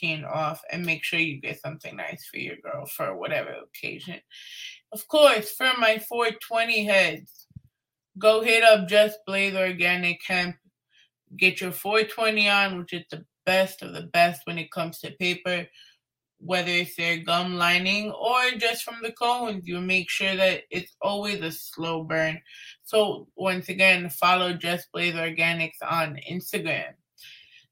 15 0.00 0.24
off 0.24 0.60
and 0.70 0.84
make 0.84 1.04
sure 1.04 1.18
you 1.18 1.40
get 1.40 1.60
something 1.60 1.96
nice 1.96 2.26
for 2.30 2.38
your 2.38 2.56
girl 2.56 2.86
for 2.86 3.16
whatever 3.16 3.50
occasion. 3.50 4.20
Of 4.92 5.06
course, 5.08 5.50
for 5.52 5.70
my 5.78 5.98
420 5.98 6.84
heads, 6.84 7.46
go 8.18 8.42
hit 8.42 8.64
up 8.64 8.88
Just 8.88 9.18
Blaze 9.26 9.54
Organic 9.54 10.20
Hemp. 10.26 10.56
Get 11.36 11.60
your 11.60 11.72
420 11.72 12.48
on, 12.48 12.78
which 12.78 12.92
is 12.92 13.04
the 13.10 13.24
best 13.44 13.82
of 13.82 13.92
the 13.92 14.02
best 14.02 14.42
when 14.44 14.58
it 14.58 14.70
comes 14.70 14.98
to 15.00 15.10
paper, 15.12 15.66
whether 16.38 16.70
it's 16.70 16.96
their 16.96 17.18
gum 17.18 17.56
lining 17.56 18.10
or 18.12 18.50
just 18.56 18.82
from 18.82 18.96
the 19.02 19.12
cones. 19.12 19.66
You 19.66 19.80
make 19.80 20.08
sure 20.08 20.36
that 20.36 20.62
it's 20.70 20.96
always 21.02 21.40
a 21.42 21.52
slow 21.52 22.04
burn. 22.04 22.40
So, 22.84 23.28
once 23.36 23.68
again, 23.68 24.08
follow 24.08 24.54
Just 24.54 24.90
Blaze 24.92 25.14
Organics 25.14 25.82
on 25.82 26.18
Instagram. 26.30 26.94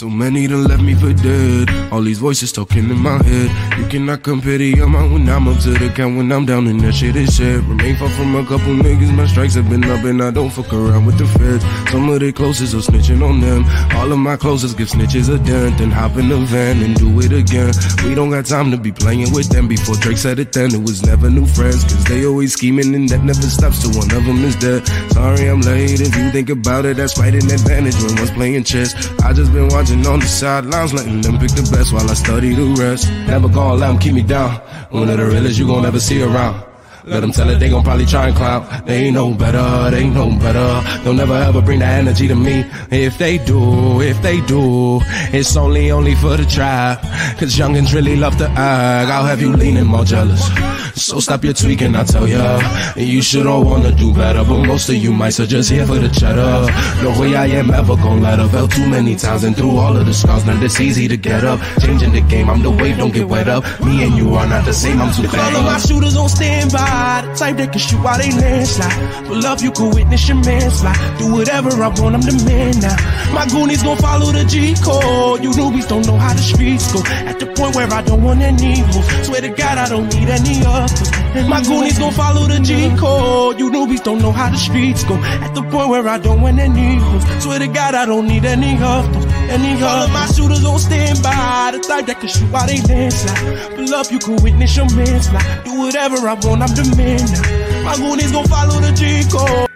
So 0.00 0.08
many 0.20 0.46
done 0.46 0.64
left 0.64 0.82
me 0.82 0.94
for 0.94 1.12
dead. 1.14 1.70
All 1.90 2.02
these 2.02 2.18
voices 2.18 2.52
talking 2.52 2.90
in 2.90 2.98
my 2.98 3.16
head. 3.24 3.48
You 3.78 3.86
cannot 3.88 4.22
compare 4.22 4.58
the 4.58 4.72
amount 4.80 5.12
when 5.12 5.28
I'm 5.28 5.48
up 5.48 5.58
to 5.62 5.70
the 5.70 5.88
count 5.96 6.18
when 6.18 6.30
I'm 6.30 6.44
down 6.44 6.66
and 6.66 6.78
that 6.80 6.92
shit 6.92 7.16
is 7.16 7.36
said. 7.38 7.64
Remain 7.64 7.96
far 7.96 8.10
from 8.10 8.36
a 8.36 8.42
couple 8.44 8.74
niggas, 8.84 9.14
my 9.16 9.26
strikes 9.26 9.54
have 9.54 9.70
been 9.70 9.84
up 9.84 10.04
and 10.04 10.22
I 10.22 10.30
don't 10.30 10.50
fuck 10.50 10.72
around 10.74 11.06
with 11.06 11.16
the 11.16 11.26
feds. 11.38 11.64
Some 11.90 12.08
of 12.10 12.20
the 12.20 12.32
closest 12.32 12.74
are 12.74 12.84
snitching 12.88 13.22
on 13.26 13.40
them. 13.40 13.64
All 13.96 14.12
of 14.12 14.18
my 14.18 14.36
closest 14.36 14.76
give 14.76 14.88
snitches 14.88 15.32
a 15.34 15.38
dent. 15.42 15.78
Then 15.78 15.90
hop 15.90 16.16
in 16.18 16.28
the 16.28 16.36
van 16.52 16.82
and 16.82 16.94
do 16.96 17.08
it 17.20 17.32
again. 17.32 17.72
We 18.04 18.14
don't 18.14 18.30
got 18.30 18.44
time 18.44 18.70
to 18.72 18.76
be 18.76 18.92
playing 18.92 19.32
with 19.32 19.48
them. 19.48 19.68
Before 19.68 19.96
Drake 19.96 20.18
said 20.18 20.38
it 20.38 20.52
then, 20.52 20.74
it 20.74 20.82
was 20.82 21.02
never 21.02 21.30
new 21.30 21.46
friends. 21.46 21.84
Cause 21.84 22.04
they 22.04 22.26
always 22.26 22.52
scheming 22.52 22.94
and 22.94 23.08
that 23.08 23.24
never 23.24 23.48
stops 23.56 23.80
till 23.80 23.96
one 23.96 24.10
of 24.12 24.22
them 24.26 24.44
is 24.44 24.56
dead. 24.56 24.86
Sorry 25.12 25.48
I'm 25.48 25.62
late. 25.62 26.00
If 26.00 26.14
you 26.14 26.30
think 26.30 26.50
about 26.50 26.84
it, 26.84 26.98
that's 26.98 27.18
right 27.18 27.32
an 27.32 27.50
advantage 27.50 27.96
when 28.02 28.16
one's 28.16 28.30
playing 28.30 28.64
chess. 28.64 28.92
I 29.24 29.32
just 29.32 29.52
been 29.52 29.68
watching 29.68 30.06
on 30.10 30.18
the 30.18 30.26
sidelines, 30.26 30.92
letting 30.92 31.20
them 31.20 31.38
pick 31.38 31.52
the 31.52 31.62
best 31.70 31.92
while 31.92 32.10
I 32.10 32.14
study 32.14 32.54
the 32.54 32.66
rest. 32.82 33.08
Never 33.28 33.48
gonna 33.48 33.74
let 33.74 33.88
them 33.88 33.98
keep 33.98 34.14
me 34.14 34.22
down. 34.22 34.56
One 34.90 35.08
of 35.08 35.16
the 35.18 35.24
realest 35.24 35.58
you 35.58 35.66
gon' 35.66 35.86
ever 35.86 36.00
see 36.00 36.22
around. 36.22 36.69
Let 37.04 37.20
them 37.20 37.32
tell 37.32 37.48
it, 37.50 37.58
they 37.58 37.68
gon' 37.68 37.82
probably 37.82 38.06
try 38.06 38.28
and 38.28 38.36
clown. 38.36 38.66
They 38.84 39.06
ain't 39.06 39.14
no 39.14 39.32
better, 39.32 39.90
they 39.90 40.02
ain't 40.02 40.14
no 40.14 40.30
better. 40.38 41.02
They'll 41.02 41.14
never 41.14 41.34
ever 41.34 41.62
bring 41.62 41.80
that 41.80 41.98
energy 41.98 42.28
to 42.28 42.34
me. 42.34 42.64
If 42.90 43.18
they 43.18 43.38
do, 43.38 44.00
if 44.00 44.20
they 44.22 44.40
do, 44.42 45.00
it's 45.32 45.56
only, 45.56 45.90
only 45.90 46.14
for 46.14 46.36
the 46.36 46.44
tribe. 46.44 47.00
Cause 47.38 47.56
youngins 47.56 47.94
really 47.94 48.16
love 48.16 48.36
to 48.38 48.48
act. 48.48 49.10
I'll 49.10 49.24
have 49.24 49.40
you 49.40 49.52
leaning 49.52 49.86
more 49.86 50.04
jealous. 50.04 50.48
So 50.94 51.18
stop 51.20 51.44
your 51.44 51.54
tweaking, 51.54 51.96
I 51.96 52.04
tell 52.04 52.28
ya. 52.28 52.60
You 52.96 53.22
should 53.22 53.46
all 53.46 53.64
wanna 53.64 53.92
do 53.92 54.12
better, 54.12 54.44
but 54.44 54.66
most 54.66 54.88
of 54.88 54.96
you 54.96 55.12
mice 55.12 55.40
are 55.40 55.46
just 55.46 55.70
here 55.70 55.86
for 55.86 55.98
the 55.98 56.08
cheddar. 56.08 56.66
No 57.02 57.18
way 57.18 57.34
I 57.34 57.46
am 57.46 57.70
ever 57.70 57.96
gonna 57.96 58.20
let 58.20 58.38
up. 58.38 58.50
Fell 58.50 58.68
too 58.68 58.88
many 58.88 59.16
times 59.16 59.44
and 59.44 59.56
through 59.56 59.76
all 59.76 59.96
of 59.96 60.04
the 60.04 60.12
scars, 60.12 60.44
now 60.44 60.60
it's 60.62 60.80
easy 60.80 61.08
to 61.08 61.16
get 61.16 61.44
up. 61.44 61.60
Changing 61.80 62.12
the 62.12 62.20
game, 62.20 62.50
I'm 62.50 62.62
the 62.62 62.70
wave, 62.70 62.98
don't 62.98 63.14
get 63.14 63.28
wet 63.28 63.48
up. 63.48 63.64
Me 63.80 64.04
and 64.04 64.16
you 64.16 64.34
are 64.34 64.46
not 64.46 64.64
the 64.64 64.72
same, 64.72 65.00
I'm 65.00 65.12
too 65.14 65.22
bad. 65.22 65.54
All 65.54 65.60
of 65.60 65.64
my 65.64 65.78
shooters 65.78 66.16
on 66.16 66.28
standby, 66.28 66.78
the 66.90 67.34
type 67.34 67.56
that 67.56 67.70
can 67.72 67.80
shoot 67.80 68.00
while 68.02 68.18
they 68.18 68.30
landslide. 68.32 69.26
For 69.26 69.36
love, 69.36 69.62
you 69.62 69.72
can 69.72 69.90
witness 69.90 70.28
your 70.28 70.38
manslide. 70.38 71.18
Do 71.18 71.32
whatever 71.32 71.70
I 71.70 71.88
want, 71.88 72.14
I'm 72.16 72.22
the 72.22 72.36
man 72.44 72.78
now. 72.80 72.96
My 73.34 73.46
goonies 73.46 73.82
gon' 73.82 73.96
follow 73.98 74.32
the 74.32 74.44
G 74.44 74.74
code. 74.82 75.42
You 75.42 75.50
newbies 75.50 75.88
don't 75.88 76.06
know 76.06 76.16
how 76.16 76.34
the 76.34 76.42
streets 76.42 76.92
go. 76.92 77.00
At 77.04 77.38
the 77.38 77.46
point 77.46 77.76
where 77.76 77.90
I 77.92 78.02
don't 78.02 78.22
want 78.22 78.40
any 78.40 78.82
moves. 78.82 79.26
Swear 79.26 79.40
to 79.40 79.48
God, 79.50 79.78
I 79.78 79.88
don't 79.88 80.08
need 80.14 80.28
any 80.28 80.62
others. 80.64 81.19
My 81.48 81.62
goonies 81.62 81.98
gon' 81.98 82.12
follow 82.12 82.46
the 82.48 82.58
G 82.58 82.90
code. 82.96 83.58
You 83.58 83.70
newbies 83.70 84.02
don't 84.02 84.18
know 84.18 84.32
how 84.32 84.50
the 84.50 84.56
streets 84.56 85.04
go. 85.04 85.14
At 85.14 85.54
the 85.54 85.62
point 85.62 85.88
where 85.88 86.06
I 86.08 86.18
don't 86.18 86.40
want 86.40 86.58
any 86.58 86.98
moves. 86.98 87.42
Swear 87.42 87.60
to 87.60 87.68
God, 87.68 87.94
I 87.94 88.04
don't 88.04 88.26
need 88.26 88.44
any 88.44 88.76
others. 88.82 89.26
Any 89.48 89.74
others. 89.74 89.82
All 89.82 90.02
of 90.02 90.12
my 90.12 90.26
shooters 90.26 90.64
on 90.64 90.78
standby, 90.80 91.70
the 91.72 91.78
type 91.86 92.06
that 92.06 92.18
can 92.18 92.28
shoot 92.28 92.50
while 92.50 92.66
they 92.66 92.80
landslide. 92.82 93.88
For 93.88 93.94
up, 93.94 94.10
you 94.10 94.18
can 94.18 94.42
witness 94.42 94.76
your 94.76 94.86
manslide. 94.86 95.64
Do 95.64 95.78
whatever 95.78 96.16
I 96.16 96.34
want, 96.34 96.62
I'm 96.62 96.74
the 96.74 96.94
man 96.96 97.22
now. 97.30 97.84
My 97.84 97.96
goonies 97.96 98.32
gon' 98.32 98.46
follow 98.46 98.80
the 98.80 98.92
G 98.92 99.22
code. 99.30 99.70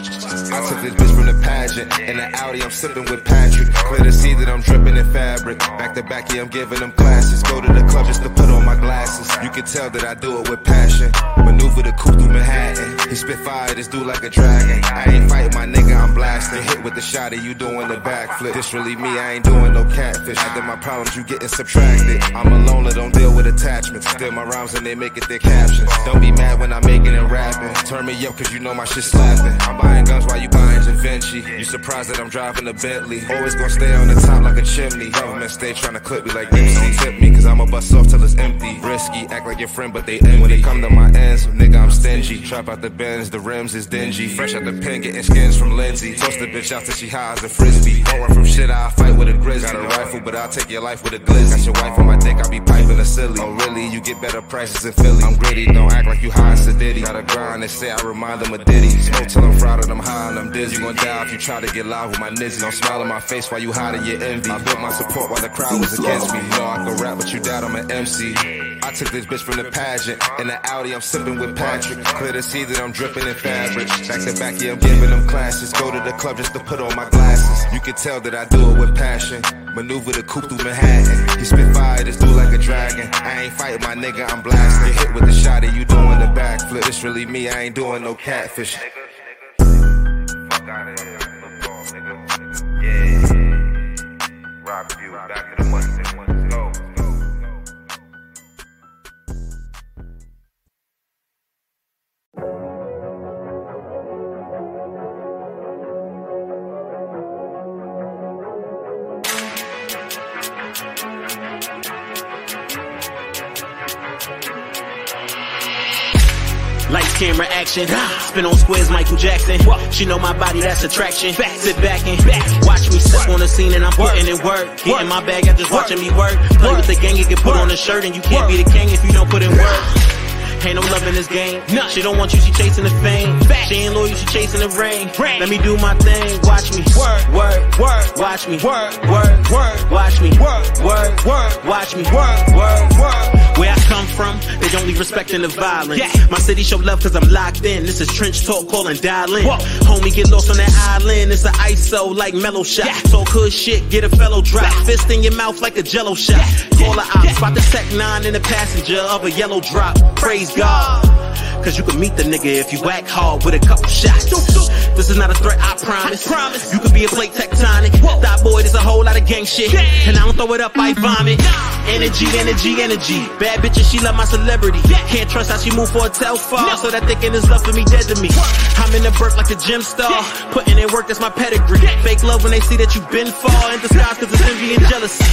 I 0.00 0.66
took 0.66 0.80
this 0.80 0.94
bitch 0.94 1.14
from 1.14 1.26
the 1.26 1.38
pageant. 1.44 1.92
In 2.00 2.16
the 2.16 2.28
Audi, 2.40 2.62
I'm 2.62 2.70
sipping 2.70 3.04
with 3.04 3.22
Patrick. 3.24 3.68
Clear 3.74 4.04
to 4.04 4.12
see 4.12 4.34
that 4.34 4.48
I'm 4.48 4.62
dripping 4.62 4.96
in 4.96 5.12
fabric. 5.12 5.58
Back 5.58 5.94
to 5.94 6.02
back, 6.02 6.32
yeah, 6.32 6.40
I'm 6.42 6.48
giving 6.48 6.80
them 6.80 6.92
classes. 6.92 7.42
Go 7.42 7.60
to 7.60 7.70
the 7.70 7.86
club 7.88 8.06
just 8.06 8.22
to 8.22 8.30
put 8.30 8.48
on 8.48 8.64
my 8.64 8.76
glasses. 8.76 9.28
You 9.44 9.50
can 9.50 9.64
tell 9.64 9.90
that 9.90 10.04
I 10.04 10.14
do 10.14 10.40
it 10.40 10.48
with 10.48 10.64
passion. 10.64 11.12
Maneuver 11.44 11.82
the 11.82 11.92
coupe 11.92 12.14
through 12.14 12.32
Manhattan. 12.32 13.10
He 13.10 13.14
spit 13.14 13.38
fire, 13.40 13.74
this 13.74 13.88
dude 13.88 14.06
like 14.06 14.22
a 14.22 14.30
dragon. 14.30 14.82
I 14.84 15.04
ain't 15.12 15.28
fighting 15.28 15.54
my 15.54 15.66
nigga, 15.66 15.94
I'm 16.00 16.14
blasting. 16.14 16.62
Hit 16.62 16.82
with 16.82 16.94
the 16.94 17.02
shot 17.02 17.34
of 17.34 17.44
you 17.44 17.54
doing 17.54 17.88
the 17.88 17.96
backflip. 17.96 18.54
This 18.54 18.72
really 18.72 18.96
me, 18.96 19.08
I 19.18 19.32
ain't 19.32 19.44
doing 19.44 19.74
no 19.74 19.84
catfish. 19.84 20.38
After 20.38 20.62
my 20.62 20.76
problems, 20.76 21.14
you 21.14 21.24
getting 21.24 21.48
subtracted. 21.48 22.22
I'm 22.34 22.50
a 22.52 22.72
loner, 22.72 22.92
don't 22.92 23.12
deal 23.12 23.34
with 23.34 23.46
attachments. 23.46 24.08
Steal 24.08 24.32
my 24.32 24.44
rhymes 24.44 24.74
and 24.74 24.86
they 24.86 24.94
make 24.94 25.16
it 25.18 25.28
their 25.28 25.38
captions. 25.38 25.90
Don't 26.06 26.20
be 26.20 26.32
mad 26.32 26.58
when 26.58 26.72
I'm 26.72 26.86
making 26.86 27.12
it 27.12 27.28
rapping. 27.28 27.74
Turn 27.84 28.06
me 28.06 28.14
up 28.26 28.36
cause 28.38 28.52
you 28.52 28.60
know 28.60 28.72
my 28.72 28.84
shit 28.86 29.04
slapping. 29.04 29.58
Buying 29.90 30.04
guns 30.04 30.26
while 30.26 30.40
you 30.40 30.48
buying 30.48 30.80
Givenchy. 31.10 31.58
You 31.58 31.64
surprised 31.64 32.10
that 32.10 32.20
I'm 32.20 32.28
driving 32.28 32.68
a 32.68 32.72
Bentley. 32.72 33.20
Always 33.30 33.54
gonna 33.54 33.70
stay 33.70 33.92
on 33.94 34.08
the 34.08 34.14
top 34.14 34.42
like 34.42 34.56
a 34.56 34.62
chimney. 34.62 35.10
Government 35.10 35.50
stay 35.50 35.72
trying 35.72 35.94
to 35.94 36.00
clip 36.00 36.26
me 36.26 36.32
like 36.32 36.50
Nipsey. 36.50 36.74
Don't 36.74 37.12
tip 37.12 37.20
me 37.20 37.30
cause 37.34 37.46
I'ma 37.46 37.66
bust 37.66 37.94
off 37.94 38.08
till 38.08 38.22
it's 38.22 38.36
empty. 38.36 38.78
Risky, 38.80 39.26
act 39.34 39.46
like 39.46 39.58
your 39.58 39.68
friend 39.68 39.92
but 39.92 40.06
they 40.06 40.18
envy. 40.20 40.40
When 40.40 40.50
it 40.50 40.62
come 40.62 40.80
to 40.82 40.90
my 40.90 41.10
ends, 41.10 41.46
nigga 41.46 41.82
I'm 41.82 41.90
stingy. 41.90 42.40
Trap 42.40 42.68
out 42.68 42.80
the 42.80 42.90
bends, 42.90 43.30
the 43.30 43.40
rims 43.40 43.74
is 43.74 43.86
dingy. 43.86 44.28
Fresh 44.28 44.54
out 44.54 44.64
the 44.64 44.72
pen, 44.72 45.00
getting 45.00 45.22
skins 45.22 45.58
from 45.58 45.76
Lindsay. 45.76 46.14
Toast 46.16 46.38
the 46.38 46.46
bitch 46.46 46.72
out 46.72 46.84
till 46.84 46.94
she 46.94 47.08
high 47.08 47.32
as 47.32 47.44
a 47.44 47.48
frisbee. 47.48 48.02
Don't 48.04 48.32
from 48.32 48.44
shit, 48.44 48.70
I'll 48.70 48.90
fight 48.90 49.16
with 49.16 49.28
a 49.28 49.34
grizzly. 49.34 49.72
Got 49.72 49.76
a 49.76 49.88
rifle, 49.98 50.20
but 50.20 50.34
I'll 50.34 50.48
take 50.48 50.70
your 50.70 50.82
life 50.82 51.02
with 51.02 51.14
a 51.14 51.18
glizzy. 51.18 51.56
Got 51.56 51.64
your 51.64 51.74
wife 51.74 51.98
on 51.98 52.06
my 52.06 52.16
dick, 52.16 52.36
I'll 52.36 52.50
be 52.50 52.60
piping 52.60 52.98
a 52.98 53.04
silly. 53.04 53.38
Oh 53.40 53.52
really? 53.52 53.88
You 53.88 54.00
get 54.00 54.20
better 54.20 54.42
prices 54.42 54.84
in 54.84 54.92
Philly. 54.92 55.22
I'm 55.22 55.36
gritty, 55.36 55.66
don't 55.66 55.92
act 55.92 56.06
like 56.06 56.22
you 56.22 56.30
high 56.30 56.52
as 56.52 56.66
a 56.66 56.72
ditty. 56.72 57.02
Got 57.02 57.16
a 57.16 57.22
grind, 57.22 57.62
they 57.62 57.68
say 57.68 57.90
I 57.90 58.00
remind 58.02 58.40
them 58.40 58.52
of 58.52 58.64
Diddy. 58.64 58.90
Smoke 58.90 59.28
till 59.28 59.44
I'm 59.44 59.58
fried 59.58 59.79
and 59.82 59.92
I'm 59.92 59.98
high 59.98 60.30
and 60.30 60.38
I'm 60.38 60.52
dizzy. 60.52 60.76
You 60.76 60.84
gon' 60.84 60.96
die 60.96 61.22
if 61.24 61.32
you 61.32 61.38
try 61.38 61.60
to 61.60 61.66
get 61.72 61.86
live 61.86 62.10
with 62.10 62.20
my 62.20 62.30
nizzy. 62.30 62.60
Don't 62.60 62.72
smile 62.72 63.02
in 63.02 63.08
my 63.08 63.20
face 63.20 63.50
while 63.50 63.60
you 63.60 63.72
hiding 63.72 64.04
your 64.04 64.22
envy. 64.22 64.50
I 64.50 64.58
built 64.62 64.80
my 64.80 64.92
support 64.92 65.30
while 65.30 65.40
the 65.40 65.48
crowd 65.48 65.80
was 65.80 65.98
against 65.98 66.32
me. 66.32 66.40
No, 66.50 66.66
I 66.66 66.76
can 66.84 66.96
rap, 67.02 67.18
but 67.18 67.32
you 67.32 67.40
died, 67.40 67.64
I'm 67.64 67.76
an 67.76 67.90
MC. 67.90 68.34
I 68.82 68.92
took 68.92 69.10
this 69.10 69.26
bitch 69.26 69.42
from 69.42 69.56
the 69.56 69.70
pageant. 69.70 70.22
In 70.38 70.46
the 70.46 70.58
Audi, 70.70 70.94
I'm 70.94 71.00
sipping 71.00 71.38
with 71.38 71.56
Patrick. 71.56 72.02
Clear 72.04 72.32
to 72.32 72.42
see 72.42 72.64
that 72.64 72.80
I'm 72.80 72.92
dripping 72.92 73.26
in 73.26 73.34
fabric. 73.34 73.88
Back 73.88 74.20
to 74.24 74.32
back, 74.38 74.60
yeah, 74.60 74.72
I'm 74.72 74.78
giving 74.78 75.10
them 75.10 75.26
classes. 75.28 75.72
Go 75.72 75.90
to 75.90 76.00
the 76.00 76.12
club 76.12 76.38
just 76.38 76.52
to 76.54 76.60
put 76.60 76.80
on 76.80 76.94
my 76.96 77.08
glasses. 77.10 77.72
You 77.72 77.80
can 77.80 77.94
tell 77.94 78.20
that 78.20 78.34
I 78.34 78.46
do 78.46 78.70
it 78.70 78.78
with 78.78 78.96
passion. 78.96 79.42
Maneuver 79.74 80.12
the 80.12 80.22
coupe 80.22 80.48
through 80.48 80.64
Manhattan. 80.64 81.38
He 81.38 81.44
spit 81.44 81.72
fire, 81.74 82.02
this 82.02 82.16
dude 82.16 82.30
like 82.30 82.52
a 82.52 82.58
dragon. 82.58 83.08
I 83.12 83.44
ain't 83.44 83.52
fighting 83.52 83.82
my 83.82 83.94
nigga, 83.94 84.30
I'm 84.32 84.42
blasting. 84.42 84.92
Hit 84.94 85.14
with 85.14 85.26
the 85.26 85.32
shot 85.32 85.62
of 85.62 85.74
you 85.74 85.84
doing 85.84 86.18
the 86.18 86.26
backflip. 86.26 86.84
This 86.84 87.04
really 87.04 87.26
me, 87.26 87.48
I 87.48 87.62
ain't 87.62 87.74
doing 87.74 88.02
no 88.02 88.14
catfish. 88.14 88.78
Here. 90.70 90.86
Yeah. 92.80 93.26
Rock 94.62 94.96
you 95.02 95.10
back 95.10 95.49
camera, 117.20 117.46
action. 117.52 117.86
Spin 118.20 118.46
on 118.46 118.56
squares, 118.56 118.90
Michael 118.90 119.18
Jackson. 119.18 119.60
She 119.92 120.06
know 120.06 120.18
my 120.18 120.32
body, 120.32 120.60
that's 120.60 120.82
attraction. 120.82 121.34
Sit 121.34 121.76
back 121.76 122.00
and 122.06 122.18
watch 122.64 122.88
me 122.90 122.98
step 122.98 123.28
on 123.28 123.40
the 123.40 123.46
scene 123.46 123.74
and 123.74 123.84
I'm 123.84 123.92
putting 123.92 124.26
in 124.26 124.42
work. 124.42 124.82
Getting 124.82 125.08
my 125.08 125.20
bag 125.20 125.46
after 125.46 125.60
just 125.62 125.70
watching 125.70 126.00
me 126.00 126.10
work. 126.12 126.36
Play 126.56 126.74
with 126.74 126.86
the 126.86 126.96
gang, 126.96 127.16
you 127.16 127.26
can 127.26 127.36
put 127.36 127.56
on 127.56 127.70
a 127.70 127.76
shirt 127.76 128.06
and 128.06 128.16
you 128.16 128.22
can't 128.22 128.48
be 128.48 128.62
the 128.62 128.70
king 128.70 128.88
if 128.88 129.04
you 129.04 129.12
don't 129.12 129.28
put 129.28 129.42
in 129.42 129.50
work. 129.50 129.84
Ain't 130.64 130.74
no 130.74 130.82
love 130.92 131.06
in 131.06 131.14
this 131.14 131.28
game. 131.28 131.62
She 131.90 132.00
don't 132.00 132.16
want 132.16 132.32
you, 132.32 132.40
she 132.40 132.52
chasing 132.52 132.84
the 132.84 132.90
fame. 133.04 133.38
She 133.68 133.74
ain't 133.76 133.94
loyal, 133.94 134.14
she 134.14 134.26
chasing 134.26 134.60
the 134.60 134.68
ring. 134.68 135.08
Let 135.40 135.48
me 135.50 135.58
do 135.58 135.76
my 135.76 135.94
thing, 135.96 136.40
watch 136.42 136.72
me. 136.72 136.84
Work, 136.96 137.28
work, 137.32 137.78
work, 137.78 138.16
watch 138.16 138.48
me. 138.48 138.56
Work, 138.64 138.96
work, 139.08 139.50
work, 139.50 139.90
watch 139.90 140.20
me. 140.22 140.30
Work, 140.38 140.64
work, 140.80 141.24
work, 141.26 141.64
watch 141.64 141.96
me. 141.96 142.02
Work, 142.04 142.48
work, 142.56 142.90
work. 142.98 143.49
Where 143.60 143.70
I 143.70 143.76
come 143.80 144.06
from, 144.06 144.40
they 144.58 144.68
don't 144.70 144.86
leave 144.86 144.98
respect 144.98 145.34
in 145.34 145.42
the 145.42 145.48
violence. 145.48 146.00
My 146.30 146.38
city 146.38 146.62
show 146.62 146.78
love 146.78 147.02
cause 147.02 147.14
I'm 147.14 147.28
locked 147.28 147.62
in. 147.66 147.84
This 147.84 148.00
is 148.00 148.08
trench 148.08 148.46
talk, 148.46 148.66
calling 148.68 148.96
dial 148.96 149.36
in. 149.36 149.44
Homie, 149.44 150.14
get 150.14 150.30
lost 150.30 150.48
on 150.48 150.56
that 150.56 150.72
island. 150.88 151.30
It's 151.30 151.44
an 151.44 151.52
ISO 151.52 152.16
like 152.16 152.32
mellow 152.32 152.62
shot. 152.62 152.86
Talk 153.10 153.28
hood 153.28 153.52
shit, 153.52 153.90
get 153.90 154.02
a 154.02 154.08
fellow 154.08 154.40
drop. 154.40 154.72
Fist 154.86 155.10
in 155.10 155.22
your 155.22 155.34
mouth 155.36 155.60
like 155.60 155.76
a 155.76 155.82
jello 155.82 156.14
shot. 156.14 156.40
Call 156.78 156.98
a 156.98 157.02
op, 157.02 157.26
spot 157.36 157.54
the 157.54 157.60
tech 157.60 157.84
nine 157.92 158.24
in 158.24 158.32
the 158.32 158.40
passenger 158.40 159.00
of 159.00 159.26
a 159.26 159.30
yellow 159.30 159.60
drop. 159.60 159.94
Praise 160.16 160.50
God. 160.56 161.04
Cause 161.62 161.76
you 161.76 161.84
can 161.84 162.00
meet 162.00 162.16
the 162.16 162.22
nigga 162.22 162.46
if 162.46 162.72
you 162.72 162.80
whack 162.80 163.06
hard 163.06 163.44
with 163.44 163.52
a 163.52 163.58
couple 163.58 163.86
shots. 163.88 164.30
This 164.96 165.08
is 165.08 165.16
not 165.16 165.30
a 165.30 165.34
threat, 165.34 165.58
I 165.60 165.76
promise. 165.76 166.26
promise. 166.26 166.72
You 166.72 166.80
could 166.80 166.94
be 166.94 167.04
a 167.04 167.08
plate 167.08 167.32
tectonic. 167.32 167.90
Thought 168.00 168.42
boy, 168.44 168.62
there's 168.62 168.74
a 168.74 168.84
whole 168.84 169.02
lot 169.02 169.18
of 169.18 169.26
gang 169.26 169.44
shit. 169.44 169.74
And 169.74 170.16
I 170.16 170.24
don't 170.24 170.36
throw 170.36 170.52
it 170.54 170.60
up, 170.60 170.72
I 170.76 170.92
vomit. 170.92 171.40
Energy, 171.88 172.26
energy, 172.38 172.80
energy. 172.82 173.26
Bad 173.40 173.49
bitches, 173.58 173.90
she 173.90 173.98
love 173.98 174.14
my 174.14 174.24
celebrity. 174.24 174.80
Can't 175.10 175.28
trust 175.28 175.50
how 175.50 175.58
she 175.58 175.74
move 175.74 175.90
for 175.90 176.06
a 176.06 176.10
tell 176.10 176.36
far. 176.36 176.76
So 176.76 176.90
that 176.90 177.04
thinking 177.04 177.34
is 177.34 177.48
love 177.50 177.64
for 177.64 177.72
me 177.72 177.84
dead 177.84 178.06
to 178.06 178.20
me. 178.22 178.30
I'm 178.78 178.94
in 178.94 179.02
the 179.02 179.10
burp 179.18 179.36
like 179.36 179.50
a 179.50 179.56
gym 179.56 179.82
star. 179.82 180.22
Putting 180.52 180.78
in 180.78 180.88
work, 180.92 181.08
that's 181.08 181.20
my 181.20 181.30
pedigree. 181.30 181.80
Fake 182.02 182.22
love 182.22 182.42
when 182.42 182.52
they 182.52 182.60
see 182.60 182.76
that 182.76 182.94
you 182.94 183.00
been 183.10 183.32
far. 183.32 183.74
In 183.74 183.80
disguise 183.80 184.18
cause 184.18 184.32
it's 184.32 184.42
envy 184.42 184.74
and 184.74 184.86
jealousy. 184.86 185.24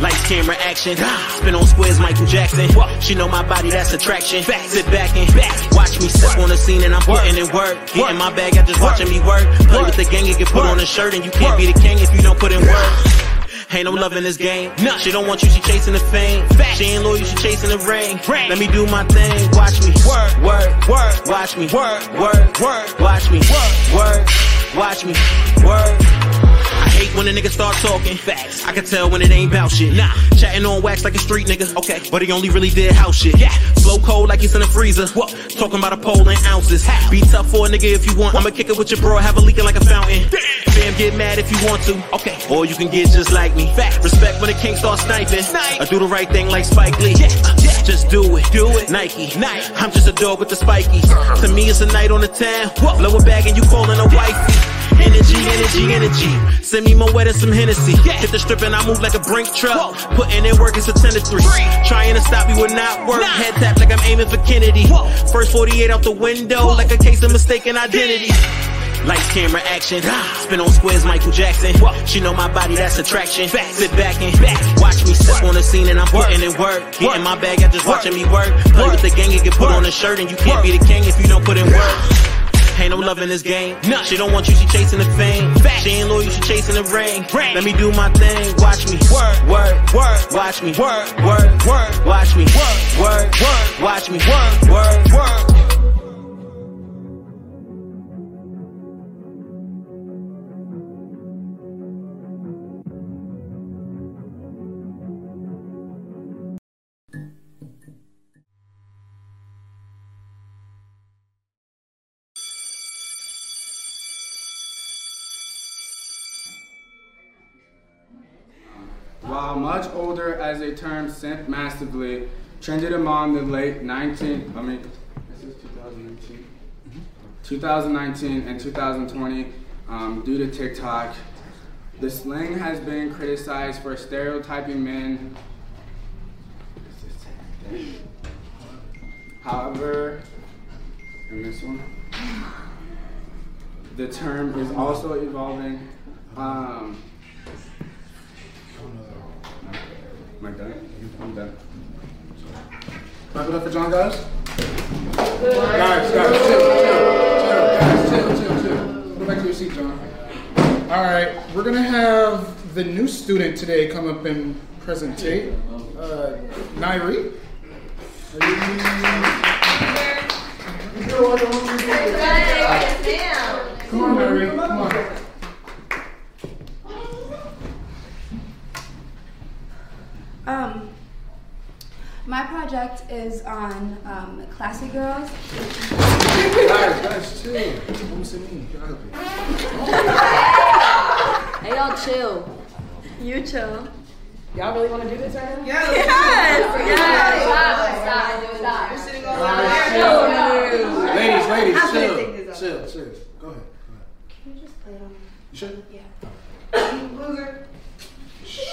Lights, 0.00 0.26
camera, 0.26 0.56
action. 0.56 0.96
Spin 1.38 1.54
on 1.54 1.66
squares, 1.66 2.00
Michael 2.00 2.26
Jackson. 2.26 2.68
She 3.00 3.14
know 3.14 3.28
my 3.28 3.46
body, 3.46 3.70
that's 3.70 3.92
attraction. 3.92 4.42
Sit 4.42 4.86
back 4.86 5.14
and 5.16 5.30
watch 5.70 6.00
me 6.00 6.08
step 6.08 6.36
on 6.38 6.48
the 6.48 6.56
scene 6.56 6.82
and 6.82 6.94
I'm 6.94 7.02
putting 7.02 7.36
in 7.36 7.46
work. 7.54 7.78
Getting 7.94 8.18
my 8.18 8.34
bag, 8.34 8.58
I 8.58 8.64
just 8.64 8.80
watching 8.80 9.08
me 9.08 9.20
work. 9.20 9.46
Play 9.70 9.82
with 9.82 9.96
the 9.96 10.04
gang 10.04 10.26
and 10.28 10.36
get 10.36 10.48
put 10.48 10.64
on 10.66 10.80
a 10.80 10.86
shirt 10.86 11.14
and 11.14 11.24
you 11.24 11.30
can't 11.30 11.56
be 11.56 11.66
the 11.70 11.78
king 11.78 11.98
if 12.00 12.12
you 12.14 12.22
don't 12.22 12.38
put 12.38 12.50
in 12.50 12.60
work. 12.60 12.92
Ain't 13.72 13.84
no 13.84 13.92
love 13.92 14.12
in 14.16 14.22
this 14.22 14.36
game. 14.36 14.70
She 15.00 15.10
don't 15.10 15.26
want 15.26 15.42
you, 15.42 15.50
she 15.50 15.60
chasing 15.62 15.94
the 15.94 15.98
fame. 15.98 16.46
She 16.74 16.84
ain't 16.84 17.04
loyal, 17.04 17.24
she 17.24 17.36
chasing 17.36 17.70
the 17.70 17.78
ring. 17.78 18.18
Let 18.48 18.58
me 18.58 18.68
do 18.68 18.86
my 18.86 19.04
thing. 19.04 19.50
Watch 19.52 19.80
me 19.82 19.92
work, 20.06 20.32
work, 20.42 20.88
work. 20.88 21.26
Watch 21.26 21.56
me 21.56 21.66
work, 21.72 22.02
work, 22.18 22.60
work. 22.60 23.00
Watch 23.00 23.30
me 23.30 23.38
work, 23.38 23.94
work. 23.94 24.28
Watch 24.76 25.04
me 25.04 25.14
work. 25.64 26.53
Hate 27.04 27.16
when 27.16 27.28
a 27.28 27.32
nigga 27.32 27.50
start 27.50 27.76
talking. 27.76 28.16
Facts. 28.16 28.64
I 28.64 28.72
can 28.72 28.84
tell 28.84 29.10
when 29.10 29.20
it 29.20 29.30
ain't 29.30 29.52
bout 29.52 29.70
shit. 29.70 29.92
Nah. 29.94 30.14
Chatting 30.38 30.64
on 30.64 30.80
wax 30.80 31.04
like 31.04 31.14
a 31.14 31.18
street 31.18 31.46
nigga. 31.46 31.76
Okay. 31.76 32.00
But 32.10 32.22
he 32.22 32.32
only 32.32 32.48
really 32.48 32.70
did 32.70 32.92
house 32.92 33.16
shit. 33.16 33.38
Yeah. 33.38 33.50
Flow 33.82 33.98
cold 33.98 34.30
like 34.30 34.40
he's 34.40 34.54
in 34.54 34.62
a 34.62 34.66
freezer. 34.66 35.06
What? 35.08 35.28
Talking 35.50 35.78
about 35.78 35.92
a 35.92 35.98
pole 35.98 36.26
in 36.28 36.36
ounces. 36.46 36.88
Be 37.10 37.20
tough 37.20 37.50
for 37.50 37.66
a 37.66 37.68
nigga 37.68 37.92
if 37.94 38.06
you 38.06 38.16
want. 38.16 38.34
I'ma 38.34 38.50
kick 38.50 38.70
it 38.70 38.78
with 38.78 38.90
your 38.90 39.00
bro, 39.00 39.18
have 39.18 39.36
a 39.36 39.40
leaking 39.40 39.64
like 39.64 39.76
a 39.76 39.84
fountain. 39.84 40.28
Fam, 40.72 40.96
get 40.96 41.14
mad 41.16 41.38
if 41.38 41.50
you 41.50 41.58
want 41.68 41.82
to. 41.82 41.94
Okay. 42.14 42.38
Or 42.50 42.64
you 42.64 42.74
can 42.74 42.88
get 42.88 43.10
just 43.10 43.32
like 43.32 43.54
me. 43.54 43.66
Fact. 43.74 44.02
Respect 44.02 44.40
when 44.40 44.50
the 44.50 44.58
king 44.58 44.76
starts 44.76 45.02
sniping. 45.02 45.44
I 45.80 45.84
do 45.84 45.98
the 45.98 46.06
right 46.06 46.28
thing 46.28 46.48
like 46.48 46.64
Spike 46.64 46.98
Lee. 47.00 47.12
Uh, 47.12 47.56
Just 47.84 48.08
do 48.08 48.36
it. 48.38 48.50
Do 48.50 48.66
it. 48.78 48.88
Nike. 48.88 49.38
Nike. 49.38 49.74
I'm 49.74 49.90
just 49.90 50.08
a 50.08 50.12
dog 50.12 50.38
with 50.40 50.48
the 50.48 50.56
spikies. 50.56 51.04
To 51.42 51.48
me, 51.52 51.68
it's 51.68 51.82
a 51.82 51.86
night 51.86 52.10
on 52.10 52.22
the 52.22 52.28
town. 52.28 52.70
Blow 52.96 53.14
a 53.14 53.22
bag 53.22 53.46
and 53.46 53.56
you 53.56 53.62
calling 53.64 53.98
a 53.98 54.06
wifey. 54.06 54.73
Energy, 55.04 55.36
energy, 55.36 55.92
energy. 55.92 56.62
Send 56.64 56.86
me 56.86 56.94
more 56.94 57.12
wet 57.12 57.28
and 57.28 57.36
some 57.36 57.52
Hennessy. 57.52 57.92
Hit 57.96 58.30
the 58.30 58.38
strip 58.38 58.62
and 58.62 58.74
I 58.74 58.84
move 58.86 59.00
like 59.00 59.14
a 59.14 59.20
brink 59.20 59.54
truck. 59.54 59.94
Putting 60.16 60.44
in 60.44 60.56
work, 60.58 60.76
it's 60.76 60.88
a 60.88 60.92
10 60.92 61.12
to 61.12 61.20
3. 61.20 61.40
Trying 61.86 62.14
to 62.14 62.20
stop 62.20 62.48
me 62.48 62.60
would 62.60 62.72
not 62.72 63.06
work. 63.06 63.22
Head 63.22 63.54
tap 63.54 63.78
like 63.78 63.92
I'm 63.92 64.00
aiming 64.00 64.28
for 64.28 64.38
Kennedy. 64.38 64.86
First 65.30 65.52
48 65.52 65.90
out 65.90 66.02
the 66.02 66.12
window, 66.12 66.66
like 66.68 66.90
a 66.90 66.98
case 66.98 67.22
of 67.22 67.32
mistaken 67.32 67.76
identity. 67.76 68.32
Lights, 69.04 69.30
camera, 69.34 69.60
action. 69.68 70.00
Spin 70.40 70.60
on 70.60 70.70
squares, 70.70 71.04
Michael 71.04 71.30
Jackson. 71.30 71.74
She 72.06 72.20
know 72.20 72.32
my 72.32 72.52
body, 72.52 72.74
that's 72.74 72.98
attraction. 72.98 73.48
Sit 73.48 73.90
back 73.92 74.16
and 74.22 74.32
watch 74.80 75.04
me 75.04 75.12
step 75.12 75.42
on 75.44 75.54
the 75.54 75.62
scene 75.62 75.88
and 75.88 76.00
I'm 76.00 76.06
putting 76.06 76.40
in 76.40 76.56
work. 76.58 76.80
Getting 76.98 77.22
my 77.22 77.38
bag, 77.38 77.62
I 77.62 77.68
just 77.68 77.86
watching 77.86 78.14
me 78.14 78.24
work. 78.24 78.48
Play 78.72 78.88
with 78.88 79.02
the 79.02 79.10
gang 79.10 79.32
and 79.34 79.44
get 79.44 79.52
put 79.52 79.70
on 79.70 79.84
a 79.84 79.90
shirt 79.90 80.20
and 80.20 80.30
you 80.30 80.36
can't 80.36 80.62
be 80.62 80.76
the 80.76 80.84
king 80.86 81.04
if 81.04 81.20
you 81.20 81.26
don't 81.28 81.44
put 81.44 81.58
in 81.58 81.66
work. 81.66 82.33
Ain't 82.78 82.90
no 82.90 82.96
love 82.98 83.18
in 83.18 83.28
this 83.28 83.42
game. 83.42 83.76
She 84.04 84.16
don't 84.16 84.32
want 84.32 84.48
you, 84.48 84.54
she 84.54 84.66
chasing 84.66 84.98
the 84.98 85.04
fame. 85.16 85.54
She 85.80 85.90
ain't 85.90 86.08
loyal, 86.08 86.28
she 86.28 86.40
chasing 86.42 86.74
the 86.74 86.82
ring. 86.84 87.24
Let 87.54 87.64
me 87.64 87.72
do 87.72 87.90
my 87.92 88.10
thing. 88.10 88.54
Watch 88.58 88.86
me 88.90 88.98
work, 89.12 89.38
work, 89.48 89.94
work. 89.94 90.32
Watch 90.32 90.62
me 90.62 90.72
work, 90.72 91.16
work, 91.24 91.66
work. 91.66 92.06
Watch 92.06 92.36
me 92.36 92.44
work, 92.44 93.00
work, 93.00 93.40
work. 93.40 93.80
Watch 93.80 94.10
me 94.10 94.18
work, 94.18 94.62
work, 94.68 95.12
work. 95.12 95.53
As 120.54 120.60
a 120.60 120.72
term 120.72 121.10
sent 121.10 121.48
massively, 121.48 122.28
trended 122.60 122.92
among 122.92 123.34
the 123.34 123.42
late 123.42 123.82
19, 123.82 124.54
I 124.56 124.62
mean, 124.62 124.82
this 125.28 125.42
is 125.42 125.60
2019, 125.62 126.46
2019 127.42 128.46
and 128.46 128.60
2020 128.60 129.52
um, 129.88 130.22
due 130.24 130.38
to 130.38 130.48
TikTok. 130.48 131.12
The 132.00 132.08
slang 132.08 132.56
has 132.56 132.78
been 132.78 133.12
criticized 133.12 133.82
for 133.82 133.96
stereotyping 133.96 134.84
men. 134.84 135.36
However, 139.42 140.22
in 141.30 141.42
this 141.42 141.62
one, 141.64 141.82
the 143.96 144.06
term 144.06 144.56
is 144.60 144.70
also 144.76 145.14
evolving. 145.14 145.88
Um, 146.36 147.02
Am 150.40 150.46
I 150.46 150.50
done? 150.50 150.90
I'm 151.20 151.34
done. 151.34 151.56
Clap 153.32 153.48
it 153.48 153.54
up 153.54 153.62
for 153.64 153.70
John, 153.70 153.90
guys. 153.90 154.14
Guys, 154.56 156.10
guys, 156.12 156.46
chill, 156.46 156.60
chill, 156.60 156.70
chill, 156.70 157.66
guys, 157.80 158.10
chill, 158.10 158.28
chill, 158.38 158.62
chill. 158.62 159.14
Go 159.18 159.26
back 159.26 159.38
to 159.38 159.44
your 159.44 159.54
seat, 159.54 159.72
John. 159.72 159.98
All 160.90 161.02
right, 161.02 161.34
we're 161.54 161.62
gonna 161.64 161.82
have 161.82 162.74
the 162.74 162.84
new 162.84 163.08
student 163.08 163.56
today 163.56 163.88
come 163.88 164.08
up 164.08 164.24
and 164.24 164.60
presentate. 164.84 165.54
Uh, 165.98 166.36
Nairi. 166.78 167.32
Come 173.90 174.04
on, 174.04 174.16
Nairi, 174.16 174.50
come 174.50 174.80
on. 174.82 175.23
Um, 180.46 180.90
my 182.26 182.44
project 182.44 183.10
is 183.10 183.42
on 183.42 183.96
um, 184.04 184.46
classy 184.50 184.88
girls. 184.88 185.30
Guys, 186.68 187.00
guys, 187.02 187.42
chill. 187.42 187.52
Let 187.52 188.10
me 188.10 188.24
see 188.24 188.38
me. 188.38 188.66
Get 188.70 188.82
out 188.82 188.90
of 188.90 189.02
here. 189.02 189.12
Hey, 191.60 191.76
y'all 191.76 191.96
chill. 191.96 192.58
You 193.22 193.42
chill. 193.42 193.88
Y'all 194.54 194.74
really 194.74 194.88
want 194.90 195.02
to 195.02 195.08
do 195.08 195.16
this 195.16 195.34
right 195.34 195.58
now? 195.58 195.66
Yes. 195.66 195.88
Ladies, 201.14 201.46
ladies, 201.48 201.76
I'm 201.76 201.94
gonna 201.94 202.06
chill. 202.06 202.16
take 202.16 202.36
this 202.36 202.48
off. 202.54 202.60
Chill, 202.60 202.86
chill. 202.86 203.04
Go 203.04 203.04
ahead. 203.04 203.22
Go 203.40 203.48
ahead. 203.48 203.62
Can 204.28 204.54
you 204.54 204.60
just 204.60 204.76
play 204.82 204.92
it 204.92 205.02
on? 205.02 205.10
You 205.52 205.58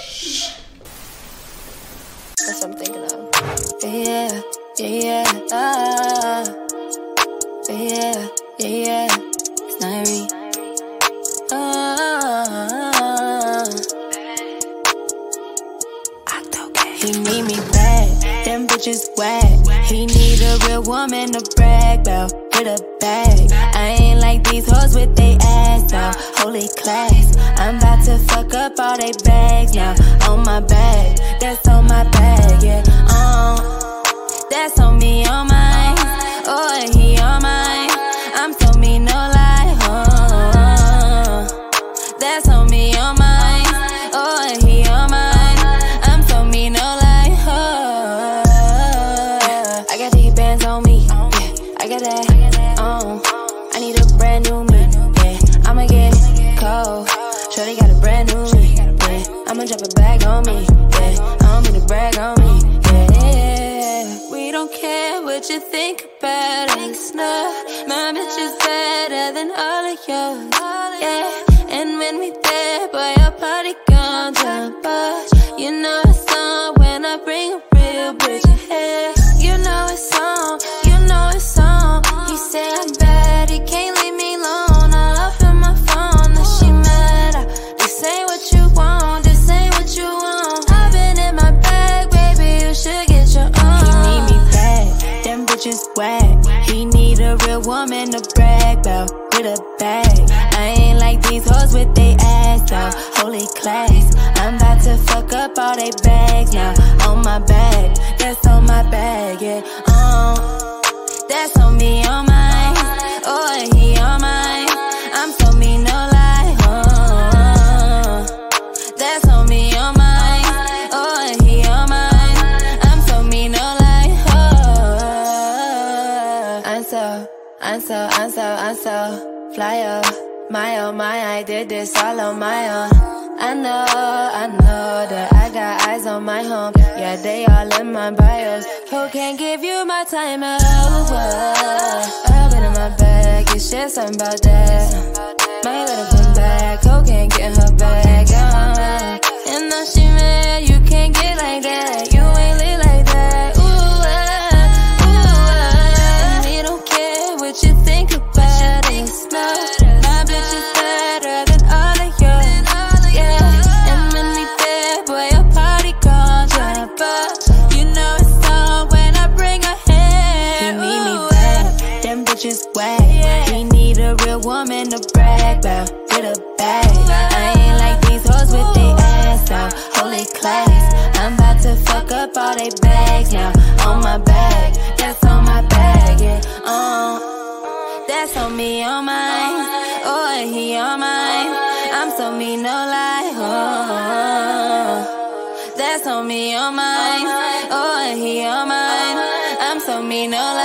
should. 0.04 0.61
That's 2.44 2.60
what 2.62 2.72
I'm 2.72 2.76
thinking 2.76 3.04
of. 3.04 3.30
Yeah, 3.84 4.42
yeah, 4.78 4.88
yeah, 4.88 5.24
ah. 5.52 6.44
yeah, 7.68 8.28
yeah, 8.58 8.68
yeah. 8.68 9.06
It's. 9.62 10.32
Ah. 11.52 12.02
He 17.02 17.10
need 17.12 17.42
me 17.46 17.56
bad, 17.72 18.21
bitches 18.82 19.08
whack. 19.16 19.44
He 19.84 20.06
need 20.06 20.40
a 20.42 20.58
real 20.66 20.82
woman 20.82 21.32
to 21.32 21.56
brag 21.56 22.00
about 22.00 22.32
with 22.54 22.66
a 22.66 22.96
bag. 23.00 23.52
I 23.74 23.96
ain't 24.00 24.20
like 24.20 24.44
these 24.48 24.68
hoes 24.70 24.94
with 24.94 25.14
they 25.16 25.36
ass 25.40 25.92
out. 25.92 26.16
Holy 26.38 26.68
class, 26.76 27.36
I'm 27.58 27.76
about 27.76 28.04
to 28.06 28.18
fuck 28.18 28.54
up 28.54 28.78
all 28.78 28.96
they 28.96 29.12
bags 29.24 29.74
now. 29.74 29.94
On 30.28 30.44
my 30.44 30.60
bag, 30.60 31.18
that's 31.40 31.66
on 31.68 31.86
my 31.86 32.04
bag, 32.10 32.62
yeah. 32.62 32.82
Uh, 33.08 33.56
that's 34.50 34.78
on 34.80 34.98
me, 34.98 35.24
on 35.26 35.46
mine. 35.46 35.96
Oh, 36.46 36.80
and 36.82 36.94
he 36.94 37.16
on 37.18 37.42
mine. 37.42 37.90
I'm 38.34 38.52
so 38.54 38.78
me, 38.78 38.98
no 38.98 39.12
lie. 39.12 39.76
Uh, 39.82 41.46
that's 42.18 42.48
on 42.48 42.68
me, 42.68 42.96
on 42.96 43.16
mine. 43.16 43.21
No, 67.22 67.54
my 67.86 68.12
bitch 68.16 68.36
is 68.46 68.54
better 68.58 69.32
than 69.36 69.52
all 69.56 69.84
of 69.92 69.98
yours. 70.08 70.50
Yeah, 71.00 71.51
about 98.82 99.10
with 99.32 99.46
a 99.46 99.58
bag. 99.78 100.18
I 100.58 100.74
ain't 100.78 100.98
like 100.98 101.22
these 101.28 101.48
hoes 101.48 101.72
with 101.72 101.94
they 101.94 102.16
ass 102.18 102.70
out. 102.72 102.94
Holy 103.18 103.46
class, 103.60 104.04
I'm 104.42 104.56
about 104.56 104.82
to 104.82 104.96
fuck 105.08 105.32
up 105.32 105.56
all 105.56 105.76
they 105.76 105.92
bags 106.02 106.52
now. 106.52 106.74
On 107.06 107.22
my 107.22 107.38
back, 107.38 107.96
that's 108.18 108.44
on 108.46 108.66
my 108.66 108.82
bag, 108.90 109.21
My 130.52 130.80
oh 130.80 130.92
my, 130.92 131.38
I 131.38 131.42
did 131.44 131.70
this 131.70 131.96
all 131.96 132.20
on 132.20 132.38
my 132.38 132.68
own. 132.68 132.90
I 133.40 133.54
know, 133.54 133.86
I 133.88 134.46
know 134.48 135.06
that 135.08 135.32
I 135.32 135.48
got 135.48 135.88
eyes 135.88 136.04
on 136.06 136.24
my 136.24 136.42
home. 136.42 136.74
Yeah, 136.76 137.16
they 137.16 137.46
all 137.46 137.72
in 137.80 137.90
my 137.90 138.10
bios. 138.10 138.66
Who 138.90 139.08
can 139.08 139.38
give 139.38 139.64
you 139.64 139.86
my 139.86 140.04
time 140.04 140.42
over? 140.42 141.14
I've 141.14 142.50
been 142.50 142.64
in 142.64 142.72
my 142.74 142.94
bag, 142.98 143.46
it's 143.56 143.70
just 143.70 143.94
something 143.94 144.16
about 144.16 144.42
that. 144.42 144.92
Might 145.64 145.86
let 145.86 145.96
her 145.96 146.18
come 146.18 146.34
back, 146.34 146.82
who 146.82 147.02
can 147.02 147.28
get 147.30 147.56
her 147.56 147.72
back? 147.74 148.28
Uh, 148.30 149.18
and 149.48 149.70
now 149.70 149.84
she 149.86 150.04
mad, 150.04 150.68
you 150.68 150.78
can't 150.80 151.14
get 151.14 151.38
like 151.38 151.62
that. 151.62 152.12
You 152.12 152.20
ain't 152.20 152.58
lit 152.58 152.81
my 184.12 184.18
bag, 184.18 184.74
that's 184.98 185.24
on 185.24 185.42
my 185.42 185.62
bag, 185.68 186.20
yeah. 186.20 186.40
Um, 186.68 187.18
that's 188.06 188.36
on 188.36 188.54
me, 188.54 188.82
on 188.82 189.06
mine. 189.06 189.56
Oh, 190.04 190.36
and 190.38 190.54
he 190.54 190.76
on 190.76 191.00
mine. 191.00 191.52
I'm 191.98 192.10
so 192.18 192.30
me, 192.30 192.56
no 192.56 192.76
lie. 192.94 193.32
Oh, 193.34 195.02
that's 195.78 196.06
on 196.06 196.26
me, 196.26 196.54
on 196.54 196.74
mine. 196.76 197.26
Oh, 197.78 198.04
and 198.06 198.20
he 198.20 198.44
on 198.44 198.68
mine. 198.68 199.18
I'm 199.60 199.80
so 199.80 200.02
me, 200.02 200.26
no 200.26 200.36
lie. 200.36 200.61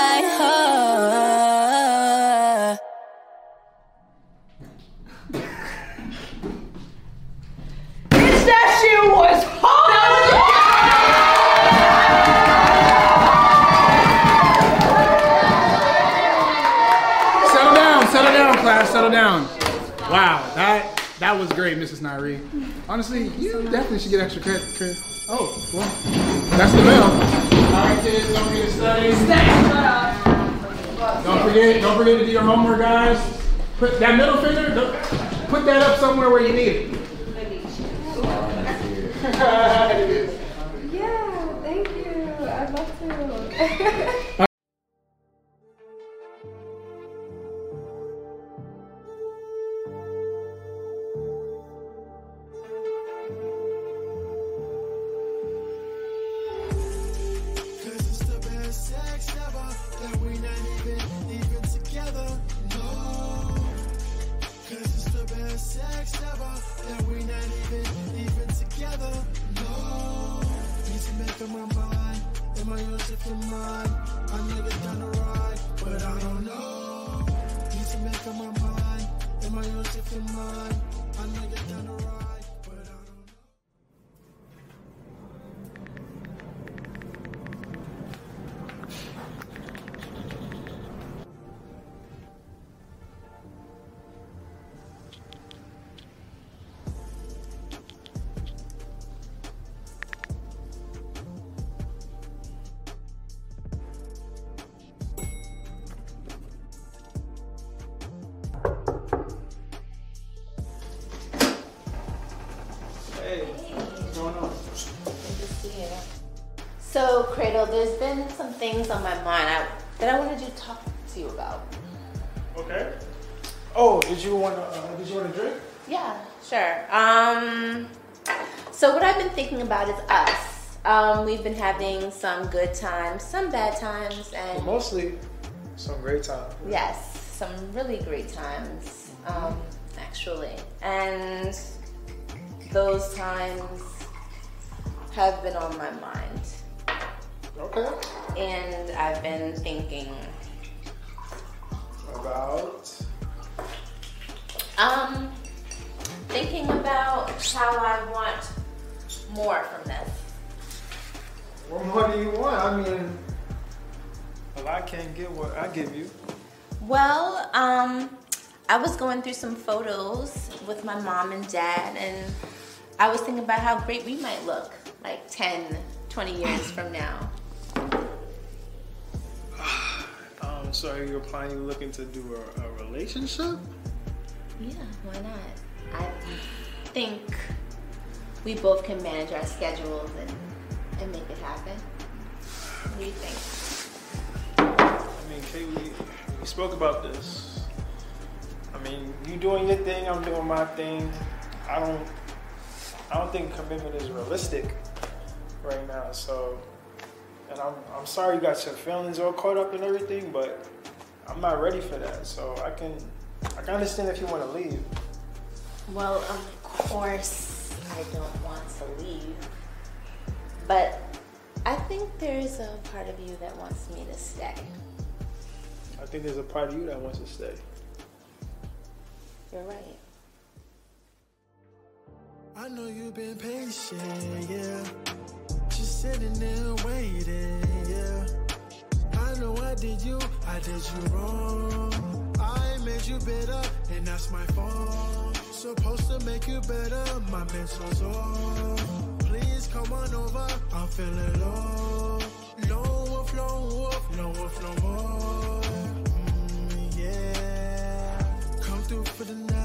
That 21.27 21.33
that 21.33 21.41
was 21.41 21.51
great, 21.51 21.77
Mrs. 21.77 21.99
Nairi. 21.99 22.39
Honestly, 22.87 23.27
you 23.37 23.63
definitely 23.63 23.99
should 23.99 24.11
get 24.11 24.21
extra 24.21 24.41
credit. 24.41 24.61
credit. 24.77 24.95
Oh, 25.27 25.53
well, 25.73 26.57
that's 26.57 26.71
the 26.71 26.81
bell. 26.83 27.03
All 27.03 27.85
right, 27.85 28.01
kids, 28.01 28.33
don't 28.33 28.47
forget 28.47 28.65
to 28.65 28.71
study. 28.71 29.09
Don't 31.25 31.41
forget, 31.43 31.81
don't 31.81 31.97
forget 31.97 32.19
to 32.19 32.25
do 32.25 32.31
your 32.31 32.43
homework, 32.43 32.79
guys. 32.79 33.19
Put 33.77 33.99
that 33.99 34.15
middle 34.15 34.37
finger, 34.37 34.71
put 35.49 35.65
that 35.65 35.83
up 35.83 35.99
somewhere 35.99 36.29
where 36.29 36.47
you 36.47 36.53
need 36.53 36.67
it. 36.67 36.93
Yeah, 40.93 41.53
thank 41.61 41.89
you. 41.89 42.33
I'd 42.47 42.73
love 42.73 42.99
to. 42.99 44.43
Mine? 73.29 73.51
I 73.51 74.37
know 74.47 74.55
you're 74.55 74.69
down 74.69 74.99
the 74.99 75.19
ride, 75.19 75.59
but 75.83 76.01
I 76.01 76.19
don't 76.21 76.45
know. 76.45 77.25
Need 77.75 77.87
to 77.87 77.97
make 77.99 78.27
up 78.27 78.35
my 78.35 78.51
mind. 78.61 79.07
Am 79.43 79.57
I 79.57 79.65
yours 79.65 79.95
if 79.97 80.13
you're? 80.13 80.86
There's 117.67 117.97
been 117.99 118.27
some 118.29 118.51
things 118.53 118.89
on 118.89 119.01
my 119.03 119.15
mind 119.23 119.47
I, 119.47 119.67
that 119.99 120.13
I 120.13 120.19
wanted 120.19 120.39
to 120.39 120.51
talk 120.55 120.83
to 121.13 121.19
you 121.19 121.27
about. 121.29 121.63
Okay. 122.57 122.93
Oh, 123.75 124.01
did 124.01 124.23
you 124.23 124.35
want 124.35 124.55
to? 124.55 124.61
Uh, 124.61 124.95
did 124.97 125.07
you 125.07 125.15
want 125.15 125.33
to 125.33 125.39
drink? 125.39 125.55
Yeah, 125.87 126.17
sure. 126.43 126.85
Um, 126.93 127.87
so 128.71 128.93
what 128.93 129.03
I've 129.03 129.17
been 129.17 129.29
thinking 129.29 129.61
about 129.61 129.87
is 129.89 129.99
us. 130.09 130.77
Um, 130.85 131.25
we've 131.25 131.43
been 131.43 131.53
having 131.55 132.11
some 132.11 132.47
good 132.47 132.73
times, 132.73 133.23
some 133.23 133.49
bad 133.51 133.77
times, 133.77 134.31
and 134.33 134.65
Mostly 134.65 135.17
some 135.75 135.99
great 136.01 136.23
times. 136.23 136.53
yes, 136.67 137.19
some 137.33 137.51
really 137.73 137.97
great 137.99 138.29
times, 138.29 139.11
um, 139.27 139.61
actually. 139.99 140.55
And 140.81 141.57
those 142.71 143.13
times 143.15 143.81
have 145.13 145.41
been 145.43 145.55
on 145.57 145.77
my 145.77 145.91
mind. 145.91 146.26
Okay. 147.59 147.87
And 148.37 148.91
I've 148.91 149.21
been 149.23 149.55
thinking, 149.55 150.13
About. 152.13 152.95
um, 154.77 155.31
thinking 156.29 156.69
about 156.69 157.29
how 157.53 157.77
I 157.77 158.03
want 158.11 158.51
more 159.33 159.63
from 159.63 159.83
this. 159.85 160.09
What 161.69 161.85
more 161.85 162.07
do 162.07 162.21
you 162.21 162.31
want? 162.39 162.55
I 162.63 162.77
mean, 162.77 163.17
well, 164.55 164.67
I 164.67 164.81
can't 164.81 165.15
get 165.15 165.31
what 165.31 165.55
I 165.57 165.67
give 165.67 165.95
you. 165.95 166.09
Well, 166.81 167.49
um, 167.53 168.09
I 168.69 168.77
was 168.77 168.95
going 168.95 169.21
through 169.21 169.33
some 169.33 169.55
photos 169.55 170.49
with 170.67 170.85
my 170.85 170.99
mom 171.01 171.31
and 171.31 171.47
dad, 171.49 171.97
and 171.97 172.31
I 172.99 173.09
was 173.09 173.21
thinking 173.21 173.43
about 173.43 173.59
how 173.59 173.79
great 173.79 174.05
we 174.05 174.15
might 174.15 174.45
look 174.45 174.73
like 175.03 175.27
10, 175.29 175.75
20 176.09 176.35
years 176.39 176.71
from 176.71 176.91
now. 176.91 177.29
Um, 180.67 180.73
so 180.73 180.95
you're 180.97 181.21
planning 181.21 181.65
looking 181.65 181.91
to 181.91 182.03
do 182.03 182.35
a, 182.35 182.61
a 182.61 182.71
relationship? 182.83 183.57
Yeah, 184.59 184.73
why 185.03 185.13
not? 185.21 185.39
I 185.93 186.11
think 186.91 187.21
we 188.43 188.55
both 188.55 188.83
can 188.83 189.01
manage 189.01 189.31
our 189.31 189.45
schedules 189.45 190.11
and, 190.19 190.29
and 190.99 191.11
make 191.13 191.29
it 191.29 191.37
happen. 191.37 191.71
What 192.83 192.99
do 192.99 193.05
you 193.05 193.11
think? 193.11 193.37
I 194.57 195.29
mean, 195.29 195.41
Kay, 195.53 195.63
we, 195.63 195.91
we 196.37 196.45
spoke 196.45 196.73
about 196.73 197.01
this. 197.01 197.65
I 198.73 198.79
mean, 198.83 199.13
you 199.25 199.37
doing 199.37 199.69
your 199.69 199.77
thing, 199.77 200.09
I'm 200.09 200.21
doing 200.21 200.45
my 200.45 200.65
thing. 200.65 201.09
I 201.69 201.79
don't, 201.79 202.05
I 203.09 203.19
don't 203.19 203.31
think 203.31 203.55
commitment 203.55 203.95
is 203.95 204.09
realistic 204.09 204.75
right 205.63 205.87
now. 205.87 206.11
So, 206.11 206.59
and 207.49 207.59
I'm, 207.59 207.73
I'm 207.95 208.05
sorry 208.05 208.35
you 208.35 208.41
got 208.41 208.63
your 208.65 208.75
feelings 208.75 209.19
all 209.19 209.33
caught 209.33 209.57
up 209.57 209.73
and 209.73 209.83
everything, 209.83 210.31
but 210.31 210.67
I'm 211.27 211.41
not 211.41 211.61
ready 211.61 211.81
for 211.81 211.97
that. 211.97 212.25
So 212.25 212.55
I 212.65 212.71
can, 212.71 212.93
I 213.43 213.61
can 213.61 213.75
understand 213.75 214.09
if 214.09 214.19
you 214.19 214.27
want 214.27 214.43
to 214.43 214.49
leave. 214.57 214.79
Well, 215.93 216.15
of 216.15 216.63
course, 216.63 217.75
I 217.91 218.03
don't 218.13 218.43
want 218.43 218.63
to 218.77 219.03
leave. 219.03 219.35
But 220.67 221.01
I 221.65 221.75
think 221.75 222.09
there's 222.19 222.59
a 222.59 222.77
part 222.91 223.07
of 223.07 223.19
you 223.19 223.35
that 223.39 223.55
wants 223.57 223.89
me 223.89 224.05
to 224.05 224.17
stay. 224.17 224.53
I 226.01 226.05
think 226.05 226.23
there's 226.23 226.37
a 226.37 226.43
part 226.43 226.69
of 226.69 226.75
you 226.75 226.85
that 226.85 226.99
wants 226.99 227.19
to 227.19 227.27
stay. 227.27 227.53
You're 229.51 229.63
right. 229.63 229.96
I 232.59 232.69
know 232.69 232.87
you've 232.87 233.13
been 233.13 233.35
patient, 233.35 234.49
yeah. 234.49 234.83
Just 235.69 236.01
sitting 236.01 236.33
there 236.33 236.73
waiting, 236.85 237.61
yeah. 237.87 238.25
I 239.19 239.39
know 239.39 239.55
I 239.57 239.75
did 239.75 240.01
you, 240.01 240.19
I 240.47 240.59
did 240.59 240.81
you 240.81 241.01
wrong. 241.11 241.93
I 242.39 242.77
made 242.83 243.05
you 243.05 243.19
bitter, 243.19 243.61
and 243.91 244.07
that's 244.07 244.31
my 244.31 244.43
fault. 244.47 245.37
Supposed 245.51 246.09
to 246.09 246.19
make 246.25 246.47
you 246.47 246.59
better, 246.61 247.05
my 247.31 247.43
mental's 247.53 248.01
off. 248.01 249.19
Please 249.19 249.69
come 249.71 249.93
on 249.93 250.13
over, 250.15 250.47
I'm 250.73 250.87
feeling 250.87 251.39
low. 251.39 252.19
Lone 252.69 253.11
wolf, 253.11 253.37
lone 253.37 253.69
wolf, 253.69 254.17
lone 254.17 254.33
wolf, 254.33 254.63
no 254.63 254.73
more. 254.81 255.61
Mm, 255.61 256.97
yeah. 256.97 258.17
Come 258.61 258.81
through 258.83 259.05
for 259.05 259.25
the 259.25 259.35
night, 259.35 259.56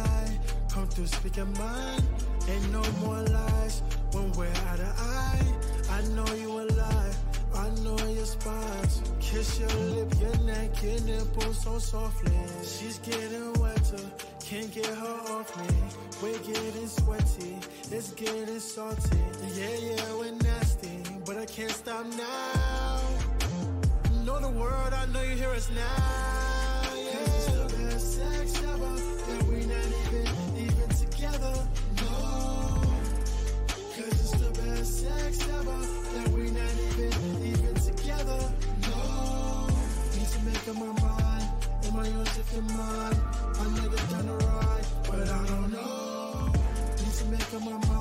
through, 0.92 1.06
speak 1.06 1.36
your 1.36 1.46
mind. 1.46 2.04
Ain't 2.48 2.72
no 2.72 2.82
more 3.00 3.22
lies 3.22 3.82
when 4.12 4.30
we're 4.32 4.58
out 4.68 4.80
of 4.80 4.94
eye. 4.98 5.46
I 5.90 6.02
know 6.14 6.26
you 6.34 6.50
alive, 6.60 7.16
I 7.54 7.68
know 7.82 7.98
your 8.08 8.26
spots. 8.26 9.02
Kiss 9.20 9.60
your 9.60 9.68
lip, 9.68 10.12
your 10.20 10.36
neck, 10.44 10.82
your 10.82 11.00
nipple 11.00 11.52
so 11.54 11.78
softly. 11.78 12.36
She's 12.62 12.98
getting 12.98 13.52
wetter, 13.54 14.04
can't 14.44 14.72
get 14.72 14.86
her 14.86 15.18
off 15.34 15.56
me. 15.58 15.76
We're 16.22 16.38
getting 16.40 16.88
sweaty, 16.88 17.56
it's 17.90 18.10
getting 18.12 18.60
salty. 18.60 19.18
Yeah, 19.54 19.76
yeah, 19.88 20.14
we're 20.18 20.32
nasty, 20.42 21.02
but 21.24 21.36
I 21.38 21.46
can't 21.46 21.70
stop 21.70 22.06
now. 22.06 23.00
Know 24.24 24.40
the 24.40 24.50
word, 24.50 24.92
I 24.92 25.06
know 25.06 25.22
you 25.22 25.36
hear 25.36 25.50
us 25.50 25.70
now. 25.70 26.82
Yeah. 26.94 27.18
It's 27.20 27.46
the 27.46 27.76
best 27.76 28.14
sex 28.16 28.62
ever, 28.62 29.51
together. 31.42 31.68
No. 31.96 32.82
Cause 33.68 34.12
it's 34.20 34.30
the 34.32 34.50
best 34.62 35.00
sex 35.00 35.48
ever, 35.48 35.80
That 36.14 36.28
we 36.28 36.50
not 36.50 36.74
even, 36.88 37.46
even 37.46 37.74
together. 37.74 38.40
No. 38.88 39.66
Need 40.16 40.28
to 40.28 40.40
make 40.44 40.68
up 40.68 40.76
my 40.76 40.92
mind. 41.02 41.48
Am 41.84 41.96
I 41.96 42.08
yours 42.08 42.38
if 42.38 42.52
you're 42.52 42.62
mine? 42.62 43.16
Know 43.58 43.82
you're 43.82 43.96
down 44.10 44.26
the 44.26 44.46
ride, 44.46 44.86
but 45.08 45.28
I 45.28 45.46
don't 45.46 45.72
know. 45.72 46.52
Need 46.98 47.14
to 47.14 47.24
make 47.26 47.54
up 47.54 47.62
my 47.62 47.86
mind. 47.86 47.91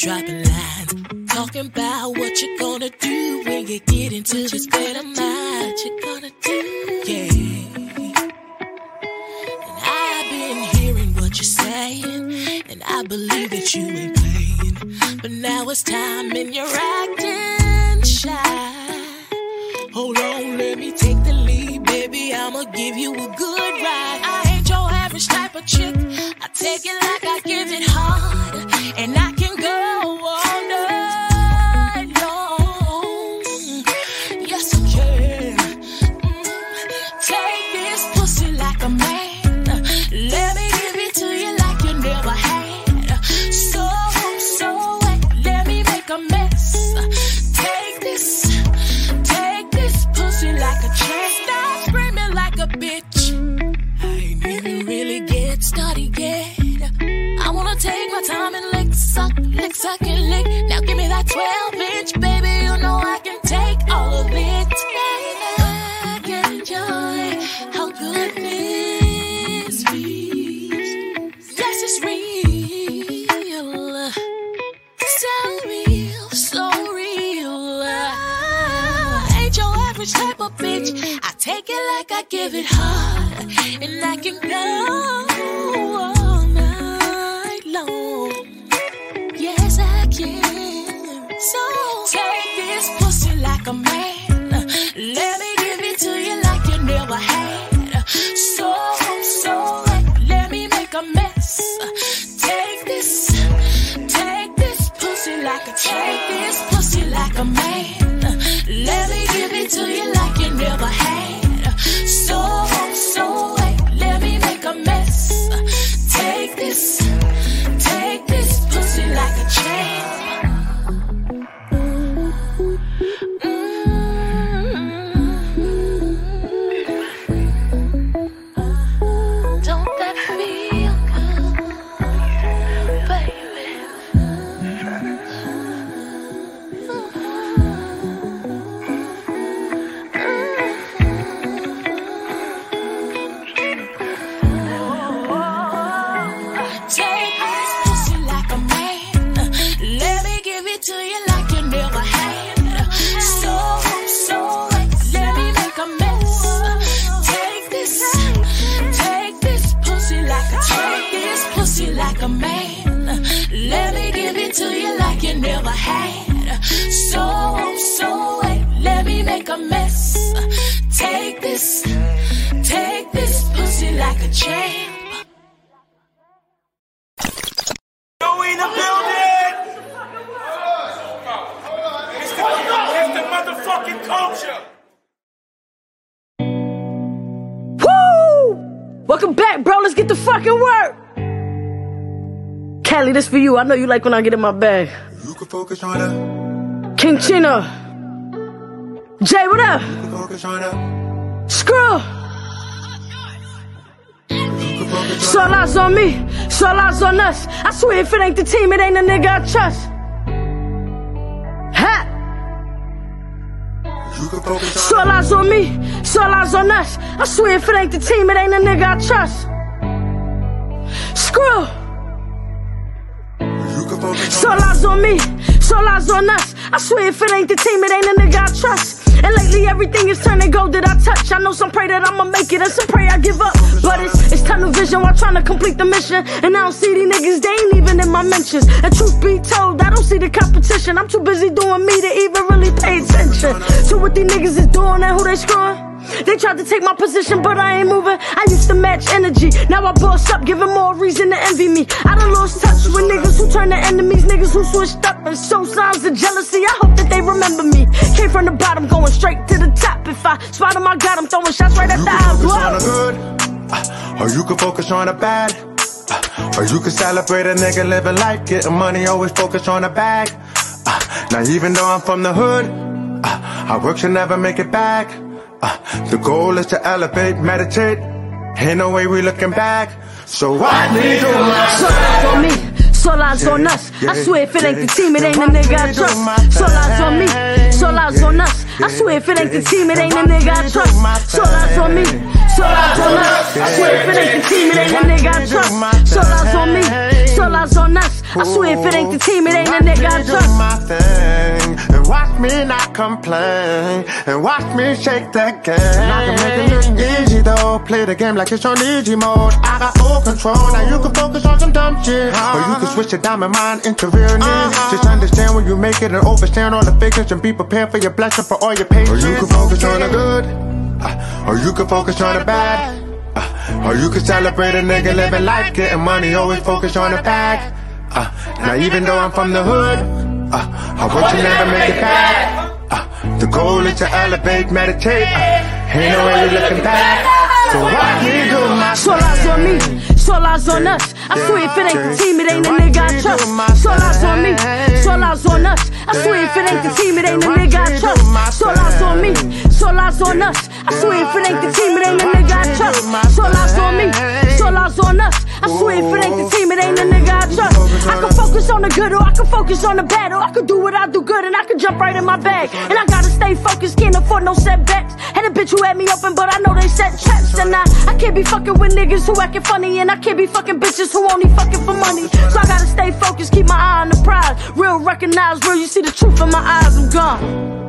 Dropping 0.00 0.39
like 174.20 174.30
a 174.30 174.32
champ. 174.32 175.26
Go 178.20 178.42
in 178.42 178.56
the 178.58 178.68
building! 178.78 179.54
It's 182.20 182.32
the, 182.36 182.44
it's 182.98 183.12
the 183.16 183.22
motherfucking 183.32 184.00
culture! 184.06 184.60
Woo! 187.84 189.04
Welcome 189.06 189.34
back, 189.34 189.64
bro. 189.64 189.78
Let's 189.78 189.94
get 189.94 190.08
the 190.08 190.16
fucking 190.16 190.60
work. 190.60 190.96
Kelly, 192.84 193.12
this 193.12 193.28
for 193.28 193.38
you. 193.38 193.56
I 193.56 193.62
know 193.64 193.74
you 193.74 193.86
like 193.86 194.04
when 194.04 194.14
I 194.14 194.20
get 194.20 194.34
in 194.34 194.40
my 194.40 194.52
bag. 194.52 194.90
You 195.26 195.34
can 195.34 195.46
focus 195.46 195.82
on 195.82 196.00
her. 196.00 196.94
King 196.96 197.18
Chino. 197.18 197.62
Jay, 199.22 199.46
what 199.46 199.60
up? 199.60 199.82
Focus 200.10 200.44
on 200.44 200.62
her. 200.62 201.48
Screw. 201.48 202.19
So 205.18 205.40
lots 205.40 205.76
on 205.76 205.94
me, 205.94 206.12
so 206.50 206.66
lots 206.66 207.02
on 207.02 207.18
us. 207.20 207.46
I 207.46 207.70
swear 207.72 208.00
if 208.00 208.12
it 208.12 208.20
ain't 208.20 208.36
the 208.36 208.44
team, 208.44 208.72
it 208.72 208.80
ain't 208.80 208.96
a 208.96 209.00
nigga 209.00 209.26
I 209.26 209.38
trust. 209.50 209.88
Ha! 211.74 212.06
So 214.60 214.96
lots 214.96 215.32
on 215.32 215.48
me, 215.48 216.04
so 216.04 216.20
lots 216.20 216.54
on 216.54 216.70
us. 216.70 216.98
I 216.98 217.24
swear 217.24 217.56
if 217.56 217.68
it 217.68 217.74
ain't 217.76 217.92
the 217.92 217.98
team, 217.98 218.28
it 218.30 218.36
ain't 218.36 218.52
a 218.52 218.58
nigga 218.58 218.96
I 218.96 218.98
trust. 219.06 219.46
Screw. 221.18 221.66
So 224.30 224.48
lots 224.48 224.84
on 224.84 225.02
me, 225.02 225.18
so 225.60 225.76
lots 225.80 226.10
on 226.10 226.28
us. 226.30 226.54
I 226.72 226.78
swear 226.78 227.08
if 227.08 227.20
it 227.22 227.32
ain't 227.32 227.48
the 227.48 227.56
team, 227.56 227.82
it 227.82 227.90
ain't 227.90 228.04
a 228.04 228.20
nigga 228.20 228.42
I 228.42 228.60
trust. 228.60 228.99
And 229.24 229.34
lately 229.36 229.66
everything 229.66 230.08
is 230.08 230.22
turning 230.22 230.50
gold 230.50 230.72
that 230.72 230.86
I 230.86 230.94
touch. 230.98 231.32
I 231.32 231.38
know 231.38 231.52
some 231.52 231.70
pray 231.70 231.88
that 231.88 232.06
I'ma 232.06 232.24
make 232.24 232.52
it 232.52 232.60
and 232.60 232.70
some 232.70 232.86
pray 232.86 233.08
I 233.08 233.18
give 233.18 233.40
up. 233.40 233.54
But 233.82 234.00
it's 234.00 234.32
it's 234.32 234.42
tunnel 234.42 234.70
vision 234.70 235.02
while 235.02 235.14
trying 235.14 235.34
to 235.34 235.42
complete 235.42 235.78
the 235.78 235.84
mission. 235.84 236.26
And 236.44 236.56
I 236.56 236.60
don't 236.62 236.72
see 236.72 236.92
these 236.94 237.08
niggas, 237.12 237.42
they 237.42 237.48
ain't 237.48 237.74
even 237.74 238.00
in 238.00 238.10
my 238.10 238.22
mentions. 238.22 238.66
And 238.84 238.94
truth 238.94 239.20
be 239.20 239.38
told, 239.40 239.80
I 239.80 239.90
don't 239.90 240.04
see 240.04 240.18
the 240.18 240.30
competition. 240.30 240.98
I'm 240.98 241.08
too 241.08 241.20
busy 241.20 241.50
doing 241.50 241.84
me 241.84 242.00
to 242.00 242.10
even 242.24 242.42
really 242.50 242.72
pay 242.80 243.02
attention 243.02 243.54
to 243.88 243.98
what 243.98 244.14
these 244.14 244.26
niggas 244.26 244.58
is 244.58 244.66
doing 244.68 245.02
and 245.02 245.16
who 245.16 245.24
they 245.24 245.36
screwing. 245.36 245.79
They 246.26 246.36
tried 246.36 246.58
to 246.58 246.64
take 246.64 246.82
my 246.82 246.94
position, 246.94 247.42
but 247.42 247.58
I 247.58 247.78
ain't 247.80 247.88
moving. 247.88 248.18
I 248.20 248.44
used 248.48 248.68
to 248.68 248.74
match 248.74 249.08
energy. 249.10 249.50
Now 249.68 249.84
I 249.86 249.92
boss 249.92 250.30
up, 250.30 250.44
giving 250.44 250.68
more 250.80 250.94
reason 250.94 251.30
to 251.30 251.36
envy 251.48 251.68
me. 251.68 251.86
I 252.04 252.14
done 252.18 252.32
lost 252.32 252.60
touch 252.62 252.86
with 252.94 253.04
niggas 253.10 253.38
who 253.38 253.50
turn 253.50 253.70
to 253.70 253.76
enemies, 253.76 254.24
niggas 254.24 254.52
who 254.52 254.64
switched 254.64 255.04
up 255.06 255.24
and 255.26 255.36
show 255.36 255.64
signs 255.64 256.04
of 256.04 256.14
jealousy. 256.14 256.64
I 256.64 256.74
hope 256.80 256.96
that 256.96 257.08
they 257.10 257.20
remember 257.20 257.62
me. 257.62 257.86
Came 258.16 258.30
from 258.30 258.44
the 258.46 258.52
bottom, 258.52 258.86
going 258.88 259.12
straight 259.12 259.46
to 259.48 259.58
the 259.58 259.70
top. 259.84 260.06
If 260.08 260.24
I 260.26 260.38
spot 260.38 260.54
spot 260.54 260.76
'em, 260.76 260.86
I 260.86 260.96
got 260.96 261.18
'em, 261.18 261.26
throwing 261.26 261.52
shots 261.52 261.76
right 261.78 261.90
at 261.90 261.98
the 262.04 262.10
eye. 262.10 262.36
Focus 262.36 262.52
on 262.52 262.72
the 262.72 262.80
good, 262.90 263.14
uh, 263.72 264.20
or 264.20 264.28
you 264.28 264.44
can 264.44 264.56
focus 264.58 264.90
on 264.90 265.06
the 265.06 265.12
bad. 265.12 265.54
uh, 266.10 266.58
Or 266.58 266.64
you 266.64 266.80
can 266.80 266.90
celebrate 266.90 267.46
a 267.46 267.54
nigga 267.54 267.88
living 267.88 268.16
life, 268.16 268.44
getting 268.44 268.74
money, 268.74 269.06
always 269.06 269.30
focus 269.32 269.68
on 269.68 269.82
the 269.82 269.88
bag. 269.88 270.30
Uh, 270.86 270.98
Now 271.32 271.42
even 271.42 271.72
though 271.72 271.86
I'm 271.94 272.00
from 272.00 272.22
the 272.22 272.32
hood, 272.32 272.66
I 273.72 273.78
work 273.84 273.98
should 273.98 274.10
never 274.10 274.36
make 274.36 274.58
it 274.58 274.70
back. 274.72 275.08
Uh, 275.62 275.76
The 276.10 276.16
goal 276.18 276.58
is 276.58 276.66
to 276.66 276.78
elevate, 276.86 277.36
meditate. 277.38 277.98
Ain't 278.58 278.78
no 278.78 278.90
way 278.90 279.06
we 279.06 279.22
looking 279.22 279.50
back. 279.50 279.90
So 280.26 280.52
why 280.52 280.88
me 280.94 281.18
do 281.20 281.26
my 281.32 281.66
So 281.80 281.88
on 282.30 282.42
me, 282.42 282.92
so 282.92 283.14
lies 283.16 283.46
on 283.46 283.66
us. 283.66 283.90
I 284.06 284.14
swear 284.22 284.42
if 284.44 284.54
it 284.56 284.64
ain't 284.64 284.78
the 284.80 284.86
team, 284.86 285.16
it 285.16 285.22
ain't 285.22 285.36
a 285.36 285.46
nigga 285.46 285.76
I 285.78 285.92
trust. 285.92 286.16
So 286.56 286.64
lies 286.64 287.00
on 287.00 287.18
me, 287.18 287.26
so 287.72 287.90
lies 287.90 288.22
on 288.22 288.40
us. 288.40 288.64
I 288.80 288.88
swear 288.88 289.16
if 289.18 289.28
it 289.28 289.40
ain't 289.40 289.52
the 289.52 289.62
team, 289.62 289.90
it 289.90 289.98
ain't 289.98 290.12
a 290.14 290.22
nigga 290.22 290.52
I 290.52 290.68
trust. 290.70 290.94
So 291.30 291.42
lies 291.42 291.78
on 291.78 291.94
me, 291.94 292.04
so 292.56 292.62
lies 292.62 293.00
on 293.00 293.16
us. 293.18 293.56
I 293.56 293.76
swear 293.76 293.94
if 293.96 294.08
it 294.08 294.16
ain't 294.22 294.42
the 294.42 294.48
team, 294.48 294.70
it 294.70 294.78
ain't 294.78 294.92
a 294.92 295.02
nigga 295.10 295.30
I 295.34 295.46
trust. 295.46 295.72
So 296.14 296.20
lies 296.20 296.54
on 296.54 296.72
me, 296.74 296.82
so 297.36 297.48
lies 297.48 297.76
on 297.76 297.96
us. 297.96 298.22
I 298.36 298.44
swear 298.44 298.78
if 298.78 298.86
it 298.86 298.94
ain't 298.94 299.10
the 299.12 299.18
team, 299.18 299.46
it 299.46 299.54
ain't 299.54 299.68
a 299.68 299.80
nigga 299.82 300.08
I 300.08 300.22
trust. 300.24 301.89
And 302.10 302.18
watch 302.18 302.40
me 302.40 302.64
not 302.64 302.94
complain 302.94 304.04
and 304.26 304.42
watch 304.42 304.66
me 304.76 304.94
shake 304.94 305.32
that 305.32 305.64
game. 305.64 305.76
I 305.78 306.26
can 306.26 306.36
make 306.42 306.58
it 306.58 306.74
look 306.74 307.20
easy 307.20 307.40
though. 307.40 307.78
Play 307.78 308.04
the 308.04 308.14
game 308.14 308.34
like 308.34 308.50
it's 308.52 308.64
on 308.64 308.78
easy 308.78 309.14
mode. 309.14 309.52
I 309.62 309.78
got 309.78 309.96
full 309.96 310.20
control. 310.20 310.72
Now 310.72 310.88
you 310.90 311.02
can 311.02 311.14
focus 311.14 311.44
on 311.46 311.60
some 311.60 311.72
dumb 311.72 312.02
shit, 312.02 312.34
or 312.34 312.60
you 312.68 312.76
can 312.80 312.86
switch 312.94 313.12
your 313.12 313.20
diamond 313.20 313.54
mind 313.54 313.86
into 313.86 314.08
real 314.08 314.36
needs. 314.36 314.76
Just 314.90 315.06
understand 315.06 315.54
when 315.54 315.66
you 315.66 315.76
make 315.76 316.02
it 316.02 316.12
and 316.12 316.24
overstand 316.24 316.74
all 316.74 316.84
the 316.84 316.94
figures 316.98 317.30
and 317.32 317.40
be 317.42 317.52
prepared 317.52 317.90
for 317.90 317.98
your 317.98 318.10
blessing 318.10 318.44
for 318.44 318.62
all 318.62 318.74
your 318.74 318.86
patience. 318.86 319.10
Or 319.24 319.28
you 319.28 319.36
can 319.36 319.46
focus 319.46 319.84
on 319.84 320.00
the 320.00 320.08
good, 320.08 320.44
uh, 321.02 321.46
or 321.48 321.58
you 321.58 321.72
can 321.72 321.86
focus 321.86 322.20
on 322.20 322.38
the 322.38 322.44
bad. 322.44 323.06
Uh, 323.36 323.86
or 323.86 323.94
you 323.94 324.10
can 324.10 324.20
celebrate 324.20 324.74
a 324.74 324.82
nigga 324.82 325.14
living 325.14 325.44
life, 325.44 325.72
getting 325.72 326.00
money, 326.00 326.34
always 326.34 326.60
focus 326.60 326.96
on 326.96 327.12
the 327.12 327.22
bag. 327.22 327.72
Uh, 328.12 328.28
now 328.58 328.74
even 328.74 329.04
though 329.04 329.16
I'm 329.16 329.30
from 329.30 329.52
the 329.52 329.62
hood, 329.62 330.29
uh, 330.52 330.66
I 330.98 331.06
want 331.14 331.36
you 331.36 331.42
never 331.42 331.70
make 331.70 331.90
it 331.90 332.00
back. 332.00 332.70
Uh, 332.90 333.38
the 333.38 333.46
goal 333.46 333.86
is 333.86 333.94
to 333.98 334.10
elevate, 334.10 334.70
meditate. 334.70 335.28
Uh, 335.28 335.94
ain't 335.94 336.12
no 336.12 336.26
way 336.26 336.50
you're 336.50 336.60
looking 336.60 336.82
back. 336.82 337.24
So 337.70 337.78
why 337.82 338.18
you 338.26 338.50
do 338.50 338.60
my 338.74 338.94
So 338.94 339.12
lies 339.12 339.46
on 339.46 339.62
me, 339.62 339.78
so 340.16 340.32
lies 340.32 340.68
on 340.68 340.86
us. 340.86 341.14
I 341.30 341.38
swear 341.46 341.64
if 341.66 341.76
it 341.78 341.86
ain't 341.86 342.02
the 342.02 342.16
team, 342.18 342.40
it 342.40 342.50
ain't 342.50 342.66
a 342.66 342.70
nigga 342.70 342.98
I 342.98 343.20
trust. 343.22 343.82
So 343.82 343.90
lies 343.90 344.24
on 344.24 344.42
me, 344.42 344.56
so 345.02 345.16
lies 345.16 345.46
on 345.46 345.66
us. 345.66 345.90
I 346.08 346.12
swear 346.22 346.42
if 346.42 346.56
it 346.56 346.66
ain't 346.70 346.82
the 346.82 346.90
team, 346.98 347.18
it 347.18 347.28
ain't 347.28 347.44
a 347.44 347.46
nigga 347.46 347.78
I 347.78 347.98
trust. 348.00 348.58
So 348.58 348.66
lies 348.66 349.02
on 349.02 349.22
me, 349.22 349.32
so 349.70 349.86
lies 349.92 350.20
on 350.22 350.42
us. 350.42 350.68
I 350.86 350.92
swear 350.98 351.22
if 351.22 351.36
it 351.36 351.46
ain't 351.46 351.62
the 351.62 351.70
team, 351.70 351.96
it 351.96 352.06
ain't 352.06 352.22
a 352.22 352.26
nigga 352.26 352.58
I 352.58 352.74
trust. 352.74 353.36
So 353.36 353.42
lies 353.42 353.78
on 353.78 353.96
me, 353.96 354.10
so 354.60 354.70
lies 354.70 354.98
on 354.98 355.20
us. 355.20 355.36
I 355.62 355.68
swear 355.78 355.96
if 355.96 356.04
it 356.04 356.24
ain't 356.24 356.36
the 356.36 356.46
team, 356.54 356.70
it 356.72 356.84
ain't 356.84 356.98
a 356.98 357.06
nigga 357.08 357.32
I 357.32 357.44
trust. 357.54 358.06
I 358.06 358.20
can 358.20 358.32
focus 358.32 358.68
on 358.70 358.82
the 358.82 358.88
good 358.90 359.12
or 359.12 359.22
I 359.22 359.32
can 359.32 359.46
focus 359.46 359.84
on 359.84 359.96
the 359.96 360.02
bad. 360.02 360.32
Or 360.32 360.40
I 360.40 360.50
can 360.52 360.66
do 360.66 360.78
what 360.78 360.94
I 360.94 361.06
do 361.06 361.22
good 361.22 361.44
and 361.44 361.56
I 361.56 361.64
can 361.64 361.78
jump 361.78 361.98
right 361.98 362.14
in 362.14 362.24
my 362.24 362.36
bag. 362.36 362.68
And 362.74 362.98
I 362.98 363.04
gotta 363.06 363.30
stay 363.30 363.54
focused, 363.54 363.96
can't 363.96 364.16
afford 364.16 364.44
no 364.44 364.54
setbacks. 364.54 365.14
Had 365.36 365.46
a 365.46 365.50
bitch 365.50 365.70
who 365.70 365.82
had 365.82 365.96
me 365.96 366.06
open, 366.12 366.34
but 366.34 366.52
I 366.54 366.58
know 366.60 366.74
they 366.74 366.88
set 366.88 367.18
traps. 367.18 367.58
And 367.58 367.74
I, 367.74 367.84
I 368.06 368.14
can't 368.16 368.34
be 368.34 368.42
fucking 368.42 368.78
with 368.78 368.92
niggas 368.94 369.26
who 369.26 369.40
acting 369.40 369.62
funny. 369.62 369.98
And 370.00 370.10
I 370.10 370.16
can't 370.16 370.36
be 370.36 370.46
fucking 370.46 370.78
bitches 370.78 371.12
who 371.12 371.26
only 371.32 371.48
fucking 371.56 371.82
for 371.86 371.94
money. 371.94 372.28
So 372.52 372.58
I 372.60 372.66
gotta 372.66 372.86
stay 372.86 373.12
focused, 373.12 373.52
keep 373.52 373.66
my 373.66 373.80
eye 373.80 374.00
on 374.02 374.08
the 374.10 374.20
prize. 374.22 374.56
Real 374.76 374.98
recognize, 374.98 375.62
real, 375.64 375.76
you 375.76 375.86
see 375.86 376.02
the 376.02 376.12
truth 376.12 376.40
in 376.40 376.50
my 376.50 376.60
eyes, 376.60 376.96
I'm 376.98 377.08
gone. 377.08 377.79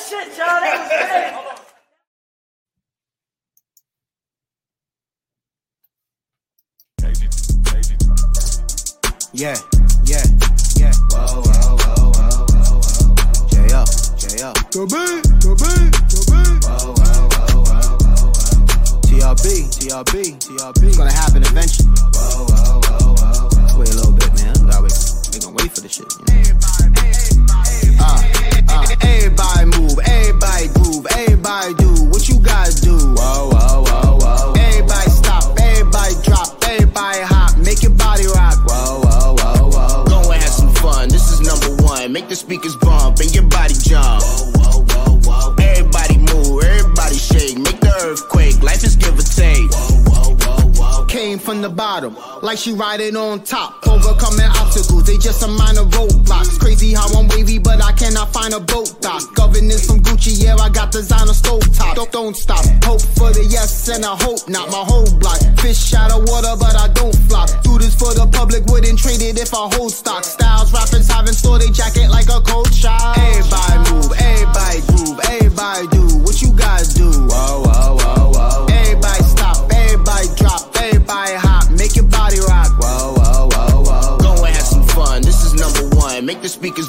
Woo! 0.00 0.06
Good 0.08 0.26
shit, 0.26 0.36
John. 0.36 0.62
That 0.62 0.76
was 0.80 0.88
great. 0.88 1.50
Yeah, 9.32 9.56
yeah, 10.04 10.24
yeah. 10.76 10.92
Whoa, 11.10 11.40
whoa, 11.40 11.76
whoa, 11.76 12.10
whoa, 12.10 12.34
whoa, 12.34 12.74
whoa. 12.82 13.14
J.O., 13.48 13.84
J.O. 14.18 14.52
Go 14.72 14.86
big, 14.86 15.22
go 15.40 15.54
big, 15.54 15.92
go 16.10 16.20
big. 16.26 16.64
Whoa, 16.64 16.92
whoa, 16.92 16.98
whoa, 16.98 17.30
whoa, 17.30 17.62
whoa, 17.62 17.94
whoa. 18.00 19.00
TRB, 19.06 19.44
TRB, 19.70 20.14
TRB. 20.40 20.82
It's 20.82 20.96
gonna 20.96 21.12
happen 21.12 21.42
eventually. 21.42 21.88
Whoa, 22.12 22.46
whoa, 22.48 22.80
whoa, 22.84 23.14
whoa, 23.14 23.48
whoa. 23.48 23.78
Wait 23.78 23.90
a 23.90 23.96
little 23.96 24.12
bit, 24.12 24.32
man. 24.34 24.52
We 24.60 24.66
gotta 24.70 24.82
wait. 24.82 24.92
We 25.32 25.38
gonna 25.38 25.54
wait 25.56 25.70
for 25.72 25.80
the 25.80 25.88
shit. 25.88 26.10
You 26.18 27.92
know? 27.96 28.02
Uh, 28.02 28.39
uh. 28.70 28.86
Everybody 29.02 29.64
move, 29.76 29.98
everybody 30.06 30.68
groove, 30.74 31.06
everybody 31.16 31.74
do 31.74 31.90
what 32.10 32.28
you 32.28 32.38
gotta 32.40 32.74
do. 32.80 32.96
Whoa, 32.96 33.50
whoa, 33.52 33.84
whoa, 33.86 34.18
whoa. 34.22 34.52
Everybody 34.56 35.10
stop, 35.10 35.58
everybody 35.58 36.14
drop, 36.24 36.48
everybody 36.64 37.20
hop, 37.22 37.58
make 37.58 37.82
your 37.82 37.92
body 37.94 38.26
rock. 38.26 38.58
Whoa, 38.66 39.00
whoa, 39.04 39.34
whoa, 39.38 39.68
whoa. 39.70 40.04
Go 40.06 40.30
and 40.32 40.40
have 40.42 40.52
some 40.52 40.72
fun. 40.74 41.08
This 41.08 41.30
is 41.32 41.40
number 41.40 41.82
one. 41.82 42.12
Make 42.12 42.28
the 42.28 42.36
speakers 42.36 42.76
bump 42.76 43.18
and 43.20 43.34
your 43.34 43.44
body 43.44 43.74
jump. 43.74 44.22
Whoa, 44.22 44.84
whoa, 44.88 45.18
whoa, 45.26 45.54
whoa. 45.54 45.54
Everybody 45.58 46.18
move, 46.18 46.62
everybody 46.64 47.16
shake, 47.16 47.58
make 47.58 47.80
the 47.80 47.92
earthquake. 48.02 48.62
Life 48.62 48.84
is 48.84 48.96
give 48.96 49.18
or 49.18 49.22
take. 49.22 49.70
Whoa, 49.72 50.00
whoa, 50.08 50.36
whoa, 50.36 50.66
whoa. 50.78 51.06
Came 51.06 51.38
from 51.38 51.60
the 51.62 51.68
bottom, 51.68 52.14
like 52.42 52.58
she 52.58 52.72
riding 52.72 53.16
on 53.16 53.42
top. 53.42 53.86
Overcoming 53.86 54.50
obstacles, 54.56 55.04
they 55.04 55.18
just 55.18 55.42
a 55.42 55.48
minor 55.48 55.84
roadblocks. 55.84 56.58
Crazy 56.58 56.92
how 56.92 57.06
I'm 57.16 57.28
wavy, 57.28 57.58
but 57.58 57.82
I 57.82 57.92
cannot 57.92 58.32
find 58.32 58.54
a 58.54 58.60
boat 58.60 59.00
dock. 59.00 59.22
Governance 59.34 59.86
from 59.86 60.00
Gucci, 60.00 60.42
yeah, 60.42 60.56
I 60.56 60.68
got 60.68 60.92
designer 60.92 61.32
stove 61.32 61.62
top. 61.74 61.96
Don't, 61.96 62.12
don't 62.12 62.36
stop. 62.36 62.64
Hope 62.84 63.02
for 63.02 63.30
the 63.30 63.44
yes 63.44 63.88
and 63.88 64.04
I 64.04 64.16
hope 64.16 64.48
not. 64.48 64.70
My 64.70 64.84
whole 64.84 65.10
block. 65.18 65.38
Fish 65.60 65.94
out 65.94 66.12
of 66.12 66.28
water, 66.28 66.54
but 66.58 66.76
I 66.76 66.88
don't 66.88 67.16
flop. 67.28 67.48
Do 67.62 67.78
this 67.78 67.94
for 67.94 68.14
the 68.14 68.26
public, 68.26 68.64
wouldn't 68.66 68.98
trade 68.98 69.22
it 69.22 69.38
if 69.38 69.54
I 69.54 69.68
hold 69.74 69.92
stock. 69.92 70.24
Styles, 70.24 70.72
rappers 70.72 71.08
having 71.08 71.34
store 71.34 71.58
they 71.58 71.70
jacket 71.70 72.08
like 72.10 72.28
a 72.28 72.40
cold 72.40 72.72
shot. 72.72 73.18
Everybody 73.18 73.90
move, 73.92 74.12
everybody 74.16 74.80
groove, 74.88 75.20
everybody 75.24 75.86
do 75.88 76.02
what 76.24 76.40
you 76.40 76.52
guys 76.52 76.94
do. 76.94 77.10
Whoa, 77.10 77.62
whoa, 77.64 77.96
whoa, 77.96 78.30
whoa. 78.30 78.69
the 86.42 86.48
speakers 86.48 86.88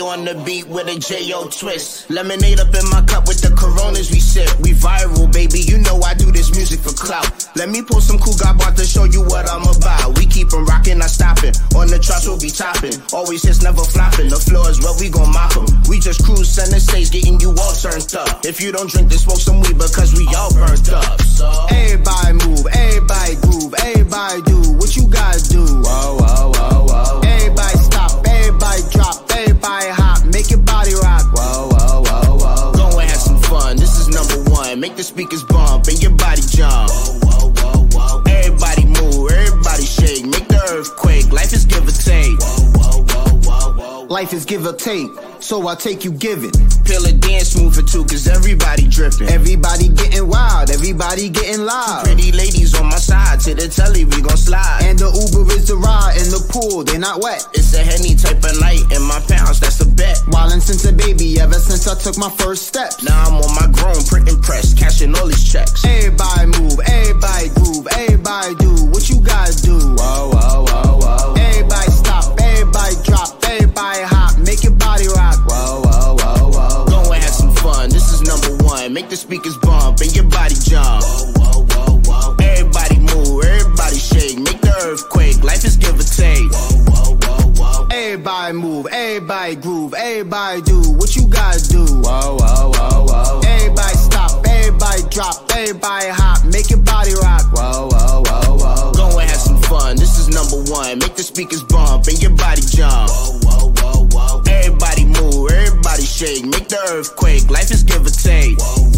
player 0.00 0.12
on 0.12 0.24
the 0.24 0.34
beat 0.44 0.66
with 0.68 0.88
a 0.88 0.98
J.O. 0.98 1.48
twist. 1.48 2.10
Lemonade 2.10 2.60
up 2.60 2.74
in 2.74 2.88
my 2.90 3.02
cup 3.02 3.26
with 3.28 3.40
the 3.40 3.50
coronas 3.56 4.10
we 4.10 4.20
sip. 4.20 4.48
We 4.60 4.72
viral, 4.72 5.32
baby, 5.32 5.60
you 5.60 5.78
know 5.78 6.00
I 6.00 6.14
do 6.14 6.30
this 6.32 6.54
music 6.54 6.80
for 6.80 6.92
clout. 6.92 7.28
Let 7.56 7.68
me 7.68 7.82
pull 7.82 8.00
some 8.00 8.18
cool 8.18 8.36
guy 8.36 8.52
bar 8.52 8.72
to 8.72 8.84
show 8.84 9.04
you 9.04 9.22
what 9.22 9.48
I'm 9.50 9.62
about. 9.62 10.16
We 10.18 10.26
keep 10.26 10.40
keep 10.40 10.54
'em 10.54 10.64
rocking, 10.64 10.98
not 10.98 11.10
stopping. 11.10 11.52
On 11.76 11.86
the 11.86 11.98
trucks 11.98 12.26
we'll 12.26 12.40
be 12.40 12.50
topping. 12.50 12.96
Always 13.12 13.42
hits, 13.42 13.62
never 13.62 13.84
flopping. 13.84 14.28
The 14.30 14.40
floor 14.40 14.70
is 14.70 14.80
where 14.80 14.94
we 14.98 15.08
gon' 15.10 15.30
mop 15.32 15.56
'em. 15.56 15.66
We 15.88 16.00
just 16.00 16.24
cruise 16.24 16.48
send 16.48 16.72
the 16.72 16.80
stage, 16.80 17.10
getting 17.10 17.38
you 17.40 17.50
all 17.60 17.74
turned 17.74 18.14
up. 18.14 18.44
If 18.44 18.60
you 18.60 18.72
don't 18.72 18.88
drink, 18.90 19.10
then 19.10 19.18
smoke 19.18 19.40
some 19.40 19.60
weed 19.60 19.76
because 19.78 20.14
we 20.14 20.26
all 20.34 20.52
burnt 20.54 20.88
up. 20.92 21.20
So 21.22 21.50
Everybody 21.70 22.32
move, 22.46 22.66
everybody 22.72 23.34
groove, 23.36 23.74
everybody 23.84 24.42
do 24.42 24.58
what 24.80 24.96
you 24.96 25.04
gotta 25.08 25.40
do. 25.50 25.60
Whoa, 25.60 26.16
whoa, 26.20 26.52
whoa, 26.56 26.84
whoa. 26.88 27.20
Everybody 27.24 27.78
stop, 27.78 28.26
everybody 28.26 28.82
drop, 28.92 29.29
everybody 29.62 29.90
hop, 29.90 30.24
make 30.24 30.50
your 30.50 30.58
body 30.60 30.94
rock. 30.94 31.24
Whoa, 31.32 31.68
whoa, 31.68 32.02
whoa, 32.02 32.36
whoa. 32.36 32.72
go 32.72 32.98
and 32.98 33.10
have 33.10 33.20
some 33.20 33.40
fun. 33.42 33.76
This 33.76 33.98
is 33.98 34.08
number 34.08 34.50
one. 34.50 34.80
Make 34.80 34.96
the 34.96 35.02
speakers 35.02 35.44
bump 35.44 35.86
and 35.88 36.00
your 36.02 36.12
body 36.12 36.42
jump. 36.42 36.90
Everybody 36.90 37.29
Life 44.20 44.34
is 44.34 44.44
give 44.44 44.66
or 44.66 44.74
take, 44.74 45.08
so 45.40 45.66
I 45.66 45.74
take 45.74 46.04
you 46.04 46.12
give 46.12 46.44
it. 46.44 46.52
Pill 46.84 47.06
a 47.06 47.12
dance 47.12 47.56
move 47.56 47.74
for 47.74 47.80
two, 47.80 48.04
cause 48.04 48.28
everybody 48.28 48.86
dripping. 48.86 49.30
Everybody 49.30 49.88
getting 49.88 50.28
wild, 50.28 50.68
everybody 50.68 51.30
getting 51.30 51.64
loud. 51.64 52.04
Pretty 52.04 52.30
ladies 52.30 52.78
on 52.78 52.84
my 52.84 53.00
side, 53.00 53.40
to 53.48 53.54
the 53.54 53.66
telly 53.66 54.04
we 54.04 54.20
gon' 54.20 54.36
slide. 54.36 54.80
And 54.84 54.98
the 54.98 55.08
Uber 55.08 55.50
is 55.56 55.68
the 55.68 55.76
ride 55.76 56.20
in 56.20 56.28
the 56.28 56.44
pool, 56.52 56.84
they 56.84 56.98
not 56.98 57.22
wet. 57.22 57.48
It's 57.54 57.72
a 57.72 57.80
henny 57.80 58.12
type 58.14 58.44
of 58.44 58.60
night, 58.60 58.84
in 58.92 59.00
my 59.08 59.24
pounds, 59.24 59.58
that's 59.58 59.80
a 59.80 59.88
bet. 59.88 60.20
Wildin' 60.28 60.60
since 60.60 60.84
a 60.84 60.92
baby, 60.92 61.40
ever 61.40 61.56
since 61.56 61.88
I 61.88 61.96
took 61.96 62.18
my 62.18 62.28
first 62.28 62.68
steps. 62.68 63.02
Now 63.02 63.24
I'm 63.24 63.40
on 63.40 63.54
my 63.56 63.72
grown, 63.72 64.04
printing 64.04 64.36
press, 64.42 64.76
cashing 64.76 65.16
all 65.16 65.32
these 65.32 65.48
checks. 65.50 65.80
Everybody 65.80 66.60
move, 66.60 66.76
everybody 66.84 67.48
groove, 67.56 67.88
everybody 67.96 68.52
do 68.60 68.84
what 68.92 69.08
you 69.08 69.24
gotta 69.24 69.56
do. 69.64 69.80
Whoa, 69.96 70.28
whoa, 70.28 70.68
whoa, 70.68 70.92
whoa. 71.08 71.40
Everybody 71.40 71.88
stop, 71.88 72.36
everybody 72.36 73.00
drop, 73.08 73.39
everybody 73.70 74.02
hop, 74.02 74.38
make 74.38 74.62
your 74.64 74.72
body 74.72 75.06
rock. 75.08 75.38
Whoa, 75.46 75.82
whoa, 75.84 76.16
whoa, 76.18 76.50
whoa. 76.50 76.86
Go 76.86 77.12
and 77.12 77.22
have 77.22 77.32
some 77.32 77.54
fun, 77.56 77.90
this 77.90 78.12
is 78.12 78.22
number 78.22 78.64
one. 78.64 78.92
Make 78.92 79.08
the 79.08 79.16
speakers 79.16 79.56
bump 79.58 80.00
and 80.00 80.14
your 80.14 80.24
body 80.24 80.54
jump. 80.54 81.04
Whoa, 81.04 81.30
whoa, 81.38 81.66
whoa, 81.70 82.00
whoa. 82.04 82.36
Everybody 82.40 82.98
move, 82.98 83.44
everybody 83.44 83.96
shake, 83.96 84.38
make 84.38 84.60
the 84.60 84.74
earthquake. 84.82 85.42
Life 85.44 85.64
is 85.64 85.76
give 85.76 85.98
or 85.98 86.02
take. 86.02 86.50
Whoa, 86.50 86.82
whoa, 86.90 87.16
whoa, 87.22 87.46
whoa. 87.58 87.88
Everybody 87.90 88.58
move, 88.58 88.86
everybody 88.90 89.54
groove, 89.56 89.94
everybody 89.94 90.62
do 90.62 90.80
what 90.98 91.14
you 91.14 91.26
gotta 91.28 91.62
do. 91.68 91.84
Whoa, 92.02 92.36
whoa, 92.40 92.72
whoa, 92.74 93.04
whoa. 93.06 93.40
Everybody 93.44 93.94
stop, 93.94 94.46
everybody 94.46 95.02
drop, 95.10 95.46
everybody 95.54 96.08
hop, 96.10 96.44
make 96.44 96.70
your 96.70 96.82
body 96.82 97.14
rock. 97.22 97.39
Number 100.40 100.70
one. 100.70 100.98
Make 100.98 101.16
the 101.16 101.22
speakers 101.22 101.62
bump 101.64 102.06
and 102.06 102.20
your 102.22 102.32
body 102.32 102.62
jump. 102.62 103.10
Whoa, 103.10 103.38
whoa, 103.44 103.72
whoa, 103.76 104.08
whoa. 104.12 104.42
Everybody 104.48 105.04
move, 105.04 105.50
everybody 105.50 106.04
shake, 106.04 106.44
make 106.44 106.68
the 106.68 106.80
earthquake. 106.90 107.50
Life 107.50 107.70
is 107.70 107.82
give 107.82 108.04
or 108.04 108.10
take. 108.10 108.56
It's 108.56 108.89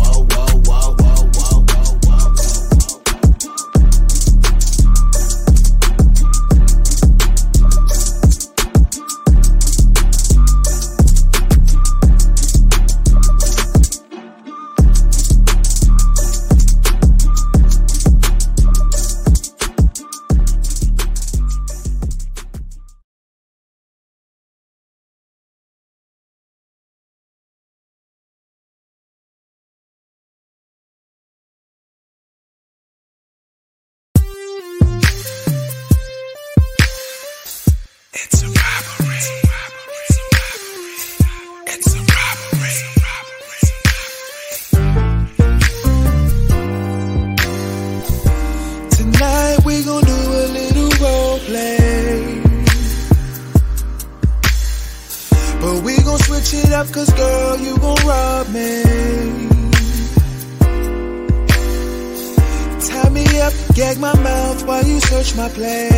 my 65.42 65.48
place. 65.48 65.91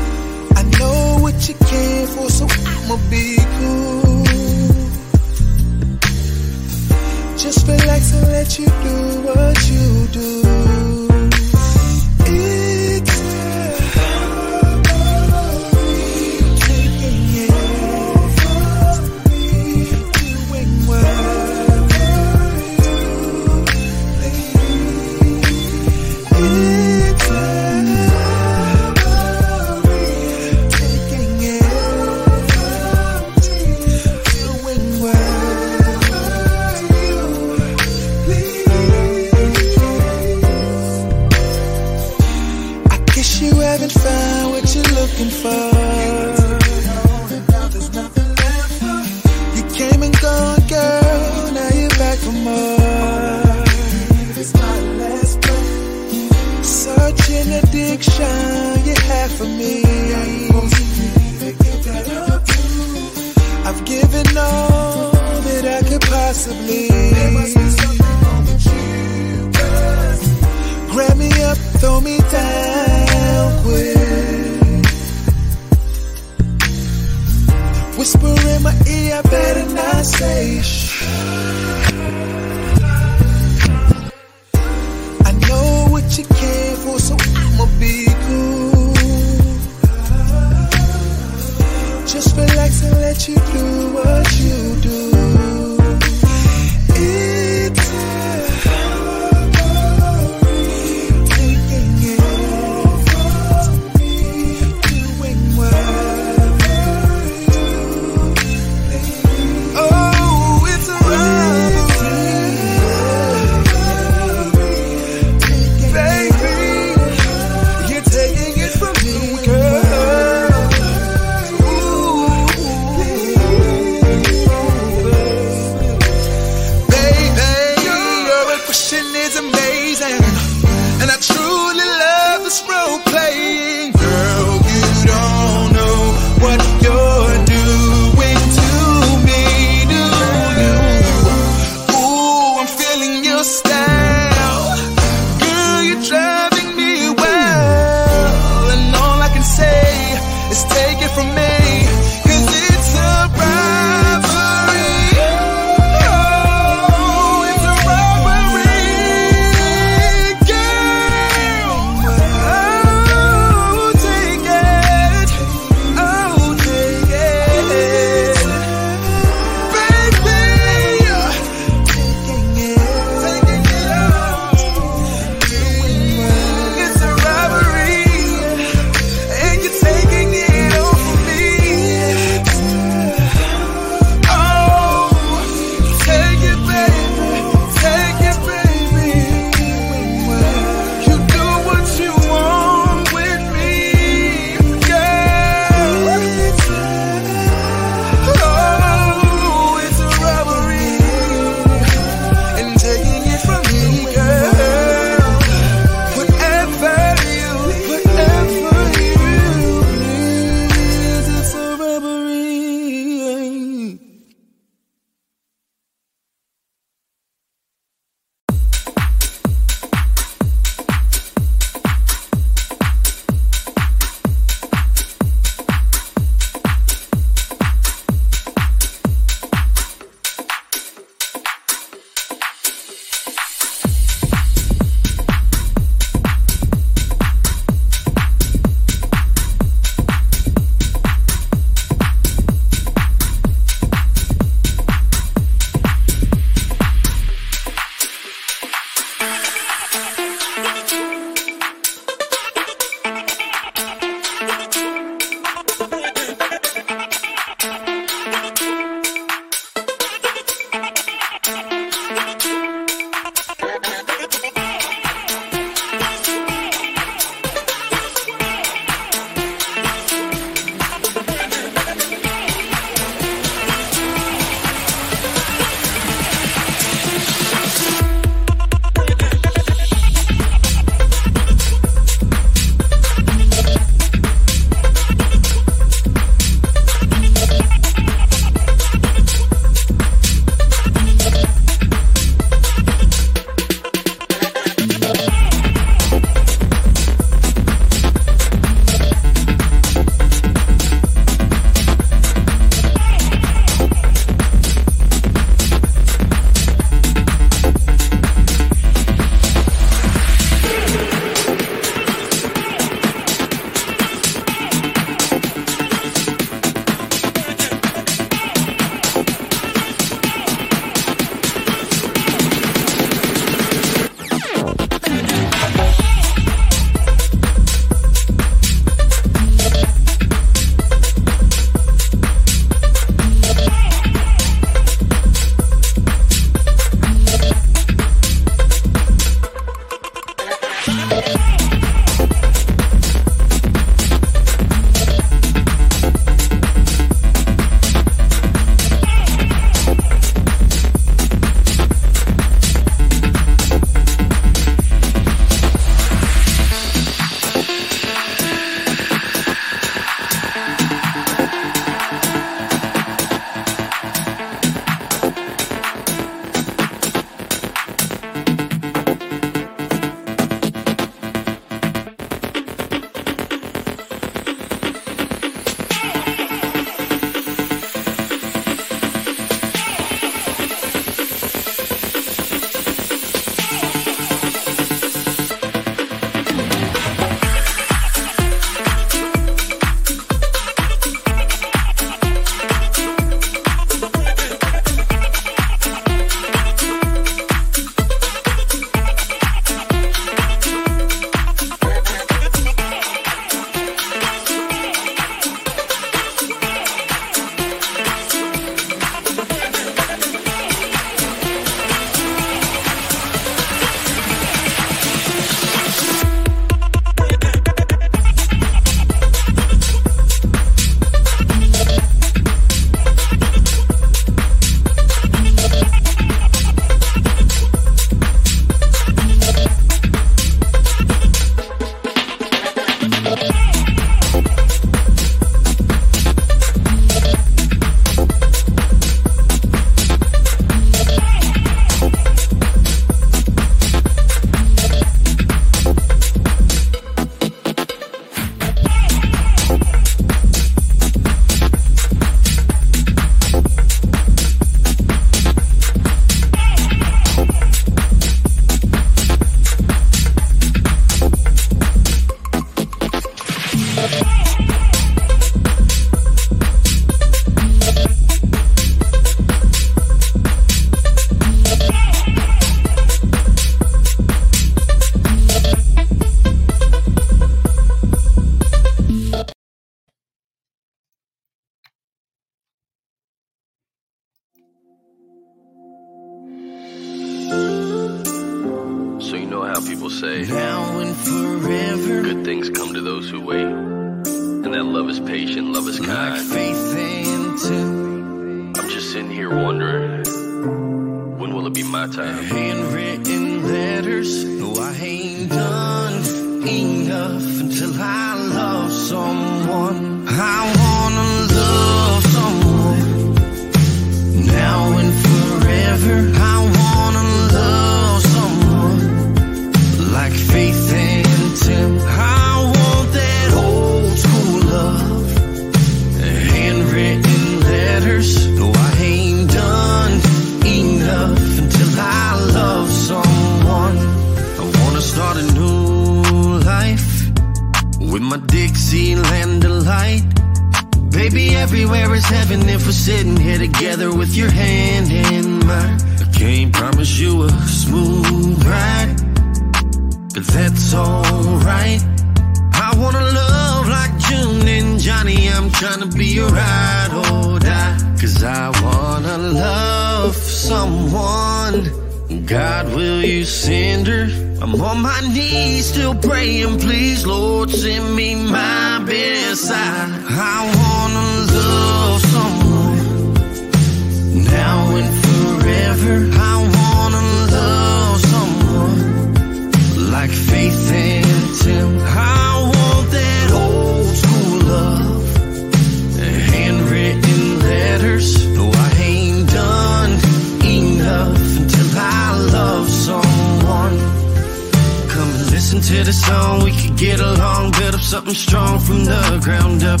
Get 596.96 597.20
along, 597.20 597.72
build 597.72 597.94
up 597.94 598.00
something 598.00 598.34
strong 598.34 598.78
from 598.80 599.04
the 599.04 599.40
ground 599.44 599.82
up. 599.84 600.00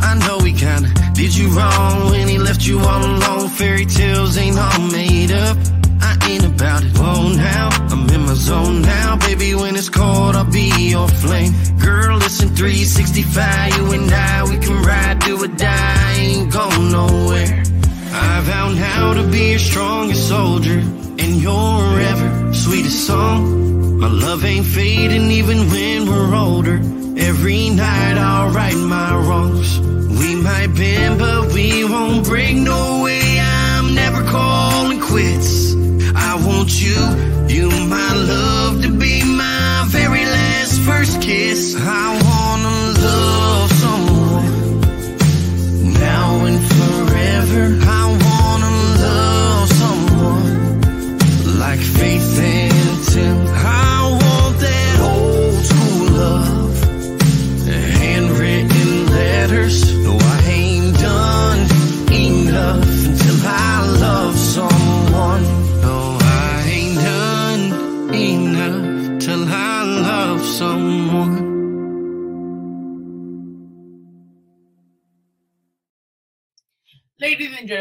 I 0.00 0.14
know 0.18 0.38
we 0.38 0.52
kinda 0.52 0.88
did 1.14 1.34
you 1.34 1.48
wrong 1.48 2.10
when 2.10 2.28
he 2.28 2.38
left 2.38 2.66
you 2.66 2.78
all 2.80 3.04
alone. 3.04 3.48
Fairy 3.48 3.86
tales 3.86 4.36
ain't 4.36 4.58
all 4.58 4.80
made 4.92 5.32
up. 5.32 5.56
I 6.02 6.18
ain't 6.28 6.44
about 6.44 6.84
it. 6.84 6.92
Oh, 6.96 7.32
now 7.34 7.68
I'm 7.90 8.08
in 8.10 8.26
my 8.26 8.34
zone 8.34 8.82
now, 8.82 9.16
baby. 9.16 9.54
When 9.54 9.74
it's 9.74 9.88
cold, 9.88 10.36
I'll 10.36 10.44
be 10.44 10.70
your 10.90 11.08
flame. 11.08 11.52
Girl, 11.78 12.18
listen 12.18 12.48
365. 12.54 13.76
You 13.76 13.92
and 13.92 14.12
I, 14.12 14.44
we 14.44 14.58
can 14.58 14.82
ride, 14.82 15.20
do 15.20 15.42
or 15.42 15.48
die. 15.48 15.94
I 16.08 16.12
ain't 16.18 16.52
going 16.52 16.92
nowhere. 16.92 17.62
I 18.12 18.40
vow 18.42 18.68
now 18.68 19.14
to 19.14 19.22
be 19.28 19.50
your 19.50 19.58
strongest 19.58 20.28
soldier 20.28 20.78
and 21.22 21.40
your 21.40 22.00
ever 22.00 22.52
sweetest 22.52 23.06
song. 23.06 23.73
My 24.04 24.10
love 24.10 24.44
ain't 24.44 24.66
fading 24.66 25.30
even 25.30 25.70
when 25.70 26.04
we're 26.04 26.34
older. 26.34 26.74
Every 27.16 27.70
night 27.70 28.18
I'll 28.18 28.50
right 28.50 28.76
my 28.76 29.16
wrongs. 29.16 29.80
We 30.20 30.34
might 30.36 30.74
bend, 30.76 31.18
but 31.18 31.54
we 31.54 31.86
won't 31.86 32.26
break. 32.26 32.54
No 32.54 33.02
way, 33.02 33.40
I'm 33.40 33.94
never 33.94 34.22
calling 34.24 35.00
quits. 35.00 35.72
I 36.14 36.34
want 36.46 36.70
you, 36.82 37.00
you 37.48 37.70
my 37.88 38.12
love 38.14 38.82
to 38.82 38.90
be 38.90 39.24
my 39.24 39.84
very 39.88 40.26
last 40.26 40.80
first 40.80 41.22
kiss. 41.22 41.74
I 41.74 42.06
wanna 42.24 43.00
love 43.00 43.43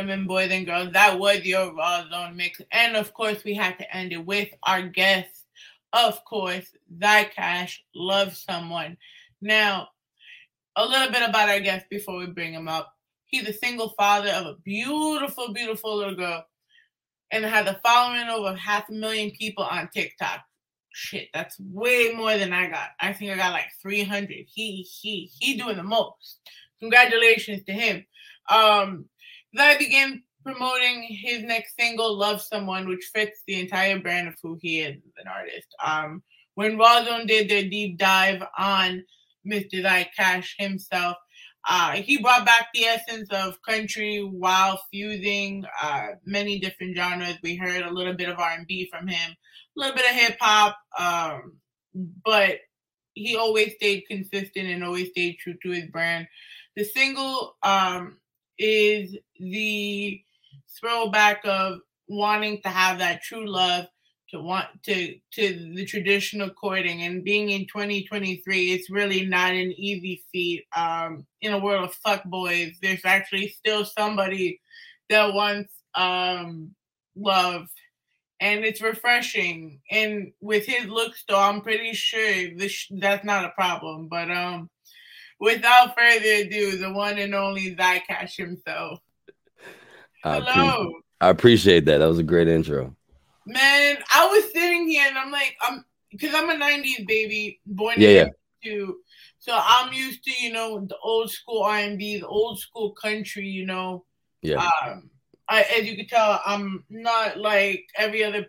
And 0.09 0.27
boys 0.27 0.51
and 0.51 0.65
girls, 0.65 0.91
that 0.93 1.19
was 1.19 1.43
your 1.43 1.71
Rawrrzone 1.71 2.35
mix. 2.35 2.61
And 2.71 2.95
of 2.95 3.13
course, 3.13 3.43
we 3.43 3.53
had 3.53 3.77
to 3.79 3.95
end 3.95 4.13
it 4.13 4.25
with 4.25 4.49
our 4.63 4.81
guest, 4.81 5.45
of 5.91 6.23
course, 6.25 6.65
Zye 7.01 7.29
Ca$h, 7.35 7.83
Love 7.95 8.35
Someone. 8.35 8.97
Now, 9.41 9.89
a 10.75 10.85
little 10.85 11.11
bit 11.11 11.27
about 11.27 11.49
our 11.49 11.59
guest 11.59 11.85
before 11.89 12.17
we 12.17 12.27
bring 12.27 12.53
him 12.53 12.67
up. 12.67 12.93
He's 13.25 13.47
a 13.47 13.53
single 13.53 13.89
father 13.89 14.29
of 14.29 14.45
a 14.45 14.55
beautiful, 14.63 15.53
beautiful 15.53 15.97
little 15.97 16.15
girl 16.15 16.45
and 17.31 17.43
has 17.43 17.67
a 17.67 17.79
following 17.83 18.27
over 18.29 18.55
half 18.55 18.89
a 18.89 18.93
million 18.93 19.31
people 19.31 19.63
on 19.63 19.89
TikTok. 19.93 20.41
Shit, 20.93 21.29
that's 21.33 21.59
way 21.59 22.13
more 22.15 22.37
than 22.37 22.53
I 22.53 22.69
got. 22.69 22.89
I 22.99 23.13
think 23.13 23.31
I 23.31 23.35
got 23.35 23.53
like 23.53 23.71
300. 23.81 24.29
He, 24.47 24.83
he, 24.83 25.31
he 25.39 25.57
doing 25.57 25.77
the 25.77 25.83
most. 25.83 26.39
Congratulations 26.79 27.63
to 27.65 27.73
him. 27.73 28.05
Um, 28.49 29.05
then 29.53 29.75
I 29.75 29.77
began 29.77 30.23
promoting 30.43 31.03
his 31.03 31.43
next 31.43 31.75
single, 31.79 32.17
Love 32.17 32.41
Someone, 32.41 32.87
which 32.87 33.09
fits 33.13 33.41
the 33.47 33.59
entire 33.59 33.99
brand 33.99 34.27
of 34.27 34.35
who 34.41 34.57
he 34.61 34.81
is 34.81 34.97
as 34.97 35.23
an 35.23 35.31
artist. 35.33 35.67
Um, 35.83 36.21
when 36.55 36.77
Rawrrzone 36.77 37.27
did 37.27 37.49
their 37.49 37.63
deep 37.63 37.97
dive 37.97 38.43
on 38.57 39.03
Mr. 39.47 39.81
Zye 39.81 40.07
Ca$h 40.15 40.55
himself, 40.59 41.17
uh, 41.69 41.93
he 41.93 42.17
brought 42.17 42.45
back 42.45 42.67
the 42.73 42.83
essence 42.83 43.29
of 43.31 43.61
country 43.61 44.19
while 44.19 44.81
fusing 44.91 45.63
uh, 45.81 46.07
many 46.25 46.59
different 46.59 46.95
genres. 46.95 47.37
We 47.41 47.55
heard 47.55 47.83
a 47.83 47.91
little 47.91 48.13
bit 48.13 48.27
of 48.27 48.37
R&B 48.37 48.89
from 48.91 49.07
him, 49.07 49.31
a 49.31 49.79
little 49.79 49.95
bit 49.95 50.09
of 50.09 50.15
hip 50.15 50.37
hop, 50.41 50.77
um, 50.99 51.57
but 52.25 52.57
he 53.13 53.37
always 53.37 53.73
stayed 53.75 54.03
consistent 54.09 54.67
and 54.67 54.83
always 54.83 55.09
stayed 55.09 55.37
true 55.39 55.55
to 55.63 55.71
his 55.71 55.85
brand. 55.85 56.27
The 56.75 56.83
single 56.83 57.55
um, 57.63 58.17
is 58.57 59.15
the 59.51 60.21
throwback 60.79 61.41
of 61.45 61.79
wanting 62.07 62.61
to 62.61 62.69
have 62.69 62.99
that 62.99 63.21
true 63.21 63.47
love 63.47 63.85
to 64.33 64.41
want 64.41 64.65
to 64.83 65.15
to 65.31 65.73
the 65.75 65.85
traditional 65.85 66.49
courting. 66.49 67.03
And 67.03 67.23
being 67.23 67.49
in 67.49 67.61
2023 67.67 68.71
it's 68.71 68.89
really 68.89 69.25
not 69.25 69.53
an 69.53 69.73
easy 69.77 70.23
feat. 70.31 70.65
Um 70.75 71.25
in 71.41 71.53
a 71.53 71.59
world 71.59 71.85
of 71.85 71.95
fuck 71.95 72.23
boys 72.25 72.77
there's 72.81 73.05
actually 73.05 73.49
still 73.49 73.85
somebody 73.85 74.59
that 75.09 75.33
wants 75.33 75.73
um 75.95 76.71
love. 77.15 77.67
And 78.39 78.65
it's 78.65 78.81
refreshing. 78.81 79.79
And 79.89 80.33
with 80.41 80.65
his 80.65 80.87
looks 80.87 81.23
though 81.27 81.39
i'm 81.39 81.61
pretty 81.61 81.93
sure 81.93 82.55
this 82.57 82.87
that's 82.99 83.23
not 83.25 83.45
a 83.45 83.49
problem. 83.49 84.07
But 84.09 84.31
um 84.31 84.69
without 85.39 85.95
further 85.97 86.45
ado 86.45 86.77
the 86.77 86.91
one 86.91 87.17
and 87.19 87.35
only 87.35 87.75
Zye 87.75 88.01
Ca$h 88.07 88.35
himself 88.37 88.99
I 90.23 90.37
Hello. 90.37 90.69
appreciate, 90.69 91.03
I 91.21 91.29
appreciate 91.29 91.85
that. 91.85 91.97
That 91.99 92.07
was 92.07 92.19
a 92.19 92.23
great 92.23 92.47
intro. 92.47 92.95
Man, 93.45 93.97
I 94.13 94.27
was 94.27 94.51
sitting 94.53 94.87
here 94.87 95.05
and 95.07 95.17
I'm 95.17 95.31
like, 95.31 95.55
I'm 95.61 95.83
because 96.11 96.33
I'm 96.33 96.49
a 96.49 96.53
'90s 96.53 97.05
baby, 97.07 97.59
born 97.65 97.99
Yeah, 97.99 98.09
in 98.09 98.31
yeah. 98.63 98.91
so 99.39 99.59
I'm 99.61 99.91
used 99.91 100.23
to 100.23 100.31
you 100.39 100.53
know 100.53 100.85
the 100.85 100.97
old 101.03 101.29
school 101.29 101.63
R&B, 101.63 102.19
the 102.19 102.27
old 102.27 102.59
school 102.59 102.91
country. 102.93 103.47
You 103.47 103.65
know, 103.65 104.05
Yeah. 104.41 104.69
um, 104.85 105.09
I, 105.49 105.63
as 105.77 105.85
you 105.85 105.97
can 105.97 106.07
tell, 106.07 106.39
I'm 106.45 106.85
not 106.89 107.37
like 107.37 107.85
every 107.97 108.23
other 108.23 108.45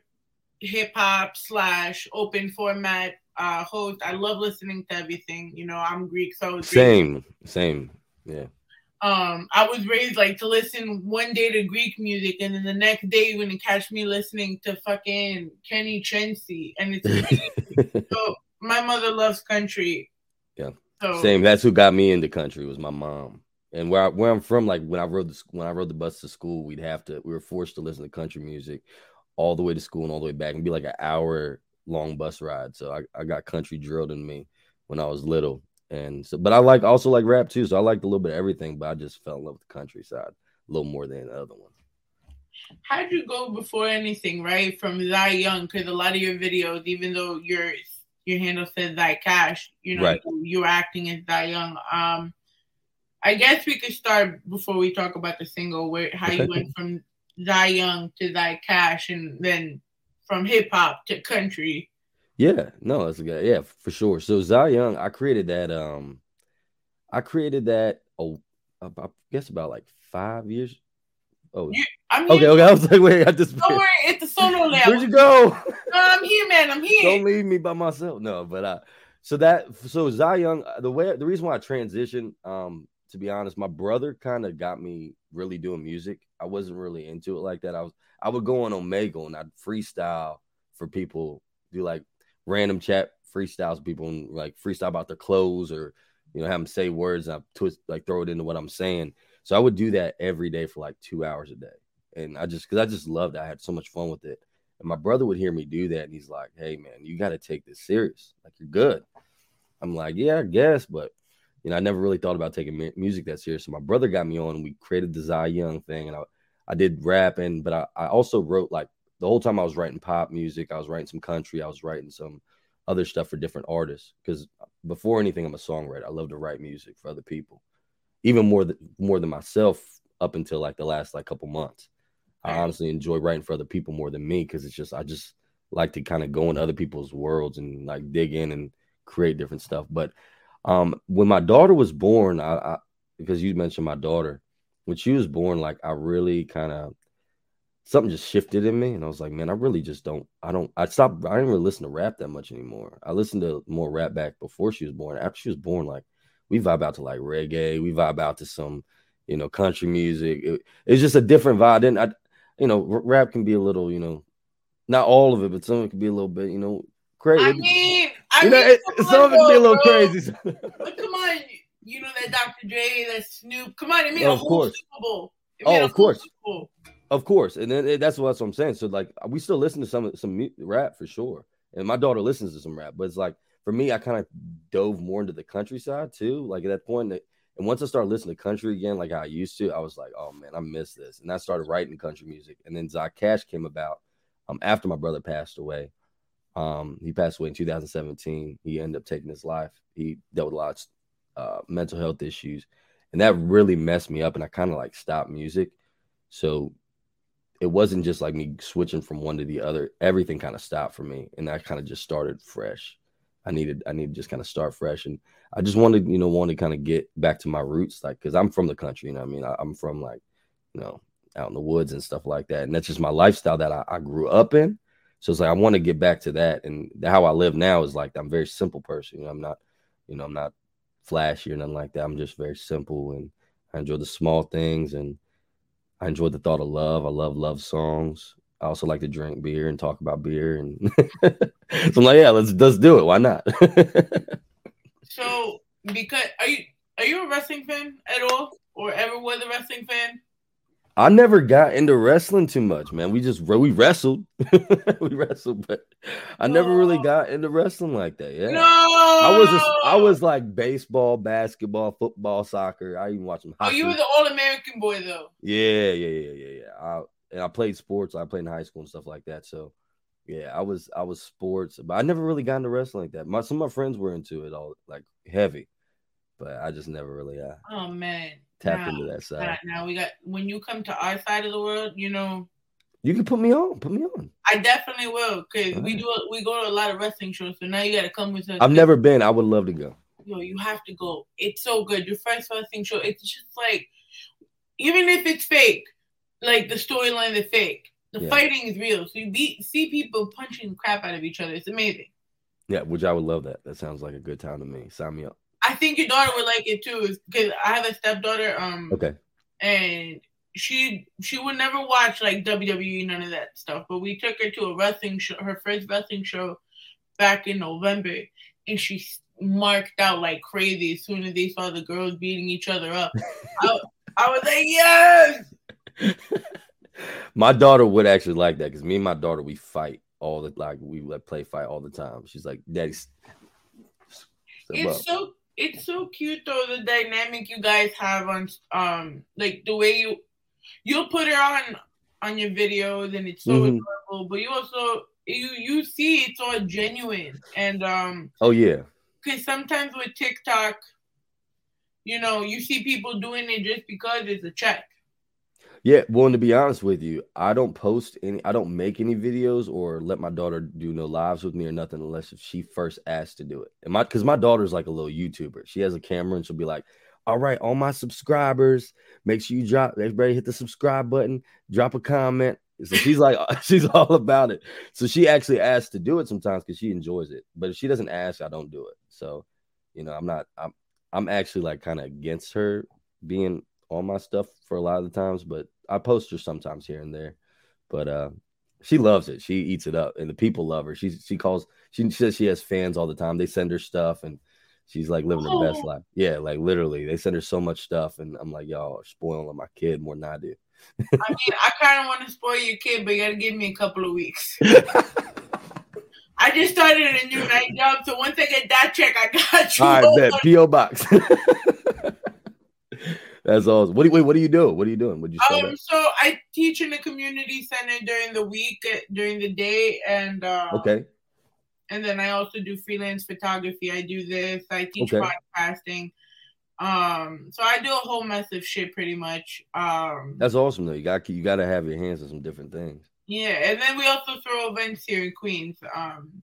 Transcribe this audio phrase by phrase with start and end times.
[0.61, 4.01] hip hop slash open format uh, host.
[4.05, 5.53] I love listening to everything.
[5.57, 7.91] You know, I'm Greek, so Same, same.
[8.25, 8.47] Yeah.
[9.05, 12.73] Um I was raised like to listen one day to Greek music and then the
[12.73, 18.35] next day you're gonna catch me listening to fucking Kenny Chesney and it's so
[18.65, 20.11] my mother loves country.
[20.57, 20.71] Yeah.
[21.03, 21.43] So Same.
[21.43, 23.43] That's who got me into country was my mom.
[23.73, 25.95] And where I, where I'm from, like when I rode the when I rode the
[25.95, 28.83] bus to school, we'd have to we were forced to listen to country music
[29.37, 31.61] all the way to school and all the way back, and be like an hour
[31.87, 32.77] long bus ride.
[32.77, 34.47] So I, I got country drilled in me
[34.87, 37.67] when I was little, and so but I like also like rap too.
[37.67, 39.69] So I liked a little bit of everything, but I just fell in love with
[39.69, 41.71] the countryside a little more than the other one.
[42.83, 44.79] how'd you go before anything, right?
[44.81, 47.73] From Zye Young, because a lot of your videos, even though your
[48.25, 50.21] your handle says Zye Ca$h, you know, Right.
[50.25, 51.77] you, you're acting as Zye Young.
[51.93, 52.33] Um,
[53.23, 56.73] I guess we could start before we talk about the single, where how you went
[56.77, 57.03] from
[57.45, 59.81] Zye Young to Zye Ca$h, and then
[60.27, 61.91] from hip hop to country.
[62.37, 63.45] Yeah, no, that's a good.
[63.45, 64.21] Yeah, for sure.
[64.21, 65.71] So Zye Young, I created that.
[65.71, 66.21] Um,
[67.13, 68.01] I created that.
[68.19, 68.41] Oh,
[68.83, 70.75] I guess about like five years.
[71.53, 72.51] Oh, yeah, I'm okay, here.
[72.51, 72.63] okay.
[72.63, 73.57] I was like, wait, I just.
[73.57, 74.69] Don't worry, it's a solo.
[74.87, 75.57] Where'd you go?
[75.67, 76.71] No, I'm here, man.
[76.73, 77.03] I'm here.
[77.03, 78.21] Don't leave me by myself.
[78.21, 78.81] No, but uh,
[79.23, 83.31] so that so Zye Young, the way the reason why I transitioned, um, to be
[83.31, 86.19] honest, my brother kind of got me really doing music.
[86.41, 87.77] I wasn't really into it like that.
[87.77, 90.39] I was I would go on Omegle and I'd freestyle
[90.75, 91.41] for people,
[91.73, 92.03] do like
[92.47, 95.93] random chat freestyles people and like freestyle about their clothes or
[96.33, 98.69] you know have them say words and I twist like throw it into what I'm
[98.69, 99.15] saying.
[99.43, 101.67] So I would do that every day for like two hours a day,
[102.17, 103.41] and I just because I just loved it.
[103.41, 104.39] I had so much fun with it.
[104.81, 107.29] And my brother would hear me do that, and he's like, "Hey, man, you got
[107.31, 108.35] to take this serious.
[108.43, 109.05] Like, you're good."
[109.81, 111.13] I'm like, "Yeah, I guess," but
[111.63, 113.65] you know, I never really thought about taking mu- music that serious.
[113.65, 116.23] So my brother got me on, and we created the Zye Young thing, and I,
[116.69, 118.89] I did rapping, but I, I also wrote like
[119.21, 120.73] the whole time I was writing pop music.
[120.73, 121.63] I was writing some country.
[121.63, 122.41] I was writing some
[122.87, 124.47] other stuff for different artists because
[124.87, 126.05] before anything, I'm a songwriter.
[126.05, 127.63] I love to write music for other people,
[128.23, 129.83] even more than more than myself.
[130.21, 131.89] Up until like the last like couple months,
[132.43, 135.35] I honestly enjoy writing for other people more than me because it's just I just
[135.71, 138.71] like to kind of go in other people's worlds and like dig in and
[139.05, 139.87] create different stuff.
[139.91, 140.13] But
[140.65, 142.79] um, when my daughter was born, I, I
[143.19, 144.41] because you mentioned my daughter,
[144.85, 146.95] when she was born, like I really kind of
[147.85, 150.27] something just shifted in me, and I was like, man, I really just don't.
[150.43, 150.71] I don't.
[150.77, 151.25] I stopped.
[151.27, 152.99] I didn't really listen to rap that much anymore.
[153.03, 155.19] I listened to more rap back before she was born.
[155.19, 156.05] After she was born, like
[156.49, 158.85] we vibe out to like reggae, we vibe out to some,
[159.27, 160.41] you know, country music.
[160.45, 161.83] It- it's just a different vibe.
[161.83, 162.11] Then I,
[162.59, 164.25] you know, rap can be a little, you know,
[164.89, 166.85] not all of it, but some of it can be a little bit, you know,
[167.19, 167.45] crazy.
[167.45, 169.79] I mean, I you know, mean, it, come some of it can be a little
[169.83, 170.09] bro.
[170.09, 170.33] crazy.
[170.45, 171.39] But come on,
[171.83, 172.69] you know that Dr.
[172.69, 173.77] Dre, that Snoop.
[173.77, 174.73] Come on, it made Oh, a of whole course.
[174.75, 175.33] Super Bowl.
[175.59, 176.27] It Oh, of course.
[176.45, 176.71] Bowl.
[177.15, 178.75] Of course, and then eh, that's what I'm saying.
[178.75, 181.45] So like, we still listen to some some rap for sure,
[181.75, 182.95] and my daughter listens to some rap.
[182.97, 184.27] But it's like for me, I kind of
[184.73, 186.45] dove more into the countryside too.
[186.45, 189.57] Like at that point, and once I started listening to country again, like I used
[189.59, 192.59] to, I was like, oh man, I miss this, and I started writing country music.
[192.67, 194.01] And then Zye Ca$h came about
[194.49, 195.93] um after my brother passed away.
[196.57, 198.59] Um, he passed away in 2017.
[198.65, 199.71] He ended up taking his life.
[199.95, 200.87] He dealt with a lot
[201.37, 202.67] of uh, mental health issues,
[203.13, 204.35] and that really messed me up.
[204.35, 205.71] And I kind of like stopped music.
[206.31, 206.73] So
[207.65, 209.93] it wasn't just like me switching from one to the other.
[209.99, 212.99] Everything kind of stopped for me, and I kind of just started fresh.
[213.47, 215.19] I needed I needed just kind of start fresh, and
[215.51, 218.21] I just wanted you know wanted to kind of get back to my roots, like
[218.21, 219.09] because I'm from the country.
[219.09, 220.21] You know, I mean, I, I'm from like
[220.75, 221.01] you know
[221.37, 223.83] out in the woods and stuff like that, and that's just my lifestyle that I,
[223.89, 224.79] I grew up in.
[225.21, 227.83] So it's like I want to get back to that, and how I live now
[227.83, 229.21] is like I'm very simple person.
[229.21, 229.57] You know, I'm not
[230.07, 230.53] you know I'm not
[231.05, 232.05] flashy or nothing like that.
[232.05, 233.31] I'm just very simple, and
[233.73, 235.17] I enjoy the small things and
[236.01, 237.07] I enjoy the thought of love.
[237.07, 238.35] I love love songs.
[238.61, 240.91] I also like to drink beer and talk about beer, and
[241.23, 243.05] so I'm like, yeah, let's let's do it.
[243.05, 243.47] Why not?
[245.15, 246.65] So, because are you
[246.99, 250.21] are you a wrestling fan at all, or ever was a wrestling fan?
[250.97, 253.11] I never got into wrestling too much, man.
[253.11, 254.25] We just we wrestled,
[255.01, 255.81] we wrestled, but
[256.39, 258.33] I never really got into wrestling like that.
[258.33, 258.61] Yeah, No.
[258.61, 262.97] I was just, I was like baseball, basketball, football, soccer.
[262.97, 265.31] I even watched some Oh, you were the All American boy though.
[265.43, 266.71] Yeah, yeah, yeah, yeah, yeah.
[266.81, 268.15] I, and I played sports.
[268.15, 269.45] I played in high school and stuff like that.
[269.45, 269.73] So,
[270.27, 273.27] yeah, I was I was sports, but I never really got into wrestling like that.
[273.27, 275.69] My some of my friends were into it all like heavy,
[276.39, 278.31] but I just never really uh, Oh man.
[278.65, 279.59] Now- into that side.
[279.65, 282.49] Now, we got when you come to our side of the world, you know,
[283.03, 284.31] You can put me on, put me on.
[284.51, 287.55] I definitely will because we do a, we go to a lot of wrestling shows.
[287.61, 288.59] So now you got to come with us.
[288.61, 289.21] I've never been.
[289.21, 289.95] I would love to go.
[290.25, 291.27] Yo, you have to go.
[291.37, 292.07] It's so good.
[292.07, 292.97] Your first wrestling show.
[292.99, 293.87] It's just like,
[294.79, 295.85] even if it's fake,
[296.41, 297.91] like the storyline is fake.
[298.13, 298.31] The Yeah.
[298.31, 299.07] fighting is real.
[299.07, 301.53] So you be, see people punching crap out of each other.
[301.53, 302.07] It's amazing.
[302.69, 303.63] Yeah, which I would love that.
[303.65, 304.89] That sounds like a good time to me.
[304.89, 305.37] Sign me up.
[305.67, 308.55] I think your daughter would like it too, because I have a stepdaughter.
[308.61, 309.15] Um, Okay.
[309.61, 310.21] and
[310.57, 313.87] she she would never watch like WWE, none of that stuff.
[313.89, 316.59] But we took her to a wrestling show, her first wrestling show,
[317.19, 318.17] back in November,
[318.69, 319.05] and she
[319.41, 323.11] marked out like crazy as soon as they saw the girls beating each other up.
[323.63, 323.79] I,
[324.17, 326.15] I was like, yes.
[327.35, 330.53] My daughter would actually like that because me and my daughter we fight all the
[330.57, 332.23] like we like play fight all the time.
[332.27, 333.09] She's like, Daddy, s-
[334.71, 339.63] up." It's so it's so cute though the dynamic you guys have on um like
[339.67, 340.17] the way you
[340.83, 341.77] you'll put her on
[342.23, 343.79] on your videos and it's so Mhm.
[343.79, 348.83] adorable, but you also you you see it's all genuine and um Oh yeah.
[349.23, 350.77] because sometimes with TikTok,
[352.05, 354.85] you know, you see people doing it just because it's a check.
[355.85, 359.01] Yeah, well, and to be honest with you, I don't post any, I don't make
[359.01, 362.41] any videos or let my daughter do no lives with me or nothing unless if
[362.41, 363.71] she first asks to do it.
[363.83, 366.57] And my, because my daughter's like a little YouTuber, she has a camera and she'll
[366.57, 366.85] be like,
[367.27, 368.95] "All right, all my subscribers,
[369.27, 373.37] make sure you drop, everybody hit the subscribe button, drop a comment." So she's like,
[373.63, 374.63] she's all about it.
[374.95, 377.45] So she actually asks to do it sometimes because she enjoys it.
[377.55, 378.97] But if she doesn't ask, I don't do it.
[379.11, 379.45] So,
[379.93, 380.73] you know, I'm not, I'm,
[381.13, 382.87] I'm actually like kind of against her
[383.27, 386.87] being on my stuff for a lot of the times, but I post her sometimes
[386.87, 387.37] here and there.
[387.91, 388.31] But uh
[388.83, 389.41] she loves it.
[389.41, 390.95] She eats it up and the people love her.
[390.95, 393.39] She she calls she says she has fans all the time.
[393.39, 394.39] They send her stuff and
[394.87, 395.87] she's like living her best Oh.
[395.87, 396.03] life.
[396.15, 397.07] Yeah, like literally.
[397.07, 400.15] They send her so much stuff and I'm like, y'all are spoiling my kid more
[400.15, 400.55] than I do.
[401.01, 403.67] I mean, I kind of want to spoil your kid, but you gotta give me
[403.69, 404.59] a couple of weeks.
[406.37, 409.79] I just started a new night job, so once I get that check, I got
[409.79, 409.85] you.
[409.85, 410.33] All right, bet.
[410.43, 410.67] P.O.
[410.67, 411.07] Box.
[413.45, 413.95] That's awesome.
[413.95, 414.77] What do you wait, what are you doing?
[414.77, 415.21] What are you doing?
[415.21, 419.39] What you Um, so I teach in a community center during the week, uh, during
[419.39, 421.05] the day, and uh, Okay.
[421.91, 423.93] and then I also do freelance photography.
[423.93, 424.65] I do this.
[424.71, 425.29] I teach Okay.
[425.57, 426.13] podcasting.
[426.79, 429.63] Um, so I do a whole mess of shit pretty much.
[429.75, 430.93] Um, That's awesome though.
[430.93, 433.11] You got you gotta have your hands on some different things.
[433.27, 435.79] yeah, and then we also throw events here in Queens.
[435.95, 436.43] Um,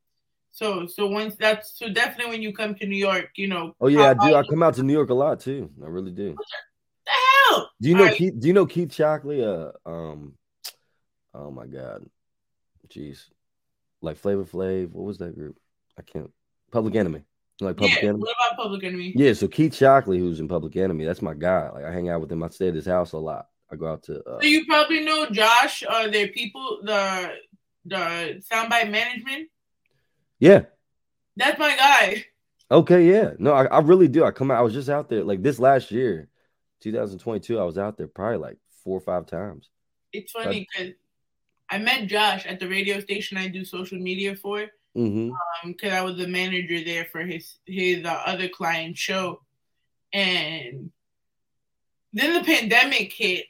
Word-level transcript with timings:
so 0.52 0.86
so 0.86 1.08
once 1.08 1.36
that's 1.38 1.78
so 1.80 1.90
definitely 1.90 2.32
when 2.32 2.42
you 2.44 2.54
come 2.54 2.76
to 2.76 2.86
New 2.86 2.96
York, 2.98 3.32
you 3.36 3.48
know. 3.48 3.76
Oh 3.82 3.88
yeah, 3.88 4.12
I 4.12 4.14
do. 4.14 4.36
I 4.36 4.44
come 4.44 4.62
out 4.64 4.76
to 4.76 4.84
New 4.84 4.94
York 4.94 5.10
a 5.10 5.14
lot 5.16 5.40
too. 5.40 5.70
I 5.84 5.88
really 5.88 6.12
do. 6.12 6.38
Hell? 7.52 7.70
Do 7.82 7.90
you 7.90 7.96
know 7.96 8.04
Alright. 8.04 8.18
Keith? 8.18 8.40
Do 8.40 8.48
you 8.48 8.54
know 8.54 8.66
Keith 8.66 8.90
Shocklee? 8.90 9.44
Uh, 9.86 9.90
um, 9.90 10.34
oh 11.34 11.52
my 11.52 11.66
God, 11.68 12.06
jeez, 12.90 13.26
like 14.02 14.18
Flavor 14.18 14.44
Flav. 14.46 14.92
What 14.92 15.06
was 15.06 15.18
that 15.20 15.36
group? 15.36 15.58
I 15.98 16.02
can't. 16.04 16.32
Public 16.72 16.96
Enemy. 16.96 17.24
Like 17.60 17.76
Public 17.78 18.02
Yeah, 18.02 18.10
Enemy. 18.10 18.20
what 18.20 18.36
about 18.50 18.58
Public 18.64 18.84
Enemy? 18.84 19.14
Yeah, 19.16 19.34
so 19.34 19.48
Keith 19.48 19.74
Shocklee, 19.74 20.18
who's 20.20 20.40
in 20.40 20.48
Public 20.48 20.76
Enemy, 20.76 21.06
that's 21.06 21.22
my 21.22 21.34
guy. 21.34 21.70
Like 21.70 21.84
I 21.84 21.92
hang 21.92 22.10
out 22.10 22.22
with 22.22 22.32
him. 22.32 22.42
I 22.44 22.50
stay 22.50 22.70
at 22.70 22.76
his 22.76 22.86
house 22.88 23.12
a 23.12 23.18
lot. 23.18 23.48
I 23.72 23.76
go 23.76 23.88
out 23.88 24.04
to. 24.04 24.20
Uh, 24.24 24.40
So 24.42 24.48
you 24.48 24.66
probably 24.66 25.02
know 25.04 25.28
Josh, 25.30 25.84
uh, 25.88 26.08
their 26.10 26.30
people, 26.30 26.80
the 26.84 27.34
the 27.86 28.42
soundbite 28.52 28.90
management. 28.92 29.50
yeah. 30.40 30.64
That's 31.38 31.58
my 31.58 31.76
guy. 31.76 32.26
Okay. 32.70 33.10
Yeah. 33.10 33.32
No, 33.40 33.54
I, 33.54 33.66
I 33.66 33.80
really 33.80 34.08
do. 34.10 34.24
I 34.26 34.32
come 34.32 34.52
out. 34.52 34.58
I 34.58 34.62
was 34.62 34.74
just 34.74 34.90
out 34.90 35.08
there 35.10 35.24
like 35.24 35.42
this 35.42 35.60
last 35.60 35.92
year, 35.92 36.28
2022. 36.82 37.60
I 37.60 37.64
was 37.64 37.78
out 37.78 37.98
there 37.98 38.08
probably 38.08 38.38
like 38.38 38.58
four 38.84 38.98
or 38.98 39.02
five 39.02 39.26
times. 39.26 39.70
It's 40.14 40.32
funny 40.32 40.68
because 40.76 40.94
I 41.70 41.78
met 41.78 42.08
Josh 42.08 42.46
at 42.46 42.60
the 42.60 42.68
radio 42.68 43.00
station 43.00 43.38
I 43.38 43.48
do 43.48 43.64
social 43.64 43.98
media 43.98 44.36
for. 44.36 44.68
Mm-hmm. 44.98 45.32
Um, 45.32 45.72
because 45.72 45.94
I 45.94 46.02
was 46.02 46.18
the 46.18 46.28
manager 46.28 46.84
there 46.84 47.06
for 47.06 47.22
his 47.22 47.56
his 47.66 48.04
uh, 48.06 48.24
other 48.26 48.50
client 48.50 48.98
show, 48.98 49.42
and 50.12 50.92
then 52.12 52.34
the 52.34 52.44
pandemic 52.44 53.14
hit. 53.14 53.46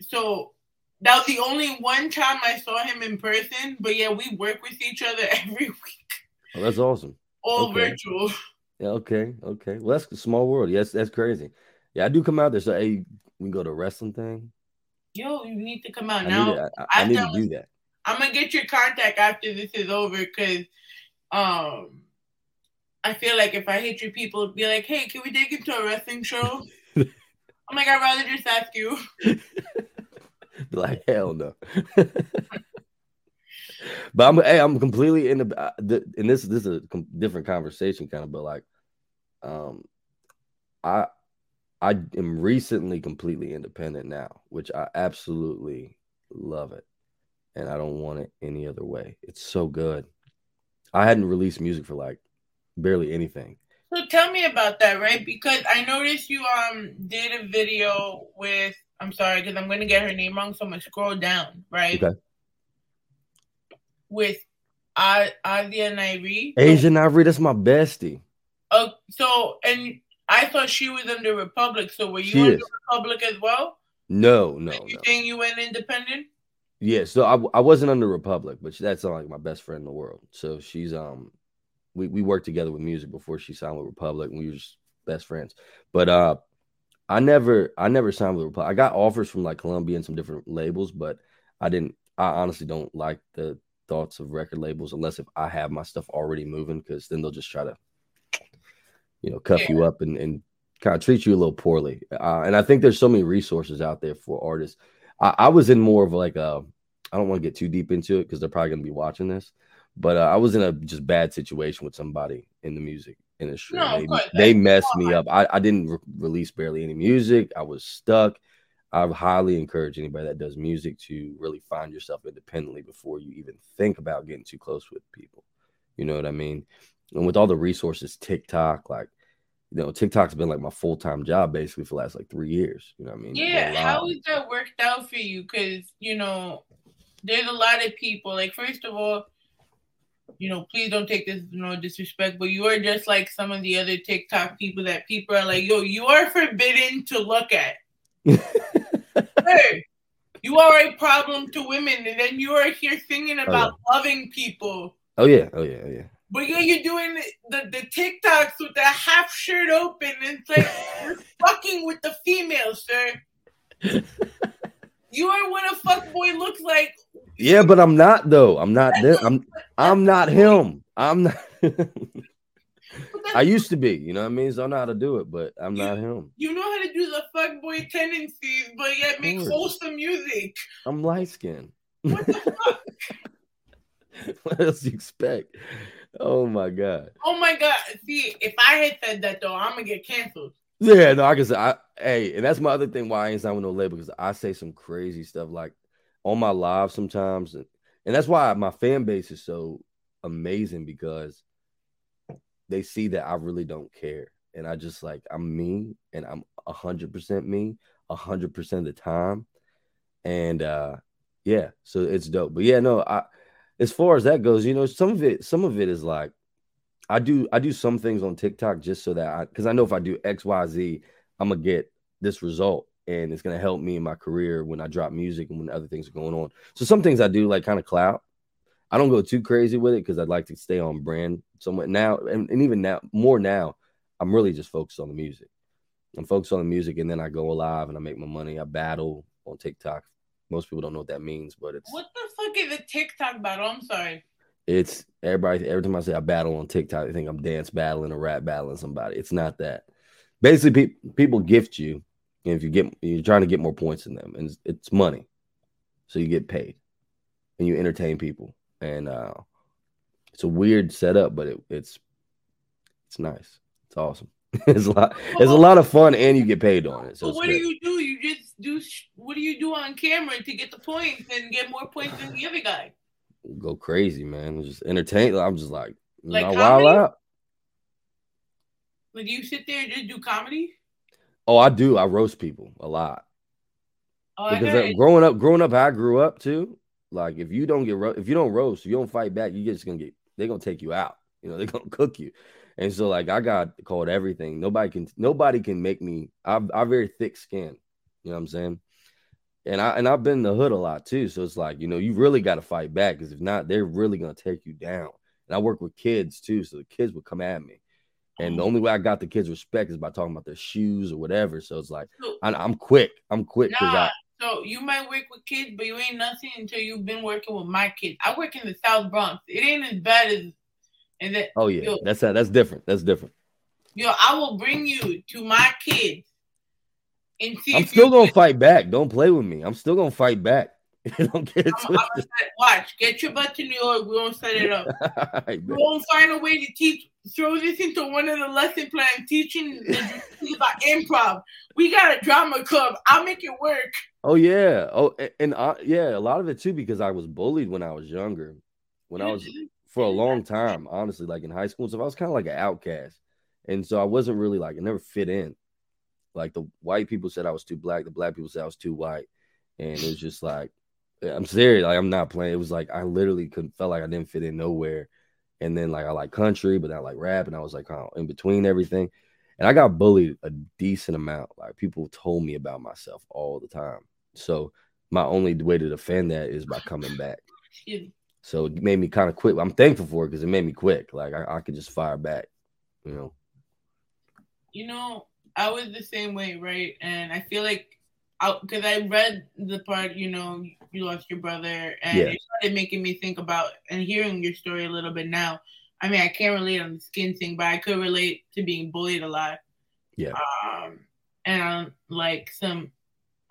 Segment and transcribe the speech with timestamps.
[0.00, 0.52] So
[1.00, 3.76] that was the only one time I saw him in person.
[3.80, 6.02] But yeah, we work with each other every week,
[6.54, 7.16] Oh, that's awesome.
[7.42, 7.90] all Okay.
[7.90, 8.30] virtual.
[8.78, 9.78] Yeah, okay, okay.
[9.78, 10.70] Well, that's a small world.
[10.70, 11.50] Yes, that's crazy.
[11.94, 12.60] Yeah, I do come out there.
[12.60, 13.04] So, hey,
[13.38, 14.52] we go to a wrestling thing.
[15.14, 16.46] Yo, you need to come out I now.
[16.46, 17.68] need, to, I, I need to do that.
[18.04, 20.64] I'm gonna get your contact after this is over because
[21.30, 22.02] um
[23.04, 25.62] I feel like if I hit your people, be like, hey, can we take him
[25.64, 26.62] to a wrestling show?
[26.96, 28.96] I'm like, I'd rather just ask you.
[29.24, 29.40] Be
[30.70, 31.54] like, hell no.
[34.14, 37.08] but I'm, hey, I'm completely in the, uh, the and this this is a com-
[37.18, 38.62] different conversation, kind of, but like,
[39.42, 39.82] um,
[40.84, 41.06] I
[41.82, 45.98] I am recently completely independent now, which I absolutely
[46.32, 46.86] love it,
[47.56, 49.16] and I don't want it any other way.
[49.20, 50.06] It's so good.
[50.94, 52.20] I hadn't released music for like
[52.76, 53.56] barely anything.
[53.92, 55.26] So tell me about that, right?
[55.26, 60.02] Because I noticed you um did a video with I'm sorry, because I'm gonna get
[60.02, 62.00] her name wrong, so I'm gonna scroll down, right?
[62.00, 62.16] Okay.
[64.08, 64.38] With
[64.96, 66.54] Adia Nairi.
[66.56, 68.20] Asian Ivory, that's my bestie.
[68.70, 70.00] Uh, so and
[70.32, 71.90] I thought she was under Republic.
[71.90, 72.70] So were you She under is.
[72.88, 73.78] Republic as well?
[74.08, 75.00] No, no, You no.
[75.04, 76.26] saying you went independent?
[76.80, 79.92] Yeah, so I, I wasn't under Republic, but that's like my best friend in the
[79.92, 80.20] world.
[80.30, 81.30] So she's um
[81.94, 84.78] we, we worked together with music before she signed with Republic and we were just
[85.06, 85.54] best friends.
[85.92, 86.36] But uh
[87.08, 88.70] I never I never signed with Republic.
[88.70, 91.18] I got offers from like Columbia and some different labels, but
[91.60, 93.58] I didn't I honestly don't like the
[93.88, 97.30] thoughts of record labels unless if I have my stuff already moving because then they'll
[97.30, 97.76] just try to
[99.22, 100.42] you know cuff you up and, and
[100.80, 102.02] kind of treat you a little poorly.
[102.10, 104.76] Uh, and I think there's so many resources out there for artists.
[105.20, 106.62] I, I was in more of like a
[107.12, 109.28] I don't want to get too deep into it because they're probably gonna be watching
[109.28, 109.52] this,
[109.96, 113.78] But uh, I was in a just bad situation with somebody in the music industry.
[113.78, 114.06] No, they,
[114.36, 115.26] they messed me up.
[115.30, 117.52] I, I didn't re- release barely any music.
[117.56, 118.38] I was stuck.
[118.92, 123.54] I highly encourage anybody that does music to really find yourself independently before you even
[123.76, 125.44] think about getting too close with people.
[125.96, 126.66] You know what I mean?
[127.14, 129.08] And with all the resources, TikTok, like,
[129.70, 132.50] you know, TikTok's been like my full time job basically for the last like three
[132.50, 132.94] years.
[132.98, 133.34] You know what I mean?
[133.34, 135.42] Yeah, how has that worked out for you?
[135.42, 136.64] Because you know,
[137.24, 138.32] there's a lot of people.
[138.32, 139.24] Like, first of all,
[140.38, 143.50] you know, please don't take this you know disrespect, but you are just like some
[143.50, 147.52] of the other TikTok people that people are like, yo, you are forbidden to look
[147.52, 147.76] at.
[148.24, 149.86] hey,
[150.42, 154.30] you are a problem to women, and then you are here singing oh, about loving
[154.32, 154.96] people.
[155.16, 156.04] Oh yeah, oh yeah, oh yeah.
[156.32, 160.12] But yeah, you're doing the, the, TikToks with the half shirt open.
[160.24, 160.66] And it's like
[161.04, 161.16] you're
[161.46, 164.02] fucking with the females, sir.
[165.10, 166.94] You are what a fuckboy looks like.
[167.38, 168.56] Yeah, but I'm not though.
[168.56, 169.18] I'm not them.
[169.22, 170.82] I'm I'm not him.
[170.96, 171.36] I'm not.
[173.34, 174.52] I used to be, you know what I mean?
[174.52, 176.30] So I know how to do it, but I'm not him.
[176.36, 180.56] You know how to do the fuckboy tendencies, but yet make wholesome music.
[180.86, 181.72] I'm light skinned.
[182.02, 182.80] what the fuck?
[184.42, 185.56] what else do you expect?
[186.20, 187.10] Oh my god.
[187.24, 187.76] Oh my god.
[188.06, 190.52] See, if I had said that though, I'm gonna get canceled.
[190.80, 193.40] Yeah, no, I can say I hey, and that's my other thing why I ain't
[193.40, 195.72] signed with no label because I say some crazy stuff like
[196.24, 197.64] on my live sometimes, and,
[198.04, 199.80] and that's why my fan base is so
[200.24, 201.42] amazing because
[202.68, 206.42] they see that I really don't care, and I just like I'm me, and I'm
[206.66, 207.76] hundred percent me,
[208.10, 209.46] hundred percent of the time,
[210.24, 210.96] and uh
[211.44, 212.54] yeah, so it's dope.
[212.54, 213.24] But yeah, no, I
[213.82, 216.30] as far as that goes, you know, some of it, some of it is like
[217.08, 219.82] I do I do some things on TikTok just so that I because I know
[219.84, 221.00] if I do X, Y, Z,
[221.40, 224.86] I'm gonna get this result and it's gonna help me in my career when I
[224.86, 226.50] drop music and when other things are going on.
[226.76, 228.22] So some things I do like kind of clout.
[228.88, 231.88] I don't go too crazy with it because I'd like to stay on brand somewhat
[231.88, 233.74] now, and, and even now more now,
[234.20, 235.48] I'm really just focused on the music.
[236.16, 238.60] I'm focused on the music, and then I go live and I make my money.
[238.60, 240.04] I battle on TikTok.
[240.52, 243.42] Most people don't know what that means, but it's What the fuck is a TikTok
[243.42, 243.66] battle?
[243.66, 244.24] I'm sorry.
[244.66, 248.12] it's everybody every time I say I battle on TikTok, they think I'm dance battling
[248.12, 249.16] or rap battling somebody.
[249.16, 249.84] It's not that.
[250.40, 252.02] Basically, pe- people gift you,
[252.44, 254.92] and if you get you're trying to get more points than them, and it's, it's
[254.92, 255.26] money,
[256.06, 256.74] so you get paid,
[257.58, 259.34] and you entertain people, and uh,
[260.34, 261.98] it's a weird setup, but it, it's
[263.08, 263.58] it's nice.
[263.88, 264.28] It's awesome.
[264.66, 265.16] it's a lot.
[265.38, 267.18] It's a lot of fun, and you get paid on it.
[267.18, 268.00] So what do you do?
[268.00, 268.80] You just do.
[269.16, 272.34] What do you do on camera to get the points and get more points than
[272.34, 272.92] the other guy?
[273.58, 274.62] go crazy, man.
[274.62, 275.34] Just entertain.
[275.34, 277.14] I'm just like, you Like know, wild out.
[279.14, 280.74] Like, do you sit there and just do comedy?
[281.46, 281.98] Oh, I do.
[281.98, 283.24] I roast people a lot.
[284.38, 286.78] Oh, because uh, growing up, growing up, how I grew up too.
[287.10, 289.52] Like if you don't get ro- if you don't roast, if you don't fight back,
[289.54, 291.18] you're just gonna get they're gonna take you out.
[291.42, 292.32] You know they're gonna cook you.
[292.78, 294.60] And so like I got called everything.
[294.60, 296.30] Nobody can nobody can make me.
[296.44, 297.76] I've I very thick skin.
[298.22, 298.80] You know what I'm saying?
[299.66, 301.28] And I and I've been in the hood a lot too.
[301.28, 303.84] So it's like you know you really got to fight back because if not, they're
[303.84, 305.08] really gonna take you down.
[305.48, 307.80] And I work with kids too, so the kids would come at me.
[308.40, 308.66] And the oh.
[308.66, 311.60] only way I got the kids respect is by talking about their shoes or whatever.
[311.60, 312.08] So it's like
[312.42, 313.10] I, I'm quick.
[313.30, 314.10] I'm quick because Nah, I
[314.42, 317.66] so you might work with kids, but you ain't nothing until you've been working with
[317.66, 318.16] my kids.
[318.24, 319.40] I work in the South Bronx.
[319.46, 320.46] It ain't as bad as,
[321.22, 321.50] and that.
[321.56, 322.84] Oh yeah, yo, that's that's different.
[322.84, 323.34] That's different.
[323.94, 326.26] yo, I will bring you to my kids
[327.40, 328.90] and see I'm still gonna fight back.
[328.90, 329.62] Don't play with me.
[329.62, 330.70] I'm still gonna fight back.
[331.18, 332.24] Don't get it I'm, I'm
[332.58, 332.96] watch.
[332.98, 334.06] Get your butt to New York.
[334.06, 334.86] We won't set it up.
[335.48, 337.08] We won't find a way to teach.
[337.36, 341.42] Throw this into one of the lesson plans, teaching the about improv.
[341.76, 342.96] We got a drama club.
[343.06, 343.92] I'll make it work.
[344.24, 344.88] Oh yeah.
[344.92, 347.82] Oh, a- and uh, yeah, a lot of it too because I was bullied when
[347.82, 348.56] I was younger.
[349.08, 349.44] When I was
[349.92, 352.34] for a long time, honestly, like in high school and stuff, I was kind of
[352.34, 353.20] like an outcast,
[353.68, 355.54] and so I wasn't really like I never fit in.
[356.34, 358.76] Like the white people said I was too black, the black people said I was
[358.76, 359.28] too white,
[359.78, 360.72] and it was just like
[361.22, 361.84] eh, I'm serious.
[361.84, 362.54] Like I'm not playing.
[362.54, 365.08] It was like I literally couldn't felt like I didn't fit in nowhere.
[365.60, 368.00] And then like I like country, but I like rap, and I was like kind
[368.00, 369.10] of in between everything.
[369.58, 371.50] And I got bullied a decent amount.
[371.58, 374.00] Like people told me about myself all the time.
[374.34, 374.72] So
[375.10, 377.38] my only way to defend that is by coming back.
[378.42, 379.56] So it made me kind of quit.
[379.56, 381.12] I'm thankful for it because it made me quick.
[381.12, 382.46] Like I, I could just fire back,
[383.04, 383.32] you know.
[384.72, 386.96] You know, I was the same way, right?
[387.00, 387.98] And I feel like,
[388.62, 392.24] because I read the part, you know, you lost your brother, and Yeah.
[392.24, 395.60] it started making me think about and hearing your story a little bit now.
[396.00, 398.90] I mean, I can't relate on the skin thing, but I could relate to being
[398.90, 399.60] bullied a lot.
[400.16, 400.32] Yeah.
[400.64, 400.98] Um,
[401.44, 402.90] and like some,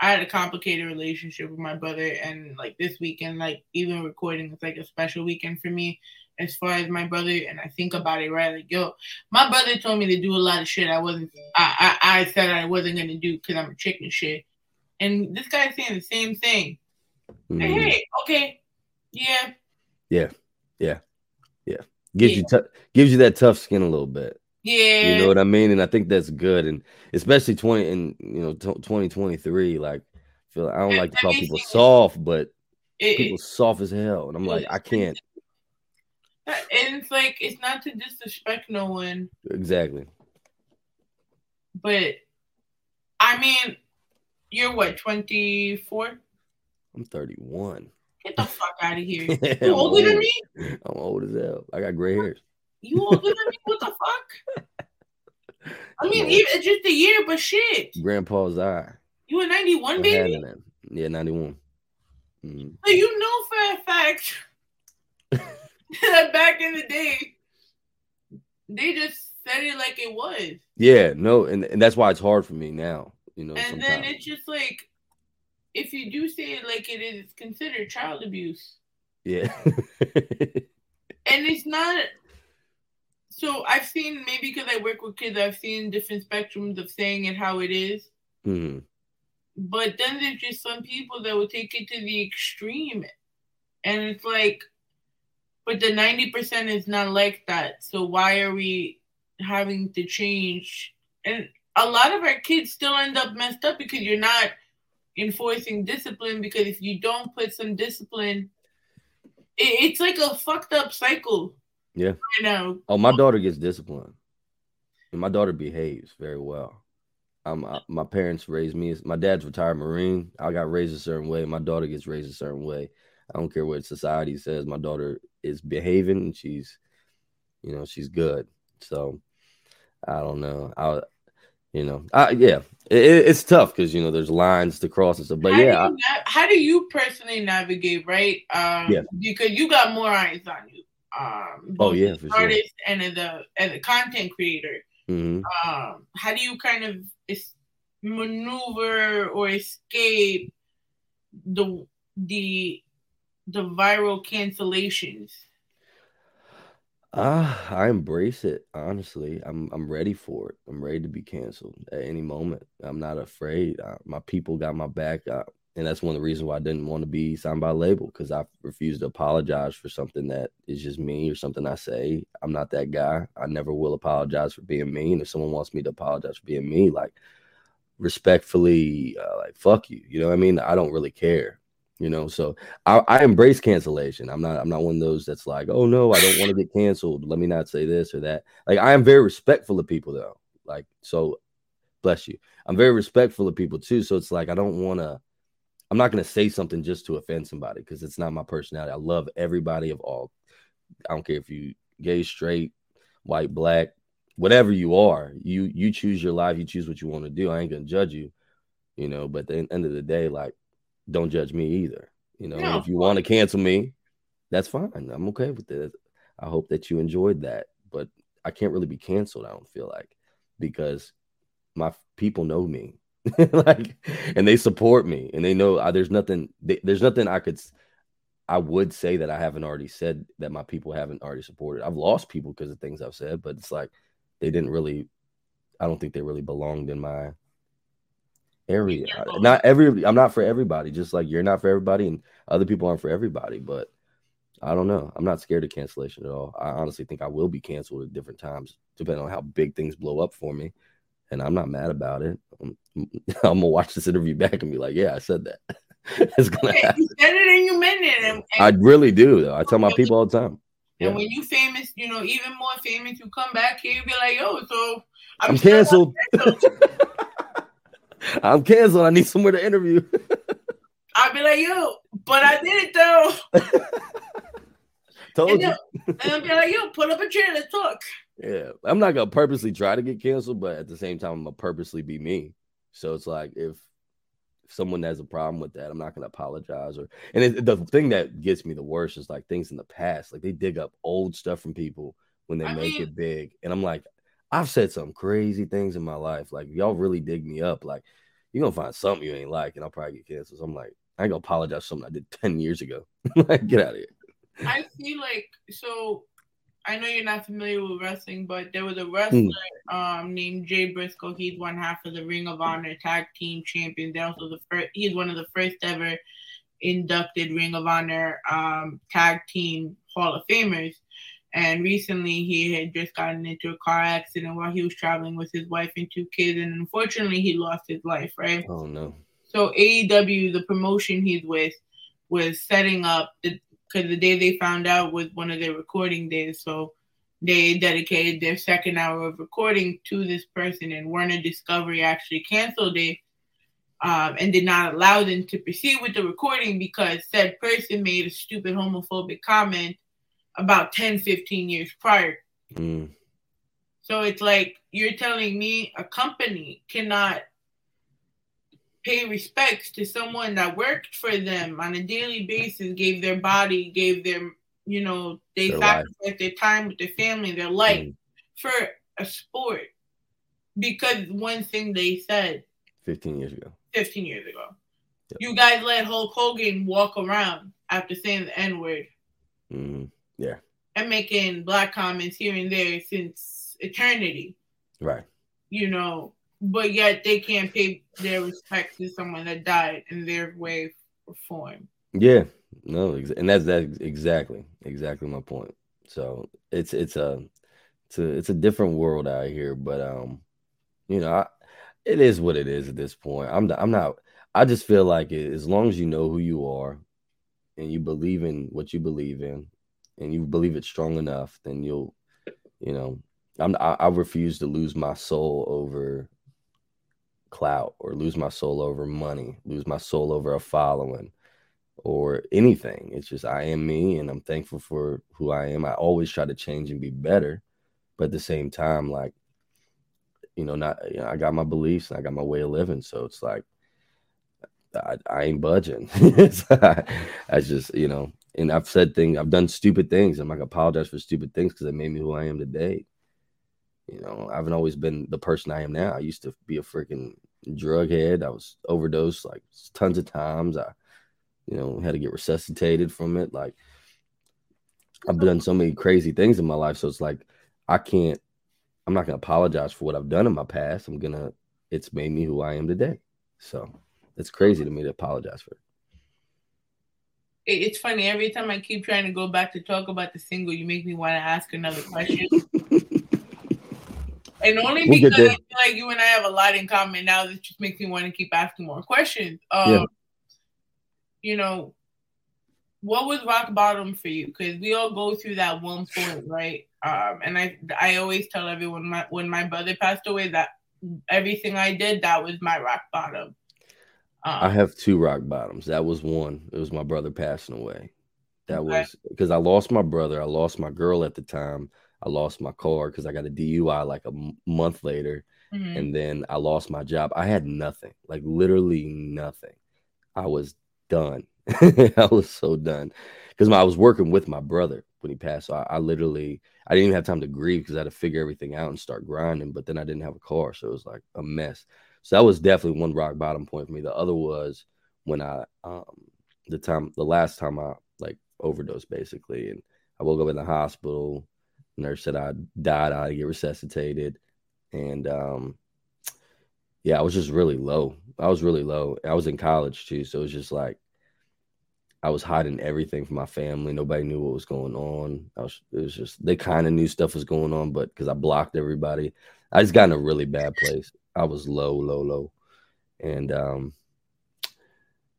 [0.01, 4.51] I had a complicated relationship with my brother, and like this weekend, like even recording,
[4.51, 5.99] it's like a special weekend for me.
[6.39, 8.55] as far as my brother, and I think about it right.
[8.55, 8.93] Like, yo,
[9.31, 11.29] my brother told me to do a lot of shit I wasn't.
[11.55, 14.43] I I, I said I wasn't gonna do because I'm a chicken shit.
[14.99, 16.79] And this guy's saying the same thing.
[17.49, 17.83] Like, Mhm.
[17.91, 18.61] hey, okay,
[19.11, 19.53] yeah,
[20.09, 20.31] Yeah,
[20.79, 20.99] yeah,
[21.67, 21.81] yeah.
[22.17, 24.40] Gives you tou- gives you that tough skin a little bit.
[24.63, 25.13] Yeah.
[25.13, 25.71] You know what I mean?
[25.71, 26.65] And I think that's good.
[26.65, 26.83] And
[27.13, 29.79] especially twenty and you know twenty twenty three.
[29.79, 30.01] Like,
[30.49, 32.49] feel I don't like to call people soft, but
[32.99, 34.27] It- people soft as hell.
[34.27, 35.19] And I'm like, I can't
[36.47, 40.05] and it's like it's not to disrespect no one, exactly.
[41.81, 42.15] but
[43.19, 43.77] I mean,
[44.49, 46.19] you're what 24?
[46.95, 47.89] I'm 31.
[48.25, 49.27] Get the fuck out of here.
[49.61, 50.19] You older than old.
[50.19, 50.33] me?
[50.57, 51.65] I'm old as hell.
[51.71, 52.41] I got gray hairs.
[52.81, 53.57] You older than me?
[53.65, 55.75] What the fuck?
[56.01, 57.95] I mean, even it's just a year, but shit.
[58.01, 58.91] Grandpa's eye.
[59.27, 60.43] You a 91, I baby?
[60.89, 61.55] Yeah, 91.
[62.43, 62.73] Mhm.
[62.83, 64.33] So you know for a fact
[66.01, 67.35] that back in the day,
[68.67, 70.59] they just said it like it was.
[70.75, 73.13] Yeah, no, and, and that's why it's hard for me now.
[73.35, 74.89] You know, And then it's just like,
[75.75, 78.77] if you do say it like it is, it's considered child abuse.
[79.23, 79.53] Yeah.
[81.27, 82.03] And it's not.
[83.31, 87.25] So I've seen, maybe because I work with kids, I've seen different spectrums of saying
[87.25, 88.09] it how it is.
[88.45, 88.83] Mhm.
[89.55, 93.05] But then there's just some people that will take it to the extreme.
[93.85, 94.63] And it's like,
[95.65, 97.83] but the 90% is not like that.
[97.83, 98.99] So why are we
[99.39, 100.93] having to change?
[101.23, 104.51] And a lot of our kids still end up messed up because you're not
[105.17, 106.41] enforcing discipline.
[106.41, 108.49] Because if you don't put some discipline,
[109.55, 111.55] it, it's like a fucked up cycle
[111.95, 112.13] Yeah.
[112.39, 112.79] I know.
[112.87, 114.13] Oh, my daughter gets disciplined,
[115.11, 116.83] and my daughter behaves very well.
[117.45, 118.95] Um, I, my parents raised me.
[119.03, 120.31] My dad's retired Marine.
[120.39, 121.43] I got raised a certain way.
[121.45, 122.89] My daughter gets raised a certain way.
[123.33, 124.65] I don't care what society says.
[124.65, 126.77] My daughter is behaving, and she's,
[127.63, 128.47] you know, she's good.
[128.79, 129.21] So,
[130.07, 130.71] I don't know.
[130.77, 131.01] I,
[131.73, 135.17] you know, I yeah, it, it- it's tough because you know there's lines to cross
[135.17, 135.39] and stuff.
[135.41, 138.41] But how yeah, do I, how do you personally navigate, right?
[138.53, 139.01] Um, Yeah.
[139.19, 140.83] because you got more eyes on you.
[141.19, 142.31] Um, Oh, yeah, an sure.
[142.37, 144.83] artist and as a as a content creator.
[145.07, 145.51] mhm.
[145.65, 146.97] Um, how do you kind of
[147.29, 147.55] es-
[148.03, 150.53] maneuver or escape
[151.45, 151.85] the
[152.17, 152.81] the
[153.47, 155.31] the viral cancellations?
[157.13, 158.65] Ah, I embrace it.
[158.73, 160.57] Honestly, I'm I'm ready for it.
[160.67, 162.63] I'm ready to be canceled at any moment.
[162.81, 163.79] I'm not afraid.
[163.81, 165.43] Uh, my people got my back, uh,
[165.75, 167.73] and that's one of the reasons why I didn't want to be signed by a
[167.73, 171.75] label because I refuse to apologize for something that is just me or something I
[171.75, 172.25] say.
[172.41, 173.25] I'm not that guy.
[173.37, 175.13] I never will apologize for being me.
[175.13, 177.13] And if someone wants me to apologize for being me, like
[177.99, 180.01] respectfully, uh, like fuck you.
[180.09, 180.59] You know what I mean?
[180.59, 181.61] I don't really care
[182.01, 182.55] you know so
[182.87, 186.11] I, I embrace cancellation i'm not i'm not one of those that's like oh no
[186.11, 188.91] i don't want to get canceled let me not say this or that like i
[188.91, 191.39] am very respectful of people though like so
[192.01, 195.21] bless you i'm very respectful of people too so it's like i don't want to
[195.91, 198.91] i'm not going to say something just to offend somebody because it's not my personality
[198.91, 200.31] i love everybody of all
[201.09, 202.71] i don't care if you gay straight
[203.23, 203.89] white black
[204.37, 207.51] whatever you are you you choose your life you choose what you want to do
[207.51, 208.31] i ain't gonna judge you
[208.95, 210.55] you know but at the end of the day like
[211.09, 212.09] don't judge me either.
[212.39, 213.93] You know, No, if you want to cancel me,
[214.49, 214.91] that's fine.
[214.95, 215.91] I'm okay with it.
[216.39, 218.07] I hope that you enjoyed that, but
[218.43, 219.45] I can't really be canceled.
[219.45, 220.09] I don't feel like
[220.59, 221.13] because
[221.75, 222.99] my people know me,
[223.51, 223.95] like,
[224.35, 226.49] and they support me, and they know uh, there's nothing.
[226.61, 227.59] They, there's nothing I could.
[228.47, 231.85] I would say that I haven't already said that my people haven't already supported.
[231.85, 233.91] I've lost people because of things I've said, but it's like
[234.39, 235.07] they didn't really.
[235.79, 237.31] I don't think they really belonged in my
[238.67, 239.07] area.
[239.15, 242.65] I- Not every I'm not for everybody, just like you're not for everybody and other
[242.65, 243.91] people aren't for everybody, but
[244.61, 245.11] I don't know.
[245.15, 246.55] I'm not scared of cancellation at all.
[246.59, 249.95] I honestly think I will be canceled at different times, depending on how big things
[249.95, 250.73] blow up for me.
[251.31, 252.37] And I'm not mad about it.
[252.61, 253.09] I'm, I'm
[253.43, 255.59] gonna watch this interview back and be like, yeah, I said that.
[256.37, 257.03] it's gonna Yeah, happen.
[257.03, 258.23] you said it and you meant it.
[258.23, 259.55] And, I really do though.
[259.55, 260.59] I tell my people all the time.
[260.99, 261.09] and Yeah.
[261.15, 264.37] when you famous, you know, even more famous, you come back here, you be like,
[264.37, 265.03] yo, so
[265.39, 266.15] I'm still canceled.
[268.43, 269.05] I'm canceled.
[269.05, 270.01] I need somewhere to interview.
[271.15, 273.31] I'll be like, yo, but I did it though.
[275.35, 275.73] Told And, you.
[276.07, 278.01] and I'll be like, yo, pull up a chair, let's talk.
[278.43, 281.43] Yeah, I'm not gonna purposely try to get canceled, but at the same time, I'm
[281.43, 282.53] gonna purposely be me.
[282.91, 283.75] So it's like if,
[284.65, 286.97] if someone has a problem with that, I'm not gonna apologize.
[286.97, 289.83] Or and it, the thing that gets me the worst is like things in the
[289.83, 292.15] past, like they dig up old stuff from people
[292.47, 294.03] when they I make mean- it big, and I'm like,
[294.51, 296.51] I've said some crazy things in my life.
[296.51, 298.03] Like y'all really dig me up, like
[298.53, 300.57] you're gonna find something you ain't like, and I'll probably get canceled.
[300.59, 303.05] So I'm like, I ain't gonna apologize for something I did ten years ago.
[303.35, 304.07] like get out of here.
[304.67, 306.23] I feel like so
[306.85, 309.51] I know you're not familiar with wrestling, but there was a wrestler
[309.91, 311.35] um named Jay Briscoe.
[311.35, 314.13] He's one half of the Ring of Honor Tag Team Champions.
[314.13, 314.87] They're also the first.
[314.93, 316.17] He's one of the first ever
[316.81, 320.95] inducted Ring of Honor um Tag Team Hall of Famers.
[321.53, 325.51] And recently, he had just gotten into a car accident while he was traveling with
[325.51, 328.33] his wife and two kids, and unfortunately, he lost his life.
[328.37, 328.65] Right.
[328.69, 329.15] Oh no.
[329.43, 331.73] So AEW, the promotion he's with,
[332.29, 333.59] was setting up the
[333.91, 336.61] because the day they found out was one of their recording days.
[336.63, 336.93] So
[337.41, 342.97] they dedicated their second hour of recording to this person, and Warner Discovery actually canceled
[342.97, 343.17] it
[344.01, 348.27] um, and did not allow them to proceed with the recording because said person made
[348.27, 349.95] a stupid homophobic comment
[350.57, 352.37] about 10, 15 years prior.
[352.73, 353.11] Mm.
[354.01, 357.41] So it's like you're telling me a company cannot
[359.03, 363.89] pay respects to someone that worked for them on a daily basis, gave their body,
[363.91, 364.51] gave their,
[364.85, 366.05] you know, they Their life.
[366.19, 368.15] sacrificed their time with their family, their life Mm.
[368.57, 368.71] for
[369.17, 369.87] a sport.
[370.77, 372.63] Because one thing they said
[373.05, 373.71] 15 years ago.
[373.93, 374.75] 15 years ago,
[375.39, 379.07] you guys let Hulk Hogan walk around after saying the N word
[379.71, 380.11] Mm.
[380.37, 380.57] Yeah.
[380.95, 384.55] and making black comments here and there since eternity.
[384.99, 385.23] Right.
[385.73, 390.53] you know, but yet they can't pay their respects to someone that died in their
[390.55, 390.93] way
[391.27, 391.87] of form.
[392.13, 392.43] Yeah,
[392.83, 395.75] no, and that's that exactly exactly my point.
[396.07, 397.43] So it's it's a
[398.07, 400.41] it's a it's a different world out here, but um,
[401.07, 401.47] you know, I,
[402.05, 403.49] it is what it is at this point.
[403.51, 404.17] I'm not, I'm not.
[404.53, 406.99] I just feel like it, as long as you know who you are,
[407.77, 409.67] and you believe in what you believe in,
[410.19, 412.13] and you believe it strong enough, then you'll,
[412.79, 413.19] you know,
[413.57, 416.29] I'm I, I refuse to lose my soul over
[417.51, 421.31] clout or lose my soul over money, lose my soul over a following
[421.97, 423.11] or anything.
[423.13, 425.85] It's just I am me and I'm thankful for who I am.
[425.85, 427.63] I always try to change and be better,
[428.17, 429.33] but at the same time, like,
[430.55, 432.69] you know, not you know, I got my beliefs and I got my way of
[432.69, 433.01] living.
[433.01, 433.63] So it's like
[434.95, 436.09] I, I ain't budging.
[436.69, 440.39] I just, you know, and I've said things, I've done stupid things.
[440.39, 443.05] I'm like apologize for stupid things because it made me who I am today.
[444.07, 446.13] You know, I haven't always been the person I am now.
[446.13, 447.35] I used to be a freaking
[447.75, 448.43] drug head.
[448.43, 449.63] I was overdosed like
[449.93, 450.77] tons of times.
[450.77, 450.91] I,
[451.67, 453.53] you know, had to get resuscitated from it.
[453.53, 453.75] Like
[455.29, 456.97] I've done so many crazy things in my life.
[456.97, 457.45] So it's like
[457.87, 458.39] I can't
[459.07, 461.07] I'm not gonna apologize for what I've done in my past.
[461.07, 461.53] I'm gonna
[461.89, 463.19] it's made me who I am today.
[463.59, 463.89] So
[464.37, 465.79] it's crazy to me to apologize for it.
[467.65, 470.39] It- It's funny every time I keep trying to go back to talk about the
[470.39, 472.47] single, you make me want to ask another question.
[474.63, 477.25] and only We'll because I feel like you and I have a lot in common
[477.25, 479.59] now, that just makes me want to keep asking more questions.
[479.71, 480.05] Um, Yeah.
[481.41, 481.95] You know,
[483.01, 484.47] what was rock bottom for you?
[484.47, 486.87] Because we all go through that one point, right?
[487.03, 490.69] Um, and I I always tell everyone my, when my brother passed away that
[491.27, 493.55] everything I did that was my rock bottom.
[494.43, 495.85] I have two rock bottoms.
[495.85, 496.61] That was one.
[496.71, 498.11] It was my brother passing away.
[498.67, 498.99] That Okay.
[499.01, 500.41] was because I lost my brother.
[500.41, 501.89] I lost my girl at the time.
[502.23, 505.43] I lost my car because I got a DUI like a m- month later.
[505.71, 505.95] Mhm.
[505.95, 507.31] And then I lost my job.
[507.35, 509.75] I had nothing, like literally nothing.
[510.35, 510.75] I was
[511.09, 511.43] done.
[511.81, 513.11] I was so done
[513.49, 515.67] because I was working with my brother when he passed.
[515.67, 518.11] So I, I literally, I didn't even have time to grieve because I had to
[518.11, 519.71] figure everything out and start grinding.
[519.71, 521.85] But then I didn't have a car, so it was like a mess.
[522.23, 524.01] So that was definitely one rock bottom point for me.
[524.01, 524.85] The other was
[525.25, 526.03] when I, um,
[526.67, 529.81] the time, the last time I like overdosed basically, and
[530.19, 531.45] I woke up in the hospital.
[531.97, 533.13] Nurse said I died.
[533.13, 534.39] I get resuscitated,
[534.93, 535.75] and um,
[537.03, 538.15] yeah, I was just really low.
[538.39, 539.17] I was really low.
[539.25, 540.97] I was in college too, so it was just like
[542.23, 543.93] I was hiding everything from my family.
[543.93, 545.49] Nobody knew what was going on.
[545.57, 548.27] I was it was just they kind of knew stuff was going on, but because
[548.27, 549.33] I blocked everybody,
[549.71, 551.11] I just got in a really bad place.
[551.35, 552.51] I was low, low, low.
[553.19, 553.93] And um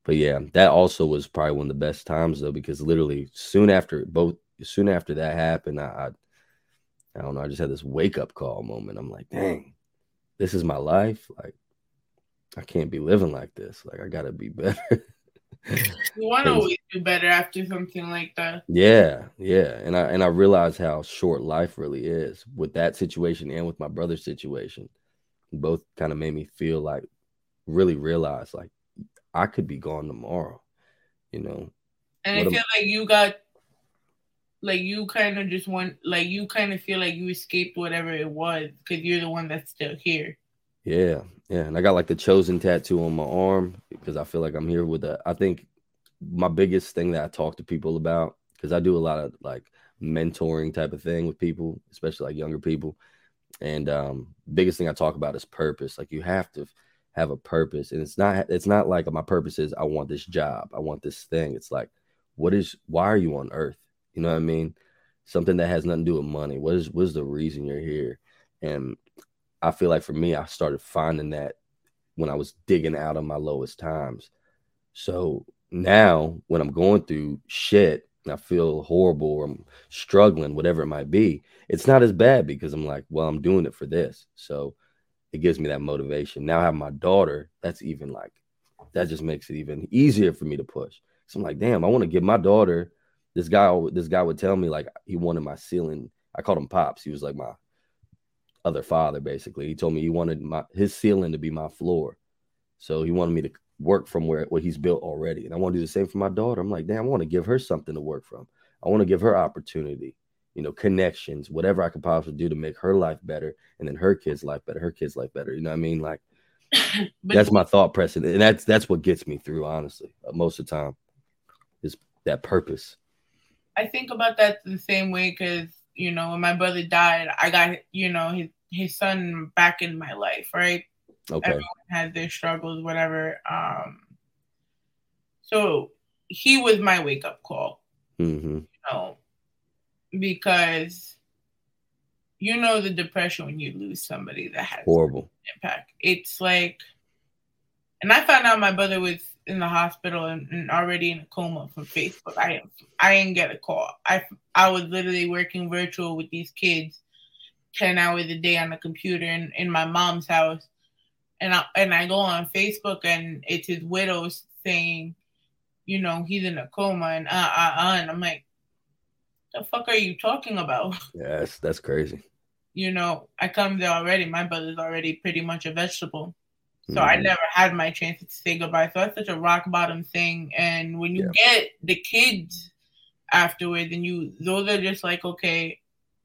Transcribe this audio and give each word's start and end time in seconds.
but 0.05 0.17
yeah, 0.17 0.41
that 0.55 0.71
also 0.71 1.07
was 1.07 1.29
probably 1.29 1.53
one 1.53 1.67
of 1.67 1.69
the 1.69 1.87
best 1.87 2.07
times 2.07 2.41
though, 2.41 2.53
because 2.53 2.81
literally 2.81 3.31
soon 3.33 3.71
after 3.71 4.05
both 4.07 4.37
soon 4.63 4.89
after 4.89 5.15
that 5.15 5.35
happened, 5.37 5.81
I 5.81 6.11
I, 7.15 7.19
I 7.19 7.23
don't 7.23 7.35
know, 7.35 7.41
I 7.43 7.49
just 7.49 7.61
had 7.61 7.71
this 7.71 7.85
wake 7.85 8.19
up 8.19 8.35
call 8.35 8.63
moment. 8.63 8.99
I'm 8.99 9.11
like, 9.11 9.29
dang, 9.31 9.75
this 10.39 10.55
is 10.55 10.65
my 10.65 10.77
life. 10.77 11.27
Like 11.43 11.55
I 12.57 12.63
can't 12.63 12.91
be 12.91 12.99
living 12.99 13.33
like 13.33 13.55
this. 13.55 13.85
Like 13.85 14.01
I 14.01 14.09
gotta 14.09 14.33
be 14.33 14.49
better. 14.51 14.79
You 16.17 16.29
want 16.29 16.47
to 16.47 16.55
always 16.55 16.77
do 16.91 17.01
better 17.01 17.29
after 17.29 17.65
something 17.67 18.11
like 18.11 18.35
that. 18.37 18.65
Yeah, 18.69 19.27
yeah, 19.39 19.79
and 19.85 19.97
I 19.97 20.11
and 20.11 20.23
I 20.23 20.27
realized 20.27 20.79
how 20.79 21.03
short 21.03 21.41
life 21.43 21.79
really 21.79 22.05
is 22.07 22.45
with 22.57 22.75
that 22.75 22.97
situation 22.97 23.51
and 23.51 23.67
with 23.67 23.79
my 23.79 23.89
brother's 23.89 24.25
situation. 24.25 24.89
Both 25.53 25.83
kind 25.97 26.11
of 26.13 26.19
made 26.19 26.35
me 26.35 26.47
feel 26.57 26.81
like 26.81 27.05
really 27.67 27.95
realize 27.95 28.53
like 28.55 28.71
I 29.33 29.47
could 29.47 29.67
be 29.67 29.79
gone 29.79 30.07
tomorrow. 30.09 30.61
You 31.31 31.41
know, 31.41 31.71
And 32.25 32.37
What 32.39 32.43
I 32.43 32.47
am- 32.47 32.51
feel 32.53 32.63
like 32.77 32.87
you 32.87 33.07
got, 33.07 33.37
like 34.63 34.81
you 34.81 35.07
kind 35.07 35.39
of 35.39 35.49
just 35.49 35.69
want, 35.69 35.97
like 36.05 36.29
you 36.29 36.47
kind 36.47 36.73
of 36.73 36.81
feel 36.81 37.01
like 37.01 37.15
you 37.15 37.29
escaped 37.29 37.77
whatever 37.77 38.13
it 38.13 38.31
was 38.31 38.71
because 38.79 39.03
you're 39.05 39.21
the 39.21 39.29
one 39.29 39.49
that's 39.49 39.71
still 39.71 39.95
here. 39.99 40.39
Yeah, 40.85 41.23
yeah, 41.49 41.65
and 41.65 41.77
I 41.77 41.81
got 41.81 41.95
like 41.95 42.07
the 42.07 42.15
chosen 42.15 42.59
tattoo 42.59 43.05
on 43.05 43.15
my 43.15 43.25
arm 43.25 43.81
because 43.91 44.17
I 44.17 44.25
feel 44.25 44.41
like 44.41 44.55
I'm 44.55 44.69
here 44.69 44.85
with 44.85 45.05
a. 45.05 45.21
I 45.27 45.35
think 45.35 45.67
my 46.21 46.49
biggest 46.49 46.95
thing 46.95 47.13
that 47.13 47.25
I 47.25 47.29
talk 47.29 47.57
to 47.57 47.65
people 47.65 47.97
about 47.97 48.37
because 48.55 48.73
I 48.73 48.81
do 48.81 48.97
a 48.97 48.99
lot 48.99 49.19
of 49.19 49.35
like 49.43 49.65
mentoring 50.01 50.73
type 50.73 50.93
of 50.93 51.03
thing 51.03 51.27
with 51.27 51.39
people, 51.39 51.81
especially 51.91 52.27
like 52.27 52.37
younger 52.37 52.59
people. 52.59 52.97
And 53.61 53.89
um, 53.89 54.35
biggest 54.53 54.79
thing 54.79 54.89
I 54.89 54.93
talk 54.93 55.15
about 55.15 55.37
is 55.37 55.45
purpose. 55.45 55.99
Like 55.99 56.11
you 56.11 56.23
have 56.23 56.51
to 56.53 56.67
have 57.13 57.31
a 57.31 57.37
purpose, 57.37 57.93
and 57.93 58.01
it's 58.01 58.19
not 58.19 58.47
it's 58.49 58.67
not 58.67 58.89
like 58.89 59.11
my 59.13 59.23
purpose 59.23 59.59
is 59.59 59.75
I 59.75 59.85
want 59.85 60.09
this 60.09 60.25
job, 60.25 60.71
I 60.75 60.81
want 60.81 61.03
this 61.03 61.25
thing. 61.25 61.55
It's 61.55 61.71
like, 61.71 61.91
what 62.37 62.55
is 62.55 62.77
why 62.87 63.05
are 63.05 63.17
you 63.17 63.37
on 63.39 63.51
Earth? 63.53 63.82
You 64.15 64.23
know 64.23 64.31
what 64.31 64.37
I 64.37 64.41
mean? 64.41 64.75
Something 65.25 65.57
that 65.59 65.69
has 65.69 65.85
nothing 65.85 66.05
to 66.05 66.11
do 66.11 66.17
with 66.17 66.27
money. 66.27 66.59
What 66.59 66.75
is 66.75 66.91
what 66.91 67.05
is 67.05 67.15
the 67.15 67.25
reason 67.25 67.67
you're 67.67 67.81
here? 67.81 68.19
And 68.61 68.97
I 69.61 69.71
feel 69.71 69.89
like 69.89 70.03
for 70.03 70.13
me, 70.13 70.35
I 70.35 70.45
started 70.47 70.81
finding 70.81 71.31
that 71.31 71.55
when 72.17 72.29
I 72.31 72.35
was 72.35 72.55
digging 72.67 72.97
out 72.97 73.17
of 73.17 73.25
my 73.25 73.37
lowest 73.37 73.79
times. 73.79 74.31
So 74.93 75.47
now 75.71 76.41
when 76.49 76.61
I'm 76.61 76.73
going 76.73 77.05
through 77.05 77.41
shit 77.47 78.09
and 78.25 78.33
I 78.33 78.37
feel 78.37 78.83
horrible 78.83 79.29
or 79.29 79.45
I'm 79.47 79.65
struggling, 79.89 80.55
whatever 80.55 80.83
it 80.83 80.87
might 80.87 81.11
be, 81.11 81.43
it's 81.69 81.87
not 81.87 82.03
as 82.03 82.13
bad 82.13 82.47
because 82.47 82.75
I'm 82.75 82.85
like, 82.85 83.05
well, 83.09 83.29
I'm 83.29 83.41
doing 83.41 83.67
it 83.67 83.75
for 83.75 83.87
this. 83.87 84.27
So 84.35 84.75
it 85.33 85.39
gives 85.39 85.59
me 85.59 85.69
that 85.69 85.81
motivation. 85.81 86.45
Now 86.45 86.61
I 86.61 86.65
have 86.65 86.75
my 86.75 86.91
daughter, 86.91 87.49
that's 87.63 87.83
even 87.83 88.13
like 88.13 88.33
that 88.93 89.09
just 89.09 89.23
makes 89.23 89.49
it 89.51 89.57
even 89.57 89.89
easier 89.91 90.33
for 90.33 90.45
me 90.45 90.57
to 90.57 90.65
push. 90.65 90.97
So 91.27 91.39
I'm 91.39 91.45
like, 91.45 91.59
damn, 91.59 91.85
I 91.85 91.89
want 91.89 92.03
to 92.03 92.09
give 92.09 92.23
my 92.23 92.37
daughter 92.37 92.93
this 93.35 93.49
guy 93.49 93.79
this 93.93 94.09
guy 94.09 94.23
would 94.23 94.39
tell 94.39 94.57
me 94.57 94.69
like 94.69 94.89
he 95.05 95.17
wanted 95.17 95.41
my 95.41 95.57
ceiling. 95.57 96.11
I 96.35 96.43
called 96.43 96.59
him 96.59 96.69
Pops. 96.69 97.03
He 97.03 97.11
was 97.11 97.23
like 97.23 97.37
my 97.37 97.53
other 98.65 98.83
father, 98.83 99.21
basically. 99.21 99.67
He 99.67 99.75
told 99.75 99.95
me 99.95 100.01
he 100.01 100.11
wanted 100.11 100.41
my 100.41 100.65
his 100.75 100.95
ceiling 100.95 101.33
to 101.33 101.39
be 101.39 101.51
my 101.51 101.69
floor. 101.69 102.17
So 102.79 103.03
he 103.03 103.11
wanted 103.11 103.33
me 103.33 103.43
to 103.43 103.51
work 103.79 104.07
from 104.07 104.27
where 104.27 104.45
what 104.47 104.63
he's 104.63 104.79
built 104.79 105.03
already. 105.03 105.45
And 105.45 105.55
I 105.55 105.59
want 105.59 105.75
to 105.75 105.79
do 105.79 105.85
the 105.85 105.91
same 105.91 106.07
for 106.07 106.19
my 106.19 106.29
daughter. 106.29 106.61
I'm 106.61 106.71
like, 106.71 106.87
damn, 106.87 107.05
I 107.05 107.09
want 107.09 107.23
to 107.23 107.29
give 107.29 107.47
her 107.47 107.59
something 107.59 107.95
to 107.95 108.01
work 108.01 108.25
from. 108.25 108.47
I 108.85 108.89
want 108.89 109.01
to 109.01 109.07
give 109.07 109.21
her 109.21 109.37
opportunity, 109.37 110.17
you 110.55 110.63
know, 110.63 110.73
connections, 110.73 111.51
whatever 111.51 111.83
I 111.83 111.89
could 111.89 112.03
possibly 112.03 112.37
do 112.37 112.49
to 112.49 112.55
make 112.55 112.77
her 112.79 112.95
life 112.95 113.19
better 113.23 113.55
and 113.79 113.89
then 113.89 113.97
her 113.97 114.15
kids' 114.15 114.45
life 114.45 114.65
better, 114.67 114.81
her 114.81 114.93
kids' 114.93 115.17
life 115.17 115.33
better. 115.33 115.55
You 115.55 115.63
know 115.63 115.71
what 115.71 115.77
I 115.77 115.81
mean? 115.81 116.01
Like 116.01 116.21
that's 117.25 117.53
my 117.53 117.65
thought 117.65 117.95
precedent. 117.95 118.33
And 118.33 118.43
that's 118.43 118.65
that's 118.65 118.89
what 118.89 119.03
gets 119.03 119.27
me 119.27 119.39
through, 119.39 119.65
honestly, 119.65 120.15
uh, 120.27 120.33
most 120.33 120.59
of 120.59 120.67
the 120.67 120.71
time. 120.71 120.97
Is 121.83 121.97
that 122.25 122.45
purpose. 122.45 122.97
I 123.77 123.87
think 123.87 124.11
about 124.11 124.37
that 124.39 124.59
the 124.65 124.79
same 124.79 125.11
way 125.11 125.31
because 125.31 125.69
you 125.95 126.11
know 126.11 126.31
when 126.33 126.41
my 126.41 126.55
brother 126.55 126.83
died, 126.83 127.29
I 127.41 127.51
got 127.51 127.79
you 127.93 128.11
know 128.13 128.31
his 128.31 128.49
his 128.71 128.97
son 128.97 129.51
back 129.55 129.83
in 129.83 129.99
my 129.99 130.13
life, 130.15 130.49
right? 130.55 130.85
Okay. 131.31 131.51
Everyone 131.51 131.89
has 131.91 132.13
their 132.15 132.29
struggles, 132.31 132.83
whatever. 132.83 133.41
Um, 133.49 134.01
so 135.43 135.91
he 136.29 136.61
was 136.61 136.79
my 136.79 137.03
wake 137.05 137.25
up 137.25 137.43
call, 137.43 137.81
Mm-hmm. 138.19 138.59
you 138.59 138.67
know, 138.91 139.17
because 140.19 141.17
you 142.39 142.57
know 142.57 142.81
the 142.81 142.91
depression 142.91 143.47
when 143.47 143.61
you 143.61 143.73
lose 143.79 144.05
somebody 144.07 144.49
that 144.49 144.65
has 144.65 144.85
Horrible. 144.85 145.31
impact. 145.55 145.93
It's 146.01 146.41
like, 146.41 146.81
and 148.03 148.13
I 148.13 148.25
found 148.25 148.47
out 148.47 148.59
my 148.59 148.73
brother 148.73 148.99
was 149.01 149.21
in 149.47 149.59
the 149.59 149.69
hospital 149.69 150.27
and, 150.27 150.49
and 150.51 150.71
already 150.71 151.11
in 151.11 151.21
a 151.21 151.27
coma 151.27 151.69
from 151.75 151.87
Facebook. 151.87 152.37
I 152.39 152.63
I 153.01 153.15
didn't 153.17 153.35
get 153.35 153.51
a 153.51 153.59
call. 153.59 153.91
I 154.07 154.25
I 154.55 154.71
was 154.71 154.85
literally 154.85 155.29
working 155.29 155.71
virtual 155.71 156.17
with 156.17 156.31
these 156.31 156.51
kids, 156.53 157.01
ten 157.75 157.99
hours 157.99 158.27
a 158.27 158.39
day 158.39 158.57
on 158.59 158.71
the 158.71 158.77
computer 158.77 159.25
in, 159.27 159.53
in 159.57 159.71
my 159.71 159.85
mom's 159.87 160.27
house, 160.27 160.67
and 161.41 161.55
I 161.55 161.65
and 161.77 161.93
I 161.95 162.07
go 162.07 162.17
on 162.17 162.51
Facebook 162.55 163.01
and 163.05 163.45
it's 163.49 163.67
his 163.67 163.83
widow 163.83 164.29
saying, 164.65 165.15
you 165.87 166.01
know, 166.01 166.25
he's 166.27 166.45
in 166.45 166.59
a 166.59 166.69
coma 166.69 167.07
and 167.07 167.27
uh 167.29 167.31
uh 167.57 167.75
uh, 167.79 167.97
and 168.01 168.11
I'm 168.11 168.21
like, 168.21 168.45
the 169.55 169.65
fuck 169.65 169.89
are 169.89 169.95
you 169.97 170.17
talking 170.19 170.59
about? 170.59 170.97
Yeah, 171.15 171.39
that's 171.39 171.59
that's 171.59 171.81
crazy. 171.81 172.23
you 172.75 172.91
know, 172.93 173.29
I 173.39 173.49
come 173.49 173.79
there 173.79 173.91
already. 173.91 174.25
My 174.27 174.45
brother's 174.45 174.79
already 174.79 175.15
pretty 175.15 175.41
much 175.43 175.67
a 175.67 175.73
vegetable. 175.73 176.35
So 176.91 177.01
I 177.01 177.17
Mhm. 177.17 177.23
never 177.23 177.41
had 177.53 177.75
my 177.75 177.91
chance 177.91 178.21
to 178.21 178.27
say 178.29 178.59
goodbye. 178.59 178.87
So 178.89 179.01
that's 179.01 179.15
such 179.17 179.29
a 179.29 179.39
rock 179.39 179.65
bottom 179.71 180.03
thing. 180.05 180.53
And 180.57 180.99
when 180.99 181.15
you 181.17 181.31
get 181.33 181.71
the 181.83 181.97
kids 181.97 182.71
afterwards 183.33 183.93
and 183.93 184.05
you 184.05 184.33
those 184.41 184.69
are 184.69 184.81
just 184.81 185.05
like, 185.05 185.25
okay, 185.25 185.81